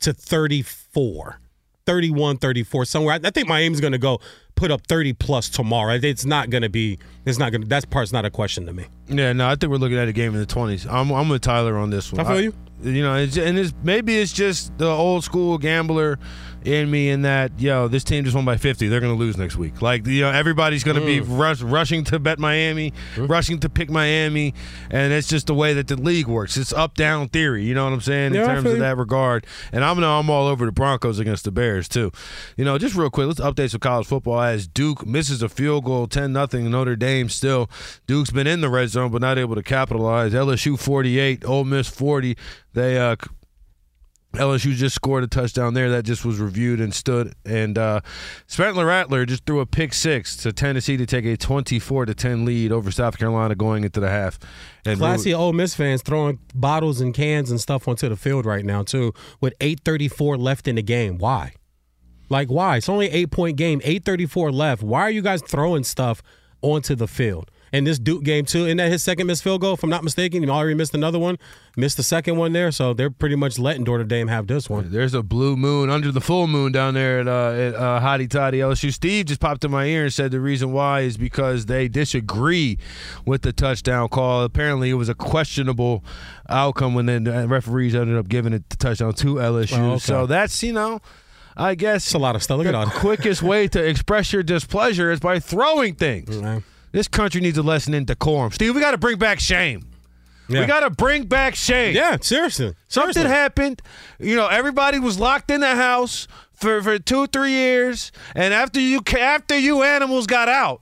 to 0.00 0.12
34. 0.12 1.40
31 1.86 2.36
34 2.36 2.84
somewhere. 2.84 3.18
I, 3.24 3.30
think 3.30 3.48
Miami's 3.48 3.80
going 3.80 3.94
to 3.94 3.98
go 3.98 4.20
put 4.56 4.70
up 4.70 4.86
30 4.88 5.14
plus 5.14 5.48
tomorrow. 5.48 5.94
It's 5.94 6.26
not 6.26 6.50
going 6.50 6.60
to 6.60 6.68
be 6.68 6.98
it's 7.24 7.38
not 7.38 7.50
going 7.50 7.62
to 7.62 7.68
that 7.68 7.88
part's 7.88 8.12
not 8.12 8.26
a 8.26 8.30
question 8.30 8.66
to 8.66 8.74
me. 8.74 8.84
Yeah, 9.08 9.32
no, 9.32 9.48
I 9.48 9.54
think 9.54 9.70
we're 9.70 9.78
looking 9.78 9.96
at 9.96 10.06
a 10.06 10.12
game 10.12 10.34
in 10.34 10.40
the 10.40 10.46
20s. 10.46 10.86
I'm 10.90 11.10
I'm 11.10 11.30
with 11.30 11.40
Tyler 11.40 11.78
on 11.78 11.88
this 11.88 12.12
one. 12.12 12.26
I 12.26 12.30
feel 12.30 12.40
you. 12.42 12.54
You 12.82 13.02
know, 13.02 13.16
it's, 13.16 13.36
and 13.38 13.58
it's 13.58 13.72
maybe 13.82 14.18
it's 14.18 14.32
just 14.32 14.76
the 14.78 14.86
old 14.86 15.24
school 15.24 15.58
gambler 15.58 16.18
in 16.64 16.90
me 16.90 17.10
in 17.10 17.22
that 17.22 17.52
yo, 17.58 17.88
this 17.88 18.04
team 18.04 18.24
just 18.24 18.34
won 18.34 18.44
by 18.44 18.56
50. 18.56 18.88
They're 18.88 19.00
going 19.00 19.12
to 19.12 19.18
lose 19.18 19.36
next 19.36 19.56
week. 19.56 19.82
Like 19.82 20.06
you 20.06 20.22
know, 20.22 20.30
everybody's 20.30 20.84
going 20.84 20.96
to 20.96 21.02
mm. 21.02 21.06
be 21.06 21.20
rush, 21.20 21.60
rushing 21.60 22.04
to 22.04 22.18
bet 22.18 22.38
Miami, 22.38 22.92
mm. 23.14 23.28
rushing 23.28 23.58
to 23.60 23.68
pick 23.68 23.90
Miami, 23.90 24.54
and 24.90 25.12
it's 25.12 25.28
just 25.28 25.46
the 25.46 25.54
way 25.54 25.74
that 25.74 25.88
the 25.88 25.96
league 25.96 26.26
works. 26.26 26.56
It's 26.56 26.72
up 26.72 26.94
down 26.94 27.28
theory. 27.28 27.64
You 27.64 27.74
know 27.74 27.84
what 27.84 27.92
I'm 27.92 28.00
saying 28.00 28.34
yeah, 28.34 28.42
in 28.42 28.46
terms 28.46 28.70
of 28.70 28.78
that 28.78 28.96
regard. 28.96 29.46
And 29.72 29.84
I'm 29.84 29.98
know 30.00 30.18
I'm 30.18 30.30
all 30.30 30.46
over 30.46 30.64
the 30.66 30.72
Broncos 30.72 31.18
against 31.18 31.44
the 31.44 31.50
Bears 31.50 31.88
too. 31.88 32.10
You 32.56 32.64
know, 32.64 32.78
just 32.78 32.94
real 32.94 33.10
quick, 33.10 33.26
let's 33.26 33.40
update 33.40 33.70
some 33.70 33.80
college 33.80 34.06
football 34.06 34.40
as 34.40 34.66
Duke 34.66 35.06
misses 35.06 35.42
a 35.42 35.48
field 35.48 35.84
goal, 35.84 36.06
10 36.06 36.32
nothing. 36.32 36.70
Notre 36.70 36.96
Dame 36.96 37.28
still. 37.28 37.70
Duke's 38.06 38.30
been 38.30 38.46
in 38.46 38.60
the 38.60 38.68
red 38.68 38.90
zone 38.90 39.10
but 39.10 39.20
not 39.20 39.38
able 39.38 39.54
to 39.54 39.62
capitalize. 39.62 40.32
LSU 40.32 40.78
48, 40.78 41.44
Ole 41.44 41.64
Miss 41.64 41.88
40. 41.88 42.36
They 42.74 42.98
uh, 42.98 43.16
LSU 44.34 44.74
just 44.74 44.94
scored 44.94 45.24
a 45.24 45.26
touchdown 45.26 45.72
there 45.72 45.90
that 45.90 46.04
just 46.04 46.24
was 46.24 46.38
reviewed 46.38 46.80
and 46.80 46.92
stood. 46.94 47.34
And 47.46 47.78
uh, 47.78 48.00
Spencer 48.46 48.84
Rattler 48.84 49.24
just 49.24 49.46
threw 49.46 49.60
a 49.60 49.66
pick 49.66 49.94
six 49.94 50.36
to 50.38 50.52
Tennessee 50.52 50.98
to 50.98 51.06
take 51.06 51.24
a 51.24 51.36
24 51.36 52.06
to 52.06 52.14
10 52.14 52.44
lead 52.44 52.70
over 52.70 52.90
South 52.90 53.18
Carolina 53.18 53.54
going 53.54 53.84
into 53.84 54.00
the 54.00 54.10
half. 54.10 54.38
And 54.84 54.98
Classy 54.98 55.32
Ole 55.32 55.54
Miss 55.54 55.74
fans 55.74 56.02
throwing 56.02 56.38
bottles 56.54 57.00
and 57.00 57.14
cans 57.14 57.50
and 57.50 57.60
stuff 57.60 57.88
onto 57.88 58.08
the 58.08 58.16
field 58.16 58.44
right 58.44 58.64
now 58.64 58.82
too, 58.82 59.14
with 59.40 59.58
8:34 59.60 60.38
left 60.38 60.68
in 60.68 60.76
the 60.76 60.82
game. 60.82 61.16
Why? 61.16 61.54
Like 62.28 62.48
why? 62.48 62.76
It's 62.76 62.88
only 62.88 63.08
an 63.08 63.14
eight 63.14 63.30
point 63.30 63.56
game. 63.56 63.80
8:34 63.80 64.52
left. 64.52 64.82
Why 64.82 65.00
are 65.02 65.10
you 65.10 65.22
guys 65.22 65.40
throwing 65.42 65.84
stuff 65.84 66.22
onto 66.60 66.94
the 66.94 67.08
field? 67.08 67.50
And 67.72 67.86
this 67.86 67.98
Duke 67.98 68.24
game 68.24 68.44
too, 68.44 68.66
isn't 68.66 68.76
that 68.78 68.90
his 68.90 69.02
second 69.02 69.26
missed 69.26 69.42
field 69.42 69.60
goal? 69.60 69.74
If 69.74 69.82
I'm 69.82 69.90
not 69.90 70.04
mistaken, 70.04 70.42
he 70.42 70.48
already 70.48 70.74
missed 70.74 70.94
another 70.94 71.18
one, 71.18 71.38
missed 71.76 71.96
the 71.96 72.02
second 72.02 72.36
one 72.36 72.52
there. 72.52 72.70
So 72.70 72.94
they're 72.94 73.10
pretty 73.10 73.36
much 73.36 73.58
letting 73.58 73.84
Notre 73.84 74.04
Dame 74.04 74.28
have 74.28 74.46
this 74.46 74.68
one. 74.70 74.90
There's 74.90 75.14
a 75.14 75.22
blue 75.22 75.56
moon 75.56 75.90
under 75.90 76.10
the 76.10 76.20
full 76.20 76.46
moon 76.46 76.72
down 76.72 76.94
there 76.94 77.20
at, 77.20 77.28
uh, 77.28 77.50
at 77.52 77.74
uh, 77.74 78.00
Hottie 78.00 78.30
Toddy 78.30 78.58
LSU. 78.58 78.92
Steve 78.92 79.26
just 79.26 79.40
popped 79.40 79.64
in 79.64 79.70
my 79.70 79.84
ear 79.86 80.04
and 80.04 80.12
said 80.12 80.30
the 80.30 80.40
reason 80.40 80.72
why 80.72 81.00
is 81.00 81.16
because 81.16 81.66
they 81.66 81.88
disagree 81.88 82.78
with 83.24 83.42
the 83.42 83.52
touchdown 83.52 84.08
call. 84.08 84.42
Apparently, 84.42 84.90
it 84.90 84.94
was 84.94 85.08
a 85.08 85.14
questionable 85.14 86.04
outcome 86.48 86.94
when 86.94 87.06
then 87.06 87.24
the 87.24 87.46
referees 87.46 87.94
ended 87.94 88.16
up 88.16 88.28
giving 88.28 88.52
it 88.52 88.68
the 88.70 88.76
touchdown 88.76 89.12
to 89.14 89.34
LSU. 89.34 89.78
Oh, 89.78 89.90
okay. 89.92 89.98
So 89.98 90.26
that's 90.26 90.62
you 90.62 90.72
know. 90.72 91.00
I 91.60 91.74
guess 91.74 92.06
it's 92.06 92.14
a 92.14 92.18
lot 92.18 92.36
of 92.36 92.42
stuff. 92.44 92.58
Look 92.58 92.68
the 92.68 92.92
quickest 93.00 93.42
way 93.42 93.66
to 93.66 93.84
express 93.84 94.32
your 94.32 94.44
displeasure 94.44 95.10
is 95.10 95.18
by 95.18 95.40
throwing 95.40 95.94
things. 95.96 96.28
Mm-hmm. 96.38 96.58
This 96.92 97.08
country 97.08 97.40
needs 97.40 97.58
a 97.58 97.62
lesson 97.62 97.94
in 97.94 98.04
decorum. 98.04 98.52
Steve, 98.52 98.74
we 98.74 98.80
got 98.80 98.92
to 98.92 98.98
bring 98.98 99.18
back 99.18 99.40
shame. 99.40 99.88
Yeah. 100.48 100.60
We 100.60 100.66
got 100.66 100.80
to 100.80 100.90
bring 100.90 101.24
back 101.26 101.54
shame. 101.54 101.94
Yeah, 101.94 102.16
seriously. 102.20 102.74
Something 102.88 103.12
seriously. 103.12 103.36
happened. 103.36 103.82
You 104.18 104.34
know, 104.34 104.46
everybody 104.46 104.98
was 104.98 105.20
locked 105.20 105.50
in 105.50 105.60
the 105.60 105.74
house 105.74 106.26
for, 106.54 106.82
for 106.82 106.98
two, 106.98 107.26
three 107.26 107.50
years, 107.50 108.12
and 108.34 108.54
after 108.54 108.80
you 108.80 109.00
after 109.18 109.58
you 109.58 109.82
animals 109.82 110.26
got 110.26 110.48
out, 110.48 110.80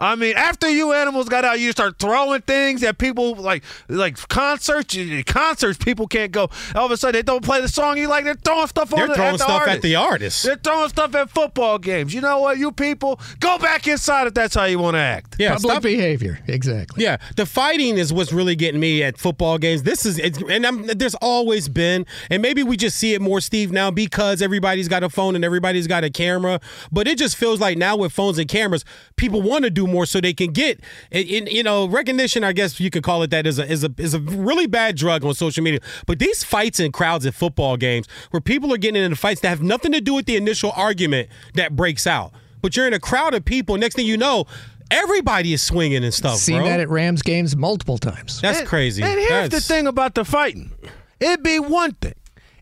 I 0.00 0.16
mean, 0.16 0.36
after 0.36 0.68
you 0.68 0.92
animals 0.92 1.28
got 1.28 1.44
out, 1.44 1.60
you 1.60 1.70
start 1.72 1.98
throwing 1.98 2.40
things 2.42 2.82
at 2.82 2.98
people 2.98 3.34
like 3.34 3.62
like 3.88 4.16
concerts. 4.28 4.96
Concerts, 5.26 5.78
people 5.78 6.06
can't 6.06 6.32
go. 6.32 6.48
All 6.74 6.86
of 6.86 6.90
a 6.90 6.96
sudden, 6.96 7.18
they 7.18 7.22
don't 7.22 7.44
play 7.44 7.60
the 7.60 7.68
song 7.68 7.98
you 7.98 8.08
like. 8.08 8.24
They're 8.24 8.34
throwing 8.34 8.66
stuff 8.66 8.92
on 8.92 8.98
They're 8.98 9.08
the, 9.08 9.14
throwing 9.14 9.34
at 9.34 9.40
stuff 9.40 9.50
artist. 9.50 9.76
at 9.76 9.82
the 9.82 9.94
artist. 9.96 10.42
They're 10.44 10.56
throwing 10.56 10.88
stuff 10.88 11.14
at 11.14 11.30
football 11.30 11.78
games. 11.78 12.12
You 12.14 12.20
know 12.20 12.40
what? 12.40 12.58
You 12.58 12.72
people 12.72 13.20
go 13.40 13.58
back 13.58 13.86
inside 13.86 14.26
if 14.26 14.34
that's 14.34 14.54
how 14.54 14.64
you 14.64 14.78
want 14.78 14.94
to 14.94 15.00
act. 15.00 15.36
Yeah, 15.38 15.54
Public 15.54 15.70
stop- 15.72 15.82
behavior. 15.82 16.38
Exactly. 16.48 17.04
Yeah, 17.04 17.18
the 17.36 17.46
fighting 17.46 17.98
is 17.98 18.12
what's 18.12 18.32
really 18.32 18.56
getting 18.56 18.80
me 18.80 19.02
at 19.02 19.18
football 19.18 19.58
games. 19.58 19.82
This 19.84 20.04
is, 20.06 20.18
it's, 20.18 20.38
and 20.48 20.66
I'm, 20.66 20.86
there's 20.86 21.14
always 21.16 21.68
been, 21.68 22.06
and 22.30 22.42
maybe 22.42 22.62
we 22.62 22.76
just 22.76 22.98
see 22.98 23.14
it 23.14 23.20
more, 23.20 23.40
Steve, 23.40 23.70
now 23.72 23.90
because 23.90 24.42
everybody's 24.42 24.88
got 24.88 25.02
a 25.02 25.08
phone 25.08 25.34
and 25.36 25.44
everybody's 25.44 25.86
got 25.86 26.04
a 26.04 26.10
camera. 26.10 26.60
But 26.90 27.06
it 27.08 27.18
just 27.18 27.36
feels 27.36 27.60
like 27.60 27.78
now 27.78 27.96
with 27.96 28.12
phones 28.12 28.38
and 28.38 28.48
cameras, 28.48 28.84
people 29.16 29.42
want 29.42 29.64
to 29.64 29.70
do 29.70 29.86
more 29.92 30.06
so 30.06 30.20
they 30.20 30.32
can 30.34 30.50
get, 30.50 30.80
in, 31.12 31.26
in- 31.28 31.46
you 31.46 31.62
know, 31.62 31.86
recognition. 31.86 32.42
I 32.42 32.52
guess 32.52 32.80
you 32.80 32.90
could 32.90 33.04
call 33.04 33.22
it 33.22 33.30
that 33.30 33.46
is 33.46 33.58
a 33.60 33.70
is 33.70 33.84
a 33.84 33.94
is 33.98 34.14
a 34.14 34.18
really 34.20 34.66
bad 34.66 34.96
drug 34.96 35.24
on 35.24 35.34
social 35.34 35.62
media. 35.62 35.78
But 36.06 36.18
these 36.18 36.42
fights 36.42 36.80
in 36.80 36.90
crowds 36.90 37.24
at 37.26 37.34
football 37.34 37.76
games 37.76 38.08
where 38.30 38.40
people 38.40 38.72
are 38.74 38.78
getting 38.78 39.02
into 39.02 39.14
fights 39.16 39.40
that 39.42 39.48
have 39.50 39.62
nothing 39.62 39.92
to 39.92 40.00
do 40.00 40.14
with 40.14 40.26
the 40.26 40.36
initial 40.36 40.72
argument 40.74 41.28
that 41.54 41.76
breaks 41.76 42.06
out. 42.06 42.32
But 42.62 42.76
you're 42.76 42.86
in 42.88 42.94
a 42.94 43.00
crowd 43.00 43.34
of 43.34 43.44
people. 43.44 43.76
Next 43.76 43.94
thing 43.94 44.06
you 44.06 44.16
know. 44.16 44.46
Everybody 44.90 45.54
is 45.54 45.62
swinging 45.62 46.04
and 46.04 46.12
stuff, 46.12 46.36
Seen 46.36 46.58
bro. 46.58 46.66
that 46.66 46.78
at 46.80 46.90
Rams 46.90 47.22
games 47.22 47.56
multiple 47.56 47.96
times. 47.96 48.40
That's 48.42 48.58
And- 48.58 48.68
crazy. 48.68 49.02
And 49.02 49.12
here's 49.18 49.28
That's- 49.30 49.50
the 49.50 49.60
thing 49.74 49.86
about 49.86 50.14
the 50.14 50.22
fighting. 50.24 50.70
It'd 51.18 51.42
be 51.42 51.58
one 51.58 51.92
thing. 51.92 52.12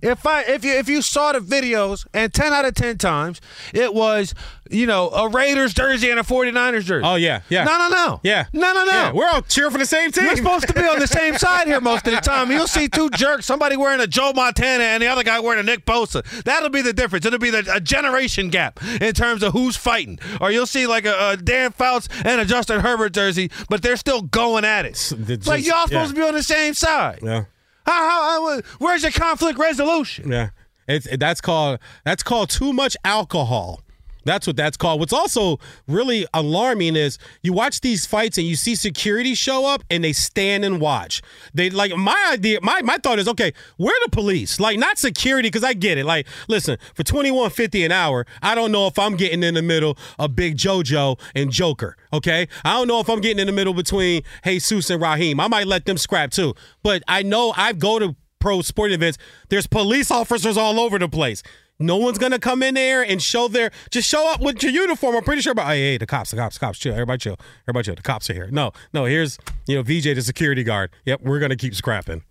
If 0.02 0.26
I 0.26 0.42
if 0.42 0.64
you 0.64 0.72
if 0.72 0.88
you 0.88 1.02
saw 1.02 1.32
the 1.32 1.40
videos 1.40 2.06
and 2.14 2.32
10 2.32 2.52
out 2.52 2.64
of 2.64 2.74
10 2.74 2.98
times 2.98 3.40
it 3.74 3.94
was, 3.94 4.34
you 4.70 4.86
know, 4.86 5.08
a 5.10 5.28
Raiders 5.28 5.74
jersey 5.74 6.10
and 6.10 6.18
a 6.18 6.22
49ers 6.22 6.84
jersey. 6.84 7.06
Oh 7.06 7.16
yeah, 7.16 7.42
yeah. 7.48 7.64
No, 7.64 7.78
no, 7.78 7.88
no. 7.88 8.20
Yeah. 8.22 8.46
No, 8.52 8.72
no, 8.72 8.84
no. 8.84 8.92
Yeah, 8.92 9.12
we're 9.12 9.28
all 9.28 9.42
cheering 9.42 9.72
for 9.72 9.78
the 9.78 9.86
same 9.86 10.10
team. 10.10 10.26
We're 10.26 10.36
supposed 10.36 10.68
to 10.68 10.74
be 10.74 10.80
on 10.80 10.98
the 10.98 11.06
same 11.20 11.36
side 11.36 11.66
here 11.66 11.80
most 11.80 12.06
of 12.06 12.14
the 12.14 12.20
time. 12.20 12.50
You'll 12.50 12.66
see 12.66 12.88
two 12.88 13.10
jerks, 13.10 13.46
somebody 13.46 13.76
wearing 13.76 14.00
a 14.00 14.06
Joe 14.06 14.32
Montana 14.34 14.84
and 14.84 15.02
the 15.02 15.06
other 15.08 15.22
guy 15.22 15.40
wearing 15.40 15.60
a 15.60 15.62
Nick 15.62 15.84
Bosa. 15.84 16.24
That'll 16.44 16.70
be 16.70 16.82
the 16.82 16.92
difference. 16.92 17.26
It'll 17.26 17.38
be 17.38 17.50
the, 17.50 17.68
a 17.72 17.80
generation 17.80 18.48
gap 18.48 18.80
in 19.00 19.12
terms 19.12 19.42
of 19.42 19.52
who's 19.52 19.76
fighting. 19.76 20.18
Or 20.40 20.50
you'll 20.50 20.66
see 20.66 20.86
like 20.86 21.04
a, 21.04 21.30
a 21.30 21.36
Dan 21.36 21.72
Fouts 21.72 22.08
and 22.24 22.40
a 22.40 22.44
Justin 22.44 22.80
Herbert 22.80 23.12
jersey, 23.12 23.50
but 23.68 23.82
they're 23.82 23.96
still 23.96 24.22
going 24.22 24.64
at 24.64 24.84
it. 24.84 24.90
It's 24.90 25.46
like 25.46 25.64
y'all 25.64 25.86
supposed 25.86 25.92
yeah. 25.92 26.06
to 26.06 26.14
be 26.14 26.22
on 26.22 26.34
the 26.34 26.42
same 26.42 26.74
side. 26.74 27.20
Yeah. 27.22 27.44
How, 27.90 28.08
how, 28.08 28.22
how, 28.22 28.48
uh, 28.48 28.60
where's 28.78 29.02
your 29.02 29.12
conflict 29.12 29.58
resolution? 29.58 30.30
Yeah. 30.30 30.50
It's 30.86 31.08
that's 31.18 31.40
called 31.40 31.78
that's 32.04 32.22
called 32.22 32.50
too 32.50 32.72
much 32.72 32.96
alcohol. 33.04 33.80
That's 34.24 34.46
what 34.46 34.56
that's 34.56 34.76
called. 34.76 35.00
What's 35.00 35.12
also 35.12 35.58
really 35.86 36.26
alarming 36.34 36.96
is 36.96 37.18
you 37.42 37.52
watch 37.52 37.80
these 37.80 38.06
fights 38.06 38.38
and 38.38 38.46
you 38.46 38.56
see 38.56 38.74
security 38.74 39.34
show 39.34 39.66
up 39.66 39.82
and 39.90 40.04
they 40.04 40.12
stand 40.12 40.64
and 40.64 40.80
watch. 40.80 41.22
They 41.54 41.70
like 41.70 41.96
my 41.96 42.30
idea. 42.32 42.58
My 42.62 42.82
my 42.82 42.98
thought 42.98 43.18
is 43.18 43.28
okay. 43.28 43.52
Where 43.76 43.94
the 44.04 44.10
police? 44.10 44.60
Like 44.60 44.78
not 44.78 44.98
security 44.98 45.48
because 45.48 45.64
I 45.64 45.72
get 45.72 45.98
it. 45.98 46.04
Like 46.04 46.26
listen, 46.48 46.78
for 46.94 47.02
twenty 47.02 47.30
one 47.30 47.50
fifty 47.50 47.84
an 47.84 47.92
hour, 47.92 48.26
I 48.42 48.54
don't 48.54 48.72
know 48.72 48.86
if 48.86 48.98
I'm 48.98 49.16
getting 49.16 49.42
in 49.42 49.54
the 49.54 49.62
middle 49.62 49.96
of 50.18 50.36
Big 50.36 50.56
JoJo 50.56 51.18
and 51.34 51.50
Joker. 51.50 51.96
Okay, 52.12 52.48
I 52.64 52.72
don't 52.74 52.88
know 52.88 53.00
if 53.00 53.08
I'm 53.08 53.20
getting 53.20 53.38
in 53.38 53.46
the 53.46 53.52
middle 53.52 53.74
between 53.74 54.22
Jesus 54.44 54.90
and 54.90 55.00
Raheem. 55.00 55.40
I 55.40 55.48
might 55.48 55.66
let 55.66 55.84
them 55.84 55.96
scrap 55.96 56.30
too. 56.30 56.54
But 56.82 57.02
I 57.08 57.22
know 57.22 57.52
I 57.56 57.72
go 57.72 57.98
to 57.98 58.16
pro 58.40 58.62
sporting 58.62 58.94
events. 58.94 59.18
There's 59.48 59.66
police 59.66 60.10
officers 60.10 60.56
all 60.56 60.80
over 60.80 60.98
the 60.98 61.08
place. 61.08 61.42
No 61.80 61.96
one's 61.96 62.18
gonna 62.18 62.38
come 62.38 62.62
in 62.62 62.74
there 62.74 63.02
and 63.02 63.22
show 63.22 63.48
their 63.48 63.70
just 63.90 64.08
show 64.08 64.30
up 64.32 64.40
with 64.40 64.62
your 64.62 64.70
uniform. 64.70 65.16
I'm 65.16 65.24
pretty 65.24 65.42
sure 65.42 65.52
about 65.52 65.68
hey, 65.68 65.92
hey, 65.92 65.98
the 65.98 66.06
cops, 66.06 66.30
the 66.30 66.36
cops, 66.36 66.58
cops, 66.58 66.78
chill, 66.78 66.92
everybody 66.92 67.18
chill, 67.18 67.36
everybody 67.64 67.86
chill. 67.86 67.94
The 67.94 68.02
cops 68.02 68.28
are 68.28 68.34
here. 68.34 68.48
No, 68.50 68.72
no, 68.92 69.06
here's 69.06 69.38
you 69.66 69.76
know 69.76 69.82
VJ, 69.82 70.14
the 70.14 70.22
security 70.22 70.62
guard. 70.62 70.90
Yep, 71.06 71.22
we're 71.22 71.40
gonna 71.40 71.56
keep 71.56 71.74
scrapping. 71.74 72.22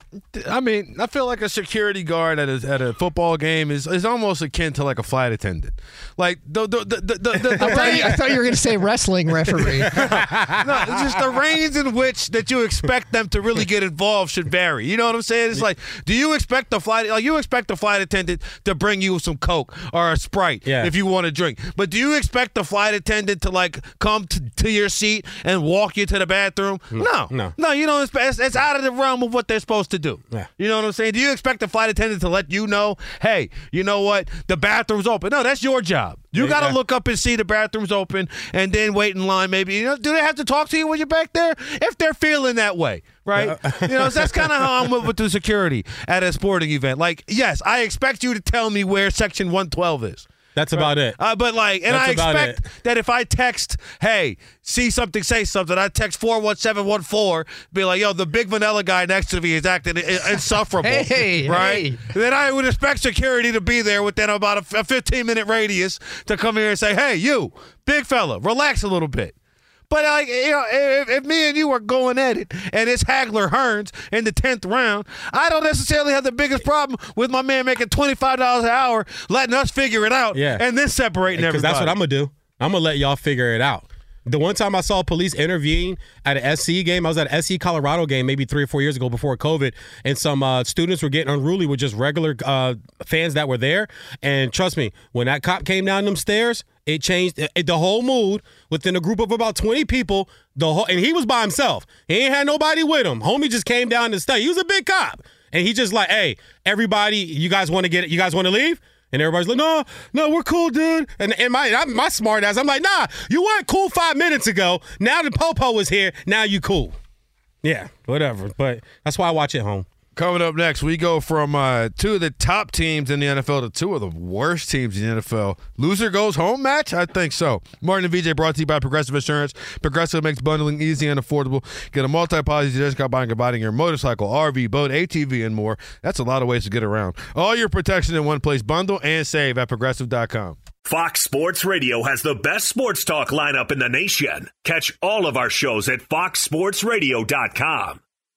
I 0.48 0.60
mean, 0.60 0.96
I 1.00 1.06
feel 1.06 1.28
like 1.28 1.44
a 1.44 1.50
security 1.50 2.04
guard 2.04 2.40
at 2.40 2.50
a, 2.50 2.68
at 2.68 2.82
a 2.82 2.94
football 2.94 3.38
game 3.38 3.70
is, 3.70 3.86
is 3.86 4.06
almost 4.06 4.42
akin 4.42 4.74
to 4.74 4.84
like 4.84 4.98
a 4.98 5.04
flight 5.04 5.32
attendant. 5.32 5.74
Like 6.18 6.40
the 6.48 6.68
the 6.68 6.80
the 6.80 6.96
the, 6.96 7.14
the, 7.14 7.40
the 7.40 7.54
I 7.66 7.76
thought, 7.76 7.94
you, 7.94 8.04
I 8.04 8.12
thought 8.14 8.30
you 8.32 8.38
were 8.38 8.44
going 8.44 8.56
to 8.56 8.60
say 8.60 8.76
wrestling 8.78 9.30
referee. 9.32 9.80
no, 9.80 9.86
it's 9.88 11.02
just 11.04 11.20
the 11.20 11.30
range 11.30 11.76
in 11.76 11.94
which 11.94 12.30
that 12.30 12.50
you 12.50 12.64
expect 12.64 13.12
them 13.12 13.30
to 13.30 13.42
really 13.42 13.66
get 13.66 13.84
involved 13.84 14.32
should 14.32 14.50
vary. 14.50 14.88
You 14.88 14.98
know 14.98 15.06
what 15.06 15.14
I'm 15.16 15.22
saying? 15.22 15.52
It's 15.52 15.62
like, 15.62 15.78
do 16.06 16.16
you 16.16 16.34
expect 16.34 16.72
the 16.72 16.80
flight 16.80 17.08
like 17.08 17.24
you 17.24 17.38
expect 17.38 17.68
the 17.68 17.78
flight 17.78 18.02
attendant 18.02 18.42
to 18.66 18.74
bring 18.74 19.04
you 19.04 19.20
some 19.20 19.38
Coke 19.40 19.76
or 19.94 20.12
a 20.12 20.18
Sprite 20.18 20.66
Yeah. 20.66 20.86
if 20.86 20.96
you 20.96 21.06
want 21.06 21.26
to 21.26 21.32
drink, 21.32 21.60
but 21.76 21.90
do 21.90 21.98
you 21.98 22.16
expect 22.18 22.56
the 22.56 22.64
flight 22.64 22.94
attendant 22.94 23.42
to 23.44 23.50
like 23.50 23.80
come 24.00 24.28
to, 24.28 24.50
to 24.58 24.72
your 24.72 24.90
seat 24.90 25.26
and 25.44 25.64
walk 25.64 25.98
you 25.98 26.06
to 26.06 26.20
the 26.20 26.26
bathroom? 26.28 26.80
Mm. 26.90 27.04
No, 27.04 27.28
no. 27.30 27.54
no. 27.58 27.72
You 27.72 27.88
know, 27.88 28.02
it's, 28.02 28.12
it's, 28.16 28.40
it's 28.40 28.56
out 28.56 28.76
of 28.76 28.84
the 28.84 28.92
realm 28.92 29.24
of 29.24 29.34
what 29.34 29.48
they're 29.48 29.60
supposed 29.60 29.92
to 29.92 30.00
do. 30.00 30.20
Yeah. 30.32 30.48
You 30.58 30.68
know 30.68 30.78
what 30.78 30.86
I'm 30.86 30.92
saying? 30.92 31.14
Do 31.14 31.20
you 31.20 31.32
expect 31.32 31.60
the 31.60 31.68
flight 31.68 31.90
attendant 31.90 32.22
to 32.22 32.30
let 32.30 32.52
you 32.52 32.68
know, 32.68 32.98
hey, 33.22 33.50
you 33.72 33.84
know 33.84 34.02
what, 34.02 34.30
the 34.48 34.58
bathroom's 34.58 35.08
open? 35.08 35.30
No, 35.32 35.44
that's 35.44 35.64
your 35.64 35.82
job. 35.82 36.18
You 36.32 36.48
got 36.48 36.68
to 36.68 36.74
look 36.74 36.92
up 36.92 37.08
and 37.08 37.18
see 37.18 37.36
the 37.36 37.46
bathroom's 37.46 37.92
open, 37.92 38.30
and 38.54 38.72
then 38.72 38.94
wait 38.94 39.16
in 39.16 39.26
line. 39.26 39.50
Maybe 39.50 39.76
you 39.76 39.86
know, 39.86 39.98
do 39.98 40.14
they 40.14 40.20
have 40.22 40.36
to 40.36 40.46
talk 40.46 40.70
to 40.70 40.78
you 40.78 40.88
when 40.88 41.00
you're 41.00 41.08
back 41.08 41.34
there? 41.34 41.56
If 41.82 41.98
they're 41.98 42.14
feeling 42.14 42.56
that 42.56 42.78
way, 42.78 43.02
right? 43.26 43.58
you 43.82 43.88
know, 43.88 44.10
so 44.10 44.20
that's 44.20 44.32
kind 44.32 44.52
of 44.52 44.60
how 44.60 44.84
I'm 44.84 44.92
with, 44.92 45.06
with 45.06 45.18
the 45.18 45.30
security 45.30 45.86
at 46.08 46.24
a 46.24 46.32
sporting 46.32 46.72
event. 46.72 47.00
Like, 47.00 47.24
yes, 47.28 47.62
I 47.66 47.82
expect 47.82 48.24
you 48.24 48.34
to 48.34 48.42
tell 48.42 48.70
me 48.70 48.84
where 48.84 49.10
Section 49.10 49.48
112 49.48 50.04
is. 50.04 50.28
That's 50.56 50.74
about 50.74 50.98
it. 50.98 51.16
Uh, 51.20 51.36
but 51.36 51.54
like, 51.54 51.84
and 51.84 51.96
That's 51.96 52.10
I 52.10 52.12
about 52.12 52.36
expect 52.36 52.84
that 52.84 52.98
if 52.98 53.10
I 53.10 53.24
text, 53.24 53.78
hey, 54.02 54.38
see 54.62 54.90
something, 54.90 55.24
say 55.24 55.44
something, 55.44 55.78
I 55.78 55.88
text 55.88 56.20
four 56.20 56.42
one 56.42 56.56
seven 56.56 56.86
one 56.86 57.02
four, 57.02 57.46
be 57.72 57.86
like, 57.86 58.02
yo, 58.02 58.14
the 58.14 58.26
big 58.26 58.48
vanilla 58.48 58.84
guy 58.84 59.06
next 59.06 59.28
to 59.28 59.42
me 59.42 59.54
is 59.54 59.66
acting 59.66 59.98
insufferable, 59.98 60.90
Hey, 61.10 61.48
right? 61.48 61.94
hey. 61.94 61.98
Then 62.14 62.34
I 62.34 62.52
would 62.52 62.66
expect 62.66 63.02
security 63.02 63.52
to 63.52 63.62
be 63.62 63.82
there 63.82 64.04
within 64.04 64.30
about 64.30 64.58
a, 64.74 64.80
a 64.80 64.84
fifteen 64.84 65.26
minute 65.26 65.48
radius 65.48 66.00
to 66.26 66.36
come 66.36 66.58
here 66.58 66.70
and 66.72 66.80
say, 66.80 66.96
hey, 66.96 67.16
you, 67.16 67.54
big 67.86 68.06
fella, 68.06 68.40
relax 68.40 68.84
a 68.84 68.88
little 68.88 69.08
bit. 69.08 69.36
But 69.90 70.04
like 70.06 70.28
you 70.28 70.52
know, 70.52 70.64
if, 70.72 71.10
if 71.10 71.26
me 71.26 71.50
and 71.50 71.58
you 71.58 71.72
are 71.72 71.80
going 71.80 72.20
at 72.20 72.38
it, 72.38 72.54
and 72.74 72.88
it's 72.90 73.04
Hagler 73.04 73.50
Hearns 73.50 73.92
in 74.12 74.24
the 74.24 74.32
tenth 74.32 74.64
round, 74.66 75.08
I 75.34 75.50
don't 75.50 75.64
necessarily 75.64 76.14
have 76.14 76.24
the 76.24 76.32
biggest 76.32 76.64
problem 76.64 77.00
with 77.16 77.32
my 77.32 77.42
man 77.42 77.66
making 77.66 77.90
twenty 77.90 78.14
five 78.16 78.38
dollars 78.38 78.66
an 78.66 78.70
hour, 78.70 79.06
letting 79.30 79.56
us 79.56 79.72
figure 79.72 80.06
it 80.06 80.14
out, 80.14 80.36
Yeah. 80.36 80.58
and 80.62 80.78
then 80.78 80.90
separating 80.90 81.40
Because 81.40 81.56
everybody. 81.64 81.72
that's 81.74 81.80
what 81.80 81.90
I'm 81.90 81.96
gonna 81.96 82.08
do. 82.08 82.30
I'm 82.60 82.72
gonna 82.72 82.84
let 82.84 82.98
y'all 83.00 83.16
figure 83.16 83.54
it 83.56 83.62
out. 83.62 83.86
The 84.30 84.38
one 84.38 84.54
time 84.54 84.76
I 84.76 84.82
saw 84.82 85.02
police 85.02 85.34
intervene 85.34 85.98
at 86.24 86.38
an 86.38 86.56
SC 86.56 86.86
game, 86.86 87.04
I 87.04 87.10
was 87.10 87.18
at 87.18 87.32
an 87.32 87.42
SC 87.42 87.60
Colorado 87.60 88.06
game 88.06 88.28
maybe 88.28 88.46
three 88.46 88.62
or 88.62 88.68
four 88.68 88.80
years 88.80 88.96
ago 88.96 89.10
before 89.10 89.36
COVID, 89.36 89.74
and 90.06 90.18
some 90.20 90.44
uh, 90.44 90.64
students 90.64 91.02
were 91.02 91.10
getting 91.10 91.34
unruly 91.34 91.66
with 91.66 91.80
just 91.80 91.96
regular 91.96 92.36
uh, 92.46 92.76
fans 93.04 93.34
that 93.34 93.48
were 93.48 93.58
there. 93.58 93.88
And 94.22 94.54
trust 94.54 94.78
me, 94.78 94.94
when 95.14 95.26
that 95.26 95.42
cop 95.42 95.66
came 95.66 95.84
down 95.84 96.06
them 96.06 96.16
stairs, 96.16 96.64
it 96.86 97.02
changed 97.02 97.38
the 97.38 97.78
whole 97.78 98.04
mood 98.04 98.44
within 98.70 98.96
a 98.96 99.00
group 99.00 99.20
of 99.20 99.32
about 99.32 99.56
20 99.56 99.86
people. 99.86 100.30
The 100.56 100.72
whole 100.72 100.86
and 100.86 101.00
he 101.00 101.12
was 101.12 101.26
by 101.26 101.42
himself. 101.42 101.88
He 102.08 102.20
ain't 102.20 102.34
had 102.34 102.46
nobody 102.46 102.84
with 102.84 103.08
him. 103.08 103.22
Homie 103.22 103.50
just 103.50 103.66
came 103.66 103.90
down 103.90 104.12
to 104.12 104.20
stay. 104.20 104.42
He 104.42 104.48
was 104.48 104.58
a 104.58 104.66
big 104.66 104.86
cop, 104.86 105.24
and 105.52 105.66
he 105.66 105.74
just 105.74 105.92
like, 105.92 106.10
hey, 106.10 106.38
everybody, 106.68 107.18
you 107.18 107.50
guys 107.50 107.72
want 107.72 107.86
to 107.86 107.90
get 107.90 108.04
it? 108.04 108.12
You 108.12 108.18
guys 108.20 108.36
want 108.36 108.46
to 108.46 108.52
leave? 108.52 108.80
And 109.12 109.22
everybody's 109.22 109.48
like, 109.48 109.58
no, 109.58 109.84
no, 110.14 110.30
we're 110.30 110.44
cool, 110.44 110.70
dude. 110.70 111.08
And, 111.18 111.38
and 111.40 111.52
my 111.52 111.74
I'm, 111.74 111.96
my 111.96 112.10
smart 112.10 112.44
ass, 112.44 112.58
I'm 112.58 112.68
like, 112.68 112.82
nah, 112.82 113.08
you 113.30 113.44
weren't 113.44 113.68
cool 113.68 113.90
five 113.90 114.18
minutes 114.18 114.48
ago. 114.48 114.82
Now 115.00 115.22
the 115.22 115.32
popo 115.32 115.78
is 115.80 115.90
here. 115.90 116.12
Now 116.26 116.44
you 116.44 116.62
cool. 116.62 116.94
Yeah, 117.64 117.88
whatever. 118.06 118.52
But 118.58 118.82
that's 119.04 119.18
why 119.18 119.28
I 119.28 119.32
watch 119.32 119.56
it 119.56 119.62
home. 119.62 119.86
Coming 120.20 120.42
up 120.42 120.54
next, 120.54 120.84
we 120.84 120.98
go 120.98 121.22
from 121.22 121.56
uh, 121.56 121.88
two 121.98 122.16
of 122.16 122.20
the 122.20 122.30
top 122.30 122.72
teams 122.72 123.10
in 123.10 123.22
the 123.22 123.28
NFL 123.28 123.62
to 123.62 123.70
two 123.70 123.96
of 123.96 124.02
the 124.02 124.10
worst 124.10 124.70
teams 124.70 125.02
in 125.02 125.16
the 125.16 125.22
NFL. 125.22 125.58
Loser 125.78 126.10
goes 126.10 126.36
home 126.36 126.62
match? 126.62 126.94
I 126.94 127.06
think 127.06 127.32
so. 127.32 127.62
Martin 127.80 128.04
and 128.04 128.14
VJ 128.14 128.36
brought 128.36 128.56
to 128.56 128.60
you 128.60 128.66
by 128.66 128.82
Progressive 128.82 129.16
Insurance. 129.16 129.54
Progressive 129.82 130.22
makes 130.22 130.42
bundling 130.42 130.82
easy 130.82 131.08
and 131.08 131.18
affordable. 131.18 131.64
Get 131.94 132.04
a 132.04 132.10
multi-policy 132.10 132.78
discount 132.78 133.12
by 133.12 133.28
combining 133.28 133.62
your 133.62 133.72
motorcycle, 133.72 134.28
RV, 134.28 134.70
boat, 134.70 134.92
ATV, 134.92 135.46
and 135.46 135.56
more. 135.56 135.78
That's 136.02 136.20
a 136.20 136.26
lot 136.26 136.42
of 136.42 136.50
ways 136.50 136.66
to 136.66 136.70
get 136.70 136.84
around. 136.84 137.16
All 137.34 137.56
your 137.56 137.70
protection 137.70 138.14
in 138.14 138.26
one 138.26 138.42
place. 138.42 138.62
Bundle 138.62 139.00
and 139.02 139.26
save 139.26 139.58
at 139.58 139.70
progressive.com. 139.70 140.58
Fox 140.84 141.22
Sports 141.22 141.64
Radio 141.64 142.04
has 142.04 142.24
the 142.24 142.36
best 142.36 142.68
sports 142.68 143.06
talk 143.06 143.30
lineup 143.30 143.72
in 143.72 143.80
the 143.80 143.88
nation. 143.88 144.50
Catch 144.66 145.00
all 145.02 145.26
of 145.26 145.38
our 145.38 145.50
shows 145.50 145.88
at 145.88 146.02
foxsportsradio.com. 146.02 148.02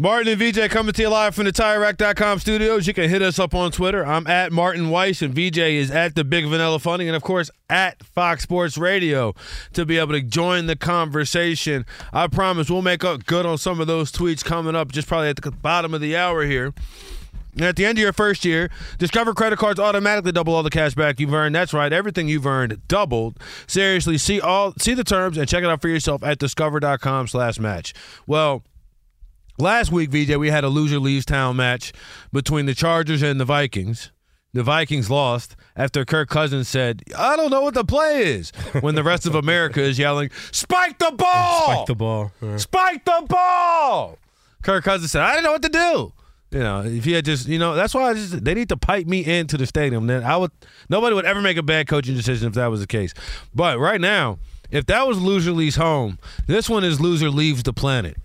Martin 0.00 0.28
and 0.28 0.40
VJ 0.40 0.70
coming 0.70 0.92
to 0.92 1.02
you 1.02 1.08
live 1.08 1.34
from 1.34 1.46
the 1.46 1.52
TireRack.com 1.52 2.38
studios. 2.38 2.86
You 2.86 2.94
can 2.94 3.10
hit 3.10 3.20
us 3.20 3.40
up 3.40 3.52
on 3.52 3.72
Twitter. 3.72 4.06
I'm 4.06 4.28
at 4.28 4.52
Martin 4.52 4.90
Weiss, 4.90 5.22
and 5.22 5.34
VJ 5.34 5.58
is 5.58 5.90
at 5.90 6.14
the 6.14 6.22
Big 6.22 6.46
Vanilla 6.46 6.78
Funny, 6.78 7.08
and 7.08 7.16
of 7.16 7.22
course 7.24 7.50
at 7.68 8.00
Fox 8.04 8.44
Sports 8.44 8.78
Radio 8.78 9.34
to 9.72 9.84
be 9.84 9.98
able 9.98 10.12
to 10.12 10.22
join 10.22 10.66
the 10.66 10.76
conversation. 10.76 11.84
I 12.12 12.28
promise 12.28 12.70
we'll 12.70 12.80
make 12.80 13.02
up 13.02 13.26
good 13.26 13.44
on 13.44 13.58
some 13.58 13.80
of 13.80 13.88
those 13.88 14.12
tweets 14.12 14.44
coming 14.44 14.76
up, 14.76 14.92
just 14.92 15.08
probably 15.08 15.30
at 15.30 15.42
the 15.42 15.50
bottom 15.50 15.92
of 15.92 16.00
the 16.00 16.16
hour 16.16 16.44
here. 16.46 16.72
And 17.54 17.62
at 17.62 17.74
the 17.74 17.84
end 17.84 17.98
of 17.98 18.02
your 18.02 18.12
first 18.12 18.44
year, 18.44 18.70
Discover 18.98 19.34
credit 19.34 19.58
cards 19.58 19.80
automatically 19.80 20.30
double 20.30 20.54
all 20.54 20.62
the 20.62 20.70
cash 20.70 20.94
back 20.94 21.18
you've 21.18 21.34
earned. 21.34 21.56
That's 21.56 21.74
right, 21.74 21.92
everything 21.92 22.28
you've 22.28 22.46
earned 22.46 22.86
doubled. 22.86 23.36
Seriously, 23.66 24.16
see 24.16 24.40
all 24.40 24.74
see 24.78 24.94
the 24.94 25.02
terms 25.02 25.36
and 25.36 25.48
check 25.48 25.64
it 25.64 25.68
out 25.68 25.82
for 25.82 25.88
yourself 25.88 26.22
at 26.22 26.38
Discover.com/slash 26.38 27.58
match. 27.58 27.94
Well. 28.28 28.62
Last 29.60 29.90
week, 29.90 30.10
VJ, 30.10 30.36
we 30.36 30.50
had 30.50 30.62
a 30.62 30.68
loser 30.68 31.00
leaves 31.00 31.24
town 31.24 31.56
match 31.56 31.92
between 32.32 32.66
the 32.66 32.74
Chargers 32.74 33.22
and 33.22 33.40
the 33.40 33.44
Vikings. 33.44 34.12
The 34.52 34.62
Vikings 34.62 35.10
lost 35.10 35.56
after 35.76 36.04
Kirk 36.04 36.28
Cousins 36.28 36.68
said, 36.68 37.02
I 37.16 37.36
don't 37.36 37.50
know 37.50 37.62
what 37.62 37.74
the 37.74 37.84
play 37.84 38.28
is, 38.28 38.50
when 38.80 38.94
the 38.94 39.02
rest 39.02 39.26
of 39.26 39.34
America 39.34 39.82
is 39.82 39.98
yelling, 39.98 40.30
Spike 40.52 40.98
the 40.98 41.10
ball! 41.10 41.64
Spike 41.64 41.86
the 41.86 41.94
ball. 41.96 42.32
Yeah. 42.40 42.56
Spike 42.56 43.04
the 43.04 43.24
ball! 43.28 44.18
Kirk 44.62 44.84
Cousins 44.84 45.10
said, 45.10 45.22
I 45.22 45.32
didn't 45.32 45.44
know 45.44 45.52
what 45.52 45.62
to 45.62 45.68
do. 45.68 46.12
You 46.50 46.60
know, 46.60 46.82
if 46.84 47.04
he 47.04 47.12
had 47.12 47.24
just, 47.24 47.46
you 47.48 47.58
know, 47.58 47.74
that's 47.74 47.94
why 47.94 48.10
I 48.10 48.14
just 48.14 48.42
they 48.42 48.54
need 48.54 48.70
to 48.70 48.76
pipe 48.76 49.06
me 49.06 49.24
into 49.24 49.58
the 49.58 49.66
stadium. 49.66 50.06
Then 50.06 50.24
I 50.24 50.36
would 50.38 50.50
nobody 50.88 51.14
would 51.14 51.26
ever 51.26 51.42
make 51.42 51.58
a 51.58 51.62
bad 51.62 51.88
coaching 51.88 52.14
decision 52.14 52.48
if 52.48 52.54
that 52.54 52.68
was 52.68 52.80
the 52.80 52.86
case. 52.86 53.12
But 53.54 53.78
right 53.78 54.00
now, 54.00 54.38
if 54.70 54.86
that 54.86 55.06
was 55.06 55.20
loser 55.20 55.52
leaves 55.52 55.76
home, 55.76 56.18
this 56.46 56.68
one 56.68 56.84
is 56.84 57.00
loser 57.00 57.30
leaves 57.30 57.62
the 57.62 57.72
planet. 57.72 58.16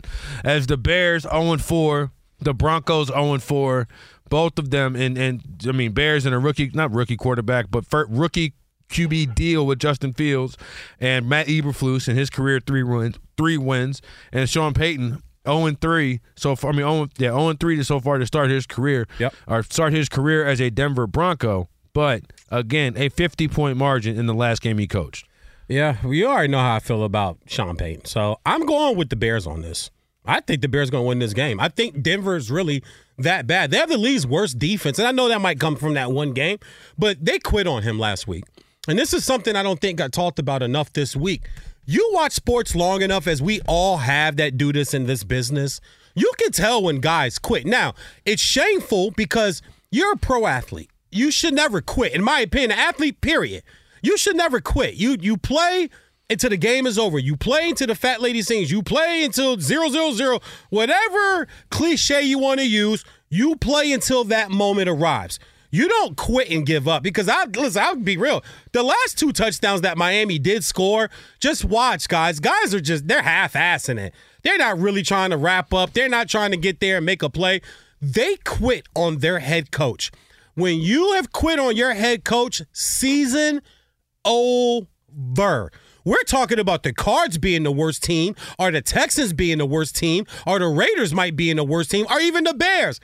As 0.44 0.68
the 0.68 0.78
Bears 0.78 1.24
0 1.24 1.58
4, 1.58 2.12
the 2.40 2.54
Broncos 2.54 3.08
0 3.08 3.38
4, 3.38 3.88
both 4.30 4.58
of 4.58 4.70
them, 4.70 4.96
and, 4.96 5.18
and 5.18 5.42
I 5.68 5.72
mean, 5.72 5.92
Bears 5.92 6.26
and 6.26 6.34
a 6.34 6.40
rookie, 6.40 6.72
not 6.74 6.92
rookie 6.92 7.18
quarterback, 7.18 7.70
but 7.70 7.86
rookie 7.92 8.54
QB 8.90 9.36
deal 9.36 9.66
with 9.66 9.80
Justin 9.80 10.14
Fields 10.14 10.58
and 11.00 11.28
Matt 11.28 11.48
Eberflus 11.48 12.08
in 12.08 12.16
his 12.16 12.30
career 12.30 12.60
three 12.60 12.84
wins, 12.84 13.18
three 13.38 13.58
wins, 13.58 14.02
and 14.32 14.50
Sean 14.50 14.74
Payton 14.74 15.22
0 15.48 15.72
3 15.80 16.22
so 16.36 16.56
far. 16.56 16.72
I 16.72 16.74
mean, 16.74 16.86
0, 16.86 17.10
yeah, 17.18 17.32
0 17.32 17.54
3 17.54 17.84
so 17.84 18.00
far 18.00 18.18
to 18.18 18.26
start 18.26 18.50
his 18.50 18.66
career, 18.66 19.08
yep. 19.20 19.34
or 19.48 19.64
start 19.64 19.94
his 19.94 20.10
career 20.10 20.46
as 20.46 20.62
a 20.62 20.70
Denver 20.70 21.08
Bronco. 21.08 21.70
But 21.94 22.24
again, 22.50 22.94
a 22.98 23.10
50 23.10 23.48
point 23.48 23.78
margin 23.78 24.18
in 24.18 24.26
the 24.26 24.34
last 24.34 24.62
game 24.62 24.78
he 24.78 24.88
coached. 24.88 25.28
Yeah, 25.68 25.98
you 26.06 26.28
already 26.28 26.50
know 26.50 26.60
how 26.60 26.76
I 26.76 26.80
feel 26.80 27.04
about 27.04 27.38
Sean 27.48 27.76
Payton. 27.76 28.06
So 28.06 28.40
I'm 28.46 28.66
going 28.66 28.98
with 28.98 29.10
the 29.10 29.16
Bears 29.16 29.48
on 29.48 29.62
this. 29.62 29.90
I 30.26 30.40
think 30.40 30.62
the 30.62 30.68
Bears 30.68 30.90
going 30.90 31.04
to 31.04 31.08
win 31.08 31.20
this 31.20 31.34
game. 31.34 31.60
I 31.60 31.70
think 31.70 32.02
Denver 32.02 32.36
is 32.36 32.50
really 32.50 32.84
that 33.18 33.46
bad. 33.48 33.72
They 33.72 33.78
have 33.78 33.90
the 33.90 33.98
league's 33.98 34.26
worst 34.26 34.58
defense, 34.58 34.98
and 34.98 35.08
I 35.08 35.12
know 35.12 35.28
that 35.28 35.42
might 35.42 35.60
come 35.60 35.76
from 35.76 35.96
that 35.96 36.12
one 36.12 36.34
game, 36.34 36.60
but 36.98 37.24
they 37.24 37.40
quit 37.40 37.68
on 37.68 37.84
him 37.84 38.00
last 38.00 38.28
week. 38.28 38.46
And 38.88 38.98
this 38.98 39.14
is 39.14 39.26
something 39.26 39.56
I 39.56 39.64
don't 39.64 39.80
think 39.80 39.98
got 39.98 40.12
talked 40.12 40.40
about 40.40 40.64
enough 40.64 40.92
this 40.94 41.16
week. 41.16 41.44
You 41.86 42.10
watch 42.14 42.32
sports 42.32 42.76
long 42.76 43.02
enough, 43.02 43.28
as 43.28 43.42
we 43.42 43.60
all 43.68 43.98
have 43.98 44.38
that 44.38 44.58
do 44.58 44.72
this 44.72 44.94
in 44.94 45.06
this 45.06 45.24
business, 45.24 45.82
you 46.16 46.32
can 46.38 46.52
tell 46.52 46.84
when 46.84 47.00
guys 47.00 47.40
quit. 47.40 47.66
Now, 47.66 47.94
it's 48.26 48.42
shameful 48.42 49.12
because 49.12 49.62
you're 49.92 50.14
a 50.14 50.18
pro 50.18 50.48
athlete. 50.48 50.90
You 51.12 51.32
should 51.32 51.54
never 51.54 51.82
quit. 51.82 52.14
In 52.14 52.24
my 52.24 52.40
opinion, 52.40 52.72
athlete, 52.72 53.20
period. 53.22 53.64
You 54.04 54.18
should 54.18 54.36
never 54.36 54.62
quit. 54.62 54.94
You 54.96 55.18
you 55.20 55.38
play 55.38 55.90
until 56.30 56.52
the 56.52 56.58
game 56.58 56.86
is 56.86 57.00
over. 57.00 57.18
You 57.18 57.36
play 57.36 57.70
until 57.70 57.88
the 57.88 57.96
fat 57.96 58.22
lady 58.22 58.42
sings. 58.42 58.70
You 58.70 58.84
play 58.84 59.24
until 59.24 59.60
zero 59.60 59.90
zero 59.90 60.12
zero. 60.12 60.40
Whatever 60.70 61.48
cliche 61.72 62.22
you 62.22 62.38
want 62.38 62.60
to 62.60 62.68
use, 62.68 63.04
you 63.30 63.56
play 63.56 63.92
until 63.92 64.26
that 64.26 64.52
moment 64.52 64.90
arrives. 64.90 65.40
You 65.72 65.88
don't 65.88 66.16
quit 66.16 66.52
and 66.52 66.68
give 66.68 66.88
up 66.88 67.02
because 67.02 67.28
I 67.28 67.46
listen. 67.46 67.82
I'll 67.82 67.96
be 67.96 68.18
real. 68.18 68.44
The 68.74 68.84
last 68.84 69.18
two 69.18 69.32
touchdowns 69.32 69.82
that 69.82 69.98
Miami 69.98 70.38
did 70.38 70.64
score, 70.64 71.10
just 71.40 71.66
watch, 71.66 72.08
guys. 72.08 72.40
Guys 72.40 72.76
are 72.76 72.82
just 72.82 73.08
they're 73.08 73.24
half-assing 73.24 73.98
it. 73.98 74.14
They're 74.44 74.60
not 74.60 74.78
really 74.78 75.02
trying 75.02 75.32
to 75.32 75.38
wrap 75.38 75.74
up. 75.74 75.94
They're 75.94 76.10
not 76.10 76.30
trying 76.30 76.52
to 76.52 76.58
get 76.58 76.80
there 76.80 76.98
and 76.98 77.06
make 77.06 77.24
a 77.24 77.30
play. 77.30 77.62
They 78.02 78.36
quit 78.44 78.86
on 78.96 79.20
their 79.20 79.40
head 79.40 79.72
coach. 79.72 80.12
When 80.56 80.80
you 80.80 81.14
have 81.14 81.32
quit 81.32 81.58
on 81.58 81.76
your 81.76 81.94
head 81.94 82.24
coach, 82.24 82.62
season 82.72 83.62
over. 84.26 85.72
We're 86.06 86.24
talking 86.24 86.60
about 86.60 86.84
the 86.84 86.94
Cards 86.94 87.38
being 87.38 87.64
the 87.64 87.72
worst 87.72 88.04
team, 88.04 88.36
or 88.60 88.72
the 88.72 88.82
Texans 88.82 89.32
being 89.32 89.60
the 89.60 89.66
worst 89.66 89.96
team, 89.96 90.26
or 90.46 90.60
the 90.60 90.68
Raiders 90.68 91.14
might 91.14 91.36
be 91.36 91.50
in 91.50 91.58
the 91.58 91.64
worst 91.64 91.92
team, 91.92 92.06
or 92.10 92.20
even 92.20 92.44
the 92.44 92.54
Bears. 92.54 93.00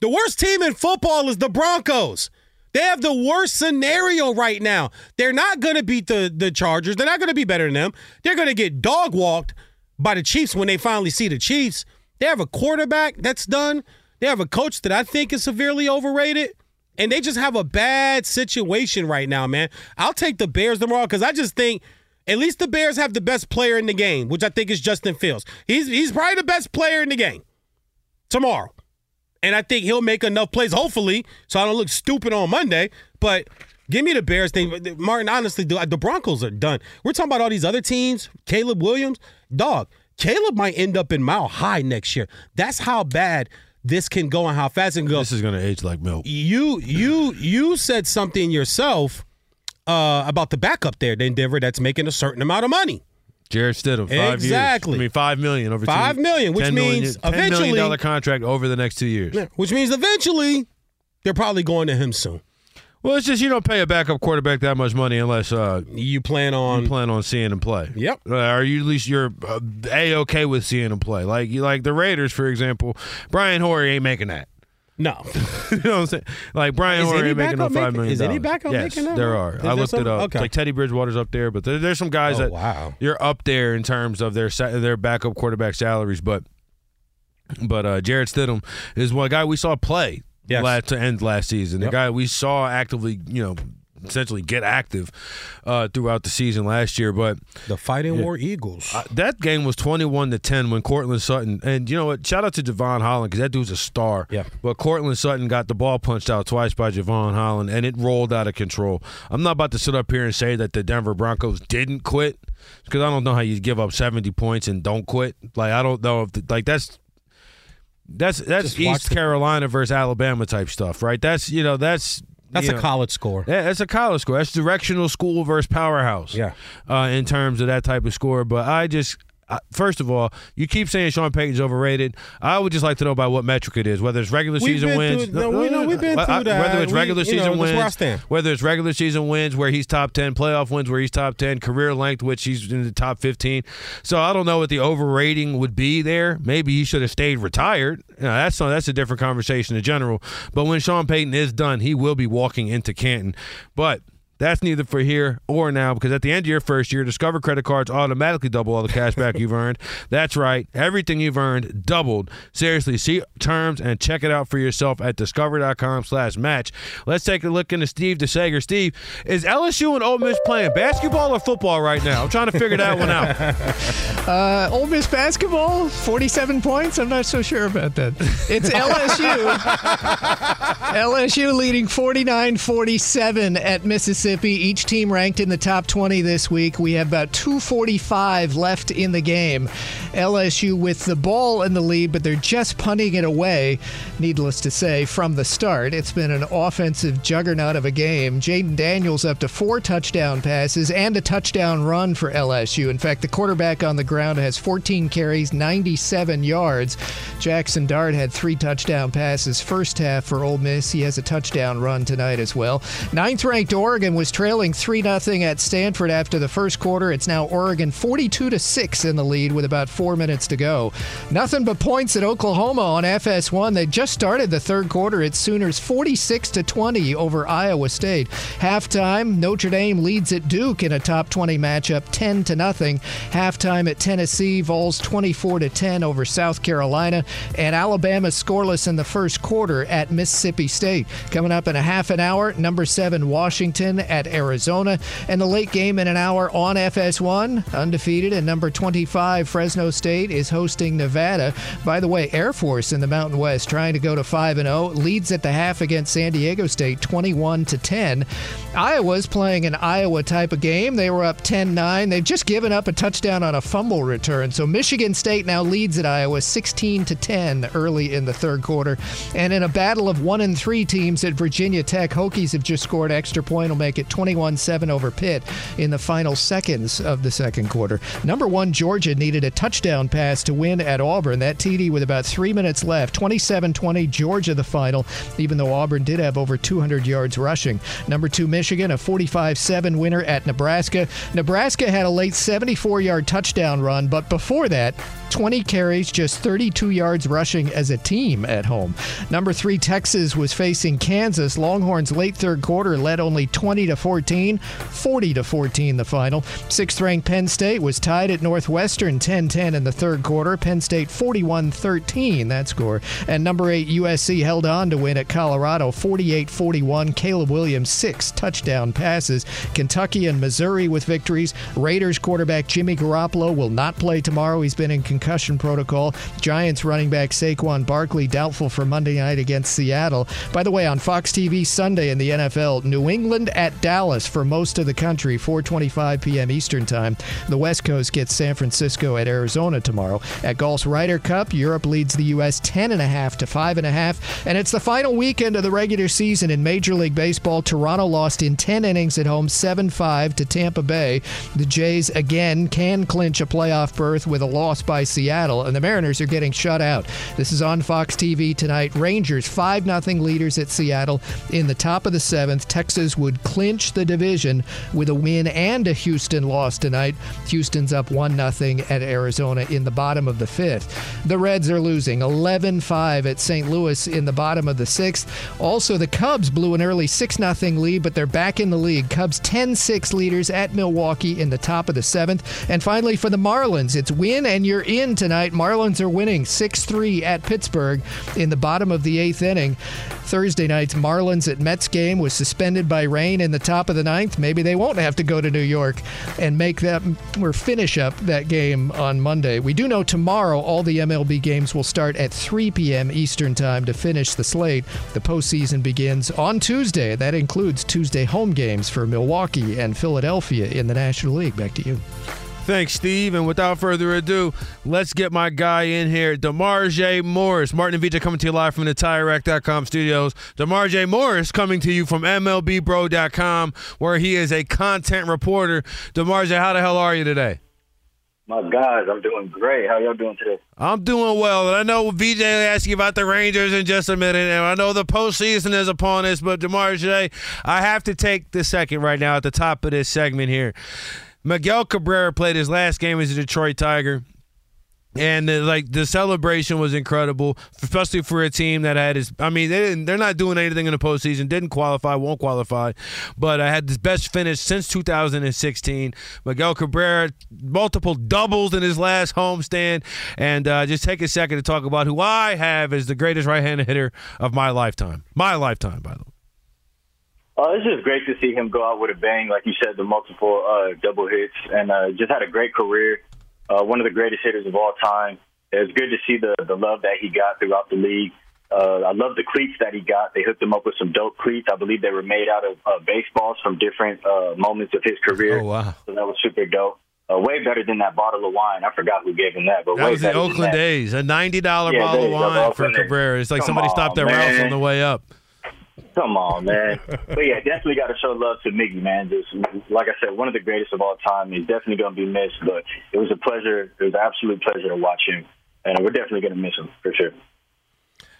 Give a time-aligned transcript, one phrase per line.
[0.00, 2.30] The worst team in football is the Broncos.
[2.74, 4.90] They have the worst scenario right now.
[5.16, 6.96] They're not going to beat the, the Chargers.
[6.96, 7.92] They're not going to be better than them.
[8.22, 9.54] They're going to get dog walked
[9.98, 11.84] by the Chiefs when they finally see the Chiefs.
[12.18, 13.84] They have a quarterback that's done.
[14.20, 16.50] They have a coach that I think is severely overrated.
[16.96, 19.68] And they just have a bad situation right now, man.
[19.98, 21.82] I'll take the Bears tomorrow because I just think
[22.26, 24.80] at least the Bears have the best player in the game, which I think is
[24.80, 25.44] Justin Fields.
[25.66, 27.42] He's he's probably the best player in the game
[28.28, 28.72] tomorrow.
[29.42, 32.88] And I think he'll make enough plays, hopefully, so I don't look stupid on Monday.
[33.20, 33.48] But
[33.90, 34.96] give me the Bears thing.
[34.96, 36.80] Martin, honestly, the Broncos are done.
[37.04, 39.18] We're talking about all these other teams, Caleb Williams,
[39.54, 39.88] dog.
[40.16, 42.26] Caleb might end up in Mile High next year.
[42.54, 43.50] That's how bad
[43.84, 45.18] this can go and how fast it can go.
[45.20, 46.24] This is going to age like milk.
[46.26, 49.24] You you you said something yourself
[49.86, 53.02] uh, about the backup there in Denver that's making a certain amount of money.
[53.50, 54.92] Jarrett Stidham, five Exactly.
[54.92, 54.98] years.
[54.98, 57.78] I mean, five million over Five two, million, which $10 million- means 10 million eventually-
[57.78, 59.36] dollar contract over the next two years.
[59.56, 60.66] Which means eventually
[61.22, 62.40] they're probably going to him soon.
[63.04, 66.22] Well, it's just you don't pay a backup quarterback that much money unless uh, you
[66.22, 67.92] plan on you plan on seeing him play.
[67.94, 68.22] Yep.
[68.28, 69.60] Uh, or you at least you're uh,
[69.92, 71.22] a okay with seeing him play.
[71.24, 72.96] Like you like the Raiders, for example.
[73.30, 74.48] Brian Hoyer ain't making that.
[74.96, 75.20] No.
[75.70, 76.22] you know what I'm saying?
[76.54, 78.10] Like Brian Is Hoyer ain't making no five million.
[78.10, 79.16] is any backup yes, making that?
[79.16, 79.56] There are.
[79.56, 80.22] Is I there looked it up.
[80.22, 80.38] Okay.
[80.38, 82.94] Like Teddy Bridgewater's up there, but there, there's some guys Oh, that wow.
[83.00, 86.22] you're up there in terms of their their backup quarterback salaries.
[86.22, 86.44] But
[87.60, 88.64] but uh, Jarrett Stidham
[88.96, 90.62] is one guy we saw play Yes.
[90.62, 91.80] last, to end last season.
[91.80, 91.92] The Yep.
[91.92, 93.56] guy we saw actively, you know,
[94.04, 95.10] essentially get active
[95.64, 97.10] uh, throughout the season last year.
[97.10, 97.38] But
[97.68, 98.20] The Fighting Yeah.
[98.20, 98.94] War Eagles.
[98.94, 102.26] uh, that game was 21 to 10 when Courtland Sutton and you know what?
[102.26, 104.26] Shout out to Jevon Holland because that dude's a star.
[104.30, 104.44] Yeah.
[104.60, 108.30] But Courtland Sutton got the ball punched out twice by Jevon Holland and it rolled
[108.30, 109.02] out of control.
[109.30, 112.38] I'm not about to sit up here and say that the Denver Broncos didn't quit
[112.84, 115.34] because I don't know how you give up 70 points and don't quit.
[115.56, 116.98] Like I don't know if the, like that's.
[118.08, 121.20] That's that's Just East the- Carolina versus Alabama type stuff, right?
[121.20, 123.44] That's you know that's That's you a know, college score.
[123.48, 124.36] yeah, that's a college score.
[124.38, 126.34] That's directional school versus powerhouse.
[126.34, 126.52] Yeah.
[126.88, 128.44] Uh, in terms of that type of score.
[128.44, 129.16] But I just,
[129.72, 132.16] first of all, you keep saying Sean Payton's overrated.
[132.42, 134.80] I would just like to know by what metric it is, whether it's regular We've
[134.80, 135.24] season wins.
[135.26, 136.60] through- no, we know we've been through that.
[136.66, 139.86] Whether it's We- regular know, season that's wins, whether it's regular season wins where he's
[139.86, 143.18] top ten, playoff wins where he's top ten, career length which he's in the top
[143.20, 143.62] fifteen.
[144.02, 146.38] So I don't know what the overrating would be there.
[146.42, 148.02] Maybe he should have stayed retired.
[148.18, 150.22] You know, that's that's a different conversation in general.
[150.52, 153.34] But when Sean Payton is done, he will be walking into Canton.
[153.76, 154.00] But
[154.38, 157.40] that's neither for here or now because at the end of your first year, Discover
[157.40, 159.78] credit cards automatically double all the cash back you've earned.
[160.10, 160.68] That's right.
[160.74, 162.30] Everything you've earned doubled.
[162.52, 166.72] Seriously, see terms and check it out for yourself at discover.com slash match.
[167.06, 168.62] Let's take a look into Steve DeSager.
[168.62, 168.94] Steve,
[169.24, 172.24] is LSU and Ole Miss playing basketball or football right now?
[172.24, 173.34] I'm trying to figure that one out.
[174.24, 176.98] Uh, Ole Miss basketball, 47 points.
[176.98, 178.14] I'm not so sure about that.
[178.48, 179.54] It's LSU.
[180.94, 184.23] LSU leading 49 47 at Mississippi.
[184.26, 186.78] Each team ranked in the top 20 this week.
[186.78, 189.68] We have about 245 left in the game.
[190.12, 193.78] LSU with the ball in the lead, but they're just punting it away,
[194.18, 195.92] needless to say, from the start.
[195.92, 198.40] It's been an offensive juggernaut of a game.
[198.40, 202.88] Jayden Daniels up to four touchdown passes and a touchdown run for LSU.
[202.88, 206.96] In fact, the quarterback on the ground has 14 carries, 97 yards.
[207.38, 210.92] Jackson Dart had three touchdown passes first half for Ole Miss.
[210.92, 212.82] He has a touchdown run tonight as well.
[213.12, 217.12] Ninth ranked Oregon was trailing 3 0 at Stanford after the first quarter.
[217.12, 220.92] It's now Oregon 42 to 6 in the lead with about four minutes to go.
[221.30, 223.74] Nothing but points at Oklahoma on FS1.
[223.74, 225.22] They just started the third quarter.
[225.22, 228.28] It's Sooners 46 to 20 over Iowa State.
[228.58, 232.98] Halftime, Notre Dame leads at Duke in a top 20 matchup 10 to nothing.
[233.30, 237.24] Halftime at Tennessee, Vols 24 to 10 over South Carolina,
[237.56, 241.06] and Alabama scoreless in the first quarter at Mississippi State.
[241.30, 244.98] Coming up in a half an hour, number 7 Washington at Arizona,
[245.28, 250.30] and the late game in an hour on FS1, undefeated and number 25 Fresno State
[250.30, 251.54] is hosting Nevada.
[251.84, 254.66] By the way, Air Force in the Mountain West trying to go to 5 and
[254.66, 258.26] 0, leads at the half against San Diego State 21 to 10.
[258.74, 260.96] Iowa's playing an Iowa type of game.
[260.96, 262.10] They were up 10-9.
[262.10, 264.50] They've just given up a touchdown on a fumble return.
[264.50, 268.98] So Michigan State now leads at Iowa 16 to 10 early in the third quarter.
[269.34, 272.82] And in a battle of 1 and 3 teams at Virginia Tech, Hokies have just
[272.82, 275.42] scored extra point will make it 21-7 over Pitt
[275.78, 278.00] in the final seconds of the second quarter.
[278.24, 281.38] Number 1 Georgia needed a touchdown pass to win at Auburn.
[281.38, 283.18] That TD with about 3 minutes left.
[283.18, 285.06] 27-20 Georgia the final,
[285.38, 287.80] even though Auburn did have over 200 yards rushing.
[288.08, 291.08] Number 2 Michigan a 45-7 winner at Nebraska.
[291.34, 294.94] Nebraska had a late 74-yard touchdown run, but before that,
[295.30, 298.94] 20 carries, just 32 yards rushing as a team at home.
[299.30, 301.58] Number three, Texas was facing Kansas.
[301.58, 306.42] Longhorns late third quarter led only 20 to 14, 40 to 14 the final.
[306.68, 310.56] Sixth ranked Penn State was tied at Northwestern 10 10 in the third quarter.
[310.56, 313.00] Penn State 41 13 that score.
[313.28, 317.12] And number eight, USC held on to win at Colorado 48 41.
[317.12, 319.44] Caleb Williams, six touchdown passes.
[319.74, 321.54] Kentucky and Missouri with victories.
[321.76, 324.60] Raiders quarterback Jimmy Garoppolo will not play tomorrow.
[324.60, 326.14] He's been in concussion protocol.
[326.40, 330.26] Giants running back Saquon Barkley doubtful for Monday night against Seattle.
[330.52, 334.44] By the way, on Fox TV Sunday in the NFL, New England at Dallas for
[334.44, 336.50] most of the country, 4:25 p.m.
[336.50, 337.16] Eastern Time.
[337.48, 340.20] The West Coast gets San Francisco at Arizona tomorrow.
[340.42, 342.60] At golf's Ryder Cup, Europe leads the U.S.
[342.60, 347.14] 10.5 to 5.5, and it's the final weekend of the regular season in Major League
[347.14, 347.62] Baseball.
[347.62, 351.22] Toronto lost in 10 innings at home, 7-5 to Tampa Bay.
[351.56, 355.80] The Jays again can clinch a playoff berth with a loss by Seattle, and the
[355.80, 357.06] Mariners are getting shut out.
[357.36, 358.94] This is on Fox TV tonight.
[358.94, 361.20] Rangers 5 0 leaders at Seattle
[361.50, 362.68] in the top of the seventh.
[362.68, 364.62] Texas would clinch the division
[364.92, 367.14] with a win and a Houston loss tonight.
[367.48, 371.24] Houston's up 1 0 at Arizona in the bottom of the fifth.
[371.24, 373.70] The Reds are losing 11 5 at St.
[373.70, 375.26] Louis in the bottom of the sixth.
[375.58, 379.08] Also, the Cubs blew an early 6 0 lead, but they're back in the league.
[379.08, 382.68] Cubs 10 6 leaders at Milwaukee in the top of the seventh.
[382.68, 385.52] And finally, for the Marlins, it's win and you're in tonight.
[385.52, 388.02] Marlins are winning 6 3 at Pittsburgh
[388.36, 389.76] in the bottom of the eighth inning.
[390.24, 394.02] Thursday night's Marlins at Mets game was suspended by rain in the top of the
[394.02, 394.38] ninth.
[394.38, 395.96] Maybe they won't have to go to New York
[396.40, 397.02] and make that
[397.40, 399.60] or finish up that game on Monday.
[399.60, 403.12] We do know tomorrow all the MLB games will start at 3 p.m.
[403.12, 404.84] Eastern Time to finish the slate.
[405.12, 407.14] The postseason begins on Tuesday.
[407.14, 411.56] That includes Tuesday home games for Milwaukee and Philadelphia in the National League.
[411.56, 412.00] Back to you.
[412.64, 413.34] Thanks, Steve.
[413.34, 414.54] And without further ado,
[414.86, 417.74] let's get my guy in here, D'marje Morris.
[417.74, 420.34] Martin and VJ coming to you live from the TireRack.com studios.
[420.56, 425.82] D'marje Morris coming to you from MLBBro.com, where he is a content reporter.
[426.14, 427.60] D'marje, how the hell are you today?
[428.46, 429.86] My guys, I'm doing great.
[429.88, 430.58] How y'all doing today?
[430.78, 431.68] I'm doing well.
[431.68, 434.36] And I know VJ will ask you about the Rangers in just a minute.
[434.36, 437.30] And I know the postseason is upon us, but D'marje,
[437.64, 440.74] I have to take the second right now at the top of this segment here.
[441.44, 444.24] Miguel Cabrera played his last game as a Detroit Tiger.
[445.16, 449.32] And uh, like the celebration was incredible, especially for a team that had his.
[449.38, 451.48] I mean, they they're not doing anything in the postseason.
[451.48, 452.92] Didn't qualify, won't qualify,
[453.38, 456.14] but I had his best finish since 2016.
[456.44, 457.30] Miguel Cabrera,
[457.62, 460.02] multiple doubles in his last homestand,
[460.36, 463.46] and uh, just take a second to talk about who I have as the greatest
[463.46, 464.10] right-handed hitter
[464.40, 465.22] of my lifetime.
[465.36, 466.33] My lifetime, by the way.
[467.56, 469.96] Uh, it's just great to see him go out with a bang, like you said,
[469.96, 473.20] the multiple uh, double hits, and uh, just had a great career.
[473.68, 475.38] Uh, one of the greatest hitters of all time.
[475.72, 478.32] It's good to see the the love that he got throughout the league.
[478.70, 480.34] Uh, I love the cleats that he got.
[480.34, 481.68] They hooked him up with some dope cleats.
[481.72, 485.18] I believe they were made out of uh, baseballs from different uh, moments of his
[485.24, 485.60] career.
[485.60, 485.94] Oh wow!
[486.06, 486.98] So that was super dope.
[487.30, 488.84] Uh, way better than that bottle of wine.
[488.84, 491.12] I forgot who gave him that, but that way was the Oakland days.
[491.12, 493.40] A ninety dollar Yeah, bottle of wine for Cabrera.
[493.40, 494.64] It's like Come somebody stopped on, their routes man.
[494.64, 495.22] on the way up.
[496.14, 497.00] Come on, man.
[497.06, 499.30] but yeah, definitely got to show love to Miggy, man.
[499.30, 499.52] Just
[499.90, 501.50] like I said, one of the greatest of all time.
[501.50, 503.92] He's definitely going to be missed, but it was a pleasure.
[503.98, 505.44] It was an absolute pleasure to watch him,
[505.84, 507.30] and we're definitely going to miss him for sure.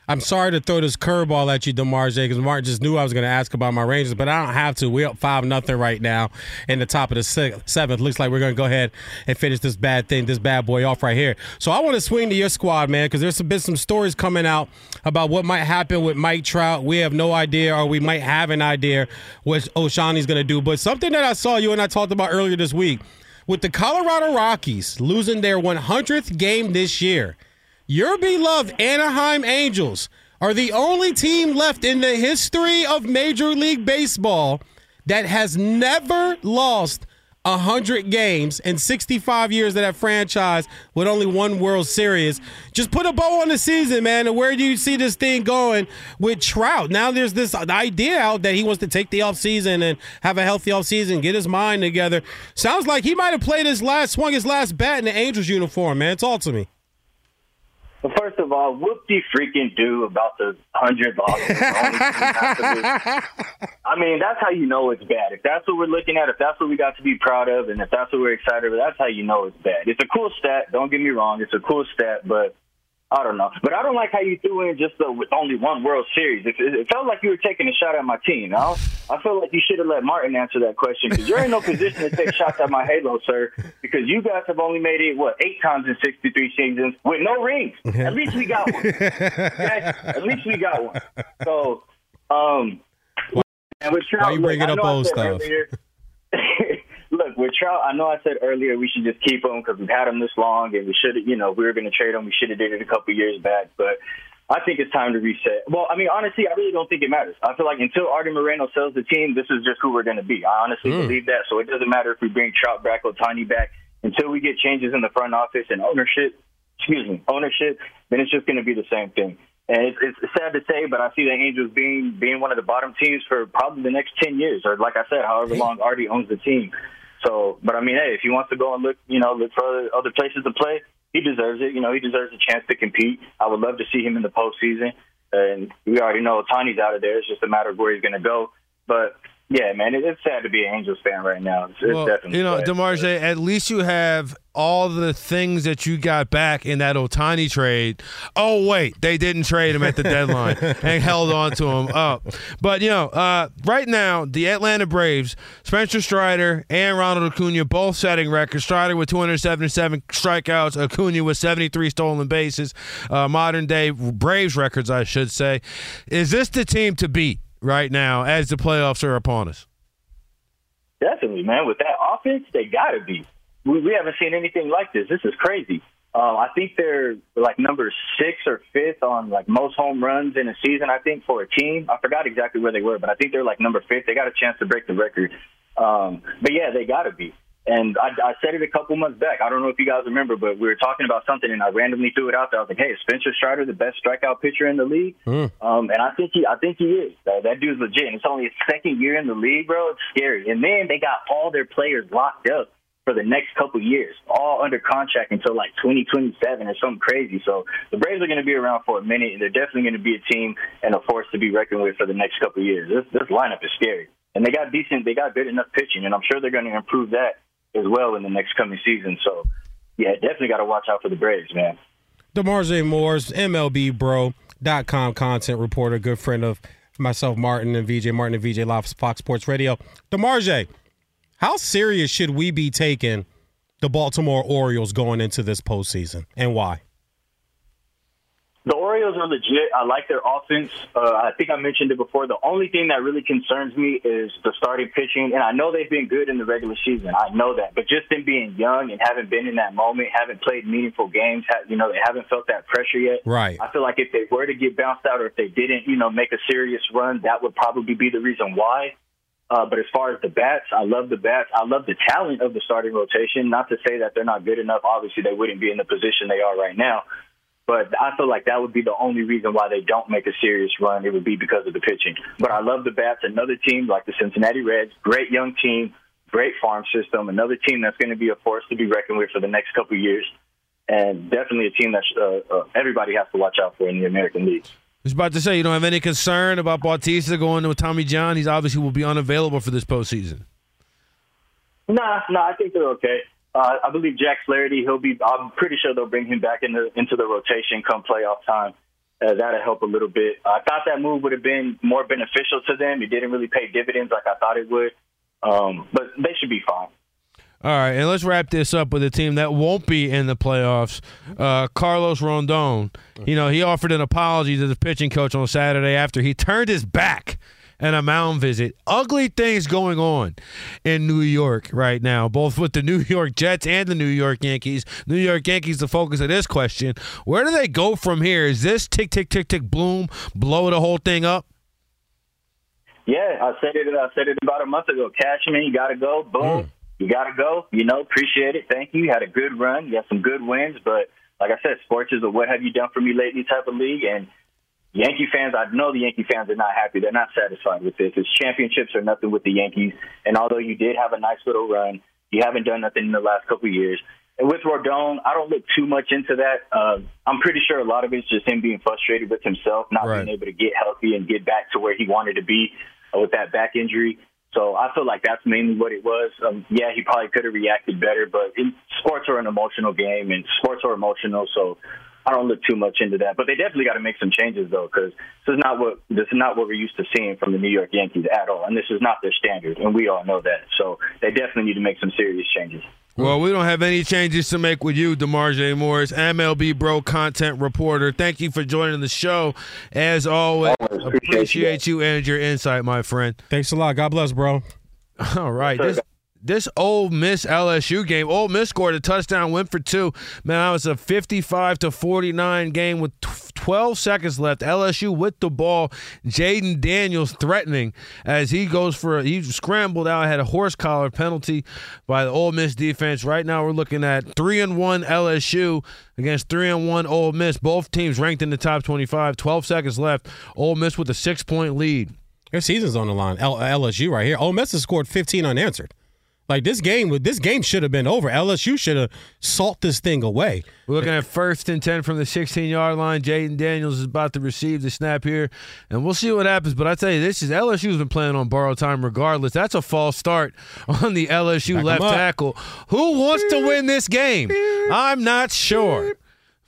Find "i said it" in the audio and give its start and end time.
188.21-188.61, 333.41-333.87, 333.89-334.39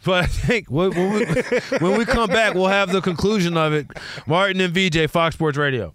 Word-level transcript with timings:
But 0.04 0.24
I 0.24 0.26
think 0.26 0.70
when 0.70 0.90
we, 0.90 1.24
when 1.80 1.98
we 1.98 2.04
come 2.04 2.28
back, 2.30 2.54
we'll 2.54 2.68
have 2.68 2.92
the 2.92 3.00
conclusion 3.00 3.56
of 3.56 3.72
it. 3.72 3.88
Martin 4.26 4.60
and 4.60 4.72
VJ, 4.72 5.10
Fox 5.10 5.34
Sports 5.34 5.58
Radio. 5.58 5.94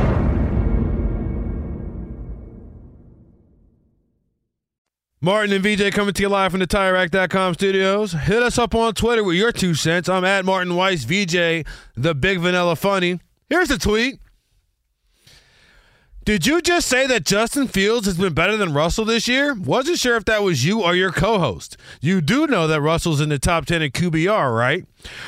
Martin 5.23 5.53
and 5.53 5.63
VJ 5.63 5.93
coming 5.93 6.15
to 6.15 6.23
you 6.23 6.29
live 6.29 6.49
from 6.49 6.61
the 6.61 6.65
TireRack.com 6.65 7.53
studios. 7.53 8.13
Hit 8.13 8.41
us 8.41 8.57
up 8.57 8.73
on 8.73 8.95
Twitter 8.95 9.23
with 9.23 9.35
your 9.35 9.51
two 9.51 9.75
cents. 9.75 10.09
I'm 10.09 10.25
at 10.25 10.45
Martin 10.45 10.73
Weiss, 10.73 11.03
VJ, 11.03 11.63
the 11.95 12.15
Big 12.15 12.39
Vanilla 12.39 12.75
Funny. 12.75 13.19
Here's 13.47 13.67
the 13.67 13.77
tweet. 13.77 14.19
Did 16.25 16.47
you 16.47 16.59
just 16.59 16.87
say 16.87 17.05
that 17.05 17.23
Justin 17.23 17.67
Fields 17.67 18.07
has 18.07 18.17
been 18.17 18.33
better 18.33 18.57
than 18.57 18.73
Russell 18.73 19.05
this 19.05 19.27
year? 19.27 19.53
Wasn't 19.53 19.99
sure 19.99 20.15
if 20.15 20.25
that 20.25 20.41
was 20.41 20.65
you 20.65 20.81
or 20.81 20.95
your 20.95 21.11
co 21.11 21.37
host. 21.37 21.77
You 22.01 22.19
do 22.19 22.47
know 22.47 22.65
that 22.67 22.81
Russell's 22.81 23.21
in 23.21 23.29
the 23.29 23.37
top 23.37 23.67
10 23.67 23.83
in 23.83 23.91
QBR, 23.91 24.57
right? 24.57 24.87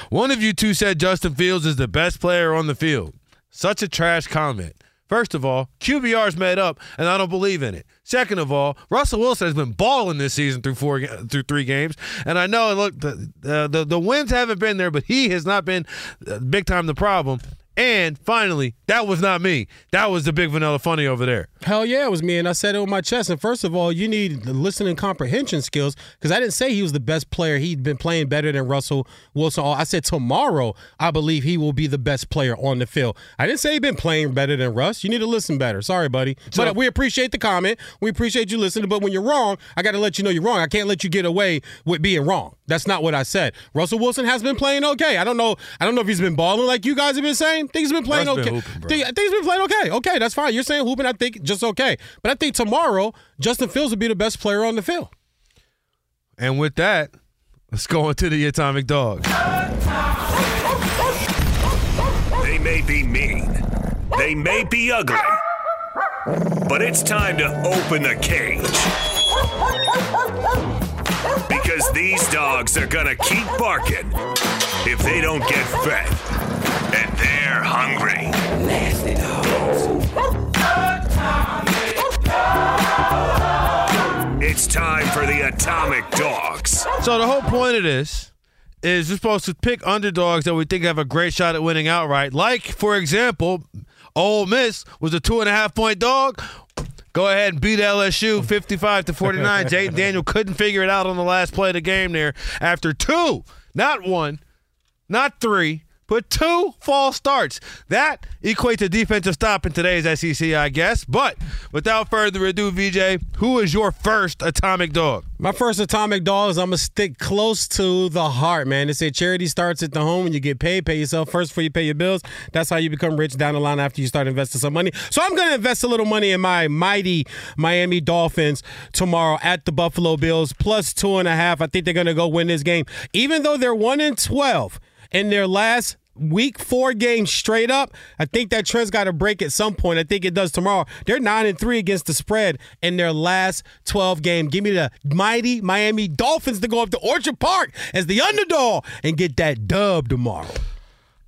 One 0.10 0.32
of 0.32 0.41
you 0.41 0.53
two 0.53 0.74
said 0.74 0.99
Justin 0.99 1.36
Fields 1.36 1.68
is 1.68 1.76
the 1.76 1.88
best 1.88 2.20
player 2.20 2.56
on 2.56 2.65
the 2.65 2.74
field. 2.74 3.14
Such 3.52 3.84
a 3.84 3.88
trash 3.88 4.26
comment. 4.26 4.82
First 5.14 5.35
of 5.35 5.45
all, 5.45 5.69
QBR 5.80 6.30
is 6.30 6.38
made 6.38 6.57
up, 6.57 6.80
and 6.98 7.07
I 7.07 7.19
don't 7.19 7.30
believe 7.30 7.61
in 7.61 7.76
it. 7.76 7.85
Second 8.03 8.40
of 8.40 8.52
all, 8.52 8.76
Russell 8.90 9.19
Wilson 9.19 9.45
has 9.45 9.53
been 9.53 9.73
balling 9.73 10.18
this 10.18 10.34
season 10.34 10.64
through 10.64 10.73
four 10.73 11.02
through 11.06 11.44
three 11.44 11.65
games, 11.65 11.95
and 12.26 12.40
I 12.40 12.48
know 12.48 12.73
look 12.73 12.99
the 12.99 13.31
the, 13.40 13.85
the 13.85 13.99
wins 13.99 14.31
haven't 14.31 14.57
been 14.57 14.77
there, 14.77 14.90
but 14.90 15.03
he 15.03 15.30
has 15.30 15.45
not 15.45 15.65
been 15.65 15.85
uh, 16.26 16.40
big 16.40 16.65
time 16.65 16.88
the 16.88 16.95
problem. 16.95 17.41
And 17.77 18.18
finally, 18.18 18.73
that 18.88 19.06
was 19.06 19.22
not 19.22 19.40
me. 19.40 19.68
That 19.91 20.10
was 20.10 20.26
the 20.26 20.34
big 20.34 20.49
vanilla 20.49 20.80
funny 20.80 21.06
over 21.06 21.27
there. 21.27 21.48
Hell 21.64 21.85
yeah, 21.85 22.06
it 22.06 22.11
was 22.11 22.22
me, 22.22 22.38
and 22.38 22.48
I 22.48 22.52
said 22.52 22.76
it 22.76 22.80
with 22.80 22.90
my 22.90 23.02
chest. 23.02 23.30
And 23.30 23.40
first 23.40 23.64
of 23.64 23.73
all, 23.76 23.91
you 23.91 24.07
need 24.07 24.44
the 24.44 24.53
listening 24.53 24.95
comprehension 24.95 25.61
skills 25.61 25.95
because 26.19 26.31
I 26.31 26.40
didn't 26.40 26.53
say 26.53 26.73
he 26.73 26.81
was 26.81 26.91
the 26.91 26.99
best 26.99 27.30
player. 27.30 27.57
He'd 27.57 27.84
been 27.84 27.98
playing 27.98 28.27
better 28.27 28.52
than 28.52 28.68
Russell 28.68 29.07
Wilson. 29.34 29.64
I 29.64 29.84
said 29.85 30.03
tomorrow, 30.03 30.76
I 30.99 31.11
believe 31.11 31.44
he 31.44 31.57
will 31.57 31.73
be 31.73 31.88
the 31.88 31.98
best 31.98 32.30
player 32.30 32.56
on 32.57 32.80
the 32.80 32.85
field. 32.85 33.18
I 33.40 33.48
didn't 33.48 33.60
say 33.60 33.73
he'd 33.73 33.81
been 33.81 33.95
playing 33.95 34.34
better 34.34 34.56
than 34.57 34.73
Russ. 34.73 35.03
You 35.03 35.10
need 35.10 35.19
to 35.19 35.26
listen 35.26 35.57
better. 35.57 35.81
Sorry, 35.81 36.10
buddy. 36.10 36.38
So- 36.52 36.64
but 36.65 36.76
we 36.76 36.88
appreciate 36.88 37.31
the 37.31 37.38
comment. 37.38 37.80
We 38.02 38.10
appreciate 38.10 38.52
you 38.52 38.57
listening. 38.57 38.90
But 38.90 39.02
when 39.02 39.11
you're 39.11 39.22
wrong, 39.22 39.57
I 39.77 39.81
got 39.81 39.91
to 39.91 39.99
let 39.99 40.18
you 40.18 40.23
know 40.23 40.30
you're 40.30 40.44
wrong. 40.44 40.60
I 40.60 40.68
can't 40.68 40.88
let 40.88 41.03
you 41.03 41.10
get 41.10 41.26
away 41.26 41.61
with 41.85 42.02
being 42.02 42.26
wrong. 42.26 42.56
That's 42.68 42.88
not 42.88 43.03
what 43.03 43.14
I 43.14 43.23
said. 43.23 43.53
Russell 43.73 43.99
Wilson 43.99 44.26
has 44.26 44.41
been 44.41 44.56
playing 44.56 44.85
okay. 44.85 45.18
I 45.18 45.23
don't 45.23 45.35
know. 45.38 45.56
I 45.80 45.85
don't 45.85 45.95
know 45.95 46.02
if 46.02 46.07
he's 46.07 46.22
been 46.22 46.35
balling 46.35 46.65
like 46.65 46.85
you 46.85 46.95
guys 46.95 47.15
have 47.15 47.23
been 47.23 47.35
saying. 47.35 47.69
Things 47.69 47.91
have 47.91 47.98
been 47.98 48.06
playing 48.06 48.27
Russ 48.27 48.38
been 48.38 48.48
okay. 48.48 48.56
hooping, 48.56 48.81
bro. 48.81 48.90
Think- 48.90 49.06
I 49.06 49.11
been 49.11 49.44
playing 49.44 49.61
okay. 49.64 49.91
Okay, 49.91 50.19
that's 50.19 50.34
fine. 50.34 50.53
You're 50.53 50.64
saying 50.64 50.85
hooping. 50.85 51.06
I 51.06 51.14
think 51.14 51.41
just 51.44 51.53
okay. 51.62 51.98
But 52.22 52.32
I 52.32 52.36
think 52.36 52.56
tomorrow 52.56 53.14
Justin 53.40 53.70
Fields 53.70 53.92
will 53.92 54.00
be 54.00 54.08
the 54.08 54.16
best 54.16 54.40
player 54.40 54.64
on 54.64 54.76
the 54.76 54.82
field. 54.82 55.10
And 56.38 56.58
with 56.58 56.76
that, 56.76 57.12
let's 57.72 57.86
go 57.86 58.10
into 58.10 58.30
the 58.30 58.46
Atomic 58.48 58.88
Dog. 58.88 59.24
They 62.44 62.58
may 62.58 62.82
be 62.82 63.04
mean, 63.04 63.54
they 64.18 64.34
may 64.34 64.64
be 64.64 64.92
ugly, 64.92 65.16
but 66.68 66.82
it's 66.82 67.04
time 67.04 67.38
to 67.38 67.46
open 67.46 68.04
the 68.04 68.16
cage. 68.22 68.64
Because 71.48 71.92
these 71.94 72.28
dogs 72.30 72.78
are 72.78 72.88
gonna 72.88 73.16
keep 73.16 73.46
barking 73.60 74.12
if 74.86 75.00
they 75.00 75.22
don't 75.22 75.42
get 75.48 75.66
fed. 75.84 76.08
And 76.96 77.12
they're 77.18 77.64
hungry. 77.64 78.30
Nasty 78.66 79.16
dogs. 79.16 81.03
It's 84.41 84.68
time 84.68 85.08
for 85.08 85.26
the 85.26 85.48
Atomic 85.48 86.10
Dogs. 86.12 86.86
So 87.02 87.18
the 87.18 87.26
whole 87.26 87.41
point 87.41 87.76
of 87.76 87.84
this 87.84 88.32
is 88.84 89.10
we're 89.10 89.16
supposed 89.16 89.45
to 89.45 89.56
pick 89.56 89.86
underdogs 89.88 90.45
that 90.45 90.54
we 90.54 90.66
think 90.66 90.84
have 90.84 90.98
a 90.98 91.06
great 91.06 91.34
shot 91.34 91.56
at 91.56 91.64
winning 91.64 91.88
outright. 91.88 92.34
Like, 92.34 92.64
for 92.64 92.95
example, 92.98 93.64
Ole 94.16 94.45
Miss 94.45 94.86
was 95.00 95.14
a 95.14 95.20
two 95.20 95.40
and 95.40 95.50
a 95.50 95.52
half 95.52 95.74
point 95.74 96.00
dog. 96.00 96.41
Go 97.14 97.30
ahead 97.30 97.54
and 97.54 97.62
beat 97.62 97.80
LSU 97.80 98.44
55 98.44 99.06
to 99.06 99.14
49. 99.14 99.66
Jayden 99.66 99.95
Daniel 99.95 100.24
couldn't 100.24 100.56
figure 100.56 100.84
it 100.84 100.90
out 100.90 101.08
on 101.08 101.16
the 101.16 101.24
last 101.24 101.54
play 101.54 101.70
of 101.70 101.74
the 101.74 101.82
game 101.82 102.12
there 102.12 102.34
after 102.60 102.91
two, 102.94 103.44
not 103.74 104.04
one, 104.04 104.40
not 105.08 105.40
three, 105.40 105.84
but 106.14 106.30
two 106.30 106.76
false 106.80 107.15
starts. 107.15 107.60
That 107.88 108.27
equates 108.44 108.77
to 108.77 108.88
defensive 108.88 109.34
stop 109.34 109.65
in 109.65 109.72
today's 109.72 110.03
SEC, 110.19 110.53
I 110.53 110.69
guess. 110.69 111.06
But 111.06 111.38
without 111.72 112.11
further 112.11 112.45
ado, 112.45 112.69
VJ, 112.69 113.19
who 113.38 113.57
is 113.57 113.73
your 113.73 113.91
first 113.91 114.44
atomic 114.44 114.94
dog? 114.94 115.26
My 115.40 115.52
first 115.52 115.80
atomic 115.80 116.23
dog 116.23 116.52
is 116.52 116.60
I'm 116.60 116.68
gonna 116.68 116.77
stick 116.77 117.18
close 117.18 117.68
to 117.69 118.10
the 118.10 118.30
heart, 118.30 118.68
man. 118.68 118.85
They 118.85 118.94
say 118.94 119.10
charity 119.10 119.48
starts 119.48 119.81
at 119.81 119.91
the 119.91 120.02
home. 120.02 120.26
When 120.26 120.34
you 120.34 120.40
get 120.40 120.60
paid, 120.60 120.85
pay 120.85 120.99
yourself 120.99 121.31
first 121.31 121.49
before 121.49 121.64
you 121.64 121.72
pay 121.72 121.84
your 121.84 121.95
bills. 121.95 122.22
That's 122.52 122.69
how 122.69 122.77
you 122.77 122.91
become 122.91 123.18
rich 123.18 123.35
down 123.35 123.56
the 123.56 123.60
line 123.60 123.80
after 123.80 123.99
you 123.99 124.06
start 124.06 124.27
investing 124.27 124.61
some 124.61 124.73
money. 124.73 124.91
So 125.10 125.19
I'm 125.19 125.35
gonna 125.35 125.56
invest 125.56 125.84
a 125.84 125.88
little 125.88 126.06
money 126.06 126.30
in 126.30 126.41
my 126.41 126.68
mighty 126.68 127.26
Miami 127.57 128.02
Dolphins 128.02 128.61
tomorrow 128.91 129.40
at 129.41 129.65
the 129.65 129.72
Buffalo 129.72 130.15
Bills 130.15 130.53
plus 130.53 130.94
two 130.94 131.18
and 131.18 131.27
a 131.27 131.35
half. 131.35 131.60
I 131.60 131.65
think 131.65 131.85
they're 131.85 131.94
gonna 131.95 132.14
go 132.14 132.27
win 132.27 132.45
this 132.45 132.61
game, 132.61 132.85
even 133.14 133.41
though 133.41 133.57
they're 133.57 133.73
one 133.73 133.99
in 133.99 134.15
twelve 134.15 134.80
in 135.14 135.30
their 135.30 135.48
last 135.48 135.95
week 136.15 136.60
four 136.60 136.94
games 136.94 137.31
straight 137.31 137.72
up. 137.72 137.94
I 138.19 138.26
think 138.26 138.49
that 138.52 138.65
trend's 138.65 138.91
got 138.91 139.06
to 139.06 139.14
break 139.14 139.41
at 139.41 139.52
some 139.52 139.76
point. 139.76 139.99
I 139.99 140.03
think 140.03 140.26
it 140.26 140.34
does 140.34 140.52
tomorrow. 140.52 140.85
They're 141.06 141.19
nine 141.19 141.45
and 141.45 141.57
three 141.57 141.80
against 141.80 142.06
the 142.06 142.14
spread 142.14 142.60
in 142.81 142.98
their 142.98 143.11
last 143.11 143.64
12 143.85 144.22
game. 144.22 144.48
Give 144.48 144.64
me 144.64 144.72
the 144.72 144.91
mighty 145.03 145.61
Miami 145.61 146.07
Dolphins 146.07 146.60
to 146.61 146.68
go 146.68 146.81
up 146.81 146.90
to 146.91 146.99
Orchard 146.99 147.40
Park 147.40 147.72
as 147.94 148.06
the 148.06 148.22
underdog 148.22 148.85
and 149.03 149.18
get 149.18 149.38
that 149.38 149.68
dub 149.68 150.10
tomorrow. 150.10 150.48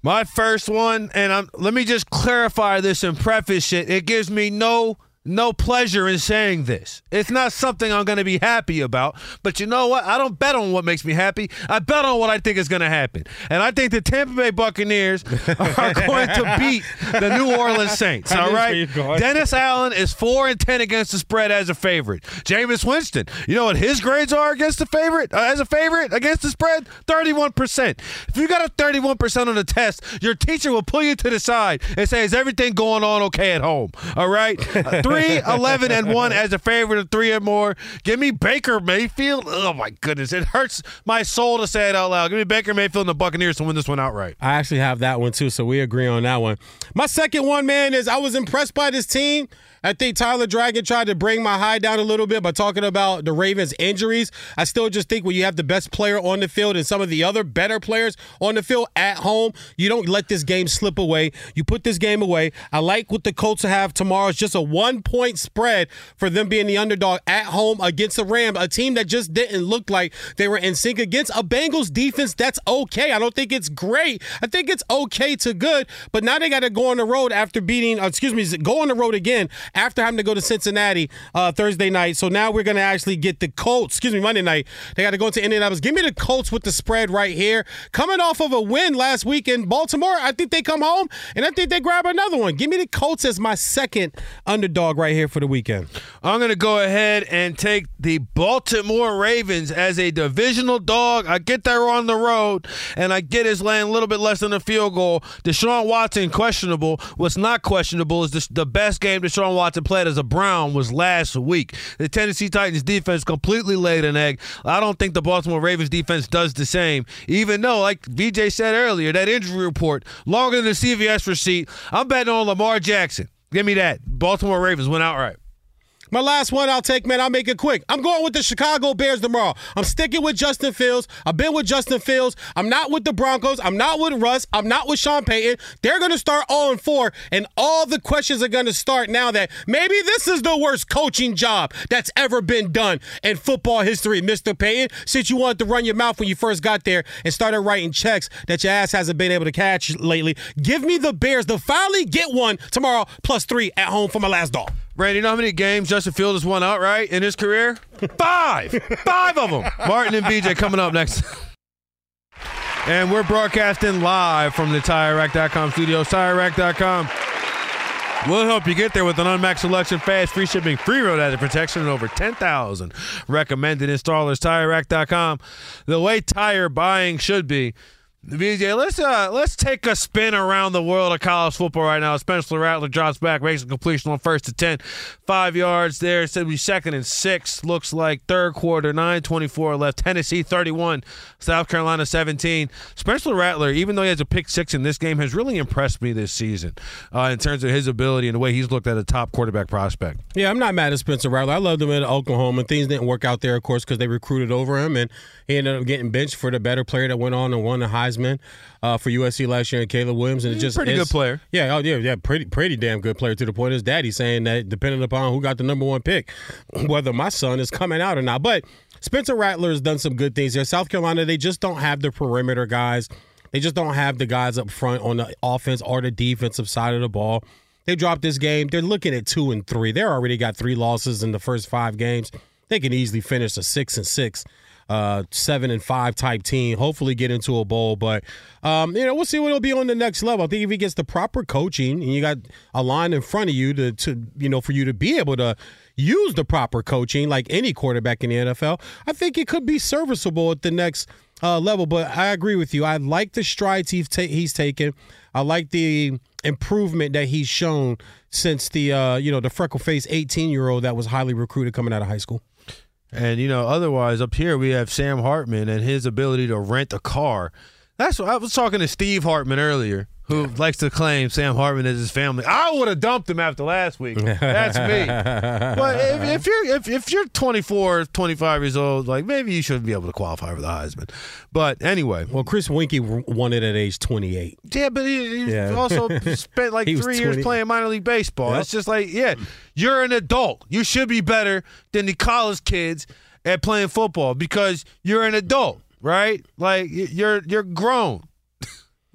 My 0.04 0.24
first 0.24 0.70
one, 0.70 1.10
and 1.16 1.34
I'm, 1.34 1.50
let 1.56 1.74
me 1.74 1.84
just 1.84 2.12
clarify 2.12 2.80
this 2.80 3.04
and 3.04 3.20
preface 3.20 3.74
it. 3.74 3.90
It 3.90 4.06
gives 4.06 4.30
me 4.30 4.52
no 4.52 5.00
no 5.26 5.52
pleasure 5.52 6.08
in 6.08 6.20
saying 6.20 6.66
this. 6.66 7.02
It's 7.12 7.32
not 7.32 7.52
something 7.52 7.92
I'm 7.92 8.06
going 8.06 8.18
to 8.20 8.24
be 8.24 8.38
happy 8.38 8.82
about. 8.82 9.16
But 9.42 9.60
you 9.60 9.66
know 9.66 9.88
what? 9.88 10.04
I 10.06 10.18
don't 10.18 10.38
bet 10.38 10.56
on 10.56 10.72
what 10.72 10.86
makes 10.86 11.04
me 11.04 11.14
happy. 11.14 11.50
I 11.68 11.80
bet 11.80 12.06
on 12.06 12.20
what 12.20 12.30
I 12.30 12.38
think 12.40 12.58
is 12.58 12.68
going 12.68 12.82
to 12.82 12.90
happen. 12.90 13.24
And 13.50 13.64
I 13.64 13.72
think 13.72 13.92
the 13.92 14.02
Tampa 14.02 14.34
Bay 14.34 14.52
Buccaneers 14.52 15.24
are 15.60 15.94
going 15.94 16.28
to 16.28 16.56
beat 16.60 16.84
the 17.12 17.38
New 17.38 17.56
Orleans 17.56 17.92
Saints. 17.92 18.32
all 18.32 18.54
right. 18.54 18.88
Dennis 18.94 19.52
Allen 19.52 19.94
is 19.94 20.14
four 20.14 20.48
and 20.48 20.60
ten 20.60 20.80
against 20.82 21.12
the 21.12 21.18
spread 21.18 21.52
as 21.52 21.70
a 21.70 21.76
favorite. 21.76 22.24
Jameis 22.24 22.86
Winston, 22.86 23.26
you 23.48 23.56
know 23.56 23.66
what 23.66 23.78
his 23.78 24.02
grades 24.02 24.32
are 24.32 24.52
against 24.52 24.80
the 24.80 24.86
favorite 24.86 25.34
uh, 25.34 25.40
as 25.40 25.60
a 25.60 25.66
favorite 25.66 26.14
against 26.14 26.44
the 26.44 26.50
spread? 26.50 26.88
Thirty-one 27.08 27.54
percent. 27.54 28.00
If 28.28 28.38
you 28.38 28.48
got 28.48 28.64
a 28.64 28.70
thirty-one 28.78 29.18
percent 29.18 29.50
on 29.50 29.56
the 29.56 29.64
test, 29.64 30.04
your 30.22 30.36
teacher 30.36 30.72
will 30.72 30.84
pull 30.84 31.02
you 31.02 31.16
to 31.16 31.30
the 31.30 31.40
side 31.40 31.82
and 31.98 32.08
say, 32.08 32.24
"Is 32.24 32.34
everything 32.34 32.74
going 32.74 33.04
on 33.04 33.22
okay 33.24 33.54
at 33.54 33.62
home?" 33.62 33.92
All 34.16 34.30
right. 34.30 34.60
Uh, 34.76 35.02
three, 35.22 35.42
11, 35.54 35.92
and 35.92 36.14
1 36.14 36.32
as 36.34 36.54
a 36.54 36.60
favorite 36.60 37.00
of 37.00 37.12
three 37.12 37.32
or 37.32 37.40
more. 37.40 37.76
Give 38.04 38.20
me 38.20 38.32
Baker 38.32 38.80
Mayfield. 38.80 39.46
Oh, 39.48 39.74
my 39.74 39.90
goodness. 39.90 40.34
It 40.34 40.46
hurts 40.46 40.82
my 41.06 41.24
soul 41.24 41.58
to 41.60 41.68
say 41.68 41.90
it 41.90 41.96
out 41.96 42.12
loud. 42.12 42.30
Give 42.30 42.38
me 42.38 42.44
Baker 42.44 42.74
Mayfield 42.74 43.04
and 43.04 43.10
the 43.10 43.16
Buccaneers 43.16 43.58
to 43.58 43.64
win 43.64 43.76
this 43.76 43.88
one 43.88 44.00
outright. 44.00 44.36
I 44.42 44.54
actually 44.54 44.80
have 44.80 45.00
that 45.00 45.20
one 45.20 45.32
too, 45.32 45.50
so 45.50 45.66
we 45.66 45.80
agree 45.80 46.08
on 46.08 46.24
that 46.24 46.38
one. 46.38 46.58
My 46.94 47.06
second 47.06 47.46
one, 47.46 47.66
man, 47.66 47.94
is 47.94 48.08
I 48.08 48.18
was 48.18 48.36
impressed 48.36 48.74
by 48.74 48.90
this 48.90 49.06
team. 49.06 49.48
I 49.86 49.94
think 49.94 50.18
Tyler 50.18 50.48
Dragon 50.48 50.84
tried 50.84 51.06
to 51.06 51.14
bring 51.14 51.44
my 51.44 51.60
high 51.60 51.78
down 51.78 52.00
a 52.00 52.02
little 52.02 52.26
bit 52.26 52.42
by 52.42 52.52
talking 52.52 52.84
about 52.84 53.24
the 53.24 53.32
Ravens' 53.32 53.72
injuries. 53.78 54.32
I 54.58 54.64
still 54.64 54.90
just 54.90 55.08
think 55.08 55.24
when 55.24 55.36
you 55.36 55.44
have 55.44 55.58
the 55.58 55.64
best 55.64 55.92
player 55.92 56.18
on 56.18 56.40
the 56.40 56.48
field 56.48 56.76
and 56.76 56.88
some 56.88 57.02
of 57.02 57.10
the 57.10 57.24
other 57.24 57.44
better 57.44 57.80
players 57.80 58.18
on 58.40 58.56
the 58.56 58.64
field 58.64 58.88
at 58.96 59.18
home, 59.18 59.54
you 59.78 59.88
don't 59.88 60.10
let 60.10 60.28
this 60.28 60.44
game 60.44 60.68
slip 60.68 60.98
away. 60.98 61.32
You 61.54 61.64
put 61.64 61.84
this 61.84 62.00
game 62.00 62.24
away. 62.24 62.52
I 62.72 62.80
like 62.80 63.12
what 63.12 63.26
the 63.26 63.32
Colts 63.32 63.62
have 63.62 63.94
tomorrow. 63.94 64.30
It's 64.30 64.40
just 64.40 64.56
a 64.56 64.62
one 64.62 65.04
point 65.04 65.38
spread 65.38 65.90
for 66.16 66.32
them 66.32 66.50
being 66.50 66.66
the 66.66 66.80
underdog 66.80 67.20
at 67.28 67.46
home 67.46 67.80
against 67.80 68.16
the 68.16 68.26
Rams, 68.26 68.58
a 68.60 68.68
team 68.68 68.96
that 68.96 69.06
just 69.06 69.36
didn't 69.36 69.66
look 69.66 69.92
like 69.92 70.16
they 70.38 70.48
were 70.48 70.58
in 70.58 70.74
sync 70.74 70.98
against 70.98 71.30
a 71.36 71.44
Bengals 71.44 71.94
defense 71.94 72.34
that's 72.34 72.58
okay. 72.68 73.12
I 73.12 73.20
don't 73.20 73.36
think 73.36 73.52
it's 73.52 73.70
great. 73.70 74.24
I 74.42 74.48
think 74.48 74.68
it's 74.68 74.84
okay 74.90 75.36
to 75.36 75.54
good, 75.54 75.86
but 76.12 76.24
now 76.24 76.40
they 76.40 76.50
got 76.50 76.62
to 76.62 76.72
go 76.72 76.90
on 76.90 76.98
the 76.98 77.06
road 77.06 77.32
after 77.32 77.62
beating, 77.62 78.00
uh, 78.00 78.08
excuse 78.08 78.34
me, 78.34 78.58
go 78.58 78.82
on 78.82 78.88
the 78.88 78.96
road 78.96 79.14
again 79.14 79.48
after 79.76 80.04
having 80.04 80.18
to 80.18 80.24
go 80.24 80.34
to 80.34 80.42
Cincinnati 80.42 81.10
uh, 81.34 81.52
Thursday 81.52 81.90
night. 81.90 82.18
So 82.18 82.30
now 82.30 82.52
we're 82.52 82.64
going 82.64 82.78
to 82.78 82.82
actually 82.82 83.18
get 83.18 83.40
the 83.40 83.50
Colts, 83.50 83.96
excuse 83.96 84.14
me, 84.14 84.20
Monday 84.20 84.42
night. 84.42 84.68
They 84.96 85.04
got 85.04 85.12
to 85.12 85.18
go 85.18 85.28
into 85.28 85.44
Indianapolis. 85.44 85.80
Give 85.80 85.94
me 85.94 86.02
the 86.02 86.14
Colts 86.14 86.52
with 86.52 86.64
the 86.64 86.72
spread 86.72 87.10
right 87.10 87.36
here. 87.36 87.66
Coming 87.92 88.20
off 88.20 88.42
of 88.42 88.54
a 88.54 88.62
win 88.62 88.94
last 88.94 89.26
week 89.26 89.48
in 89.48 89.66
Baltimore, 89.66 90.16
I 90.20 90.32
think 90.32 90.52
they 90.52 90.62
come 90.62 90.82
home 90.82 91.10
and 91.36 91.46
I 91.46 91.52
think 91.52 91.70
they 91.70 91.80
grab 91.80 92.06
another 92.06 92.38
one. 92.38 92.56
Give 92.56 92.70
me 92.70 92.78
the 92.78 92.88
Colts 92.88 93.26
as 93.26 93.40
my 93.40 93.56
second 93.56 94.16
underdog 94.46 94.98
right 94.98 95.14
here 95.14 95.28
for 95.28 95.40
the 95.40 95.48
weekend. 95.48 95.88
I'm 96.24 96.40
going 96.40 96.50
to 96.50 96.56
go 96.56 96.80
ahead 96.80 97.24
and 97.24 97.58
take 97.58 97.88
the 98.00 98.20
Baltimore 98.20 99.18
Ravens 99.18 99.72
as 99.72 100.00
a 100.00 100.12
divisional 100.12 100.80
dog. 100.80 101.26
I 101.28 101.40
get 101.40 101.64
there 101.64 101.90
on 101.90 102.06
the 102.06 102.16
road, 102.16 102.68
and 102.96 103.14
I 103.14 103.22
get 103.22 103.46
his 103.46 103.62
laying 103.62 103.88
a 103.88 103.92
little 103.92 104.08
bit 104.08 104.20
less 104.20 104.40
than 104.40 104.54
a 104.54 104.60
field 104.60 104.96
goal. 104.96 105.22
Deshaun 105.44 105.86
Watson, 105.86 106.30
questionable. 106.30 106.98
What's 107.18 107.38
not 107.38 107.62
questionable 107.62 108.24
is 108.24 108.32
this, 108.32 108.48
the 108.48 108.66
best 108.66 109.02
game 109.02 109.22
Deshaun 109.22 109.56
Watson 109.56 109.65
played 109.74 110.08
as 110.08 110.18
a 110.18 110.24
Brown 110.24 110.74
was 110.74 110.92
last 110.92 111.36
week. 111.36 111.76
The 111.98 112.10
Tennessee 112.10 112.50
Titans 112.50 112.84
defense 112.84 113.24
completely 113.24 113.76
laid 113.76 114.06
an 114.06 114.16
egg. 114.16 114.40
I 114.64 114.80
don't 114.80 114.98
think 115.00 115.14
the 115.14 115.22
Baltimore 115.22 115.60
Ravens 115.60 115.90
defense 115.90 116.28
does 116.28 116.54
the 116.54 116.66
same, 116.66 117.06
even 117.28 117.62
though, 117.62 117.82
like 117.82 118.06
VJ 118.06 118.54
said 118.54 118.76
earlier, 118.76 119.12
that 119.14 119.30
injury 119.30 119.66
report, 119.66 120.06
longer 120.26 120.58
than 120.58 120.66
the 120.66 120.72
CVS 120.72 121.28
receipt, 121.28 121.70
I'm 121.92 122.08
betting 122.08 122.34
on 122.34 122.48
Lamar 122.48 122.80
Jackson. 122.80 123.30
Give 123.52 123.66
me 123.66 123.76
that. 123.76 124.00
Baltimore 124.06 124.60
Ravens 124.60 124.88
went 124.88 125.04
outright. 125.04 125.38
My 126.16 126.22
last 126.22 126.54
one 126.54 126.70
I'll 126.70 126.82
take, 126.82 127.06
man. 127.06 127.20
I'll 127.20 127.30
make 127.30 127.50
it 127.50 127.58
quick. 127.58 127.84
I'm 127.90 128.02
going 128.02 128.24
with 128.24 128.32
the 128.32 128.42
Chicago 128.42 128.94
Bears 128.94 129.20
tomorrow. 129.20 129.54
I'm 129.76 129.84
sticking 129.84 130.24
with 130.24 130.38
Justin 130.38 130.72
Fields. 130.72 131.10
I've 131.26 131.36
been 131.36 131.54
with 131.54 131.66
Justin 131.66 132.00
Fields. 132.00 132.38
I'm 132.56 132.70
not 132.70 132.90
with 132.90 133.04
the 133.04 133.12
Broncos. 133.12 133.60
I'm 133.62 133.76
not 133.76 134.00
with 134.00 134.14
Russ. 134.22 134.48
I'm 134.54 134.66
not 134.66 134.88
with 134.88 134.98
Sean 134.98 135.26
Payton. 135.26 135.58
They're 135.82 136.00
going 136.00 136.12
to 136.12 136.18
start 136.18 136.46
0 136.50 136.78
4, 136.78 137.12
and 137.34 137.48
all 137.58 137.86
the 137.86 138.00
questions 138.00 138.42
are 138.42 138.48
going 138.48 138.66
to 138.66 138.74
start 138.74 139.10
now 139.10 139.30
that 139.32 139.52
maybe 139.68 139.96
this 140.06 140.26
is 140.30 140.42
the 140.42 140.58
worst 140.58 140.88
coaching 140.88 141.36
job 141.36 141.74
that's 141.90 142.10
ever 142.16 142.42
been 142.42 142.72
done 142.72 143.02
in 143.22 143.36
football 143.36 143.82
history, 143.82 144.22
Mr. 144.22 144.58
Payton. 144.58 144.98
Since 145.06 145.30
you 145.30 145.36
wanted 145.36 145.60
to 145.60 145.66
run 145.66 145.84
your 145.84 145.96
mouth 145.96 146.18
when 146.18 146.30
you 146.30 146.36
first 146.38 146.64
got 146.64 146.86
there 146.86 147.04
and 147.26 147.34
started 147.34 147.60
writing 147.60 147.92
checks 147.92 148.30
that 148.48 148.64
your 148.64 148.72
ass 148.72 148.94
hasn't 148.94 149.18
been 149.18 149.34
able 149.34 149.44
to 149.44 149.52
catch 149.52 149.94
lately, 150.00 150.38
give 150.62 150.82
me 150.82 150.98
the 150.98 151.12
Bears 151.12 151.46
to 151.48 151.60
finally 151.60 152.06
get 152.06 152.34
one 152.34 152.56
tomorrow, 152.72 153.04
plus 153.22 153.44
three 153.44 153.74
at 153.76 153.90
home 153.90 154.10
for 154.10 154.22
my 154.22 154.30
last 154.30 154.54
dog. 154.54 154.72
Randy, 154.98 155.18
you 155.18 155.22
know 155.24 155.30
how 155.30 155.36
many 155.36 155.52
games 155.52 155.90
Justin 155.90 156.14
Fields 156.14 156.42
has 156.42 156.46
won 156.46 156.64
outright 156.64 157.10
in 157.10 157.22
his 157.22 157.36
career? 157.36 157.78
Five! 158.18 158.72
Five 159.04 159.38
of 159.38 159.50
them! 159.50 159.66
Martin 159.88 160.16
and 160.16 160.26
VJ 160.26 160.56
coming 160.56 160.80
up 160.80 160.94
next. 160.94 161.24
And 162.88 163.12
we're 163.12 163.24
broadcasting 163.24 164.02
live 164.02 164.54
from 164.54 164.72
the 164.72 164.78
TireRack.com 164.80 165.72
studios. 165.72 166.08
TireRack.com 166.08 167.10
will 168.30 168.46
help 168.46 168.68
you 168.68 168.76
get 168.76 168.94
there 168.94 169.04
with 169.04 169.18
an 169.20 169.28
unmatched 169.28 169.62
selection, 169.62 170.00
fast, 170.00 170.34
free 170.34 170.46
shipping, 170.46 170.78
free 170.78 171.00
road 171.02 171.20
hazard 171.20 171.40
protection, 171.40 171.82
and 171.82 171.90
over 171.90 172.08
10,000 172.08 172.94
recommended 173.28 173.90
installers. 173.90 174.38
TireRack.com, 174.38 175.40
the 175.88 176.00
way 176.00 176.22
tire 176.22 176.70
buying 176.70 177.18
should 177.18 177.48
be. 177.48 177.74
VJ, 178.28 178.74
let's 178.74 178.98
uh 178.98 179.30
let's 179.32 179.56
take 179.56 179.86
a 179.86 179.96
spin 179.96 180.34
around 180.34 180.72
the 180.72 180.82
world 180.82 181.14
of 181.14 181.20
college 181.20 181.56
football 181.56 181.84
right 181.84 182.00
now. 182.00 182.18
Spencer 182.18 182.58
Rattler 182.58 182.88
drops 182.88 183.20
back, 183.20 183.44
makes 183.44 183.62
a 183.62 183.68
completion 183.68 184.12
on 184.12 184.18
first 184.18 184.46
to 184.46 184.54
10. 184.54 184.80
Five 185.28 185.56
yards 185.56 186.00
there. 186.00 186.26
Be 186.26 186.58
second 186.58 186.96
and 186.96 187.06
six. 187.06 187.64
Looks 187.64 187.94
like 187.94 188.26
third 188.26 188.56
quarter, 188.56 188.94
9.24 188.94 189.80
left. 189.80 190.00
Tennessee 190.00 190.42
31, 190.42 191.04
South 191.38 191.68
Carolina 191.68 192.04
17. 192.04 192.72
Spencer 192.96 193.36
Rattler, 193.36 193.70
even 193.70 193.96
though 193.96 194.02
he 194.02 194.10
has 194.10 194.20
a 194.20 194.26
pick 194.26 194.50
six 194.50 194.74
in 194.74 194.82
this 194.82 194.98
game, 194.98 195.20
has 195.20 195.36
really 195.36 195.58
impressed 195.58 196.02
me 196.02 196.12
this 196.12 196.32
season 196.32 196.74
uh, 197.14 197.30
in 197.32 197.38
terms 197.38 197.64
of 197.64 197.70
his 197.70 197.86
ability 197.86 198.28
and 198.28 198.34
the 198.34 198.40
way 198.40 198.54
he's 198.54 198.72
looked 198.72 198.88
at 198.88 198.98
a 198.98 199.04
top 199.04 199.32
quarterback 199.34 199.68
prospect. 199.68 200.22
Yeah, 200.34 200.50
I'm 200.50 200.58
not 200.58 200.74
mad 200.74 200.94
at 200.94 200.98
Spencer 200.98 201.30
Rattler. 201.30 201.54
I 201.54 201.58
loved 201.58 201.84
him 201.84 201.92
at 201.92 202.02
Oklahoma. 202.02 202.64
Things 202.64 202.88
didn't 202.88 203.06
work 203.06 203.24
out 203.24 203.42
there, 203.42 203.56
of 203.56 203.62
course, 203.62 203.86
because 203.86 204.00
they 204.00 204.08
recruited 204.08 204.52
over 204.52 204.80
him, 204.80 204.98
and 204.98 205.12
he 205.48 205.58
ended 205.58 205.80
up 205.80 205.86
getting 205.86 206.10
benched 206.10 206.36
for 206.38 206.50
the 206.50 206.60
better 206.60 206.84
player 206.84 207.08
that 207.08 207.18
went 207.18 207.36
on 207.36 207.54
and 207.54 207.64
won 207.64 207.82
the 207.82 207.88
Heisman 207.88 208.15
uh, 208.82 208.98
for 208.98 209.10
USC 209.10 209.48
last 209.48 209.72
year, 209.72 209.82
and 209.82 209.90
Caleb 209.90 210.18
Williams. 210.18 210.46
And 210.46 210.56
it 210.56 210.60
just 210.60 210.78
pretty 210.78 210.96
good 210.96 211.08
player. 211.08 211.42
Yeah, 211.52 211.76
oh 211.76 211.80
yeah, 211.80 211.98
yeah, 211.98 212.16
pretty 212.16 212.46
pretty 212.46 212.78
damn 212.78 213.02
good 213.02 213.18
player. 213.18 213.36
To 213.36 213.46
the 213.46 213.54
point 213.54 213.74
his 213.74 213.84
daddy 213.84 214.12
saying 214.12 214.44
that 214.46 214.70
depending 214.70 215.04
upon 215.04 215.34
who 215.34 215.42
got 215.42 215.58
the 215.58 215.64
number 215.64 215.86
one 215.86 216.02
pick, 216.02 216.30
whether 216.88 217.14
my 217.14 217.30
son 217.30 217.60
is 217.60 217.70
coming 217.70 218.02
out 218.02 218.18
or 218.18 218.22
not. 218.22 218.42
But 218.42 218.64
Spencer 219.02 219.36
Rattler 219.36 219.70
has 219.70 219.82
done 219.82 220.00
some 220.00 220.16
good 220.16 220.36
things 220.36 220.54
here. 220.54 220.66
South 220.66 220.90
Carolina, 220.90 221.26
they 221.26 221.38
just 221.38 221.60
don't 221.60 221.78
have 221.78 222.02
the 222.02 222.12
perimeter 222.12 222.66
guys. 222.66 223.10
They 223.52 223.60
just 223.60 223.76
don't 223.76 223.94
have 223.94 224.18
the 224.18 224.26
guys 224.26 224.58
up 224.58 224.70
front 224.70 225.02
on 225.02 225.18
the 225.18 225.34
offense 225.42 225.82
or 225.82 226.02
the 226.02 226.12
defensive 226.12 226.70
side 226.70 226.94
of 226.94 227.02
the 227.02 227.10
ball. 227.10 227.44
They 227.86 227.96
dropped 227.96 228.22
this 228.24 228.38
game. 228.38 228.68
They're 228.68 228.82
looking 228.82 229.14
at 229.14 229.26
two 229.28 229.52
and 229.52 229.66
three. 229.66 229.92
They're 229.92 230.12
already 230.12 230.38
got 230.38 230.58
three 230.58 230.76
losses 230.76 231.22
in 231.22 231.32
the 231.32 231.40
first 231.40 231.70
five 231.70 231.98
games. 231.98 232.32
they 232.68 232.80
can 232.80 232.92
easily 232.94 233.22
finish 233.22 233.56
a 233.58 233.64
six 233.64 233.96
and 233.96 234.08
six 234.08 234.44
uh, 234.90 235.24
seven 235.32 235.72
and 235.72 235.84
five 235.84 236.16
type 236.16 236.44
team. 236.44 236.78
Hopefully, 236.78 237.16
get 237.16 237.32
into 237.32 237.58
a 237.58 237.66
bowl. 237.66 237.96
But 237.96 238.24
um, 238.64 238.96
you 238.96 239.06
know, 239.06 239.16
we'll 239.16 239.26
see 239.26 239.40
what 239.40 239.48
it'll 239.48 239.60
be 239.60 239.74
on 239.74 239.88
the 239.88 239.96
next 239.96 240.24
level. 240.24 240.46
I 240.46 240.48
think 240.48 240.64
if 240.64 240.70
he 240.70 240.78
gets 240.78 240.94
the 240.94 241.04
proper 241.04 241.44
coaching 241.44 242.02
and 242.04 242.14
you 242.14 242.22
got 242.22 242.38
a 242.74 242.84
line 242.84 243.14
in 243.14 243.22
front 243.22 243.50
of 243.50 243.56
you 243.56 243.74
to, 243.74 243.92
to 243.92 244.24
you 244.38 244.50
know, 244.50 244.62
for 244.62 244.72
you 244.72 244.86
to 244.86 244.94
be 244.94 245.18
able 245.18 245.38
to 245.38 245.56
use 245.96 246.34
the 246.36 246.46
proper 246.46 246.84
coaching, 246.84 247.30
like 247.30 247.48
any 247.50 247.74
quarterback 247.74 248.24
in 248.24 248.30
the 248.30 248.36
NFL, 248.36 248.82
I 249.08 249.14
think 249.14 249.38
it 249.38 249.48
could 249.48 249.66
be 249.66 249.80
serviceable 249.80 250.52
at 250.52 250.62
the 250.62 250.72
next 250.72 251.10
uh, 251.42 251.60
level. 251.60 251.86
But 251.86 252.16
I 252.16 252.28
agree 252.28 252.56
with 252.56 252.74
you. 252.74 252.86
I 252.86 252.98
like 252.98 253.34
the 253.34 253.44
strides 253.44 253.92
he's 253.92 254.08
ta- 254.08 254.24
he's 254.24 254.54
taken. 254.54 254.94
I 255.34 255.42
like 255.42 255.72
the 255.72 256.20
improvement 256.44 257.14
that 257.14 257.26
he's 257.26 257.48
shown 257.48 257.98
since 258.30 258.70
the 258.70 258.94
uh, 258.94 259.16
you 259.16 259.32
know 259.32 259.40
the 259.40 259.50
freckle 259.50 259.80
faced 259.80 260.08
18 260.10 260.50
year 260.50 260.70
old 260.70 260.84
that 260.84 260.96
was 260.96 261.08
highly 261.08 261.34
recruited 261.34 261.74
coming 261.74 261.94
out 261.94 262.02
of 262.02 262.08
high 262.08 262.18
school. 262.18 262.42
And 263.12 263.40
you 263.40 263.48
know, 263.48 263.68
otherwise 263.68 264.22
up 264.22 264.36
here 264.36 264.58
we 264.58 264.72
have 264.72 264.92
Sam 264.92 265.20
Hartman 265.20 265.70
and 265.70 265.84
his 265.84 266.06
ability 266.06 266.48
to 266.48 266.60
rent 266.60 266.94
a 266.94 267.00
car. 267.00 267.52
That's 267.98 268.20
what 268.20 268.30
I 268.30 268.38
was 268.38 268.54
talking 268.54 268.80
to 268.80 268.88
Steve 268.88 269.24
Hartman 269.24 269.60
earlier, 269.60 270.08
who 270.28 270.48
likes 270.48 270.78
to 270.78 270.90
claim 270.90 271.30
Sam 271.30 271.56
Hartman 271.56 271.86
is 271.86 272.00
his 272.00 272.12
family. 272.12 272.46
I 272.46 272.72
would 272.72 272.88
have 272.88 273.00
dumped 273.00 273.30
him 273.30 273.40
after 273.40 273.64
last 273.64 274.00
week. 274.00 274.18
That's 274.18 274.78
me. 274.78 275.06
but 275.82 275.98
if, 276.00 276.22
if 276.22 276.48
you're 276.48 276.76
if, 276.76 276.88
if 276.88 277.12
you're 277.12 277.26
24, 277.28 278.06
25 278.06 278.62
years 278.62 278.76
old, 278.76 279.08
like 279.08 279.26
maybe 279.26 279.54
you 279.54 279.62
shouldn't 279.62 279.86
be 279.86 279.94
able 279.94 280.08
to 280.08 280.14
qualify 280.14 280.54
for 280.56 280.62
the 280.62 280.68
Heisman. 280.68 281.10
But 281.52 281.82
anyway, 281.82 282.26
well, 282.26 282.44
Chris 282.44 282.68
Weinke 282.68 283.28
won 283.28 283.54
it 283.54 283.64
at 283.64 283.76
age 283.76 284.00
28. 284.00 284.60
Yeah, 284.74 284.90
but 284.90 285.06
he, 285.06 285.46
he 285.46 285.52
yeah. 285.52 285.74
also 285.74 286.08
spent 286.36 286.74
like 286.74 286.88
three 286.88 287.20
years 287.20 287.44
playing 287.44 287.68
minor 287.68 287.88
league 287.88 288.04
baseball. 288.04 288.52
Yep. 288.52 288.62
It's 288.62 288.72
just 288.72 288.88
like, 288.88 289.12
yeah, 289.12 289.36
you're 289.76 290.04
an 290.04 290.12
adult. 290.12 290.66
You 290.70 290.84
should 290.84 291.10
be 291.10 291.22
better 291.22 291.64
than 291.92 292.08
the 292.08 292.14
college 292.14 292.64
kids 292.64 293.06
at 293.46 293.62
playing 293.62 293.90
football 293.90 294.34
because 294.34 294.86
you're 295.04 295.24
an 295.24 295.36
adult 295.36 295.82
right? 296.06 296.46
Like 296.58 296.88
you're 296.92 297.42
you're 297.46 297.64
grown. 297.64 298.24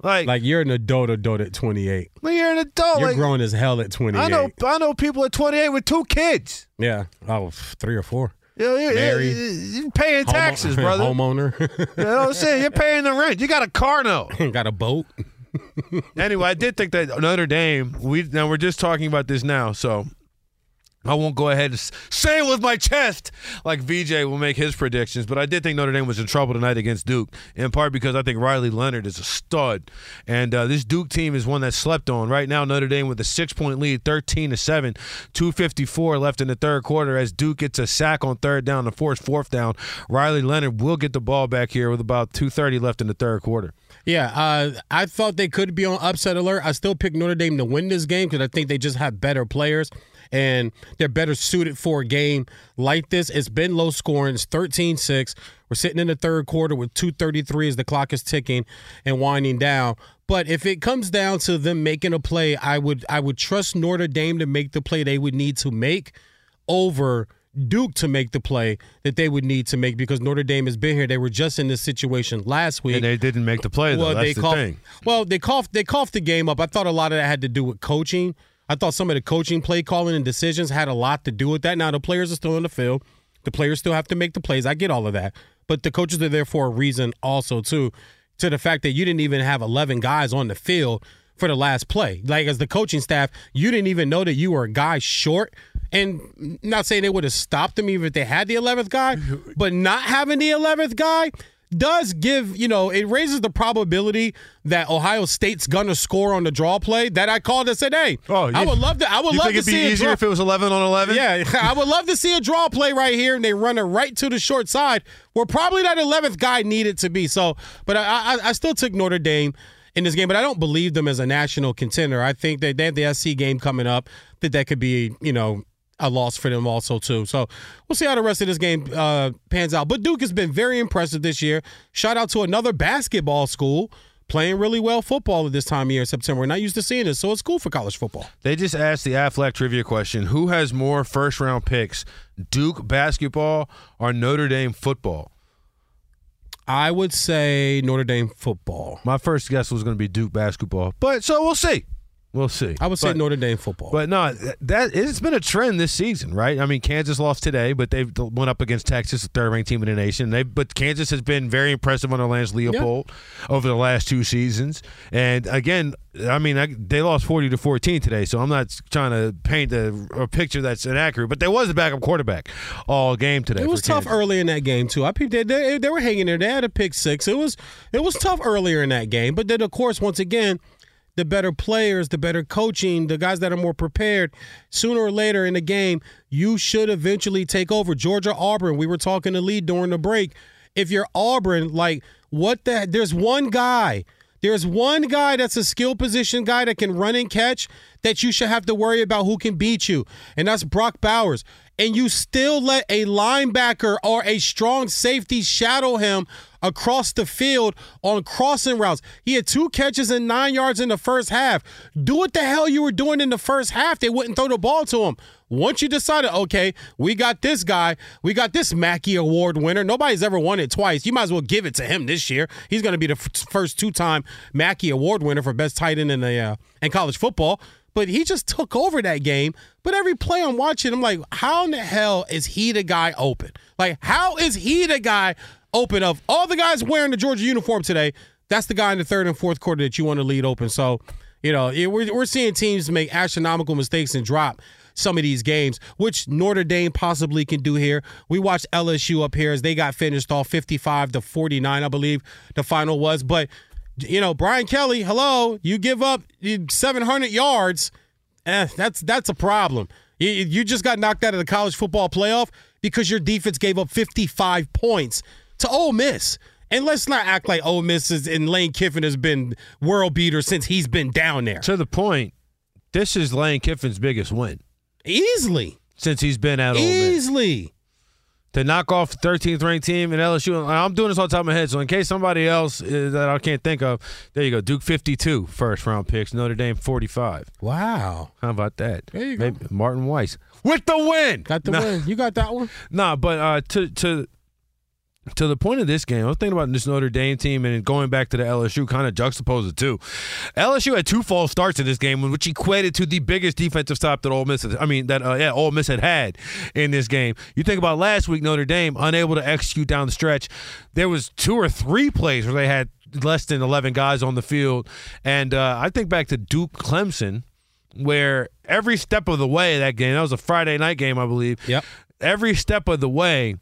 Like 0.03 0.27
like 0.27 0.43
you're 0.43 0.61
an 0.61 0.71
adult 0.71 1.09
adult 1.09 1.41
at 1.41 1.53
28. 1.53 2.11
Like 2.21 2.35
you're 2.35 2.51
an 2.51 2.57
adult. 2.59 2.99
You're 2.99 3.09
like, 3.09 3.17
grown 3.17 3.41
as 3.41 3.51
hell 3.51 3.81
at 3.81 3.91
28. 3.91 4.21
I 4.21 4.27
know 4.27 4.49
I 4.65 4.77
know 4.77 4.93
people 4.93 5.23
at 5.25 5.31
28 5.31 5.69
with 5.69 5.85
two 5.85 6.03
kids. 6.05 6.67
Yeah. 6.77 7.05
Oh, 7.27 7.49
three 7.51 7.95
or 7.95 8.03
four. 8.03 8.33
Yeah, 8.57 8.77
yeah, 8.77 8.91
Married. 8.91 9.35
You're 9.35 9.91
paying 9.91 10.25
taxes, 10.25 10.75
Homo- 10.75 10.87
brother. 10.97 11.03
Homeowner. 11.05 11.59
you 11.97 12.03
know 12.03 12.17
what 12.17 12.27
I'm 12.27 12.33
saying? 12.33 12.61
You're 12.61 12.71
paying 12.85 13.03
the 13.05 13.13
rent. 13.13 13.39
You 13.39 13.47
got 13.47 13.63
a 13.63 13.69
car 13.69 14.03
note. 14.03 14.31
got 14.51 14.67
a 14.67 14.71
boat. 14.71 15.05
anyway, 16.17 16.49
I 16.49 16.53
did 16.53 16.77
think 16.77 16.91
that 16.91 17.07
Notre 17.19 17.47
Dame. 17.47 17.95
We 18.01 18.23
now 18.23 18.47
we're 18.47 18.57
just 18.57 18.79
talking 18.79 19.07
about 19.07 19.27
this 19.27 19.43
now, 19.43 19.71
so 19.71 20.05
I 21.03 21.15
won't 21.15 21.33
go 21.33 21.49
ahead 21.49 21.71
and 21.71 21.79
say 21.79 22.39
it 22.39 22.49
with 22.49 22.61
my 22.61 22.77
chest 22.77 23.31
like 23.65 23.79
VJ 23.79 24.25
will 24.25 24.37
make 24.37 24.55
his 24.55 24.75
predictions, 24.75 25.25
but 25.25 25.37
I 25.37 25.47
did 25.47 25.63
think 25.63 25.75
Notre 25.75 25.91
Dame 25.91 26.05
was 26.05 26.19
in 26.19 26.27
trouble 26.27 26.53
tonight 26.53 26.77
against 26.77 27.07
Duke, 27.07 27.33
in 27.55 27.71
part 27.71 27.91
because 27.91 28.15
I 28.15 28.21
think 28.21 28.37
Riley 28.37 28.69
Leonard 28.69 29.07
is 29.07 29.17
a 29.17 29.23
stud, 29.23 29.89
and 30.27 30.53
uh, 30.53 30.67
this 30.67 30.85
Duke 30.85 31.09
team 31.09 31.33
is 31.33 31.47
one 31.47 31.61
that 31.61 31.73
slept 31.73 32.09
on. 32.09 32.29
Right 32.29 32.47
now, 32.47 32.65
Notre 32.65 32.87
Dame 32.87 33.07
with 33.07 33.19
a 33.19 33.23
six-point 33.23 33.79
lead, 33.79 34.05
13 34.05 34.51
to 34.51 34.57
seven, 34.57 34.93
2:54 35.33 36.19
left 36.19 36.39
in 36.39 36.47
the 36.47 36.55
third 36.55 36.83
quarter. 36.83 37.17
As 37.17 37.31
Duke 37.31 37.57
gets 37.57 37.79
a 37.79 37.87
sack 37.87 38.23
on 38.23 38.37
third 38.37 38.63
down 38.63 38.83
to 38.85 38.91
force 38.91 39.19
fourth 39.19 39.49
down, 39.49 39.73
Riley 40.07 40.43
Leonard 40.43 40.81
will 40.81 40.97
get 40.97 41.13
the 41.13 41.21
ball 41.21 41.47
back 41.47 41.71
here 41.71 41.89
with 41.89 41.99
about 41.99 42.31
2:30 42.33 42.79
left 42.79 43.01
in 43.01 43.07
the 43.07 43.15
third 43.15 43.41
quarter. 43.41 43.73
Yeah, 44.05 44.31
uh, 44.35 44.81
I 44.89 45.05
thought 45.07 45.35
they 45.35 45.47
could 45.47 45.73
be 45.75 45.85
on 45.85 45.97
upset 46.01 46.37
alert. 46.37 46.61
I 46.63 46.71
still 46.73 46.95
pick 46.95 47.13
Notre 47.13 47.35
Dame 47.35 47.57
to 47.57 47.65
win 47.65 47.87
this 47.87 48.05
game 48.05 48.29
because 48.29 48.43
I 48.43 48.47
think 48.47 48.67
they 48.67 48.77
just 48.77 48.97
have 48.97 49.19
better 49.19 49.45
players 49.45 49.89
and 50.31 50.71
they're 50.97 51.09
better 51.09 51.35
suited 51.35 51.77
for 51.77 52.01
a 52.01 52.05
game 52.05 52.45
like 52.77 53.09
this. 53.09 53.29
It's 53.29 53.49
been 53.49 53.75
low 53.75 53.89
scoring. 53.89 54.35
It's 54.35 54.45
13 54.45 54.97
6. 54.97 55.35
We're 55.69 55.75
sitting 55.75 55.99
in 55.99 56.07
the 56.07 56.15
third 56.15 56.47
quarter 56.47 56.75
with 56.75 56.93
2.33 56.93 57.69
as 57.69 57.75
the 57.75 57.83
clock 57.83 58.11
is 58.13 58.23
ticking 58.23 58.65
and 59.05 59.19
winding 59.19 59.57
down. 59.57 59.95
But 60.27 60.47
if 60.47 60.65
it 60.65 60.81
comes 60.81 61.09
down 61.09 61.39
to 61.39 61.57
them 61.57 61.83
making 61.83 62.13
a 62.13 62.19
play, 62.19 62.55
I 62.55 62.77
would 62.77 63.05
I 63.09 63.19
would 63.19 63.37
trust 63.37 63.75
Notre 63.75 64.07
Dame 64.07 64.39
to 64.39 64.45
make 64.45 64.71
the 64.71 64.81
play 64.81 65.03
they 65.03 65.17
would 65.17 65.35
need 65.35 65.57
to 65.57 65.71
make 65.71 66.13
over 66.67 67.27
Duke 67.67 67.93
to 67.95 68.07
make 68.07 68.31
the 68.31 68.39
play 68.39 68.77
that 69.03 69.17
they 69.17 69.27
would 69.27 69.43
need 69.43 69.67
to 69.67 69.77
make 69.77 69.97
because 69.97 70.21
Notre 70.21 70.43
Dame 70.43 70.67
has 70.67 70.77
been 70.77 70.95
here. 70.95 71.05
They 71.05 71.17
were 71.17 71.29
just 71.29 71.59
in 71.59 71.67
this 71.67 71.81
situation 71.81 72.43
last 72.45 72.83
week, 72.83 72.95
and 72.95 73.03
they 73.03 73.17
didn't 73.17 73.43
make 73.43 73.61
the 73.61 73.69
play. 73.69 73.95
Though. 73.95 74.03
Well, 74.03 74.15
That's 74.15 74.27
they 74.27 74.33
the 74.33 74.41
coughed, 74.41 74.55
thing. 74.55 74.79
Well, 75.03 75.25
they 75.25 75.39
coughed 75.39 75.73
they 75.73 75.83
coughed 75.83 76.13
the 76.13 76.21
game 76.21 76.47
up. 76.47 76.61
I 76.61 76.65
thought 76.65 76.87
a 76.87 76.91
lot 76.91 77.11
of 77.11 77.17
that 77.17 77.25
had 77.25 77.41
to 77.41 77.49
do 77.49 77.65
with 77.65 77.81
coaching. 77.81 78.35
I 78.71 78.75
thought 78.75 78.93
some 78.93 79.09
of 79.09 79.15
the 79.15 79.21
coaching, 79.21 79.61
play 79.61 79.83
calling, 79.83 80.15
and 80.15 80.23
decisions 80.23 80.69
had 80.69 80.87
a 80.87 80.93
lot 80.93 81.25
to 81.25 81.31
do 81.31 81.49
with 81.49 81.61
that. 81.63 81.77
Now 81.77 81.91
the 81.91 81.99
players 81.99 82.31
are 82.31 82.37
still 82.37 82.55
in 82.55 82.63
the 82.63 82.69
field. 82.69 83.03
The 83.43 83.51
players 83.51 83.79
still 83.79 83.91
have 83.91 84.07
to 84.07 84.15
make 84.15 84.33
the 84.33 84.39
plays. 84.39 84.65
I 84.65 84.75
get 84.75 84.89
all 84.89 85.05
of 85.07 85.11
that, 85.11 85.35
but 85.67 85.83
the 85.83 85.91
coaches 85.91 86.21
are 86.21 86.29
there 86.29 86.45
for 86.45 86.67
a 86.67 86.69
reason, 86.69 87.11
also 87.21 87.59
too, 87.59 87.91
to 88.37 88.49
the 88.49 88.57
fact 88.57 88.83
that 88.83 88.91
you 88.91 89.03
didn't 89.03 89.19
even 89.19 89.41
have 89.41 89.61
eleven 89.61 89.99
guys 89.99 90.31
on 90.31 90.47
the 90.47 90.55
field 90.55 91.03
for 91.35 91.49
the 91.49 91.55
last 91.55 91.89
play. 91.89 92.21
Like 92.23 92.47
as 92.47 92.59
the 92.59 92.67
coaching 92.67 93.01
staff, 93.01 93.29
you 93.51 93.71
didn't 93.71 93.87
even 93.87 94.07
know 94.07 94.23
that 94.23 94.35
you 94.35 94.53
were 94.53 94.63
a 94.63 94.71
guy 94.71 94.99
short. 94.99 95.53
And 95.91 96.57
not 96.63 96.85
saying 96.85 97.01
they 97.01 97.09
would 97.09 97.25
have 97.25 97.33
stopped 97.33 97.75
them 97.75 97.89
even 97.89 98.07
if 98.07 98.13
they 98.13 98.23
had 98.23 98.47
the 98.47 98.55
11th 98.55 98.87
guy, 98.87 99.17
but 99.57 99.73
not 99.73 100.03
having 100.03 100.39
the 100.39 100.51
11th 100.51 100.95
guy 100.95 101.31
does 101.75 102.13
give, 102.13 102.55
you 102.55 102.67
know, 102.67 102.89
it 102.89 103.07
raises 103.07 103.41
the 103.41 103.49
probability 103.49 104.33
that 104.65 104.89
Ohio 104.89 105.25
State's 105.25 105.67
gonna 105.67 105.95
score 105.95 106.33
on 106.33 106.43
the 106.43 106.51
draw 106.51 106.79
play 106.79 107.09
that 107.09 107.29
I 107.29 107.39
called 107.39 107.69
and 107.69 107.77
said, 107.77 107.93
"Hey, 107.93 108.17
oh, 108.29 108.51
I 108.53 108.65
would 108.65 108.77
love 108.77 108.97
to. 108.99 109.11
I 109.11 109.21
would 109.21 109.33
you 109.33 109.39
love 109.39 109.47
think 109.47 109.53
to 109.53 109.59
it'd 109.59 109.65
be 109.65 109.71
see 109.71 109.87
a 109.87 109.91
easier 109.91 110.05
draw- 110.07 110.13
if 110.13 110.23
it 110.23 110.27
was 110.27 110.39
11 110.39 110.71
on 110.71 110.81
11? 110.81 111.15
Yeah, 111.15 111.43
I 111.61 111.73
would 111.73 111.87
love 111.87 112.05
to 112.07 112.15
see 112.17 112.35
a 112.35 112.41
draw 112.41 112.69
play 112.69 112.93
right 112.93 113.13
here, 113.15 113.35
and 113.35 113.43
they 113.43 113.53
run 113.53 113.77
it 113.77 113.83
right 113.83 114.15
to 114.17 114.29
the 114.29 114.39
short 114.39 114.67
side, 114.69 115.03
where 115.33 115.45
probably 115.45 115.81
that 115.83 115.97
11th 115.97 116.37
guy 116.37 116.61
needed 116.63 116.97
to 116.99 117.09
be. 117.09 117.27
So, 117.27 117.55
but 117.85 117.97
I, 117.97 118.03
I, 118.35 118.49
I 118.49 118.51
still 118.51 118.73
took 118.73 118.93
Notre 118.93 119.19
Dame 119.19 119.53
in 119.95 120.03
this 120.03 120.15
game, 120.15 120.27
but 120.27 120.37
I 120.37 120.41
don't 120.41 120.59
believe 120.59 120.93
them 120.93 121.07
as 121.07 121.19
a 121.19 121.25
national 121.25 121.73
contender. 121.73 122.21
I 122.21 122.33
think 122.33 122.61
that 122.61 122.77
they 122.77 122.85
have 122.85 122.95
the 122.95 123.13
SC 123.13 123.35
game 123.35 123.59
coming 123.59 123.87
up 123.87 124.09
that 124.41 124.51
that 124.53 124.67
could 124.67 124.79
be, 124.79 125.13
you 125.21 125.33
know, 125.33 125.63
a 126.01 126.09
loss 126.09 126.35
for 126.35 126.49
them 126.49 126.67
also 126.67 126.99
too. 126.99 127.25
So 127.25 127.47
we'll 127.87 127.95
see 127.95 128.05
how 128.05 128.15
the 128.15 128.21
rest 128.21 128.41
of 128.41 128.47
this 128.47 128.57
game 128.57 128.85
uh, 128.93 129.31
pans 129.49 129.73
out. 129.73 129.87
But 129.87 130.03
Duke 130.03 130.21
has 130.21 130.33
been 130.33 130.51
very 130.51 130.79
impressive 130.79 131.21
this 131.21 131.41
year. 131.41 131.61
Shout 131.91 132.17
out 132.17 132.29
to 132.31 132.41
another 132.41 132.73
basketball 132.73 133.47
school 133.47 133.91
playing 134.27 134.57
really 134.57 134.79
well 134.79 135.01
football 135.01 135.45
at 135.45 135.51
this 135.51 135.65
time 135.65 135.87
of 135.87 135.91
year 135.91 136.01
in 136.01 136.05
September. 136.05 136.39
We're 136.39 136.45
not 136.45 136.61
used 136.61 136.75
to 136.75 136.81
seeing 136.81 137.05
this, 137.05 137.19
so 137.19 137.31
it's 137.33 137.41
cool 137.41 137.59
for 137.59 137.69
college 137.69 137.97
football. 137.97 138.27
They 138.43 138.55
just 138.55 138.73
asked 138.73 139.03
the 139.03 139.11
Aflac 139.11 139.53
trivia 139.53 139.83
question: 139.83 140.27
Who 140.27 140.47
has 140.47 140.73
more 140.73 141.03
first 141.03 141.39
round 141.39 141.65
picks, 141.65 142.05
Duke 142.49 142.87
basketball 142.87 143.69
or 143.99 144.13
Notre 144.13 144.47
Dame 144.47 144.71
football? 144.71 145.31
I 146.67 146.91
would 146.91 147.11
say 147.11 147.81
Notre 147.83 148.05
Dame 148.05 148.29
football. 148.29 149.01
My 149.03 149.17
first 149.17 149.49
guess 149.49 149.71
was 149.71 149.83
going 149.83 149.95
to 149.95 149.99
be 149.99 150.07
Duke 150.07 150.31
basketball, 150.31 150.93
but 150.99 151.23
so 151.23 151.43
we'll 151.43 151.55
see. 151.55 151.85
We'll 152.33 152.47
see. 152.47 152.77
I 152.79 152.87
would 152.87 152.97
say 152.97 153.09
But- 153.09 153.17
Notre 153.17 153.35
Dame 153.35 153.57
football. 153.57 153.91
But 153.91 154.07
no, 154.07 154.31
that 154.61 154.95
it's 154.95 155.19
been 155.19 155.33
a 155.33 155.39
trend 155.41 155.81
this 155.81 155.91
season, 155.91 156.33
right? 156.33 156.59
I 156.59 156.65
mean, 156.65 156.79
Kansas 156.79 157.19
lost 157.19 157.43
today, 157.43 157.73
but 157.73 157.91
they 157.91 158.05
went 158.17 158.49
up 158.49 158.61
against 158.61 158.87
Texas, 158.87 159.23
the 159.23 159.27
third-ranked 159.33 159.67
team 159.67 159.83
in 159.83 159.89
the 159.89 159.95
nation. 159.95 160.29
They, 160.29 160.43
but 160.43 160.73
Kansas 160.73 161.09
has 161.09 161.21
been 161.21 161.49
very 161.49 161.73
impressive 161.73 162.13
under 162.13 162.25
Lance 162.25 162.53
Leipold 162.53 163.09
over 163.49 163.67
the 163.67 163.75
last 163.75 164.07
two 164.07 164.23
seasons. 164.23 164.81
And 165.11 165.45
again, 165.47 165.93
I 166.27 166.39
mean, 166.39 166.57
I, 166.57 166.67
they 166.77 167.01
lost 167.01 167.25
forty 167.25 167.49
to 167.49 167.57
fourteen 167.57 167.99
today, 167.99 168.23
so 168.23 168.39
I'm 168.39 168.49
not 168.49 168.79
trying 168.89 169.11
to 169.11 169.35
paint 169.43 169.73
a, 169.73 169.93
a 170.13 170.27
picture 170.27 170.61
that's 170.61 170.85
inaccurate. 170.85 171.27
But 171.27 171.41
there 171.41 171.51
was 171.51 171.69
a 171.69 171.73
backup 171.73 171.99
quarterback 172.01 172.47
all 172.87 173.17
game 173.17 173.43
today. 173.43 173.63
It 173.63 173.69
was 173.69 173.81
tough 173.81 174.05
Kansas. 174.05 174.11
early 174.13 174.39
in 174.39 174.47
that 174.47 174.63
game 174.63 174.87
too. 174.87 175.03
I 175.03 175.11
peeped 175.11 175.31
they, 175.31 175.43
they 175.43 175.77
they 175.77 175.89
were 175.89 175.99
hanging 175.99 176.27
there. 176.27 176.37
They 176.37 176.49
had 176.49 176.63
a 176.63 176.69
pick 176.69 176.93
six. 176.93 177.27
It 177.27 177.37
was 177.37 177.57
it 177.91 178.03
was 178.03 178.13
tough 178.15 178.39
earlier 178.43 178.83
in 178.83 178.89
that 178.89 179.09
game, 179.09 179.35
but 179.35 179.49
then 179.49 179.61
of 179.61 179.71
course 179.71 179.99
once 180.01 180.19
again, 180.19 180.59
the 181.15 181.25
better 181.25 181.51
players, 181.51 182.09
the 182.09 182.17
better 182.17 182.43
coaching, 182.43 183.07
the 183.07 183.17
guys 183.17 183.39
that 183.39 183.51
are 183.51 183.57
more 183.57 183.73
prepared, 183.73 184.33
sooner 184.69 185.01
or 185.01 185.11
later 185.11 185.45
in 185.45 185.53
the 185.53 185.61
game, 185.61 186.01
you 186.29 186.57
should 186.57 186.89
eventually 186.89 187.45
take 187.45 187.71
over. 187.71 187.95
Georgia 187.95 188.33
Auburn. 188.33 188.77
We 188.77 188.87
were 188.87 188.97
talking 188.97 189.33
to 189.33 189.41
lead 189.41 189.65
during 189.65 189.89
the 189.89 189.97
break. 189.97 190.33
If 190.75 190.89
you're 190.89 191.07
Auburn, 191.13 191.73
like 191.73 192.03
what 192.29 192.63
the? 192.65 192.87
There's 192.89 193.13
one 193.13 193.49
guy. 193.49 194.05
There's 194.41 194.65
one 194.65 195.03
guy 195.03 195.35
that's 195.35 195.55
a 195.55 195.63
skill 195.63 195.95
position 195.95 196.43
guy 196.43 196.65
that 196.65 196.77
can 196.77 196.95
run 196.95 197.13
and 197.13 197.29
catch 197.29 197.67
that 198.01 198.23
you 198.23 198.31
should 198.31 198.47
have 198.47 198.65
to 198.65 198.73
worry 198.73 199.01
about 199.01 199.25
who 199.25 199.37
can 199.37 199.55
beat 199.55 199.87
you, 199.87 200.05
and 200.35 200.47
that's 200.47 200.63
Brock 200.63 200.99
Bowers. 200.99 201.43
And 201.77 201.95
you 201.95 202.09
still 202.09 202.61
let 202.61 202.85
a 202.89 203.05
linebacker 203.05 203.97
or 204.03 204.23
a 204.25 204.39
strong 204.39 204.87
safety 204.87 205.41
shadow 205.41 205.97
him 205.97 206.25
across 206.61 207.13
the 207.13 207.25
field 207.25 207.75
on 208.01 208.23
crossing 208.23 208.77
routes. 208.77 209.01
He 209.25 209.33
had 209.35 209.47
two 209.47 209.69
catches 209.69 210.09
and 210.11 210.27
nine 210.27 210.53
yards 210.53 210.79
in 210.79 210.89
the 210.89 210.97
first 210.97 211.29
half. 211.29 211.63
Do 212.01 212.15
what 212.15 212.33
the 212.33 212.41
hell 212.41 212.67
you 212.69 212.81
were 212.81 212.91
doing 212.91 213.21
in 213.21 213.29
the 213.29 213.37
first 213.37 213.71
half. 213.71 213.99
They 213.99 214.09
wouldn't 214.09 214.35
throw 214.35 214.47
the 214.47 214.57
ball 214.57 214.85
to 214.85 215.03
him. 215.05 215.17
Once 215.49 215.81
you 215.81 215.89
decided, 215.89 216.33
okay, 216.33 216.73
we 216.97 217.13
got 217.13 217.41
this 217.41 217.65
guy, 217.65 217.97
we 218.23 218.33
got 218.33 218.53
this 218.53 218.73
Mackey 218.73 219.15
Award 219.15 219.57
winner. 219.57 219.83
Nobody's 219.83 220.23
ever 220.23 220.39
won 220.39 220.61
it 220.61 220.71
twice. 220.71 221.05
You 221.05 221.11
might 221.11 221.23
as 221.23 221.31
well 221.31 221.41
give 221.41 221.65
it 221.65 221.75
to 221.75 221.83
him 221.83 222.05
this 222.05 222.29
year. 222.29 222.47
He's 222.69 222.81
going 222.81 222.93
to 222.93 222.97
be 222.97 223.07
the 223.07 223.13
f- 223.13 223.29
first 223.49 223.77
two-time 223.77 224.23
Mackey 224.53 224.89
Award 224.89 225.21
winner 225.23 225.41
for 225.41 225.51
best 225.51 225.75
tight 225.75 225.99
end 225.99 226.09
in 226.09 226.21
the 226.21 226.37
uh, 226.39 226.55
in 226.81 226.89
college 226.89 227.17
football. 227.17 227.59
but 227.93 228.07
he 228.07 228.23
just 228.23 228.47
took 228.47 228.75
over 228.75 229.01
that 229.01 229.23
game. 229.23 229.53
But 229.83 229.93
every 229.93 230.15
play 230.15 230.41
I'm 230.41 230.57
watching, 230.57 230.93
I'm 230.93 231.01
like, 231.01 231.19
how 231.33 231.65
in 231.65 231.71
the 231.71 231.79
hell 231.79 232.25
is 232.29 232.45
he 232.45 232.71
the 232.71 232.83
guy 232.83 233.13
open? 233.17 233.51
Like, 233.77 233.97
how 234.01 234.35
is 234.37 234.55
he 234.55 234.85
the 234.85 234.99
guy 234.99 235.35
open 235.73 236.03
of 236.03 236.21
all 236.27 236.47
the 236.47 236.55
guys 236.55 236.83
wearing 236.83 237.11
the 237.11 237.17
Georgia 237.17 237.43
uniform 237.43 237.83
today? 237.83 238.13
That's 238.49 238.67
the 238.67 238.73
guy 238.73 238.91
in 238.91 238.97
the 238.97 239.05
third 239.05 239.27
and 239.27 239.37
fourth 239.37 239.59
quarter 239.59 239.83
that 239.83 239.97
you 239.97 240.05
want 240.05 240.19
to 240.19 240.23
lead 240.23 240.45
open. 240.45 240.69
So, 240.69 240.99
you 241.41 241.51
know, 241.51 241.67
we're, 241.67 242.13
we're 242.13 242.25
seeing 242.25 242.53
teams 242.53 242.91
make 242.91 243.13
astronomical 243.15 243.75
mistakes 243.75 244.13
and 244.13 244.25
drop 244.25 244.61
some 244.93 245.17
of 245.17 245.23
these 245.23 245.41
games, 245.41 245.79
which 245.97 246.27
Notre 246.27 246.63
Dame 246.63 246.91
possibly 246.91 247.45
can 247.45 247.61
do 247.61 247.75
here. 247.75 248.03
We 248.29 248.39
watched 248.39 248.67
LSU 248.73 249.23
up 249.23 249.35
here 249.35 249.51
as 249.53 249.61
they 249.61 249.75
got 249.75 249.95
finished 249.95 250.31
off 250.31 250.47
55 250.47 251.13
to 251.13 251.21
49, 251.21 251.83
I 251.83 251.87
believe 251.87 252.21
the 252.55 252.63
final 252.63 252.99
was. 252.99 253.23
But, 253.23 253.49
you 253.97 254.21
know, 254.21 254.33
Brian 254.33 254.67
Kelly, 254.67 255.03
hello, 255.03 255.59
you 255.61 255.77
give 255.77 256.01
up 256.01 256.23
700 256.69 257.29
yards. 257.29 257.91
Eh, 258.45 258.67
that's 258.75 259.01
that's 259.01 259.29
a 259.29 259.35
problem. 259.35 259.87
You, 260.19 260.29
you 260.29 260.63
just 260.63 260.83
got 260.83 260.99
knocked 260.99 261.23
out 261.23 261.33
of 261.33 261.39
the 261.39 261.45
college 261.45 261.75
football 261.75 262.09
playoff 262.09 262.49
because 262.81 263.09
your 263.09 263.19
defense 263.19 263.57
gave 263.57 263.77
up 263.77 263.89
55 263.89 264.71
points 264.73 265.21
to 265.61 265.69
Ole 265.69 265.93
Miss. 265.93 266.37
And 266.69 266.85
let's 266.85 267.09
not 267.09 267.25
act 267.25 267.49
like 267.49 267.65
Ole 267.65 267.81
Miss 267.81 268.11
is, 268.11 268.27
and 268.27 268.49
Lane 268.49 268.71
Kiffin 268.71 269.03
has 269.03 269.17
been 269.17 269.55
world 269.81 270.13
beater 270.13 270.41
since 270.41 270.65
he's 270.67 270.87
been 270.87 271.11
down 271.11 271.43
there. 271.45 271.59
To 271.59 271.75
the 271.75 271.85
point, 271.85 272.33
this 272.93 273.15
is 273.17 273.33
Lane 273.33 273.59
Kiffin's 273.59 273.99
biggest 273.99 274.31
win. 274.31 274.61
Easily. 275.05 275.79
Since 275.95 276.21
he's 276.21 276.37
been 276.37 276.59
at 276.59 276.75
Ole 276.75 276.81
Miss. 276.81 277.17
Easily. 277.17 277.73
To 278.53 278.65
knock 278.65 278.91
off 278.91 279.11
the 279.11 279.27
13th 279.29 279.63
ranked 279.63 279.85
team 279.85 280.11
in 280.11 280.19
LSU. 280.19 280.67
I'm 280.67 280.93
doing 280.93 281.07
this 281.07 281.17
on 281.17 281.29
top 281.29 281.41
of 281.41 281.45
my 281.45 281.53
head, 281.53 281.69
so 281.69 281.79
in 281.79 281.87
case 281.87 282.09
somebody 282.09 282.47
else 282.49 282.81
uh, 282.81 283.09
that 283.13 283.29
I 283.29 283.37
can't 283.39 283.63
think 283.63 283.81
of, 283.81 284.01
there 284.33 284.43
you 284.43 284.51
go. 284.51 284.59
Duke 284.59 284.81
52 284.81 285.45
first 285.47 285.85
round 285.85 286.07
picks, 286.09 286.33
Notre 286.33 286.53
Dame 286.55 286.75
45. 286.75 287.47
Wow. 287.61 288.31
How 288.41 288.49
about 288.49 288.75
that? 288.77 289.07
There 289.07 289.23
you 289.23 289.37
go. 289.37 289.45
Maybe 289.45 289.65
Martin 289.69 290.05
Weiss 290.05 290.37
with 290.65 290.85
the 290.85 290.97
win. 290.97 291.43
Got 291.43 291.63
the 291.63 291.71
Nah. 291.71 291.79
win. 291.79 292.03
You 292.05 292.15
got 292.17 292.33
that 292.35 292.53
one? 292.53 292.69
Nah, 292.91 293.15
but 293.15 293.39
uh, 293.39 293.61
to 293.69 293.87
to 293.89 294.27
to 295.35 295.47
the 295.47 295.55
point 295.55 295.79
of 295.79 295.85
this 295.85 296.03
game, 296.03 296.25
I 296.25 296.29
was 296.29 296.37
thinking 296.37 296.57
about 296.57 296.71
this 296.71 296.87
Notre 296.87 297.09
Dame 297.09 297.37
team 297.37 297.63
and 297.63 297.85
going 297.85 298.09
back 298.09 298.29
to 298.29 298.37
the 298.37 298.43
LSU, 298.43 298.87
kind 298.87 299.05
of 299.05 299.13
juxtapose 299.13 299.67
the 299.67 299.73
two. 299.73 299.99
LSU 300.57 300.95
had 300.95 301.05
two 301.05 301.21
false 301.21 301.51
starts 301.51 301.79
in 301.79 301.85
this 301.85 301.99
game, 301.99 302.31
which 302.31 302.47
equated 302.47 302.95
to 302.95 303.05
the 303.05 303.19
biggest 303.19 303.57
defensive 303.57 303.97
stop 303.97 304.23
that 304.23 304.31
Ole 304.31 304.45
Miss, 304.45 304.65
I 304.79 304.85
mean 304.87 305.07
that 305.07 305.21
uh, 305.21 305.35
yeah, 305.35 305.51
Ole 305.51 305.71
Miss 305.71 305.87
had 305.87 305.99
had 305.99 306.39
in 306.73 306.89
this 306.89 307.07
game. 307.07 307.35
You 307.55 307.63
think 307.63 307.77
about 307.77 307.99
last 307.99 308.27
week, 308.27 308.41
Notre 308.41 308.65
Dame 308.65 308.95
unable 308.97 309.35
to 309.35 309.47
execute 309.47 309.87
down 309.87 310.07
the 310.07 310.11
stretch. 310.11 310.49
There 310.95 311.07
was 311.07 311.29
two 311.29 311.55
or 311.55 311.69
three 311.69 312.09
plays 312.09 312.45
where 312.45 312.55
they 312.55 312.67
had 312.67 312.89
less 313.23 313.45
than 313.45 313.61
eleven 313.61 313.93
guys 313.93 314.23
on 314.23 314.33
the 314.33 314.41
field, 314.41 314.89
and 315.23 315.53
uh, 315.53 315.77
I 315.79 315.89
think 315.89 316.09
back 316.09 316.29
to 316.29 316.37
Duke 316.37 316.71
Clemson, 316.73 317.43
where 317.95 318.49
every 318.65 318.97
step 318.97 319.27
of 319.27 319.37
the 319.37 319.47
way 319.47 319.77
that 319.77 319.95
game, 319.97 320.15
that 320.15 320.21
was 320.21 320.31
a 320.31 320.37
Friday 320.37 320.79
night 320.79 320.97
game, 320.97 321.19
I 321.19 321.27
believe. 321.27 321.59
Yep. 321.67 321.85
Every 322.19 322.55
step 322.55 322.87
of 322.87 323.01
the 323.01 323.09
way. 323.09 323.55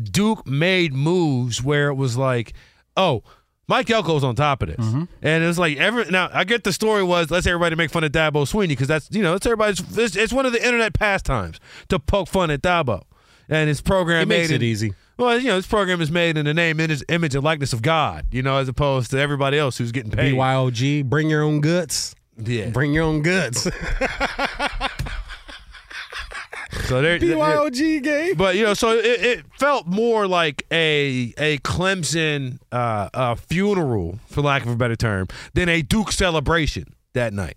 Duke 0.00 0.46
made 0.46 0.92
moves 0.92 1.62
where 1.62 1.88
it 1.88 1.94
was 1.94 2.16
like, 2.16 2.54
oh, 2.96 3.22
Mike 3.68 3.86
Elko's 3.86 4.24
on 4.24 4.34
top 4.34 4.62
of 4.62 4.68
this, 4.68 4.84
mm-hmm. 4.84 5.04
and 5.22 5.44
it's 5.44 5.58
like 5.58 5.78
every 5.78 6.04
now 6.10 6.28
I 6.32 6.44
get 6.44 6.64
the 6.64 6.72
story 6.72 7.02
was 7.02 7.30
let's 7.30 7.46
everybody 7.46 7.76
make 7.76 7.90
fun 7.90 8.04
of 8.04 8.12
Dabo 8.12 8.44
Swinney 8.44 8.68
because 8.68 8.88
that's 8.88 9.08
you 9.10 9.22
know 9.22 9.34
it's 9.34 9.46
everybody's 9.46 9.80
it's, 9.96 10.16
it's 10.16 10.32
one 10.32 10.46
of 10.46 10.52
the 10.52 10.64
internet 10.64 10.94
pastimes 10.94 11.58
to 11.88 11.98
poke 11.98 12.28
fun 12.28 12.50
at 12.50 12.60
Dabo, 12.60 13.04
and 13.48 13.68
his 13.68 13.80
program 13.80 14.22
It 14.22 14.28
makes 14.28 14.50
made 14.50 14.56
it 14.56 14.62
easy. 14.62 14.94
Well, 15.16 15.38
you 15.38 15.48
know, 15.48 15.56
this 15.56 15.66
program 15.66 16.00
is 16.00 16.10
made 16.10 16.36
in 16.36 16.46
the 16.46 16.54
name, 16.54 16.80
image, 16.80 17.02
image, 17.08 17.34
and 17.34 17.44
likeness 17.44 17.72
of 17.72 17.82
God. 17.82 18.26
You 18.32 18.42
know, 18.42 18.56
as 18.56 18.68
opposed 18.68 19.10
to 19.12 19.18
everybody 19.18 19.58
else 19.58 19.78
who's 19.78 19.92
getting 19.92 20.10
paid. 20.10 20.34
BYOG, 20.34 21.04
bring 21.04 21.30
your 21.30 21.42
own 21.42 21.60
guts. 21.60 22.14
Yeah. 22.36 22.70
Bring 22.70 22.92
your 22.92 23.04
own 23.04 23.22
guts. 23.22 23.68
So 26.86 27.02
there, 27.02 27.18
BYOG 27.18 28.02
game. 28.02 28.34
But 28.36 28.56
you 28.56 28.64
know, 28.64 28.74
so 28.74 28.90
it, 28.98 29.04
it 29.04 29.44
felt 29.58 29.86
more 29.86 30.26
like 30.26 30.64
a 30.72 31.32
a 31.36 31.58
Clemson 31.58 32.58
uh, 32.72 33.08
uh, 33.12 33.34
funeral, 33.34 34.18
for 34.28 34.40
lack 34.42 34.62
of 34.62 34.68
a 34.70 34.76
better 34.76 34.96
term, 34.96 35.28
than 35.54 35.68
a 35.68 35.82
Duke 35.82 36.12
celebration 36.12 36.94
that 37.14 37.32
night. 37.32 37.56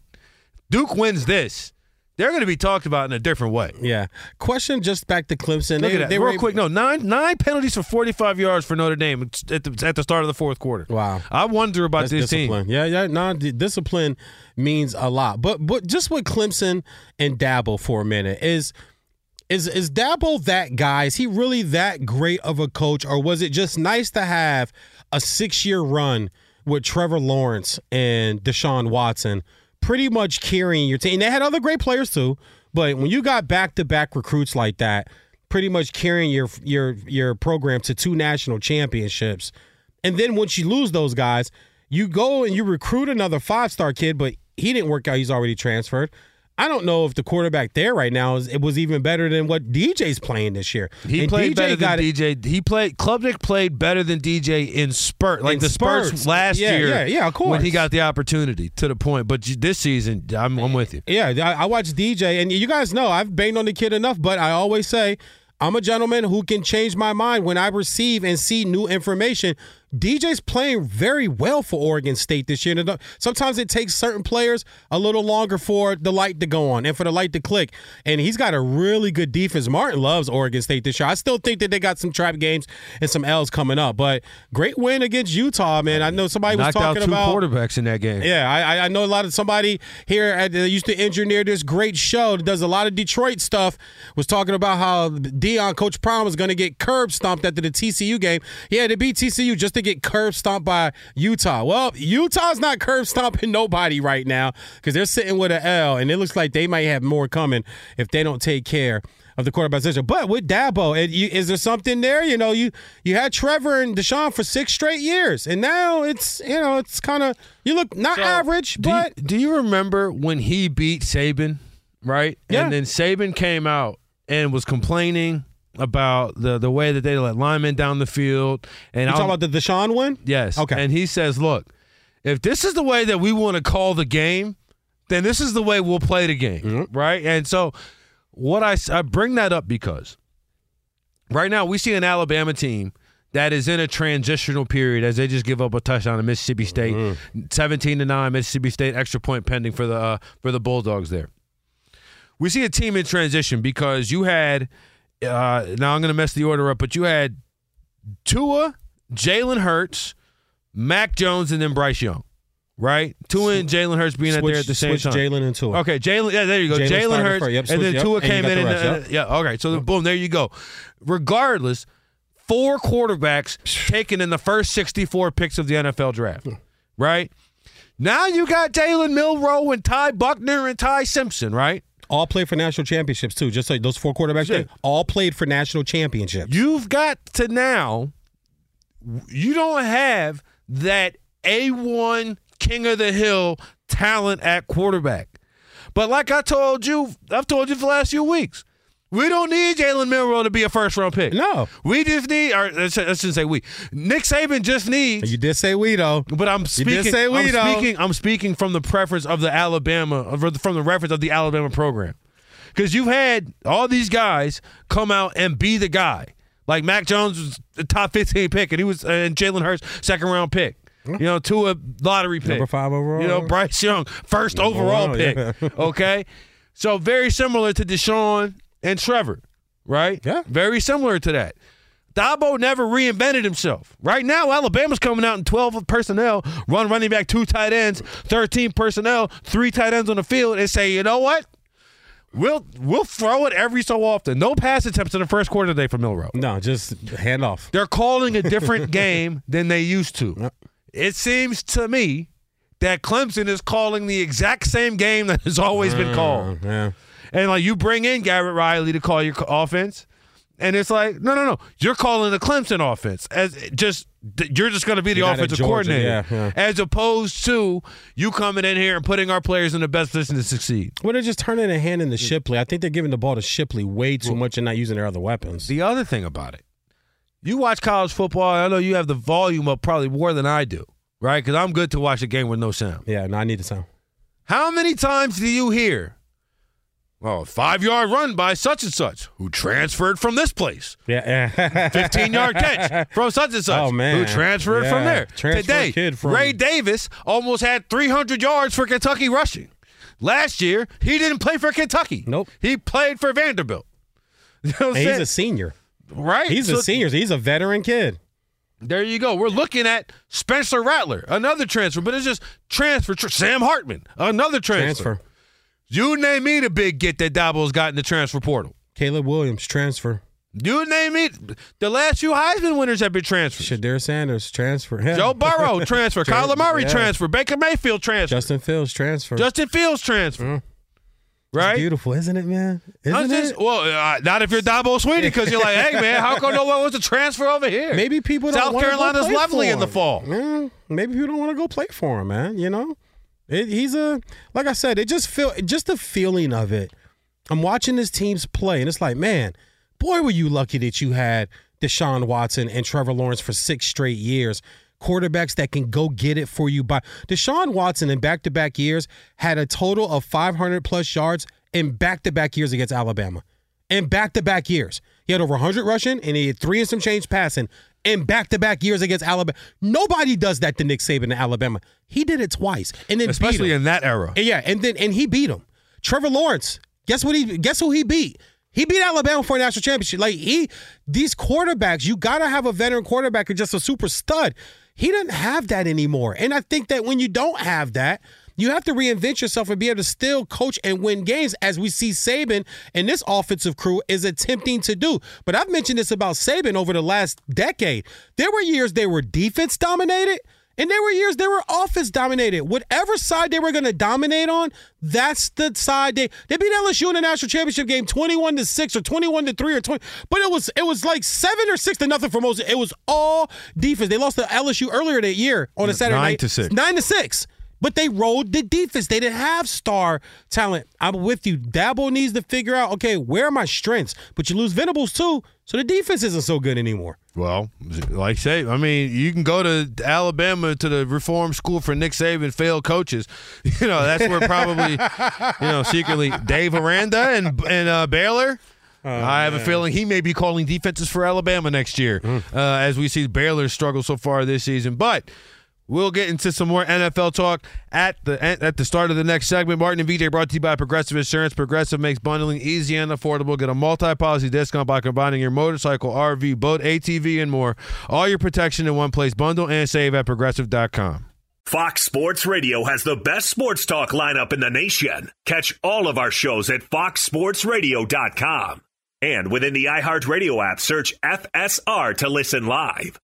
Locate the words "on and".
76.71-76.95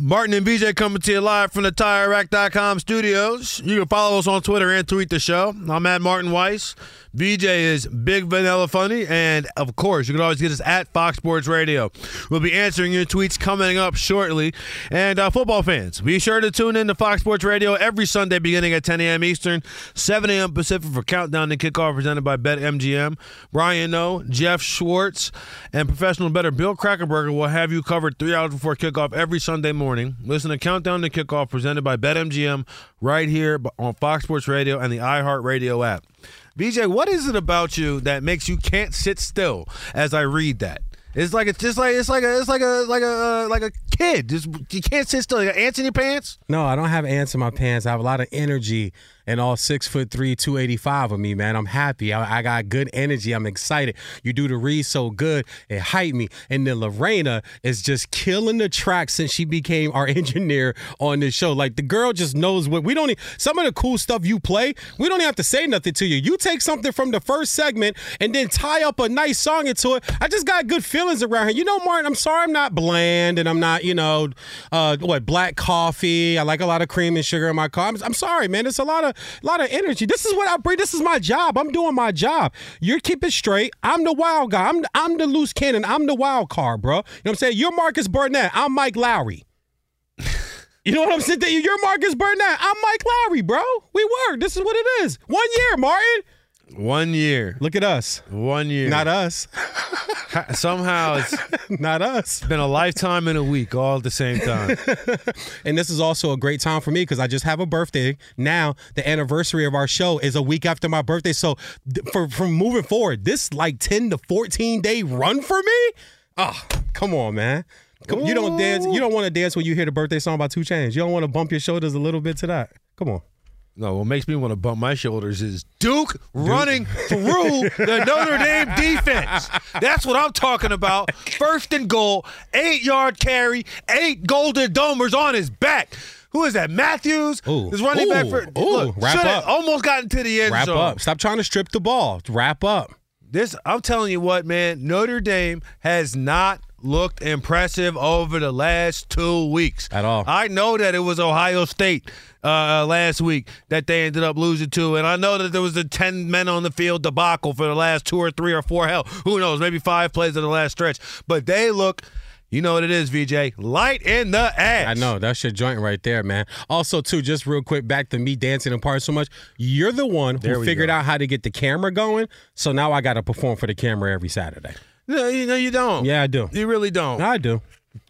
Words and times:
Martin 0.00 0.34
and 0.34 0.46
VJ 0.46 0.76
coming 0.76 1.00
to 1.02 1.12
you 1.12 1.20
live 1.20 1.52
from 1.52 1.64
the 1.64 1.72
TireRack.com 1.72 2.78
studios. 2.78 3.60
You 3.64 3.80
can 3.80 3.88
follow 3.88 4.18
us 4.18 4.26
on 4.28 4.42
Twitter 4.42 4.70
and 4.70 4.86
tweet 4.86 5.10
the 5.10 5.18
show. 5.18 5.54
I'm 5.68 5.86
at 5.86 6.00
Martin 6.00 6.30
Weiss. 6.30 6.76
VJ 7.14 7.44
is 7.44 7.86
Big 7.86 8.24
Vanilla 8.24 8.68
Funny. 8.68 9.06
And 9.06 9.46
of 9.56 9.76
course, 9.76 10.08
you 10.08 10.14
can 10.14 10.20
always 10.20 10.40
get 10.40 10.52
us 10.52 10.60
at 10.64 10.88
Fox 10.92 11.16
Sports 11.16 11.46
Radio. 11.46 11.90
We'll 12.30 12.40
be 12.40 12.52
answering 12.52 12.92
your 12.92 13.04
tweets 13.04 13.38
coming 13.38 13.78
up 13.78 13.94
shortly. 13.94 14.52
And 14.90 15.18
uh, 15.18 15.30
football 15.30 15.62
fans, 15.62 16.00
be 16.00 16.18
sure 16.18 16.40
to 16.40 16.50
tune 16.50 16.76
in 16.76 16.86
to 16.88 16.94
Fox 16.94 17.20
Sports 17.20 17.44
Radio 17.44 17.74
every 17.74 18.06
Sunday 18.06 18.38
beginning 18.38 18.72
at 18.72 18.84
10 18.84 19.00
a.m. 19.00 19.24
Eastern, 19.24 19.62
7 19.94 20.28
a.m. 20.30 20.52
Pacific 20.52 20.90
for 20.90 21.02
Countdown 21.02 21.48
to 21.48 21.56
Kickoff 21.56 21.94
presented 21.94 22.22
by 22.22 22.36
BetMGM. 22.36 23.18
Brian 23.52 23.90
Noe, 23.90 24.22
Jeff 24.28 24.60
Schwartz, 24.60 25.32
and 25.72 25.88
professional 25.88 26.30
bettor 26.30 26.50
Bill 26.50 26.76
Krackomberger 26.76 27.32
will 27.34 27.48
have 27.48 27.72
you 27.72 27.82
covered 27.82 28.18
three 28.18 28.34
hours 28.34 28.52
before 28.52 28.76
kickoff 28.76 29.12
every 29.12 29.38
Sunday 29.38 29.72
morning. 29.72 30.16
Listen 30.22 30.50
to 30.50 30.58
Countdown 30.58 31.00
to 31.02 31.10
Kickoff 31.10 31.50
presented 31.50 31.82
by 31.82 31.96
BetMGM 31.96 32.66
right 33.00 33.28
here 33.28 33.60
on 33.78 33.94
Fox 33.94 34.24
Sports 34.24 34.48
Radio 34.48 34.78
and 34.78 34.92
the 34.92 34.98
iHeartRadio 34.98 35.86
app. 35.86 36.04
VJ, 36.58 36.86
what 36.86 37.08
is 37.08 37.28
it 37.28 37.36
about 37.36 37.78
you 37.78 38.00
that 38.00 38.24
makes 38.24 38.48
you 38.48 38.56
can't 38.56 38.92
sit 38.92 39.20
still 39.20 39.68
as 39.94 40.12
I 40.12 40.22
read 40.22 40.58
that? 40.58 40.82
It's 41.14 41.32
like 41.32 41.46
it's 41.46 41.58
just 41.58 41.78
like 41.78 41.94
it's 41.94 42.08
like 42.08 42.24
a 42.24 42.38
it's 42.40 42.48
like 42.48 42.62
a 42.62 42.84
like 42.88 43.02
a 43.02 43.06
uh, 43.06 43.48
like 43.48 43.62
a 43.62 43.70
kid. 43.96 44.28
Just 44.28 44.48
you 44.72 44.80
can't 44.80 45.08
sit 45.08 45.22
still. 45.22 45.40
You 45.40 45.50
got 45.50 45.56
ants 45.56 45.78
in 45.78 45.84
your 45.84 45.92
pants. 45.92 46.36
No, 46.48 46.64
I 46.64 46.74
don't 46.74 46.88
have 46.88 47.04
ants 47.04 47.32
in 47.32 47.38
my 47.38 47.50
pants. 47.50 47.86
I 47.86 47.92
have 47.92 48.00
a 48.00 48.02
lot 48.02 48.20
of 48.20 48.26
energy 48.32 48.92
and 49.28 49.42
all 49.42 49.56
six 49.58 49.86
foot 49.86 50.10
three, 50.10 50.34
285 50.34 51.12
of 51.12 51.20
me, 51.20 51.34
man. 51.34 51.54
I'm 51.54 51.66
happy. 51.66 52.14
I, 52.14 52.38
I, 52.38 52.42
got 52.42 52.70
good 52.70 52.88
energy. 52.94 53.32
I'm 53.32 53.44
excited. 53.44 53.94
You 54.22 54.32
do 54.32 54.48
the 54.48 54.56
read 54.56 54.86
so 54.86 55.10
good, 55.10 55.44
it 55.68 55.80
hype 55.80 56.14
me. 56.14 56.28
And 56.48 56.66
then 56.66 56.80
Lorena 56.80 57.42
is 57.62 57.82
just 57.82 58.10
killing 58.10 58.56
the 58.56 58.70
track 58.70 59.10
since 59.10 59.30
she 59.30 59.44
became 59.44 59.92
our 59.92 60.06
engineer 60.08 60.74
on 60.98 61.20
this 61.20 61.34
show. 61.34 61.52
Like 61.52 61.76
the 61.76 61.82
girl 61.82 62.14
just 62.14 62.34
knows 62.34 62.70
what 62.70 62.84
we 62.84 62.94
don't 62.94 63.08
need. 63.08 63.18
Some 63.36 63.58
of 63.58 63.66
the 63.66 63.72
cool 63.72 63.98
stuff 63.98 64.24
you 64.24 64.40
play, 64.40 64.72
we 64.98 65.10
don't 65.10 65.20
have 65.20 65.36
to 65.36 65.44
say 65.44 65.66
nothing 65.66 65.92
to 65.94 66.06
you. 66.06 66.16
You 66.16 66.38
take 66.38 66.62
something 66.62 66.90
from 66.90 67.10
the 67.10 67.20
first 67.20 67.52
segment 67.52 67.98
and 68.20 68.34
then 68.34 68.48
tie 68.48 68.82
up 68.82 68.98
a 68.98 69.10
nice 69.10 69.38
song 69.38 69.66
into 69.66 69.94
it. 69.94 70.04
I 70.22 70.28
just 70.28 70.46
got 70.46 70.66
good 70.68 70.86
feelings 70.86 71.22
around 71.22 71.48
here. 71.48 71.56
You 71.58 71.64
know, 71.64 71.78
Martin, 71.80 72.06
I'm 72.06 72.14
sorry 72.14 72.44
I'm 72.44 72.52
not 72.52 72.74
bland 72.74 73.38
and 73.38 73.46
I'm 73.46 73.60
not, 73.60 73.84
you 73.84 73.94
know, 73.94 74.30
uh, 74.72 74.96
what, 75.00 75.26
black 75.26 75.56
coffee. 75.56 76.38
I 76.38 76.44
like 76.44 76.62
a 76.62 76.66
lot 76.66 76.80
of 76.80 76.88
cream 76.88 77.16
and 77.16 77.24
sugar 77.26 77.50
in 77.50 77.56
my 77.56 77.68
coffee. 77.68 77.98
I'm, 77.98 78.06
I'm 78.06 78.14
sorry, 78.14 78.48
man. 78.48 78.66
It's 78.66 78.78
a 78.78 78.84
lot 78.84 79.04
of 79.04 79.17
a 79.42 79.46
lot 79.46 79.60
of 79.60 79.68
energy. 79.70 80.06
This 80.06 80.24
is 80.24 80.34
what 80.34 80.48
I 80.48 80.56
bring. 80.56 80.78
This 80.78 80.94
is 80.94 81.00
my 81.00 81.18
job. 81.18 81.58
I'm 81.58 81.70
doing 81.70 81.94
my 81.94 82.12
job. 82.12 82.52
You're 82.80 83.00
keeping 83.00 83.30
straight. 83.30 83.72
I'm 83.82 84.04
the 84.04 84.12
wild 84.12 84.50
guy. 84.50 84.68
I'm 84.68 84.84
I'm 84.94 85.18
the 85.18 85.26
loose 85.26 85.52
cannon. 85.52 85.84
I'm 85.84 86.06
the 86.06 86.14
wild 86.14 86.48
card, 86.50 86.82
bro. 86.82 86.96
You 86.96 87.00
know 87.00 87.04
what 87.22 87.30
I'm 87.30 87.34
saying? 87.36 87.56
You're 87.56 87.74
Marcus 87.74 88.08
Burnett. 88.08 88.50
I'm 88.54 88.72
Mike 88.74 88.94
Lowrey. 88.94 89.42
You 90.84 90.94
know 90.94 91.02
what 91.02 91.12
I'm 91.12 91.20
saying? 91.20 91.40
You're 91.42 91.82
Marcus 91.82 92.14
Burnett. 92.14 92.58
I'm 92.60 92.76
Mike 92.82 93.04
Lowrey, 93.04 93.46
bro. 93.46 93.60
We 93.92 94.04
were. 94.04 94.38
This 94.38 94.56
is 94.56 94.64
what 94.64 94.74
it 94.74 95.04
is. 95.04 95.18
One 95.26 95.46
year, 95.58 95.76
Martin. 95.76 96.22
One 96.74 97.14
year. 97.14 97.56
Look 97.60 97.76
at 97.76 97.84
us. 97.84 98.22
One 98.30 98.68
year. 98.68 98.88
Not 98.88 99.08
us. 99.08 99.48
Somehow 100.52 101.16
it's 101.16 101.34
not 101.80 102.02
us. 102.02 102.40
It's 102.40 102.48
been 102.48 102.60
a 102.60 102.66
lifetime 102.66 103.28
and 103.28 103.38
a 103.38 103.42
week 103.42 103.74
all 103.74 103.96
at 103.96 104.02
the 104.02 104.10
same 104.10 104.38
time. 104.40 104.76
and 105.64 105.76
this 105.78 105.88
is 105.90 106.00
also 106.00 106.32
a 106.32 106.36
great 106.36 106.60
time 106.60 106.80
for 106.80 106.90
me 106.90 107.02
because 107.02 107.18
I 107.18 107.26
just 107.26 107.44
have 107.44 107.60
a 107.60 107.66
birthday. 107.66 108.16
Now 108.36 108.74
the 108.94 109.08
anniversary 109.08 109.64
of 109.64 109.74
our 109.74 109.88
show 109.88 110.18
is 110.18 110.36
a 110.36 110.42
week 110.42 110.66
after 110.66 110.88
my 110.88 111.02
birthday. 111.02 111.32
So 111.32 111.56
for 112.12 112.28
from 112.28 112.52
moving 112.52 112.82
forward, 112.82 113.24
this 113.24 113.52
like 113.52 113.78
10 113.78 114.10
to 114.10 114.18
14 114.28 114.82
day 114.82 115.02
run 115.02 115.40
for 115.40 115.58
me? 115.58 115.90
Oh, 116.36 116.62
come 116.92 117.14
on, 117.14 117.34
man. 117.34 117.64
Come, 118.06 118.20
you 118.20 118.34
don't 118.34 118.56
dance. 118.56 118.86
You 118.86 119.00
don't 119.00 119.12
want 119.12 119.24
to 119.24 119.30
dance 119.30 119.56
when 119.56 119.64
you 119.64 119.74
hear 119.74 119.84
the 119.84 119.92
birthday 119.92 120.20
song 120.20 120.38
by 120.38 120.46
2 120.46 120.60
Chainz. 120.60 120.94
You 120.94 121.02
don't 121.02 121.10
want 121.10 121.24
to 121.24 121.28
bump 121.28 121.50
your 121.50 121.60
shoulders 121.60 121.94
a 121.94 121.98
little 121.98 122.20
bit 122.20 122.36
to 122.38 122.46
that. 122.46 122.70
Come 122.96 123.08
on. 123.08 123.22
No, 123.80 123.94
what 123.94 124.08
makes 124.08 124.26
me 124.26 124.34
want 124.34 124.50
to 124.50 124.56
bump 124.56 124.80
my 124.80 124.94
shoulders 124.94 125.40
is 125.40 125.64
Duke, 125.78 126.12
Duke. 126.14 126.20
running 126.34 126.84
through 126.84 127.70
the 127.78 128.02
Notre 128.04 128.36
Dame 128.38 128.66
defense. 128.74 129.48
That's 129.80 130.04
what 130.04 130.16
I'm 130.16 130.32
talking 130.32 130.72
about. 130.72 131.14
First 131.14 131.72
and 131.72 131.88
goal, 131.88 132.26
eight 132.52 132.82
yard 132.82 133.20
carry, 133.20 133.64
eight 133.88 134.26
golden 134.26 134.72
domers 134.72 135.14
on 135.16 135.34
his 135.34 135.48
back. 135.48 135.94
Who 136.30 136.44
is 136.44 136.54
that? 136.54 136.70
Matthews 136.70 137.40
Ooh. 137.46 137.70
is 137.70 137.80
running 137.80 138.08
Ooh. 138.08 138.12
back 138.12 138.26
for. 138.26 138.42
Ooh. 138.58 138.70
Look, 138.72 138.96
Wrap 138.98 139.24
up. 139.24 139.46
Almost 139.46 139.84
got 139.84 140.02
into 140.02 140.24
the 140.24 140.42
end 140.42 140.52
Wrap 140.52 140.66
zone. 140.66 140.76
up. 140.76 141.00
Stop 141.00 141.18
trying 141.18 141.36
to 141.36 141.44
strip 141.44 141.68
the 141.68 141.80
ball. 141.80 142.20
Wrap 142.28 142.64
up. 142.64 142.92
This, 143.30 143.54
I'm 143.64 143.80
telling 143.80 144.10
you 144.10 144.20
what, 144.20 144.44
man. 144.44 144.86
Notre 144.86 145.20
Dame 145.20 145.62
has 145.80 146.16
not 146.16 146.60
looked 146.82 147.22
impressive 147.22 147.96
over 147.96 148.38
the 148.38 148.52
last 148.52 149.08
two 149.10 149.46
weeks 149.50 149.88
at 149.92 150.04
all. 150.04 150.24
I 150.26 150.48
know 150.48 150.76
that 150.76 150.94
it 150.94 151.00
was 151.00 151.18
Ohio 151.18 151.64
State 151.64 152.10
uh, 152.44 152.86
last 152.86 153.20
week 153.20 153.48
that 153.68 153.86
they 153.86 154.06
ended 154.06 154.22
up 154.22 154.36
losing 154.36 154.70
to, 154.70 154.96
and 154.96 155.06
I 155.06 155.16
know 155.16 155.38
that 155.38 155.52
there 155.52 155.62
was 155.62 155.76
a 155.76 155.84
ten 155.84 156.30
men 156.30 156.48
on 156.48 156.62
the 156.62 156.70
field 156.70 157.02
debacle 157.02 157.52
for 157.54 157.66
the 157.66 157.74
last 157.74 158.04
two 158.06 158.18
or 158.18 158.30
three 158.30 158.52
or 158.52 158.62
four 158.62 158.86
hell, 158.88 159.04
who 159.24 159.38
knows, 159.40 159.60
maybe 159.60 159.78
five 159.78 160.12
plays 160.12 160.36
of 160.36 160.42
the 160.42 160.48
last 160.48 160.72
stretch, 160.72 160.98
but 161.26 161.46
they 161.46 161.70
look 161.70 162.02
You 162.50 162.62
know 162.62 162.72
what 162.72 162.82
it 162.84 162.90
is, 162.90 163.10
VJ. 163.10 163.58
Light 163.58 164.00
in 164.00 164.30
the 164.30 164.38
ass. 164.58 164.86
I 164.86 164.94
know 164.94 165.18
that's 165.18 165.42
your 165.44 165.52
joint 165.52 165.80
right 165.80 166.02
there, 166.02 166.22
man. 166.22 166.46
Also, 166.70 167.02
too, 167.02 167.20
just 167.20 167.46
real 167.46 167.60
quick, 167.60 167.86
back 167.86 168.08
to 168.08 168.18
me 168.18 168.36
dancing 168.36 168.72
in 168.72 168.80
parts 168.80 169.04
so 169.04 169.12
much. 169.12 169.28
You're 169.58 169.92
the 169.92 170.06
one 170.06 170.36
who 170.36 170.40
There 170.40 170.58
we 170.58 170.64
figured 170.64 170.86
go. 170.88 170.94
out 170.94 171.04
how 171.04 171.18
to 171.18 171.26
get 171.26 171.42
the 171.42 171.50
camera 171.50 171.92
going. 171.92 172.26
So 172.54 172.72
now 172.72 172.90
I 172.90 173.02
got 173.02 173.14
to 173.14 173.22
perform 173.22 173.58
for 173.58 173.66
the 173.66 173.74
camera 173.74 174.14
every 174.14 174.30
Saturday. 174.30 174.72
No, 175.08 175.28
you 175.28 175.46
know 175.46 175.56
you 175.56 175.70
don't. 175.70 176.04
Yeah, 176.04 176.22
I 176.22 176.26
do. 176.26 176.48
You 176.52 176.66
really 176.66 176.90
don't. 176.90 177.20
I 177.20 177.38
do. 177.38 177.62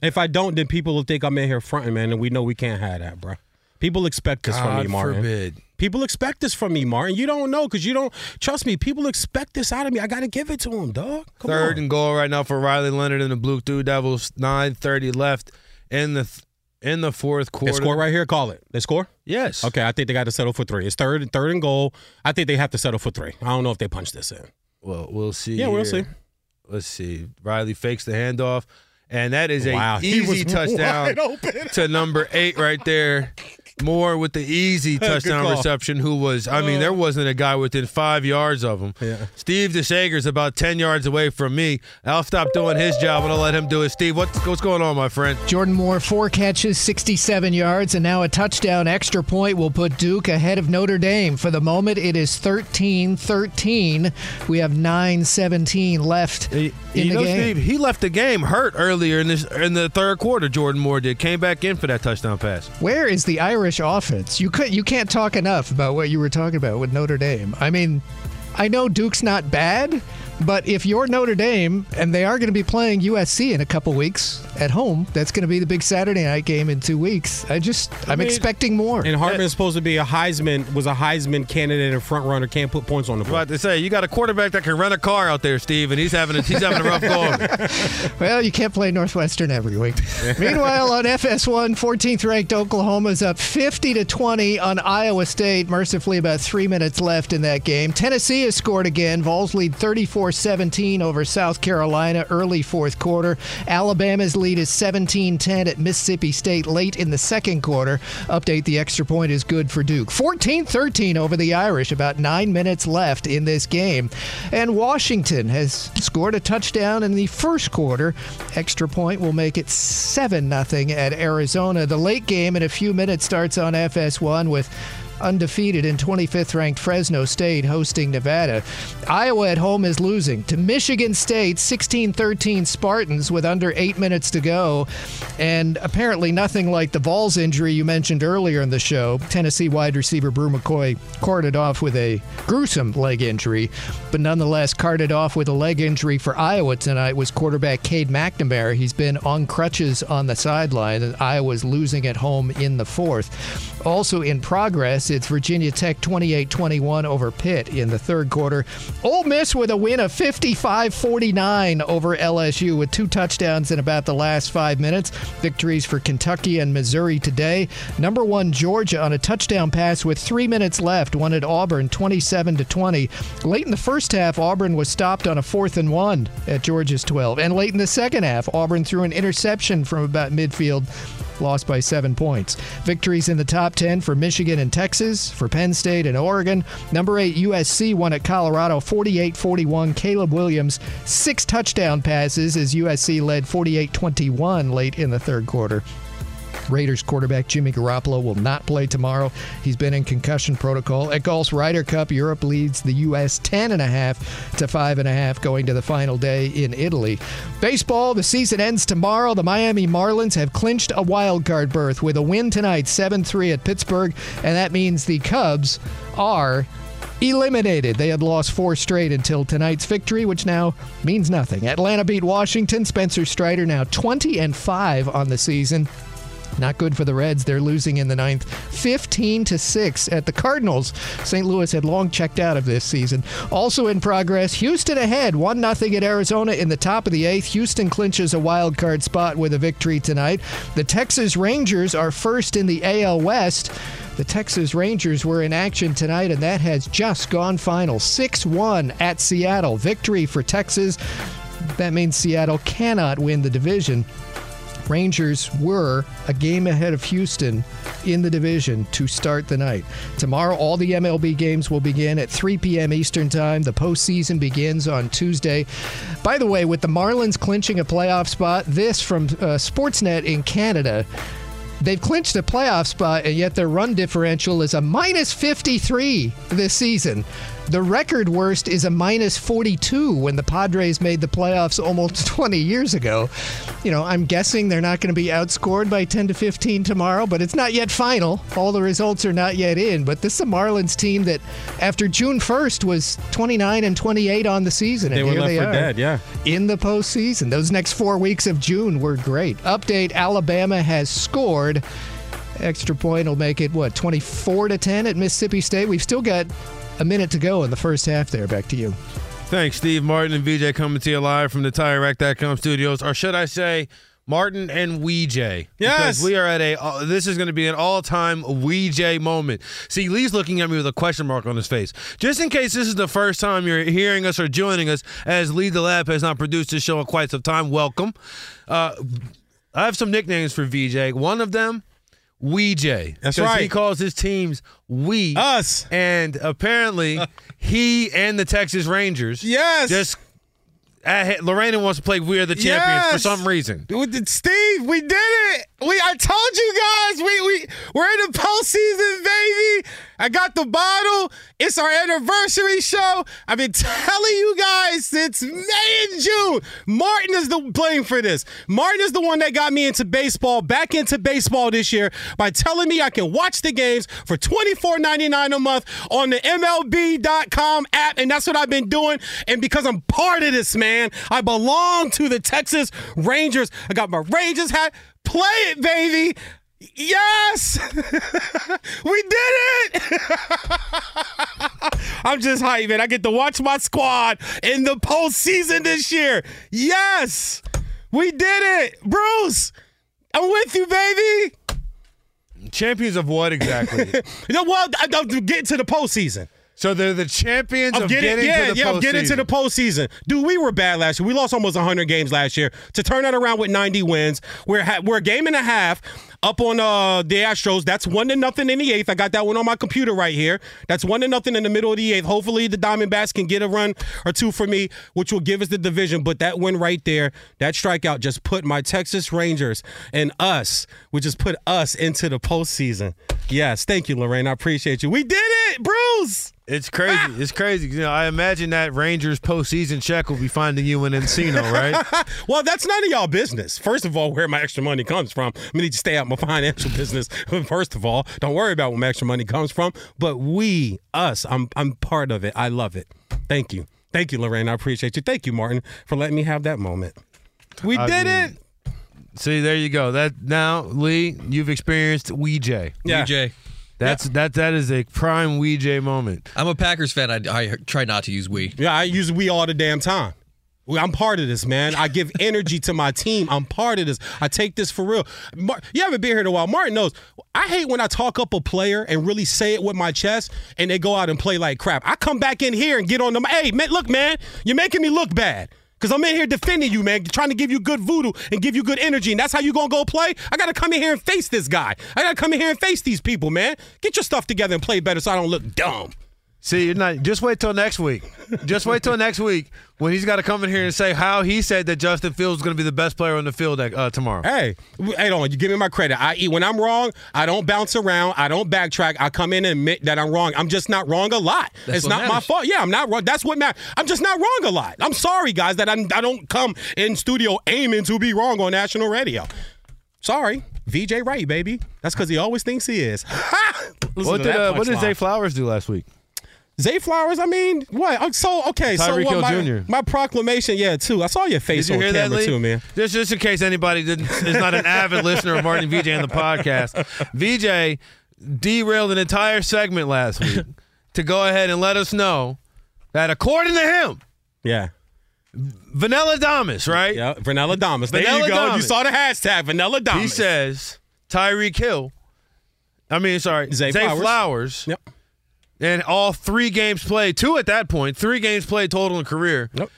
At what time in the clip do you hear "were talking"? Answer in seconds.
66.18-66.56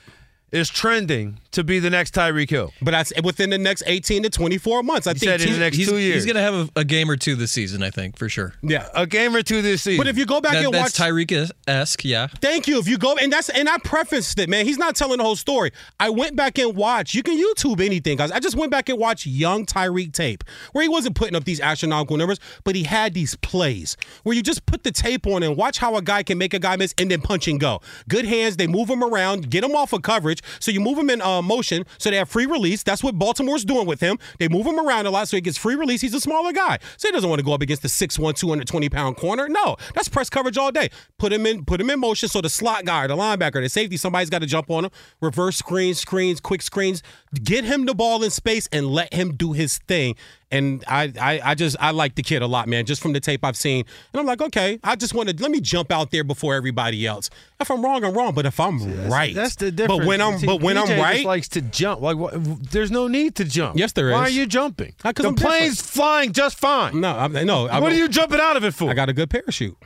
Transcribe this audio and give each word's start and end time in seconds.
is 0.53 0.69
trending 0.69 1.39
to 1.53 1.65
be 1.65 1.79
the 1.81 1.91
next 1.91 2.15
Tyreek 2.15 2.49
Hill. 2.51 2.73
But 2.81 2.93
that's 2.93 3.13
within 3.23 3.51
the 3.51 3.59
next 3.59 3.83
18 3.87 4.23
to 4.25 4.31
24 4.31 4.83
months. 4.83 5.07
I 5.07 5.11
You 5.11 5.15
think 5.19 5.31
said 5.31 5.41
in 5.43 5.53
the 5.53 5.59
next 5.59 5.77
he's, 5.77 5.89
two 5.89 5.99
years. 5.99 6.15
He's 6.17 6.27
going 6.27 6.37
to 6.37 6.43
have 6.43 6.55
a, 6.77 6.81
a 6.81 6.85
game 6.85 7.11
or 7.11 7.17
two 7.17 7.35
this 7.35 7.51
season, 7.53 7.83
I 7.83 7.91
think, 7.91 8.17
for 8.17 8.29
sure. 8.29 8.55
Yeah. 8.63 8.89
a 8.95 9.07
game 9.07 9.35
or 9.35 9.43
two 9.43 9.61
this 9.63 9.83
season. 9.83 9.99
But 9.99 10.07
if 10.07 10.17
you 10.17 10.27
go 10.27 10.41
back 10.41 10.53
That- 10.53 10.65
and 10.65 10.75
watch 10.75 10.93
that's 10.93 10.99
Tyreek 10.99 11.51
esque, 11.67 12.05
yeah. 12.05 12.29
Thank 12.41 12.67
you. 12.69 12.79
If 12.79 12.87
you 12.89 12.99
go 12.99 13.17
and 13.17 13.33
that's 13.33 13.49
and 13.49 13.69
I 13.69 13.79
prefaced 13.79 14.39
it, 14.39 14.49
man. 14.49 14.65
He's 14.67 14.79
not 14.79 14.95
telling 14.97 15.19
the 15.19 15.25
whole 15.25 15.37
story. 15.37 15.73
I 15.99 16.11
went 16.11 16.37
back 16.37 16.59
and 16.59 16.77
watched. 16.77 17.15
You 17.15 17.23
can 17.23 17.37
YouTube 17.37 17.81
anything, 17.85 18.17
guys. 18.17 18.31
I 18.31 18.39
just 18.41 18.57
went 18.57 18.71
back 18.71 18.89
and 18.89 18.99
watched 18.99 19.27
young 19.27 19.67
Tyreek 19.67 20.13
tape 20.13 20.45
where 20.73 20.83
he 20.83 20.89
wasn't 20.89 21.15
putting 21.17 21.35
up 21.35 21.45
these 21.45 21.61
astronomical 21.61 22.17
numbers, 22.17 22.39
but 22.65 22.75
he 22.77 22.85
had 22.85 23.15
these 23.15 23.35
plays 23.37 23.97
where 24.23 24.35
you 24.37 24.43
just 24.43 24.67
put 24.67 24.85
the 24.85 24.93
tape 24.93 25.27
on 25.27 25.43
and 25.43 25.57
watch 25.57 25.79
how 25.79 25.97
a 25.97 26.03
guy 26.03 26.23
can 26.23 26.39
make 26.39 26.55
a 26.55 26.59
guy 26.59 26.77
miss 26.77 26.95
and 26.99 27.11
then 27.11 27.21
punch 27.21 27.49
and 27.49 27.59
go. 27.61 27.81
Good 28.09 28.25
hands. 28.25 28.57
They 28.57 28.67
move 28.67 28.89
him 28.89 29.03
around, 29.03 29.51
get 29.51 29.65
him 29.65 29.75
off 29.75 29.93
of 29.93 30.03
coverage. 30.03 30.43
So 30.61 30.71
you 30.71 30.81
move 30.81 30.99
him 30.99 31.11
in 31.11 31.21
uh, 31.21 31.40
uh, 31.41 31.43
motion, 31.43 31.85
so 31.99 32.11
they 32.11 32.17
have 32.17 32.29
free 32.29 32.47
release. 32.47 32.83
That's 32.83 33.03
what 33.03 33.19
Baltimore's 33.19 33.65
doing 33.65 33.87
with 33.87 34.01
him. 34.01 34.19
They 34.39 34.49
move 34.49 34.67
him 34.67 34.79
around 34.79 35.07
a 35.07 35.11
lot, 35.11 35.29
so 35.29 35.37
he 35.37 35.41
gets 35.41 35.59
free 35.59 35.75
release. 35.75 36.01
He's 36.01 36.15
a 36.15 36.21
smaller 36.21 36.53
guy, 36.53 36.79
so 36.97 37.09
he 37.09 37.13
doesn't 37.13 37.29
want 37.29 37.41
to 37.41 37.45
go 37.45 37.53
up 37.53 37.63
against 37.63 37.83
the 37.83 37.89
6'1", 37.89 38.37
220 38.37 38.89
pound 38.89 39.17
corner. 39.17 39.49
No, 39.49 39.77
that's 39.95 40.09
press 40.09 40.31
coverage 40.31 40.57
all 40.57 40.71
day. 40.71 40.91
Put 41.19 41.33
him 41.33 41.47
in, 41.47 41.65
put 41.65 41.81
him 41.81 41.91
in 41.91 41.99
motion. 42.01 42.29
So 42.29 42.41
the 42.41 42.51
slot 42.51 42.85
guy, 42.85 43.05
or 43.05 43.09
the 43.09 43.17
linebacker, 43.17 43.63
the 43.63 43.69
safety, 43.69 43.97
somebody's 43.97 44.31
got 44.31 44.41
to 44.41 44.47
jump 44.47 44.71
on 44.71 44.85
him. 44.85 44.91
Reverse 45.21 45.57
screens, 45.57 45.99
screens, 45.99 46.41
quick 46.41 46.63
screens. 46.63 47.03
Get 47.45 47.63
him 47.65 47.87
the 47.87 47.95
ball 47.95 48.25
in 48.25 48.31
space 48.31 48.69
and 48.73 48.89
let 48.89 49.15
him 49.15 49.37
do 49.37 49.53
his 49.53 49.79
thing. 49.79 50.17
And 50.51 50.83
I, 50.89 51.13
I, 51.21 51.41
I 51.51 51.55
just, 51.55 51.77
I 51.79 51.93
like 51.93 52.17
the 52.17 52.25
kid 52.25 52.43
a 52.43 52.47
lot, 52.49 52.67
man. 52.67 52.87
Just 52.87 53.01
from 53.01 53.13
the 53.13 53.21
tape 53.21 53.45
I've 53.45 53.57
seen, 53.57 53.85
and 54.13 54.19
I'm 54.21 54.27
like, 54.27 54.43
okay, 54.43 54.81
I 54.83 54.97
just 54.97 55.15
want 55.15 55.29
to 55.29 55.37
let 55.41 55.53
me 55.53 55.61
jump 55.61 55.93
out 55.93 56.11
there 56.11 56.25
before 56.25 56.57
everybody 56.57 57.07
else. 57.07 57.31
If 57.61 57.71
I'm 57.71 57.85
wrong, 57.85 58.03
I'm 58.05 58.15
wrong. 58.15 58.35
But 58.35 58.47
if 58.47 58.59
I'm 58.59 59.09
right, 59.09 59.33
That's 59.33 59.55
the 59.55 59.71
difference. 59.71 60.01
But 60.01 60.07
when 60.09 60.21
I'm, 60.21 60.39
See, 60.39 60.47
but 60.47 60.61
when 60.61 60.77
I'm 60.77 60.89
just 60.89 61.01
right, 61.01 61.25
likes 61.25 61.47
to 61.51 61.61
jump. 61.61 62.01
Like, 62.01 62.17
what, 62.17 62.33
there's 62.73 62.91
no 62.91 63.07
need 63.07 63.37
to 63.37 63.45
jump. 63.45 63.79
Yes, 63.79 63.93
there 63.93 64.11
Why 64.11 64.23
are 64.23 64.29
you 64.29 64.45
jumping? 64.47 64.95
Uh, 65.05 65.13
'cause 65.13 65.23
the 65.23 65.29
I'm 65.29 65.37
plane's 65.37 65.77
different. 65.77 65.93
flying 65.95 66.33
just 66.33 66.59
fine. 66.59 67.01
no, 67.01 67.17
I'm, 67.17 67.33
no. 67.47 67.69
I'm, 67.69 67.81
what 67.81 67.93
are 67.93 67.97
you 67.97 68.09
jumping 68.09 68.41
out 68.41 68.57
of 68.57 68.65
it 68.65 68.75
for? 68.75 68.91
I 68.91 68.95
got 68.95 69.09
a 69.09 69.13
good 69.13 69.31
parachute. 69.31 69.77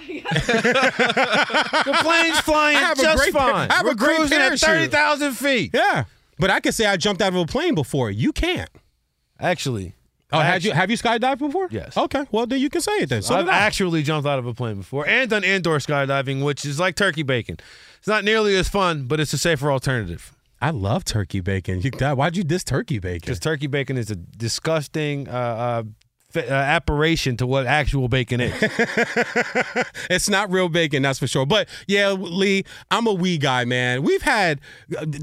the 0.08 1.98
plane's 2.00 2.40
flying 2.40 2.78
I 2.78 2.92
a 2.92 2.94
just 2.94 3.18
great 3.18 3.32
par- 3.34 3.50
fine. 3.52 3.70
I 3.70 3.74
have 3.74 3.84
a 3.84 3.88
We're 3.90 3.94
great 3.96 4.16
cruising 4.16 4.38
at 4.38 4.58
thirty 4.58 4.86
thousand 4.88 5.32
feet. 5.34 5.72
Yeah, 5.74 6.04
but 6.40 6.50
I 6.50 6.60
can 6.60 6.72
say 6.72 6.86
I 6.86 6.96
jumped 6.96 7.22
out 7.22 7.28
of 7.28 7.36
a 7.36 7.46
plane 7.46 7.74
before. 7.74 8.10
You 8.10 8.32
can't. 8.32 8.70
Actually, 9.38 9.94
Oh, 10.32 10.38
had 10.38 10.56
actu- 10.56 10.68
you 10.68 10.74
have 10.74 10.90
you 10.90 10.96
skydived 10.96 11.38
before? 11.38 11.66
Yes. 11.72 11.96
Okay. 11.96 12.24
Well, 12.30 12.46
then 12.46 12.60
you 12.60 12.70
can 12.70 12.80
say 12.80 12.92
it 12.98 13.08
then. 13.08 13.22
So 13.22 13.34
I've 13.34 13.48
actually 13.48 14.02
jumped 14.04 14.28
out 14.28 14.38
of 14.38 14.46
a 14.46 14.54
plane 14.54 14.76
before 14.76 15.06
and 15.06 15.28
done 15.28 15.42
indoor 15.42 15.78
skydiving, 15.78 16.44
which 16.44 16.64
is 16.64 16.78
like 16.78 16.94
turkey 16.94 17.24
bacon. 17.24 17.56
It's 17.98 18.06
not 18.06 18.22
nearly 18.24 18.54
as 18.56 18.68
fun, 18.68 19.04
but 19.06 19.18
it's 19.18 19.32
a 19.32 19.38
safer 19.38 19.72
alternative. 19.72 20.32
I 20.62 20.70
love 20.70 21.04
turkey 21.04 21.40
bacon. 21.40 21.80
You, 21.80 21.90
why'd 21.90 22.36
you 22.36 22.44
diss 22.44 22.62
turkey 22.62 22.98
bacon? 23.00 23.20
Because 23.22 23.40
turkey 23.40 23.66
bacon 23.66 23.96
is 23.96 24.10
a 24.10 24.14
disgusting 24.16 25.26
uh, 25.28 25.32
uh, 25.32 25.82
uh, 26.36 26.40
apparition 26.40 27.36
to 27.38 27.46
what 27.46 27.66
actual 27.66 28.08
bacon 28.08 28.40
is. 28.40 28.54
it's 30.10 30.28
not 30.28 30.50
real 30.50 30.68
bacon, 30.68 31.02
that's 31.02 31.18
for 31.18 31.26
sure. 31.26 31.46
But 31.46 31.68
yeah, 31.86 32.10
Lee, 32.12 32.64
I'm 32.90 33.06
a 33.06 33.12
wee 33.12 33.38
guy, 33.38 33.64
man. 33.64 34.02
We've 34.02 34.22
had 34.22 34.60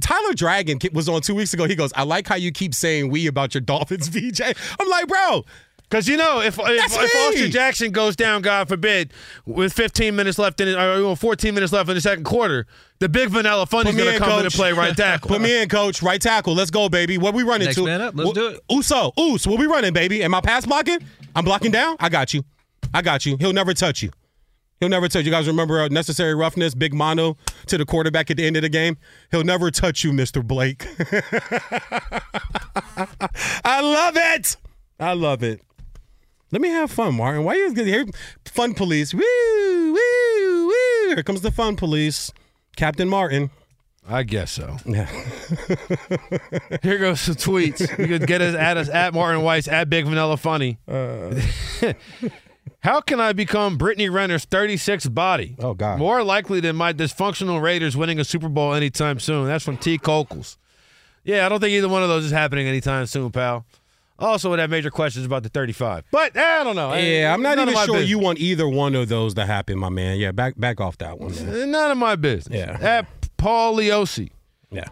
Tyler 0.02 0.34
Dragon 0.34 0.80
was 0.94 1.10
on 1.10 1.22
two 1.22 1.36
weeks 1.36 1.54
ago. 1.54 1.66
He 1.66 1.76
goes, 1.76 1.94
"I 1.94 2.04
like 2.04 2.28
how 2.28 2.36
you 2.36 2.52
keep 2.52 2.74
saying 2.74 3.10
we 3.10 3.28
about 3.28 3.54
your 3.54 3.62
Dolphins, 3.62 4.08
VJ." 4.12 4.42
I'm 4.42 4.90
like, 4.90 5.08
bro. 5.08 5.46
Because 5.90 6.08
you 6.08 6.18
know, 6.18 6.42
if 6.42 6.60
if, 6.60 6.92
if. 6.92 7.16
Austin 7.16 7.50
Jackson 7.52 7.92
goes 7.92 8.16
down, 8.18 8.42
God 8.42 8.68
forbid, 8.68 9.14
with 9.46 9.72
15 9.72 10.16
minutes 10.16 10.38
left 10.38 10.60
in 10.60 10.68
it, 10.68 10.76
or 10.76 11.16
14 11.16 11.54
minutes 11.54 11.72
left 11.72 11.88
in 11.88 11.96
the 11.96 12.02
second 12.02 12.26
quarter, 12.26 12.68
the 13.00 13.08
big 13.08 13.30
vanilla 13.30 13.66
funny's 13.66 13.94
Put 13.94 13.98
me 13.98 14.04
going 14.04 14.18
to 14.18 14.24
in, 14.24 14.30
come 14.30 14.40
in 14.40 14.46
and 14.46 14.54
play 14.54 14.74
right 14.74 14.96
tackle. 14.98 15.30
Put 15.30 15.42
me 15.42 15.62
in, 15.62 15.70
coach. 15.70 16.02
Right 16.02 16.22
tackle. 16.22 16.56
Let's 16.56 16.72
go, 16.72 16.90
baby. 16.90 17.18
What 17.18 17.34
we 17.34 17.44
running 17.44 17.68
Next 17.68 17.78
to? 17.78 17.86
man 17.86 18.02
up. 18.02 18.16
Let's 18.18 18.32
Wh- 18.32 18.34
do 18.34 18.48
it. 18.50 18.60
Uso, 18.70 19.14
Us, 19.16 19.48
what 19.48 19.60
we 19.60 19.66
running, 19.66 19.94
baby? 19.94 20.24
Am 20.24 20.34
I 20.34 20.42
pass 20.42 20.66
blocking? 20.66 21.00
I'm 21.36 21.46
blocking 21.46 21.72
down. 21.72 21.96
I 22.00 22.10
got 22.10 22.34
you. 22.34 22.44
I 22.94 23.02
got 23.02 23.26
you. 23.26 23.38
He'll 23.38 23.54
never 23.54 23.74
touch 23.74 24.04
you. 24.04 24.12
He'll 24.80 24.90
never 24.90 25.08
touch 25.08 25.24
you. 25.24 25.32
you. 25.32 25.32
guys 25.32 25.48
remember 25.48 25.82
uh, 25.82 25.88
necessary 25.88 26.36
roughness, 26.36 26.76
big 26.76 26.94
mono 26.94 27.38
to 27.68 27.78
the 27.78 27.86
quarterback 27.86 28.30
at 28.30 28.38
the 28.38 28.46
end 28.46 28.58
of 28.58 28.62
the 28.62 28.70
game? 28.70 28.98
He'll 29.32 29.44
never 29.44 29.72
touch 29.72 30.04
you, 30.04 30.12
Mr. 30.12 30.46
Blake. 30.46 30.86
I 33.66 33.82
love 33.82 34.18
it. 34.18 34.58
I 35.00 35.14
love 35.14 35.44
it. 35.44 35.62
Let 36.52 36.62
me 36.62 36.70
have 36.70 36.92
fun, 36.92 37.16
Martin. 37.16 37.44
Why 37.44 37.56
you 37.56 37.74
here? 37.74 38.06
Fun 38.46 38.74
police. 38.74 39.14
Woo, 39.14 39.22
woo, 39.22 40.68
woo. 40.68 41.08
Here 41.14 41.24
comes 41.24 41.42
the 41.42 41.52
fun 41.52 41.76
police. 41.76 42.32
Captain 42.76 43.10
Martin. 43.10 43.50
I 44.10 44.24
guess 44.24 44.52
so. 44.52 44.78
Yeah. 44.86 45.06
Here 46.82 46.98
goes 46.98 47.20
some 47.20 47.36
tweets. 47.36 47.82
You 48.00 48.08
could 48.08 48.26
get 48.26 48.42
us 48.42 48.56
at 48.56 48.78
us 48.78 48.88
at 48.88 49.14
Martin 49.14 49.42
Weiss 49.42 49.68
at 49.68 49.90
Big 49.90 50.06
Vanilla 50.06 50.38
Funny. 50.38 50.78
Uh. 50.88 51.36
How 52.80 53.02
can 53.02 53.20
I 53.20 53.34
become 53.34 53.78
Brittany 53.78 54.08
Renner's 54.08 54.46
36 54.46 55.08
body? 55.08 55.56
Oh 55.60 55.74
God. 55.74 56.00
More 56.00 56.24
likely 56.24 56.62
than 56.62 56.78
my 56.78 56.94
dysfunctional 56.94 57.62
Raiders 57.62 57.98
winning 57.98 58.20
a 58.20 58.24
Super 58.24 58.48
Bowl 58.48 58.74
anytime 58.74 59.20
soon. 59.20 59.48
That's 59.48 59.66
from 59.66 59.78
T. 59.78 59.98
Kokels. 59.98 60.56
Yeah, 61.26 61.46
I 61.46 61.50
don't 61.50 61.60
think 61.60 61.72
either 61.72 61.90
one 61.90 62.04
of 62.04 62.08
those 62.08 62.24
is 62.24 62.32
happening 62.32 62.68
anytime 62.68 63.06
soon, 63.08 63.32
pal. 63.32 63.66
Also, 64.20 64.50
would 64.50 64.60
have 64.60 64.70
major 64.70 64.90
questions 64.90 65.26
about 65.26 65.44
the 65.44 65.50
35. 65.50 66.06
But 66.12 66.36
eh, 66.36 66.42
I 66.60 66.64
don't 66.64 66.76
know. 66.76 66.94
Yeah, 66.96 67.34
I'm 67.34 67.42
not 67.42 67.58
None 67.58 67.70
even 67.70 67.86
sure 67.86 67.94
business. 67.96 68.10
you 68.10 68.20
want 68.20 68.40
either 68.40 68.68
one 68.68 68.96
of 68.96 69.10
those 69.10 69.36
to 69.36 69.46
happen, 69.46 69.78
my 69.78 69.90
man. 69.90 70.18
Yeah, 70.18 70.32
back 70.32 70.58
back 70.58 70.82
off 70.82 70.98
that 71.00 71.20
one. 71.20 71.36
Man. 71.36 71.72
None 71.72 71.92
of 71.92 71.98
my 71.98 72.16
business. 72.16 72.58
Yeah. 72.58 72.78
At 72.82 73.08
Paul 73.38 73.76
Leosi. 73.78 74.32
Yeah. 74.72 74.86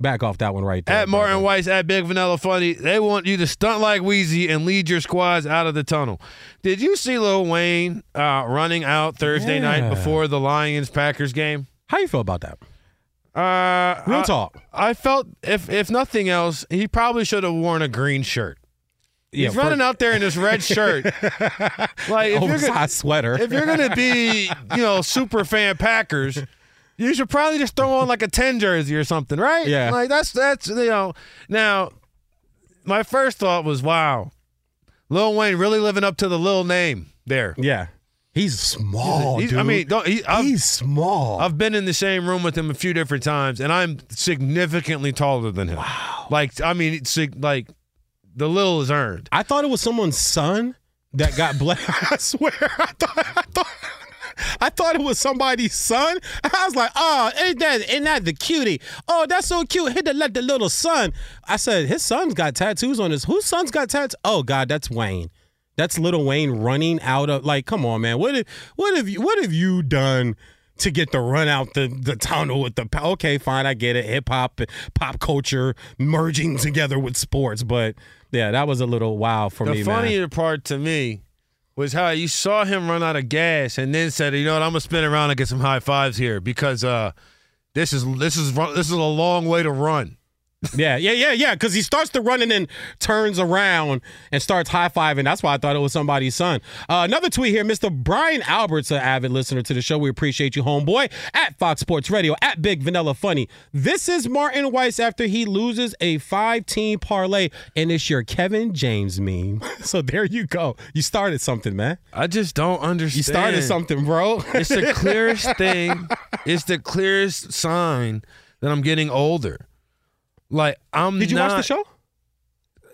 Back 0.00 0.22
off 0.22 0.38
that 0.38 0.54
one 0.54 0.64
right 0.64 0.84
there. 0.86 0.96
At 0.96 1.08
Martin. 1.08 1.42
Weiss, 1.42 1.66
at 1.66 1.86
Big 1.88 2.04
Vanilla 2.04 2.38
Funny, 2.38 2.74
they 2.74 3.00
want 3.00 3.26
you 3.26 3.36
to 3.38 3.46
stunt 3.48 3.80
like 3.80 4.00
Wheezy 4.02 4.48
and 4.48 4.64
lead 4.64 4.88
your 4.88 5.00
squads 5.00 5.44
out 5.44 5.66
of 5.66 5.74
the 5.74 5.82
tunnel. 5.82 6.20
Did 6.62 6.80
you 6.80 6.94
see 6.94 7.18
Lil 7.18 7.46
Wayne 7.46 8.04
uh, 8.14 8.44
running 8.46 8.84
out 8.84 9.16
Thursday 9.16 9.58
night 9.58 9.88
before 9.88 10.28
the 10.28 10.38
Lions 10.38 10.88
Packers 10.88 11.32
game? 11.32 11.66
How 11.88 11.98
you 11.98 12.06
feel 12.06 12.20
about 12.20 12.42
that? 12.42 12.58
Uh, 13.38 14.02
Real 14.06 14.20
I- 14.20 14.24
talk. 14.24 14.62
I 14.72 14.94
felt 14.94 15.26
if 15.42 15.68
if 15.70 15.90
nothing 15.90 16.28
else, 16.28 16.64
he 16.70 16.88
probably 16.88 17.24
should 17.24 17.44
have 17.44 17.52
worn 17.54 17.82
a 17.82 17.88
green 17.88 18.22
shirt. 18.22 18.58
He's 19.32 19.54
Yeah, 19.54 19.60
running 19.60 19.80
out 19.82 19.98
there 19.98 20.12
in 20.12 20.22
his 20.22 20.38
red 20.38 20.62
shirt. 20.62 21.04
like 22.08 22.32
if 22.32 22.42
you're 22.42 22.42
Oversized 22.42 22.74
gonna, 22.74 22.88
sweater. 22.88 23.34
if 23.40 23.52
you're 23.52 23.66
gonna 23.66 23.94
be, 23.94 24.46
you 24.74 24.82
know, 24.82 25.02
super 25.02 25.44
fan 25.44 25.76
Packers, 25.76 26.38
you 26.96 27.12
should 27.14 27.28
probably 27.28 27.58
just 27.58 27.76
throw 27.76 27.90
on 27.98 28.08
like 28.08 28.22
a 28.22 28.28
10 28.28 28.58
jersey 28.58 28.96
or 28.96 29.04
something, 29.04 29.38
right? 29.38 29.66
Yeah. 29.66 29.90
Like 29.90 30.08
that's 30.08 30.32
that's 30.32 30.68
you 30.68 30.86
know. 30.86 31.12
Now, 31.48 31.90
my 32.84 33.02
first 33.02 33.36
thought 33.38 33.64
was, 33.64 33.82
wow, 33.82 34.30
Lil 35.10 35.34
Wayne 35.34 35.56
really 35.56 35.78
living 35.78 36.04
up 36.04 36.16
to 36.18 36.28
the 36.28 36.38
Lil 36.38 36.64
name 36.64 37.06
there. 37.26 37.54
Yeah. 37.58 37.88
He's 38.34 38.58
small, 38.60 39.38
He's- 39.38 39.50
dude. 39.50 39.58
I 39.58 39.62
mean, 39.62 39.88
don't, 39.88 40.06
he, 40.06 40.22
he's 40.42 40.64
small. 40.64 41.40
I've 41.40 41.58
been 41.58 41.74
in 41.74 41.86
the 41.86 41.94
same 41.94 42.28
room 42.28 42.42
with 42.42 42.56
him 42.56 42.70
a 42.70 42.74
few 42.74 42.92
different 42.94 43.24
times, 43.24 43.60
and 43.60 43.72
I'm 43.72 43.98
significantly 44.10 45.12
taller 45.12 45.50
than 45.50 45.68
him. 45.68 45.76
Wow. 45.76 46.26
Like, 46.30 46.60
I 46.60 46.72
mean, 46.72 46.94
it's 46.94 47.16
like 47.36 47.68
the 48.36 48.48
Lil 48.48 48.80
is 48.82 48.90
earned. 48.90 49.28
I 49.32 49.42
thought 49.42 49.64
it 49.64 49.70
was 49.70 49.80
someone's 49.80 50.18
son 50.18 50.76
that 51.14 51.36
got 51.36 51.58
blessed. 51.58 52.12
I 52.12 52.16
swear, 52.18 52.52
I 52.60 52.92
thought, 52.98 53.18
I 53.18 53.42
thought, 53.52 53.66
I 54.60 54.70
thought 54.70 54.94
it 54.94 55.02
was 55.02 55.18
somebody's 55.18 55.74
son. 55.74 56.18
I 56.44 56.64
was 56.66 56.76
like, 56.76 56.92
oh, 56.94 57.32
ain't 57.42 57.58
that, 57.58 57.90
ain't 57.90 58.04
that 58.04 58.24
the 58.24 58.34
cutie? 58.34 58.80
Oh, 59.08 59.26
that's 59.28 59.48
so 59.48 59.64
cute. 59.64 59.94
Hit 59.94 60.04
the 60.04 60.14
let 60.14 60.34
the 60.34 60.42
little 60.42 60.68
son. 60.68 61.12
I 61.48 61.56
said, 61.56 61.86
his 61.88 62.04
son's 62.04 62.34
got 62.34 62.54
tattoos 62.54 63.00
on 63.00 63.10
his. 63.10 63.24
Whose 63.24 63.46
son's 63.46 63.72
got 63.72 63.90
tattoos? 63.90 64.14
Oh 64.24 64.44
God, 64.44 64.68
that's 64.68 64.88
Wayne. 64.90 65.30
That's 65.78 65.98
little 65.98 66.24
Wayne 66.26 66.50
running 66.50 67.00
out 67.00 67.30
of 67.30 67.46
like, 67.46 67.64
come 67.64 67.86
on, 67.86 68.02
man. 68.02 68.18
What 68.18 68.34
have, 68.34 68.44
what 68.76 68.96
have 68.96 69.08
you 69.08 69.22
what 69.22 69.40
have 69.40 69.52
you 69.52 69.82
done? 69.82 70.36
To 70.82 70.92
get 70.92 71.10
the 71.10 71.18
run 71.18 71.48
out 71.48 71.74
the, 71.74 71.88
the 71.88 72.14
tunnel 72.14 72.60
with 72.60 72.76
the 72.76 72.86
okay, 73.02 73.36
fine, 73.38 73.66
I 73.66 73.74
get 73.74 73.96
it. 73.96 74.04
Hip 74.04 74.28
hop, 74.28 74.60
pop 74.94 75.18
culture 75.18 75.74
merging 75.98 76.56
together 76.56 77.00
with 77.00 77.16
sports, 77.16 77.64
but 77.64 77.96
yeah, 78.30 78.52
that 78.52 78.68
was 78.68 78.80
a 78.80 78.86
little 78.86 79.18
wow 79.18 79.48
for 79.48 79.64
The 79.66 79.72
me, 79.72 79.76
man. 79.78 79.84
funnier 79.86 80.28
part 80.28 80.62
to 80.66 80.78
me 80.78 81.22
was 81.74 81.94
how 81.94 82.10
you 82.10 82.28
saw 82.28 82.64
him 82.64 82.88
run 82.88 83.02
out 83.02 83.16
of 83.16 83.28
gas 83.28 83.76
and 83.78 83.92
then 83.92 84.12
said, 84.12 84.34
"You 84.34 84.44
know 84.44 84.52
what? 84.52 84.62
I'm 84.62 84.70
gonna 84.70 84.80
spin 84.80 85.02
around 85.02 85.30
and 85.30 85.36
get 85.38 85.48
some 85.48 85.58
high 85.60 85.80
fives 85.80 86.16
here 86.16 86.40
because 86.40 86.84
uh, 86.84 87.10
this 87.74 87.92
is 87.92 88.04
this 88.18 88.36
is 88.36 88.54
this 88.54 88.86
is 88.86 88.92
a 88.92 88.96
long 88.96 89.46
way 89.46 89.64
to 89.64 89.70
run." 89.72 90.17
Yeah, 90.74 90.96
yeah, 90.96 91.12
yeah, 91.12 91.32
yeah. 91.32 91.54
Because 91.54 91.72
he 91.72 91.82
starts 91.82 92.10
to 92.10 92.20
run 92.20 92.42
and 92.42 92.50
then 92.50 92.66
turns 92.98 93.38
around 93.38 94.00
and 94.32 94.42
starts 94.42 94.68
high 94.68 94.88
fiving. 94.88 95.22
That's 95.22 95.40
why 95.40 95.54
I 95.54 95.56
thought 95.56 95.76
it 95.76 95.78
was 95.78 95.92
somebody's 95.92 96.34
son. 96.34 96.60
Uh, 96.88 97.02
another 97.08 97.30
tweet 97.30 97.52
here, 97.52 97.64
Mr. 97.64 97.92
Brian 97.92 98.42
Alberts, 98.42 98.90
an 98.90 98.96
avid 98.96 99.30
listener 99.30 99.62
to 99.62 99.72
the 99.72 99.80
show. 99.80 99.98
We 99.98 100.10
appreciate 100.10 100.56
you, 100.56 100.64
homeboy. 100.64 101.12
At 101.32 101.56
Fox 101.60 101.80
Sports 101.80 102.10
Radio, 102.10 102.34
at 102.42 102.60
Big 102.60 102.82
Vanilla 102.82 103.14
Funny. 103.14 103.48
This 103.72 104.08
is 104.08 104.28
Martin 104.28 104.72
Weiss 104.72 104.98
after 104.98 105.26
he 105.26 105.44
loses 105.44 105.94
a 106.00 106.18
five-team 106.18 106.98
parlay, 106.98 107.50
and 107.76 107.92
it's 107.92 108.10
your 108.10 108.24
Kevin 108.24 108.74
James 108.74 109.20
meme. 109.20 109.62
so 109.80 110.02
there 110.02 110.24
you 110.24 110.44
go. 110.44 110.74
You 110.92 111.02
started 111.02 111.40
something, 111.40 111.76
man. 111.76 111.98
I 112.12 112.26
just 112.26 112.56
don't 112.56 112.80
understand. 112.80 113.16
You 113.16 113.22
started 113.22 113.62
something, 113.62 114.04
bro. 114.04 114.42
it's 114.54 114.70
the 114.70 114.92
clearest 114.96 115.56
thing. 115.56 116.08
It's 116.44 116.64
the 116.64 116.80
clearest 116.80 117.52
sign 117.52 118.22
that 118.60 118.72
I'm 118.72 118.82
getting 118.82 119.08
older. 119.08 119.67
Like 120.50 120.76
I'm. 120.92 121.18
Did 121.18 121.30
you 121.30 121.38
watch 121.38 121.52
the 121.52 121.62
show? 121.62 121.84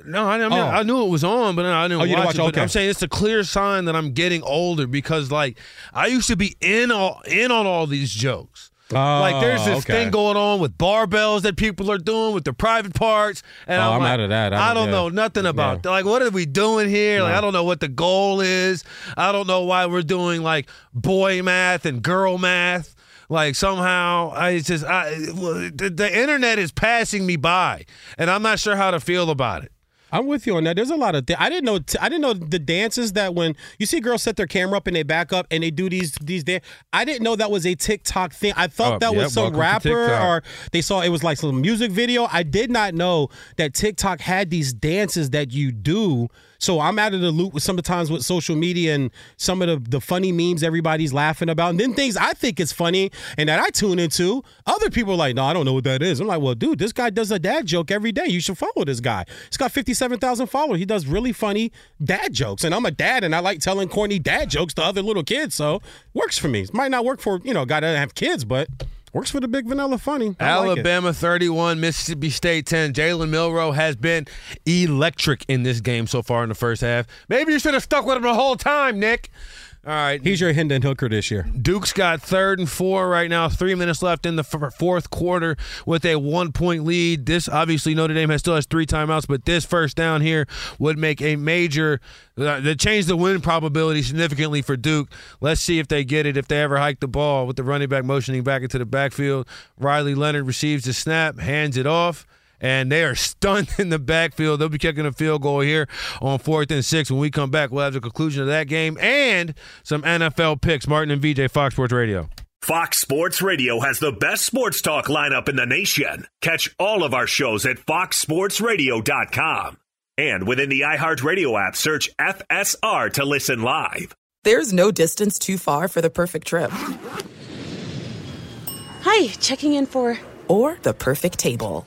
No, 0.07 0.27
I, 0.27 0.35
I, 0.35 0.49
mean, 0.51 0.53
Oh. 0.53 0.67
I 0.69 0.83
knew 0.83 1.03
it 1.03 1.09
was 1.09 1.25
on, 1.25 1.57
but 1.57 1.65
I 1.65 1.89
didn't 1.89 2.03
Oh, 2.03 2.05
you 2.05 2.15
watch 2.17 2.19
didn't 2.19 2.19
it. 2.19 2.27
watch- 2.27 2.37
But 2.37 2.45
okay. 2.49 2.61
I'm 2.63 2.69
saying 2.69 2.91
it's 2.91 3.03
a 3.03 3.09
clear 3.09 3.43
sign 3.43 3.87
that 3.87 3.97
I'm 3.97 4.13
getting 4.13 4.43
older 4.43 4.87
because, 4.87 5.31
like, 5.33 5.57
I 5.95 6.09
used 6.09 6.27
to 6.29 6.37
be 6.37 6.57
in 6.61 6.91
all 6.93 7.23
in 7.27 7.51
on 7.51 7.67
all 7.67 7.87
these 7.87 8.13
jokes. 8.13 8.71
like, 8.91 9.41
there's 9.41 9.63
ah, 9.63 9.65
this 9.65 9.79
okay. 9.79 9.93
thing 9.95 10.11
going 10.11 10.37
on 10.37 10.61
with 10.61 10.77
barbells 10.77 11.41
that 11.41 11.57
people 11.57 11.91
are 11.91 11.97
doing 11.97 12.35
with 12.35 12.45
the 12.45 12.53
private 12.53 12.93
parts, 12.95 13.43
and 13.67 13.81
Oh, 13.81 13.87
I'm, 13.87 13.93
I'm 13.95 14.01
like, 14.03 14.11
out 14.13 14.21
of 14.21 14.29
that. 14.29 14.53
I 14.53 14.57
I 14.73 14.75
don't- 14.75 14.75
don't 14.75 14.87
yeah. 14.89 14.91
know 14.93 15.09
nothing 15.09 15.47
about. 15.47 15.77
Yeah. 15.77 15.81
that. 15.85 15.91
Like, 15.91 16.05
what 16.05 16.21
are 16.21 16.29
we 16.31 16.45
doing 16.45 16.91
here? 16.91 17.23
Like, 17.23 17.35
I 17.35 17.41
don't 17.41 17.55
know 17.55 17.65
what 17.65 17.81
the 17.81 17.89
goal 17.89 18.43
is. 18.43 18.85
I 19.17 19.33
don't 19.33 19.47
know 19.47 19.63
why 19.63 19.87
we're 19.87 20.03
doing 20.03 20.43
like 20.43 20.69
boy 20.93 21.43
math 21.43 21.87
and 21.87 22.03
girl 22.03 22.37
math. 22.37 22.94
Like 23.29 23.55
somehow, 23.55 24.33
I 24.35 24.51
it's 24.51 24.69
just 24.69 24.85
I, 24.85 25.11
the, 25.15 25.93
the 25.95 26.19
internet 26.21 26.59
is 26.59 26.73
passing 26.73 27.27
me 27.27 27.37
by, 27.37 27.85
and 28.19 28.31
I'm 28.31 28.43
not 28.43 28.59
sure 28.59 28.77
how 28.77 28.91
to 28.91 29.01
feel 29.01 29.31
about 29.31 29.65
it. 29.65 29.73
I'm 30.13 30.27
with 30.29 30.47
you 30.47 30.55
on 30.57 30.63
that. 30.65 30.77
There's 30.77 30.91
a 30.91 30.97
lot 30.97 31.17
of. 31.17 31.27
Th- 31.27 31.37
I 31.41 31.49
didn't 31.49 31.65
know. 31.65 31.81
T- 31.81 31.99
I 32.01 32.09
didn't 32.09 32.21
know 32.23 32.35
the 32.35 32.61
dances 32.61 33.15
that 33.15 33.35
when 33.35 33.57
you 33.81 33.87
see 33.87 33.99
girls 33.99 34.23
set 34.23 34.37
their 34.37 34.47
camera 34.47 34.77
up 34.77 34.87
and 34.87 34.95
they 34.95 35.03
back 35.03 35.33
up 35.33 35.47
and 35.51 35.65
they 35.65 35.73
do 35.73 35.89
these 35.89 36.13
these 36.21 36.45
dance. 36.45 36.65
I 36.93 37.05
didn't 37.05 37.25
know 37.25 37.35
that 37.35 37.51
was 37.51 37.67
a 37.67 37.75
TikTok 37.75 38.33
thing. 38.33 38.53
I 38.57 38.69
thought 38.69 38.95
Oh, 38.95 38.99
that 39.01 39.13
yeah, 39.13 39.25
was 39.25 39.33
some 39.33 39.57
rapper 39.57 40.15
or 40.15 40.45
they 40.71 40.83
saw 40.83 41.01
it 41.01 41.09
was 41.09 41.25
like 41.25 41.39
some 41.39 41.61
music 41.61 41.91
video. 41.91 42.29
I 42.31 42.45
did 42.45 42.71
not 42.71 42.95
know 42.95 43.29
that 43.57 43.75
TikTok 43.75 44.21
had 44.21 44.51
these 44.51 44.73
dances 44.73 45.31
that 45.31 45.53
you 45.53 45.73
do. 45.73 46.29
So 46.59 46.81
I'm 46.81 46.99
out 46.99 47.15
of 47.15 47.21
the 47.21 47.31
loop 47.31 47.55
with 47.55 47.63
sometimes 47.63 48.11
with 48.11 48.25
social 48.25 48.57
media 48.57 48.95
and 48.95 49.11
some 49.37 49.63
of 49.63 49.69
the, 49.69 49.91
the 49.91 50.01
funny 50.01 50.33
memes 50.33 50.63
everybody's 50.63 51.13
laughing 51.13 51.49
about. 51.49 51.71
And 51.71 51.81
then 51.81 51.95
things 51.95 52.17
I 52.17 52.33
think 52.33 52.61
is 52.61 52.73
funny 52.73 53.11
and 53.37 53.49
that 53.49 53.61
I 53.61 53.71
tune 53.71 53.99
into, 53.99 54.43
other 54.67 54.91
people 54.91 55.15
are 55.15 55.17
like, 55.17 55.37
no, 55.37 55.45
I 55.45 55.53
don't 55.53 55.65
know 55.65 55.73
what 55.73 55.85
that 55.85 56.03
is. 56.03 56.21
I'm 56.21 56.27
like, 56.27 56.41
well, 56.41 56.55
dude, 56.55 56.79
this 56.79 56.93
guy 56.93 57.11
does 57.11 57.31
a 57.31 57.39
dad 57.39 57.67
joke 57.67 57.91
every 57.91 58.13
day. 58.13 58.27
You 58.27 58.41
should 58.41 58.59
follow 58.59 58.85
this 58.85 59.01
guy. 59.01 59.25
He's 59.49 59.57
got 59.57 59.73
57,000 59.73 60.47
followers. 60.47 60.79
He 60.79 60.85
does 60.85 61.07
really 61.07 61.33
funny 61.33 61.73
dad 62.03 62.33
jokes. 62.33 62.65
And 62.65 62.75
I'm 62.75 62.87
a 62.87 62.91
dad 62.91 63.25
and 63.25 63.35
I 63.35 63.41
like 63.41 63.61
telling 63.61 63.89
corny 63.89 64.19
dad 64.19 64.51
jokes 64.51 64.75
to 64.75 64.83
other 64.83 65.03
little 65.03 65.25
kids. 65.25 65.55
So 65.55 65.81
works 66.13 66.39
for 66.39 66.49
me. 66.49 66.67
Might 66.73 66.91
not 66.91 67.05
work 67.05 67.21
for, 67.21 67.41
you 67.45 67.55
know, 67.55 67.65
guy 67.65 67.81
that 67.81 67.97
have 67.97 68.15
kids, 68.15 68.45
but 68.45 68.69
works 69.15 69.31
for 69.31 69.41
the 69.41 69.49
big 69.49 69.67
vanilla 69.67 69.97
funny. 69.97 70.37
I 70.39 70.59
like. 70.59 70.79
Alabama 70.79 71.15
31, 71.15 71.81
Mississippi 71.81 72.29
State 72.29 72.67
10. 72.67 72.93
Jalen 72.93 73.31
Milrow 73.31 73.75
has 73.75 73.97
been 73.97 74.27
electric 74.67 75.45
in 75.49 75.63
this 75.63 75.81
game 75.81 76.07
so 76.07 76.21
far 76.21 76.43
in 76.43 76.51
the 76.51 76.55
first 76.55 76.83
half. 76.83 77.07
Maybe 77.29 77.53
you 77.53 77.59
should 77.59 77.75
have 77.75 77.83
stuck 77.85 78.05
with 78.05 78.17
him 78.17 78.23
the 78.23 78.35
whole 78.35 78.57
time, 78.57 78.99
Nick. 79.01 79.31
All 79.87 79.93
right. 79.93 80.23
He's 80.23 80.41
your 80.41 80.55
Hendon 80.55 80.81
Hooker 80.81 81.11
this 81.11 81.31
year. 81.31 81.43
Duke's 81.61 81.93
got 81.93 82.23
third 82.23 82.59
and 82.59 82.71
four 82.71 83.07
right 83.11 83.29
now. 83.29 83.51
Three 83.51 83.75
minutes 83.75 84.03
left 84.03 84.25
in 84.25 84.37
the 84.37 84.45
f- 84.51 84.75
fourth 84.75 85.11
quarter 85.11 85.59
with 85.85 86.07
a 86.07 86.17
one 86.17 86.53
point 86.53 86.85
lead. 86.85 87.27
This 87.27 87.51
obviously 87.51 87.95
Notre 87.95 88.15
Dame 88.15 88.31
has 88.31 88.41
still 88.41 88.55
has 88.55 88.65
three 88.65 88.87
timeouts, 88.87 89.27
but 89.27 89.45
this 89.45 89.67
first 89.67 89.95
down 89.95 90.23
here 90.23 90.47
would 90.79 90.97
make 90.97 91.21
a 91.21 91.37
major 91.37 92.01
uh, 92.39 92.61
that 92.61 92.81
change 92.81 93.05
the 93.05 93.17
win 93.17 93.43
probability 93.43 94.01
significantly 94.01 94.63
for 94.63 94.75
Duke. 94.75 95.11
Let's 95.43 95.61
see 95.61 95.79
if 95.79 95.89
they 95.89 96.03
get 96.03 96.25
it. 96.25 96.39
If 96.39 96.49
they 96.49 96.63
ever 96.63 96.79
hike 96.79 97.01
the 97.01 97.09
ball 97.09 97.47
with 97.47 97.57
the 97.57 97.63
running 97.63 97.91
back 97.91 98.07
motioning 98.07 98.43
back 98.43 98.63
into 98.63 98.79
the 98.79 98.87
backfield, 98.87 99.47
Riley 99.79 100.15
Leonard 100.15 100.47
receives 100.47 100.85
the 100.85 100.95
snap, 100.95 101.39
hands 101.39 101.77
it 101.77 101.87
off 101.87 102.27
and 102.61 102.91
they 102.91 103.05
are 103.05 103.15
stunned 103.15 103.69
in 103.79 103.89
the 103.89 103.99
backfield. 103.99 104.61
They'll 104.61 104.69
be 104.69 104.79
kicking 104.79 105.07
a 105.07 105.13
field 105.13 105.43
goal 105.43 105.61
here 105.61 105.89
on 106.21 106.39
fourth 106.39 106.71
and 106.71 106.85
six. 106.85 107.11
When 107.11 107.21
we 107.21 107.31
come 107.31 107.51
back, 107.51 107.71
we'll 107.71 107.85
have 107.85 107.95
the 107.95 108.01
conclusion 108.01 108.43
of 108.43 108.49
that 108.49 108.69
game 108.69 108.99
and 109.01 109.55
some 109.83 110.03
NFL 110.03 110.61
picks. 110.61 110.87
Martin 110.87 111.11
and 111.11 111.23
VJ, 111.23 111.51
Fox 111.51 111.75
Sports 111.75 111.93
Radio. 111.93 112.29
Fox 112.63 112.99
Sports 112.99 113.43
Radio 113.43 113.81
has 113.81 113.99
the 113.99 114.13
best 114.13 114.47
sports 114.47 114.81
talk 114.81 115.07
lineup 115.07 115.51
in 115.51 115.57
the 115.57 115.67
nation. 115.67 116.27
Catch 116.41 116.75
all 116.79 117.05
of 117.05 117.13
our 117.13 117.27
shows 117.27 117.67
at 117.67 117.77
foxsportsradio.com. 117.77 119.77
And 120.17 120.47
within 120.47 120.71
the 120.71 120.83
iHeartRadio 120.83 121.61
app, 121.61 121.77
search 121.77 122.09
FSR 122.19 123.13
to 123.15 123.25
listen 123.25 123.63
live. 123.63 124.15
There's 124.45 124.73
no 124.73 124.91
distance 124.91 125.39
too 125.39 125.59
far 125.59 125.89
for 125.89 126.01
the 126.01 126.09
perfect 126.09 126.47
trip. 126.47 126.71
Hi, 129.03 129.27
checking 129.41 129.75
in 129.75 129.85
for. 129.87 130.19
Or 130.49 130.79
the 130.83 130.95
perfect 130.95 131.39
table. 131.39 131.87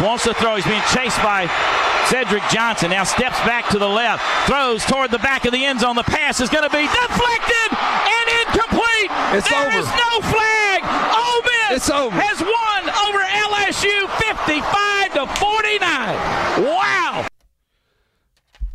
Wants 0.00 0.24
to 0.24 0.34
throw. 0.34 0.56
He's 0.56 0.64
being 0.66 0.82
chased 0.92 1.18
by 1.22 1.46
Cedric 2.08 2.42
Johnson. 2.50 2.90
Now 2.90 3.04
steps 3.04 3.38
back 3.46 3.68
to 3.70 3.78
the 3.78 3.88
left. 3.88 4.22
Throws 4.48 4.84
toward 4.84 5.10
the 5.10 5.18
back 5.20 5.44
of 5.44 5.52
the 5.52 5.64
end 5.64 5.80
zone. 5.80 5.96
The 5.96 6.02
pass 6.02 6.40
is 6.40 6.48
going 6.48 6.64
to 6.64 6.70
be 6.74 6.82
deflected 6.86 7.68
and 7.78 8.26
incomplete. 8.42 9.10
It's 9.38 9.48
There 9.48 9.68
over. 9.68 9.78
is 9.78 9.86
no 9.86 10.10
flag. 10.28 10.82
Ole 10.84 11.42
Miss 11.70 11.76
It's 11.86 11.90
over. 11.90 12.16
has 12.18 12.40
won 12.40 12.82
over 13.06 13.20
LSU 13.22 14.08
55 14.18 15.14
to 15.14 15.26
49. 15.38 16.64
Wow. 16.66 17.29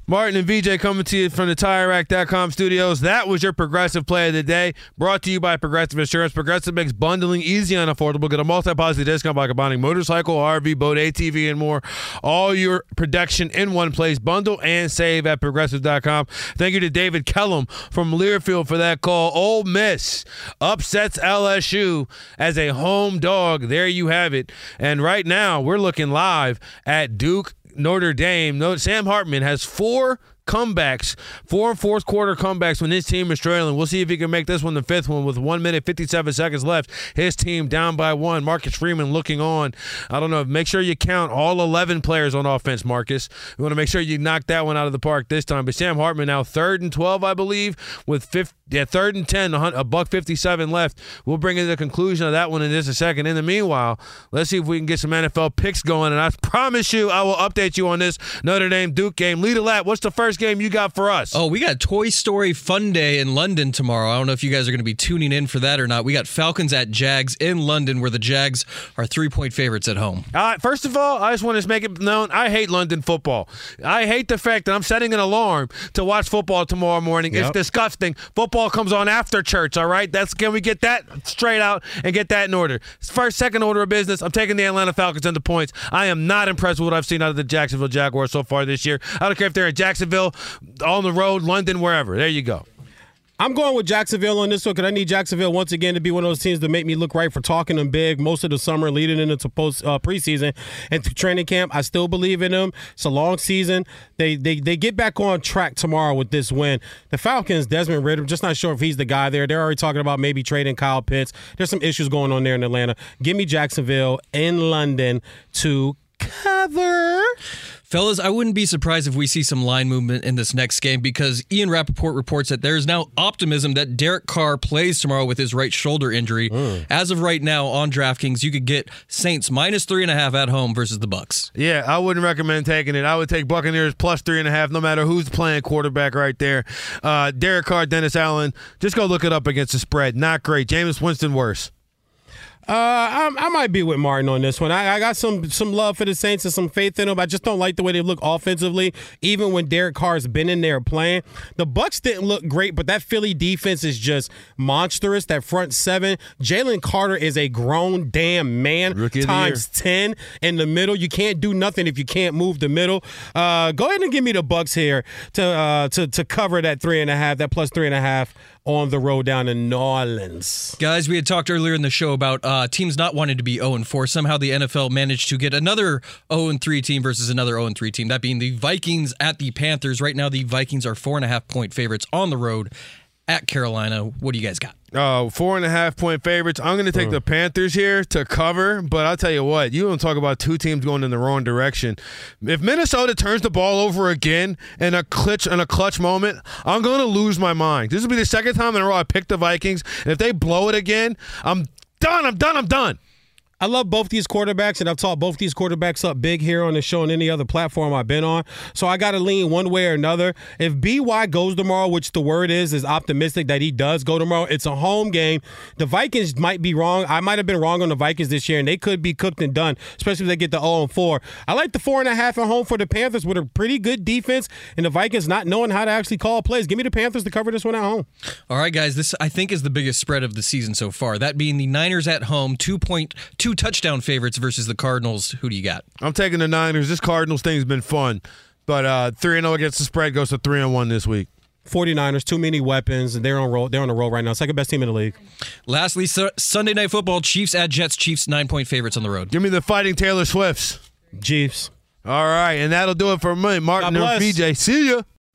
Martin 0.08 0.36
and 0.36 0.46
VJ 0.46 0.80
coming 0.80 1.04
to 1.04 1.18
you 1.18 1.30
from 1.32 1.48
the 1.48 1.56
TireRack.com 1.56 2.52
studios. 2.52 3.02
That 3.02 3.28
was 3.28 3.42
your 3.42 3.54
Progressive 3.54 4.06
Play 4.06 4.28
of 4.28 4.36
the 4.36 4.44
Day, 4.44 4.76
brought 4.96 5.24
to 5.24 5.32
you 5.32 5.40
by 5.40 5.58
Progressive 5.58 5.98
Insurance. 5.98 6.32
Progressive 6.32 6.76
makes 6.76 6.92
bundling 6.92 7.42
easy 7.42 7.74
and 7.76 7.90
affordable. 7.90 8.30
Get 8.30 8.40
a 8.40 8.44
multi-policy 8.44 9.04
discount 9.04 9.36
by 9.36 9.48
combining 9.48 9.82
motorcycle, 9.82 10.36
RV, 10.36 10.78
boat, 10.78 10.98
ATV, 10.98 11.50
and 11.50 11.58
more. 11.58 11.82
All 12.24 12.54
your 12.54 12.84
protection 12.96 13.50
in 13.50 13.74
one 13.74 13.92
place. 13.92 14.20
Bundle 14.20 14.62
and 14.62 14.92
save 14.92 15.26
at 15.26 15.42
Progressive.com. 15.42 16.28
Thank 16.56 16.76
you 16.76 16.80
to 16.82 16.92
David 16.92 17.26
Kellum 17.26 17.66
from 17.66 18.12
Learfield 18.12 18.68
for 18.68 18.78
that 18.78 19.02
call. 19.02 19.32
Ole 19.34 19.64
Miss 19.64 20.24
upsets 20.62 21.18
LSU 21.18 22.08
as 22.38 22.60
a 22.60 22.68
home 22.68 23.18
dog. 23.18 23.70
There 23.70 23.88
you 23.88 24.08
have 24.08 24.36
it. 24.36 24.52
And 24.78 25.02
right 25.02 25.26
now, 25.26 25.62
we're 25.62 25.80
looking 25.80 26.12
live 26.12 26.60
at 26.86 27.18
Duke 27.18 27.56
Notre 27.76 28.14
Dame. 28.14 28.78
Sam 28.78 29.06
Hartman 29.06 29.44
has 29.44 29.64
four 29.64 30.20
comebacks, 30.46 31.16
four 31.46 31.72
and 31.72 31.80
fourth 31.80 32.06
quarter 32.06 32.36
comebacks 32.36 32.82
when 32.82 32.92
his 32.92 33.06
team 33.06 33.32
is 33.32 33.40
trailing. 33.40 33.76
We'll 33.76 33.88
see 33.88 34.02
if 34.02 34.10
he 34.10 34.18
can 34.18 34.30
make 34.30 34.48
this 34.48 34.64
one 34.64 34.74
the 34.74 34.84
fifth 34.84 35.10
one 35.10 35.26
with 35.26 35.38
one 35.38 35.62
minute, 35.62 35.86
57 35.86 36.34
seconds 36.34 36.64
left. 36.64 36.90
His 37.16 37.36
team 37.36 37.68
down 37.68 37.96
by 37.96 38.14
one. 38.14 38.44
Marcus 38.44 38.76
Freeman 38.76 39.12
looking 39.12 39.42
on. 39.42 39.74
I 40.10 40.20
don't 40.20 40.32
know. 40.32 40.44
Make 40.44 40.68
sure 40.68 40.82
you 40.82 40.96
count 40.96 41.32
all 41.32 41.62
11 41.62 42.02
players 42.02 42.36
on 42.36 42.46
offense, 42.46 42.86
Marcus. 42.86 43.30
We 43.58 43.64
want 43.64 43.72
to 43.72 43.76
make 43.76 43.90
sure 43.90 44.02
you 44.02 44.18
knock 44.18 44.48
that 44.48 44.66
one 44.66 44.78
out 44.78 44.86
of 44.86 44.92
the 44.92 45.00
park 45.00 45.30
this 45.30 45.46
time. 45.46 45.66
But 45.66 45.76
Sam 45.76 45.98
Hartman 45.98 46.28
now 46.28 46.44
third 46.44 46.82
and 46.82 46.92
12, 46.92 47.24
I 47.24 47.34
believe, 47.34 47.76
with 48.06 48.24
fifth, 48.24 48.54
yeah, 48.70 48.86
third 48.86 49.16
and 49.16 49.28
10, 49.28 49.54
a 49.54 49.84
buck 49.84 50.10
57 50.10 50.70
left. 50.70 51.00
We'll 51.26 51.38
bring 51.38 51.58
you 51.58 51.68
the 51.68 51.78
conclusion 51.78 52.26
of 52.26 52.34
that 52.34 52.52
one 52.52 52.62
in 52.62 52.72
just 52.72 52.90
a 52.90 52.94
second. 52.94 53.26
In 53.28 53.36
the 53.36 53.44
meanwhile, 53.44 54.00
let's 54.32 54.50
see 54.50 54.58
if 54.58 54.66
we 54.66 54.78
can 54.78 54.86
get 54.86 55.00
some 55.00 55.12
NFL 55.12 55.56
picks 55.56 55.82
going. 55.82 56.12
And 56.12 56.22
I 56.22 56.30
promise 56.42 56.94
you, 56.94 57.10
I 57.10 57.22
will 57.24 57.36
update 57.36 57.78
you 57.78 57.88
on 57.88 58.00
this 58.00 58.18
Notre 58.44 58.70
Dame 58.70 58.92
Duke 58.94 59.16
game. 59.16 59.42
Lead 59.42 59.58
a 59.58 59.62
lap. 59.62 59.86
What's 59.86 60.02
the 60.02 60.12
first 60.12 60.35
game 60.38 60.62
you 60.62 60.70
got 60.70 60.94
for 60.96 61.10
us? 61.10 61.36
Oh, 61.36 61.48
we 61.48 61.60
got 61.60 61.80
Toy 61.80 62.10
Story 62.10 62.54
Fun 62.54 62.92
Day 62.92 63.20
in 63.20 63.36
London 63.36 63.72
tomorrow. 63.72 64.10
I 64.10 64.18
don't 64.18 64.28
know 64.28 64.34
if 64.34 64.44
you 64.44 64.52
guys 64.52 64.68
are 64.68 64.72
going 64.72 64.80
to 64.80 64.84
be 64.84 64.94
tuning 64.94 65.32
in 65.32 65.48
for 65.48 65.60
that 65.60 65.80
or 65.80 65.88
not. 65.88 66.06
We 66.06 66.14
got 66.14 66.28
Falcons 66.28 66.74
at 66.74 66.92
Jags 66.92 67.36
in 67.36 67.60
London, 67.60 68.02
where 68.02 68.10
the 68.10 68.20
Jags 68.20 68.66
are 68.98 69.06
three 69.06 69.30
point 69.30 69.54
favorites 69.54 69.88
at 69.88 69.98
home. 69.98 70.26
All 70.34 70.42
right, 70.42 70.62
first 70.62 70.86
of 70.86 70.96
all, 70.96 71.22
I 71.22 71.32
just 71.34 71.44
want 71.44 71.62
to 71.62 71.68
make 71.68 71.84
it 71.84 72.00
known 72.00 72.32
I 72.32 72.50
hate 72.50 72.70
London 72.70 73.02
football. 73.02 73.48
I 73.84 74.06
hate 74.06 74.28
the 74.28 74.38
fact 74.38 74.66
that 74.66 74.74
I'm 74.74 74.84
setting 74.84 75.14
an 75.14 75.20
alarm 75.20 75.70
to 75.94 76.04
watch 76.04 76.30
football 76.30 76.66
tomorrow 76.66 77.02
morning. 77.02 77.34
Yep. 77.34 77.42
It's 77.42 77.52
disgusting. 77.52 78.14
Football 78.36 78.70
comes 78.70 78.92
on 78.92 79.08
after 79.08 79.42
church, 79.42 79.78
all 79.78 79.88
right? 79.88 80.12
That's 80.12 80.34
Can 80.34 80.52
we 80.52 80.62
get 80.62 80.82
that 80.82 81.06
straight 81.28 81.62
out 81.62 81.84
and 82.04 82.14
get 82.14 82.30
that 82.30 82.48
in 82.48 82.54
order? 82.54 82.80
First, 83.02 83.38
second 83.38 83.64
order 83.64 83.82
of 83.82 83.90
business, 83.90 84.22
I'm 84.22 84.32
taking 84.32 84.58
the 84.58 84.64
Atlanta 84.64 84.94
Falcons 84.94 85.26
and 85.26 85.36
the 85.36 85.42
points. 85.42 85.74
I 85.92 86.08
am 86.08 86.28
not 86.28 86.48
impressed 86.48 86.80
with 86.80 86.88
what 86.88 86.94
I've 86.94 87.06
seen 87.06 87.22
out 87.22 87.30
of 87.30 87.36
the 87.36 87.44
Jacksonville 87.44 87.88
Jaguars 87.88 88.32
so 88.32 88.44
far 88.44 88.66
this 88.66 88.86
year. 88.86 89.00
I 89.20 89.28
don't 89.28 89.38
care 89.38 89.48
if 89.48 89.54
they're 89.54 89.68
in 89.68 89.76
Jacksonville, 89.76 90.25
on 90.86 91.04
the 91.04 91.12
road, 91.12 91.44
London, 91.44 91.80
wherever. 91.82 92.18
There 92.18 92.28
you 92.28 92.42
go. 92.42 92.66
I'm 93.38 93.54
going 93.54 93.76
with 93.76 93.86
Jacksonville 93.86 94.40
on 94.40 94.48
this 94.48 94.66
one 94.66 94.76
because 94.76 94.88
I 94.88 94.92
need 94.92 95.10
Jacksonville 95.10 95.52
once 95.52 95.74
again 95.74 95.94
to 95.96 96.00
be 96.00 96.10
one 96.10 96.24
of 96.24 96.30
those 96.30 96.40
teams 96.40 96.60
to 96.60 96.70
make 96.70 96.86
me 96.86 96.96
look 96.96 97.14
right 97.14 97.34
for 97.34 97.42
talking 97.42 97.76
them 97.76 97.90
big 97.90 98.18
most 98.18 98.46
of 98.46 98.50
the 98.50 98.58
summer, 98.58 98.90
leading 98.90 99.20
into 99.20 99.50
post 99.50 99.84
uh, 99.84 100.00
preseason 100.00 100.56
and 100.90 101.04
training 101.18 101.46
camp. 101.46 101.76
I 101.76 101.82
still 101.82 102.08
believe 102.08 102.42
in 102.42 102.54
them. 102.54 102.72
It's 102.94 103.04
a 103.04 103.10
long 103.10 103.38
season. 103.38 103.86
They 104.16 104.38
they 104.38 104.62
they 104.62 104.78
get 104.78 104.96
back 104.96 105.20
on 105.20 105.42
track 105.42 105.76
tomorrow 105.76 106.14
with 106.14 106.32
this 106.32 106.50
win. 106.50 106.80
The 107.10 107.18
Falcons, 107.18 107.68
Desmond 107.68 108.06
Ridder, 108.06 108.24
just 108.24 108.42
not 108.42 108.56
sure 108.56 108.72
if 108.72 108.80
he's 108.80 108.96
the 108.96 109.04
guy 109.04 109.30
there. 109.30 109.46
They're 109.46 109.62
already 109.62 109.76
talking 109.76 110.00
about 110.00 110.18
maybe 110.18 110.42
trading 110.42 110.78
Kyle 110.78 111.02
Pitts. 111.02 111.34
There's 111.58 111.70
some 111.70 111.82
issues 111.82 112.08
going 112.08 112.32
on 112.32 112.44
there 112.46 112.56
in 112.56 112.64
Atlanta. 112.64 112.96
Give 113.22 113.36
me 113.36 113.44
Jacksonville 113.44 114.22
in 114.32 114.70
London 114.72 115.22
to 115.56 115.98
cover. 116.20 117.24
Fellas, 117.86 118.20
I 118.20 118.30
wouldn't 118.30 118.56
be 118.56 118.66
surprised 118.66 119.08
if 119.08 119.16
we 119.16 119.28
see 119.28 119.44
some 119.44 119.64
line 119.64 119.88
movement 119.88 120.26
in 120.26 120.36
this 120.36 120.56
next 120.56 120.80
game 120.80 121.02
because 121.02 121.44
Ian 121.52 121.70
Rapoport 121.70 122.16
reports 122.16 122.50
that 122.50 122.64
there 122.64 122.76
is 122.76 122.88
now 122.88 123.12
optimism 123.16 123.74
that 123.76 123.96
Derek 123.96 124.26
Carr 124.26 124.58
plays 124.58 125.00
tomorrow 125.00 125.24
with 125.24 125.38
his 125.38 125.54
right 125.54 125.72
shoulder 125.72 126.12
injury. 126.12 126.50
Mm. 126.50 126.88
As 126.90 127.12
of 127.12 127.22
right 127.22 127.42
now 127.42 127.68
on 127.68 127.92
DraftKings, 127.92 128.42
you 128.42 128.52
could 128.52 128.66
get 128.66 128.90
Saints 129.08 129.52
minus 129.52 129.86
three 129.86 130.02
and 130.02 130.10
a 130.10 130.16
half 130.16 130.34
at 130.34 130.50
home 130.50 130.74
versus 130.74 130.98
the 130.98 131.08
Bucs. 131.08 131.52
Yeah, 131.54 131.84
I 131.86 132.00
wouldn't 132.00 132.24
recommend 132.24 132.66
taking 132.66 132.96
it. 132.96 133.06
I 133.06 133.16
would 133.16 133.30
take 133.30 133.48
Buccaneers 133.48 133.94
plus 133.94 134.24
three 134.24 134.40
and 134.40 134.48
a 134.48 134.52
half, 134.52 134.72
no 134.72 134.82
matter 134.82 135.06
who's 135.06 135.30
playing 135.30 135.62
quarterback 135.62 136.16
right 136.16 136.38
there. 136.40 136.66
Uh, 137.04 137.30
Derek 137.30 137.68
Carr, 137.68 137.86
Dennis 137.86 138.16
Allen, 138.16 138.54
just 138.80 138.96
go 138.96 139.06
look 139.06 139.24
it 139.24 139.32
up 139.32 139.46
against 139.46 139.74
the 139.74 139.80
spread. 139.80 140.16
Not 140.18 140.42
great. 140.42 140.68
Jameis 140.68 141.00
Winston 141.00 141.36
worse. 141.36 141.72
Uh, 142.68 142.72
I, 142.72 143.32
I, 143.38 143.50
might 143.50 143.72
be 143.72 143.84
with 143.84 144.00
Martin 144.00 144.28
on 144.28 144.42
this 144.42 144.60
one. 144.60 144.72
I, 144.72 144.96
I, 144.96 145.00
got 145.00 145.16
some 145.16 145.52
some 145.52 145.72
love 145.72 145.98
for 145.98 146.06
the 146.06 146.16
Saints 146.16 146.46
and 146.46 146.54
some 146.54 146.68
faith 146.68 146.98
in 146.98 147.08
them. 147.08 147.20
I 147.20 147.28
just 147.28 147.44
don't 147.44 147.60
like 147.60 147.76
the 147.76 147.84
way 147.84 147.92
they 147.92 148.02
look 148.02 148.18
offensively, 148.24 148.92
even 149.22 149.52
when 149.52 149.68
Derek 149.68 149.94
Carr's 149.94 150.26
been 150.26 150.50
in 150.50 150.62
there 150.62 150.82
playing. 150.82 151.22
The 151.58 151.68
Bucs 151.68 152.02
didn't 152.02 152.26
look 152.26 152.48
great, 152.48 152.74
but 152.74 152.88
that 152.88 153.04
Philly 153.04 153.36
defense 153.36 153.84
is 153.84 154.00
just 154.00 154.32
monstrous. 154.58 155.26
That 155.26 155.44
front 155.44 155.76
seven, 155.76 156.18
Jalen 156.42 156.82
Carter 156.82 157.16
is 157.16 157.38
a 157.38 157.50
grown 157.50 158.10
damn 158.10 158.64
man 158.64 158.98
Rookie 158.98 159.22
times 159.22 159.68
ten 159.68 160.16
in 160.42 160.56
the 160.56 160.66
middle. 160.66 160.96
You 160.96 161.08
can't 161.08 161.40
do 161.40 161.54
nothing 161.54 161.86
if 161.86 162.00
you 162.00 162.06
can't 162.06 162.36
move 162.36 162.60
the 162.60 162.70
middle. 162.70 163.04
Uh, 163.36 163.74
go 163.74 163.90
ahead 163.90 164.02
and 164.02 164.12
give 164.12 164.24
me 164.24 164.32
the 164.32 164.44
Bucs 164.44 164.74
here 164.74 165.04
to 165.34 165.44
uh, 165.44 165.90
to 165.90 166.08
to 166.08 166.26
cover 166.26 166.64
that 166.64 166.82
three 166.82 167.00
and 167.00 167.12
a 167.12 167.16
half, 167.16 167.38
that 167.38 167.52
plus 167.52 167.70
three 167.70 167.86
and 167.86 167.96
a 167.96 168.02
half 168.02 168.34
on 168.66 168.90
the 168.90 168.98
road 169.00 169.28
down 169.28 169.48
in 169.48 169.70
New 169.70 169.78
Orleans. 169.78 170.76
Guys, 170.80 171.08
we 171.08 171.16
had 171.16 171.28
talked 171.28 171.52
earlier 171.52 171.76
in 171.76 171.84
the 171.84 171.92
show 171.92 172.14
about 172.14 172.40
uh, 172.44 172.68
teams 172.68 172.98
not 172.98 173.14
wanting 173.14 173.38
to 173.38 173.44
be 173.44 173.58
0 173.58 173.84
4. 173.84 174.08
Somehow 174.08 174.38
the 174.38 174.50
NFL 174.50 174.90
managed 174.90 175.30
to 175.30 175.38
get 175.38 175.54
another 175.54 176.02
0 176.34 176.58
3 176.60 176.82
team 176.82 177.04
versus 177.04 177.30
another 177.30 177.54
0 177.54 177.70
3 177.76 177.92
team, 177.92 178.08
that 178.08 178.22
being 178.22 178.40
the 178.40 178.52
Vikings 178.56 179.14
at 179.20 179.38
the 179.38 179.52
Panthers. 179.52 180.02
Right 180.02 180.16
now, 180.16 180.30
the 180.30 180.44
Vikings 180.44 180.86
are 180.86 180.96
four 180.96 181.18
and 181.18 181.24
a 181.24 181.28
half 181.28 181.48
point 181.48 181.74
favorites 181.74 182.08
on 182.12 182.32
the 182.32 182.38
road 182.38 182.74
at 183.28 183.48
Carolina. 183.48 184.04
What 184.04 184.34
do 184.34 184.40
you 184.40 184.46
guys 184.46 184.60
got? 184.60 184.76
Uh, 184.94 185.30
four 185.30 185.58
and 185.58 185.66
a 185.66 185.70
half 185.70 185.98
point 185.98 186.24
favorites. 186.24 186.60
I'm 186.64 186.76
going 186.76 186.86
to 186.86 186.92
take 186.92 187.10
the 187.10 187.20
Panthers 187.20 187.74
here 187.74 188.04
to 188.06 188.24
cover, 188.24 188.82
but 188.82 189.06
I'll 189.06 189.18
tell 189.18 189.32
you 189.32 189.44
what, 189.44 189.74
you 189.74 189.84
don't 189.84 190.00
talk 190.00 190.16
about 190.16 190.40
two 190.40 190.58
teams 190.58 190.86
going 190.86 191.04
in 191.04 191.12
the 191.12 191.18
wrong 191.18 191.44
direction. 191.44 191.98
If 192.42 192.62
Minnesota 192.62 193.14
turns 193.14 193.42
the 193.42 193.50
ball 193.50 193.82
over 193.82 194.10
again 194.10 194.58
in 194.80 194.94
a 194.94 195.04
clutch 195.04 195.48
in 195.48 195.60
a 195.60 195.66
clutch 195.66 196.00
moment, 196.00 196.40
I'm 196.64 196.82
going 196.82 197.00
to 197.00 197.06
lose 197.06 197.38
my 197.38 197.52
mind. 197.52 197.92
This 197.92 198.02
will 198.02 198.10
be 198.10 198.16
the 198.16 198.26
second 198.26 198.56
time 198.56 198.76
in 198.76 198.82
a 198.82 198.86
row 198.86 198.96
I 198.96 199.04
picked 199.04 199.30
the 199.30 199.38
Vikings. 199.38 199.84
And 200.04 200.14
if 200.14 200.18
they 200.18 200.32
blow 200.32 200.70
it 200.70 200.76
again, 200.76 201.18
I'm 201.44 201.66
done. 202.00 202.26
I'm 202.26 202.36
done. 202.36 202.56
I'm 202.56 202.68
done. 202.68 203.00
I 203.66 203.68
love 203.68 203.90
both 203.90 204.10
these 204.10 204.28
quarterbacks, 204.28 204.80
and 204.80 204.88
I've 204.88 204.98
taught 204.98 205.18
both 205.18 205.40
these 205.40 205.56
quarterbacks 205.56 206.08
up 206.08 206.22
big 206.22 206.40
here 206.40 206.62
on 206.62 206.76
the 206.76 206.84
show 206.84 207.02
and 207.02 207.12
any 207.12 207.32
other 207.32 207.46
platform 207.46 207.96
I've 207.96 208.06
been 208.06 208.24
on. 208.24 208.44
So 208.76 208.86
I 208.86 208.98
got 208.98 209.12
to 209.12 209.20
lean 209.20 209.50
one 209.50 209.72
way 209.72 209.88
or 209.88 209.94
another. 209.94 210.36
If 210.60 210.80
BY 210.80 211.26
goes 211.32 211.56
tomorrow, 211.56 211.88
which 211.88 212.12
the 212.12 212.22
word 212.22 212.52
is, 212.52 212.74
is 212.74 212.86
optimistic 212.86 213.48
that 213.48 213.64
he 213.64 213.72
does 213.72 214.04
go 214.04 214.20
tomorrow, 214.20 214.44
it's 214.44 214.68
a 214.68 214.76
home 214.76 215.10
game. 215.10 215.42
The 215.78 215.88
Vikings 215.88 216.38
might 216.38 216.62
be 216.62 216.76
wrong. 216.76 217.06
I 217.10 217.22
might 217.22 217.40
have 217.40 217.48
been 217.48 217.60
wrong 217.60 217.82
on 217.82 217.90
the 217.90 217.96
Vikings 217.96 218.30
this 218.30 218.48
year, 218.48 218.60
and 218.60 218.68
they 218.68 218.78
could 218.78 219.02
be 219.02 219.16
cooked 219.16 219.42
and 219.42 219.52
done, 219.52 219.78
especially 219.98 220.26
if 220.26 220.28
they 220.28 220.36
get 220.36 220.52
the 220.52 220.60
0 220.60 220.86
4. 220.86 221.20
I 221.48 221.54
like 221.54 221.72
the 221.72 221.80
four 221.80 222.02
and 222.02 222.08
a 222.08 222.14
half 222.14 222.38
at 222.38 222.46
home 222.46 222.66
for 222.66 222.78
the 222.78 222.86
Panthers 222.86 223.26
with 223.26 223.36
a 223.36 223.46
pretty 223.46 223.80
good 223.80 224.06
defense, 224.06 224.48
and 224.78 224.86
the 224.86 224.92
Vikings 224.92 225.28
not 225.28 225.48
knowing 225.48 225.72
how 225.72 225.86
to 225.86 225.92
actually 225.92 226.20
call 226.20 226.44
plays. 226.44 226.68
Give 226.68 226.78
me 226.78 226.84
the 226.84 226.92
Panthers 226.92 227.24
to 227.24 227.32
cover 227.32 227.50
this 227.50 227.66
one 227.66 227.74
at 227.74 227.82
home. 227.82 228.06
All 228.48 228.60
right, 228.60 228.72
guys. 228.72 228.96
This 228.96 229.16
I 229.20 229.28
think 229.28 229.52
is 229.52 229.64
the 229.64 229.72
biggest 229.72 230.00
spread 230.00 230.22
of 230.22 230.36
the 230.36 230.44
season 230.44 230.76
so 230.76 230.92
far. 230.92 231.18
That 231.18 231.36
being 231.36 231.58
the 231.58 231.66
Niners 231.66 232.08
at 232.08 232.26
home, 232.26 232.58
two 232.58 232.78
point 232.78 233.16
two 233.40 233.55
touchdown 233.56 234.02
favorites 234.02 234.38
versus 234.38 234.68
the 234.68 234.76
Cardinals. 234.76 235.32
Who 235.32 235.50
do 235.50 235.56
you 235.56 235.64
got? 235.64 235.84
I'm 236.02 236.14
taking 236.14 236.40
the 236.40 236.48
Niners. 236.48 236.90
This 236.90 237.00
Cardinals 237.00 237.42
thing's 237.42 237.66
been 237.66 237.82
fun, 237.82 238.22
but 238.66 238.86
uh, 238.86 239.12
three 239.12 239.38
and 239.38 239.46
zero 239.46 239.54
against 239.56 239.78
the 239.80 239.84
spread 239.86 240.14
goes 240.14 240.30
to 240.30 240.38
three 240.38 240.62
and 240.62 240.74
one 240.74 240.90
this 240.90 241.06
week. 241.08 241.28
49ers, 241.66 242.24
too 242.24 242.38
many 242.38 242.62
weapons, 242.62 243.16
and 243.16 243.26
they're 243.26 243.40
on 243.40 243.50
roll. 243.50 243.70
They're 243.70 243.82
on 243.82 243.90
a 243.90 243.94
roll 243.94 244.12
right 244.12 244.24
now. 244.24 244.34
Second 244.34 244.56
best 244.56 244.70
team 244.70 244.84
in 244.84 244.88
the 244.88 244.94
league. 244.94 245.16
Lastly, 245.66 246.06
su- 246.06 246.30
Sunday 246.38 246.74
night 246.74 246.92
football: 246.92 247.22
Chiefs 247.22 247.56
at 247.56 247.72
Jets. 247.72 247.96
Chiefs 247.96 248.28
nine 248.28 248.48
point 248.48 248.68
favorites 248.68 248.98
on 248.98 249.04
the 249.04 249.10
road. 249.10 249.30
Give 249.32 249.42
me 249.42 249.50
the 249.50 249.62
fighting 249.62 249.96
Taylor 249.96 250.26
Swifts. 250.26 250.80
Chiefs. 251.22 251.72
All 252.06 252.24
right, 252.24 252.54
and 252.54 252.72
that'll 252.72 252.94
do 252.94 253.14
it 253.14 253.22
for 253.22 253.36
me, 253.36 253.58
Martin 253.60 253.96
and 253.96 254.22
VJ. 254.22 254.56
See 254.56 254.90
ya. 254.92 255.02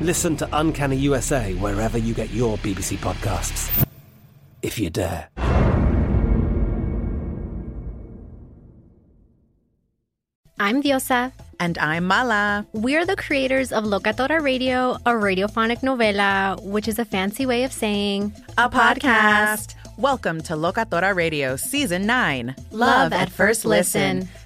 Listen 0.00 0.36
to 0.36 0.48
Uncanny 0.52 0.96
USA 0.96 1.54
wherever 1.54 1.96
you 1.98 2.12
get 2.14 2.30
your 2.30 2.58
BBC 2.58 2.98
podcasts 2.98 3.72
if 4.62 4.78
you 4.78 4.90
dare. 4.90 5.28
I'm 10.58 10.82
Diosa. 10.82 11.32
And 11.58 11.78
I'm 11.78 12.04
Mala. 12.04 12.66
We're 12.74 13.06
the 13.06 13.16
creators 13.16 13.72
of 13.72 13.84
Locatora 13.84 14.42
Radio, 14.42 14.92
a 15.06 15.12
radiophonic 15.12 15.80
novela, 15.80 16.62
which 16.62 16.86
is 16.88 16.98
a 16.98 17.04
fancy 17.04 17.46
way 17.46 17.64
of 17.64 17.72
saying 17.72 18.34
a 18.58 18.68
podcast. 18.68 19.74
Welcome 19.96 20.42
to 20.42 20.52
Locatora 20.52 21.14
Radio 21.14 21.56
Season 21.56 22.04
9 22.04 22.54
Love, 22.70 22.72
love 22.72 23.12
at 23.14 23.30
First 23.30 23.64
listen. 23.64 24.18
listen. 24.20 24.45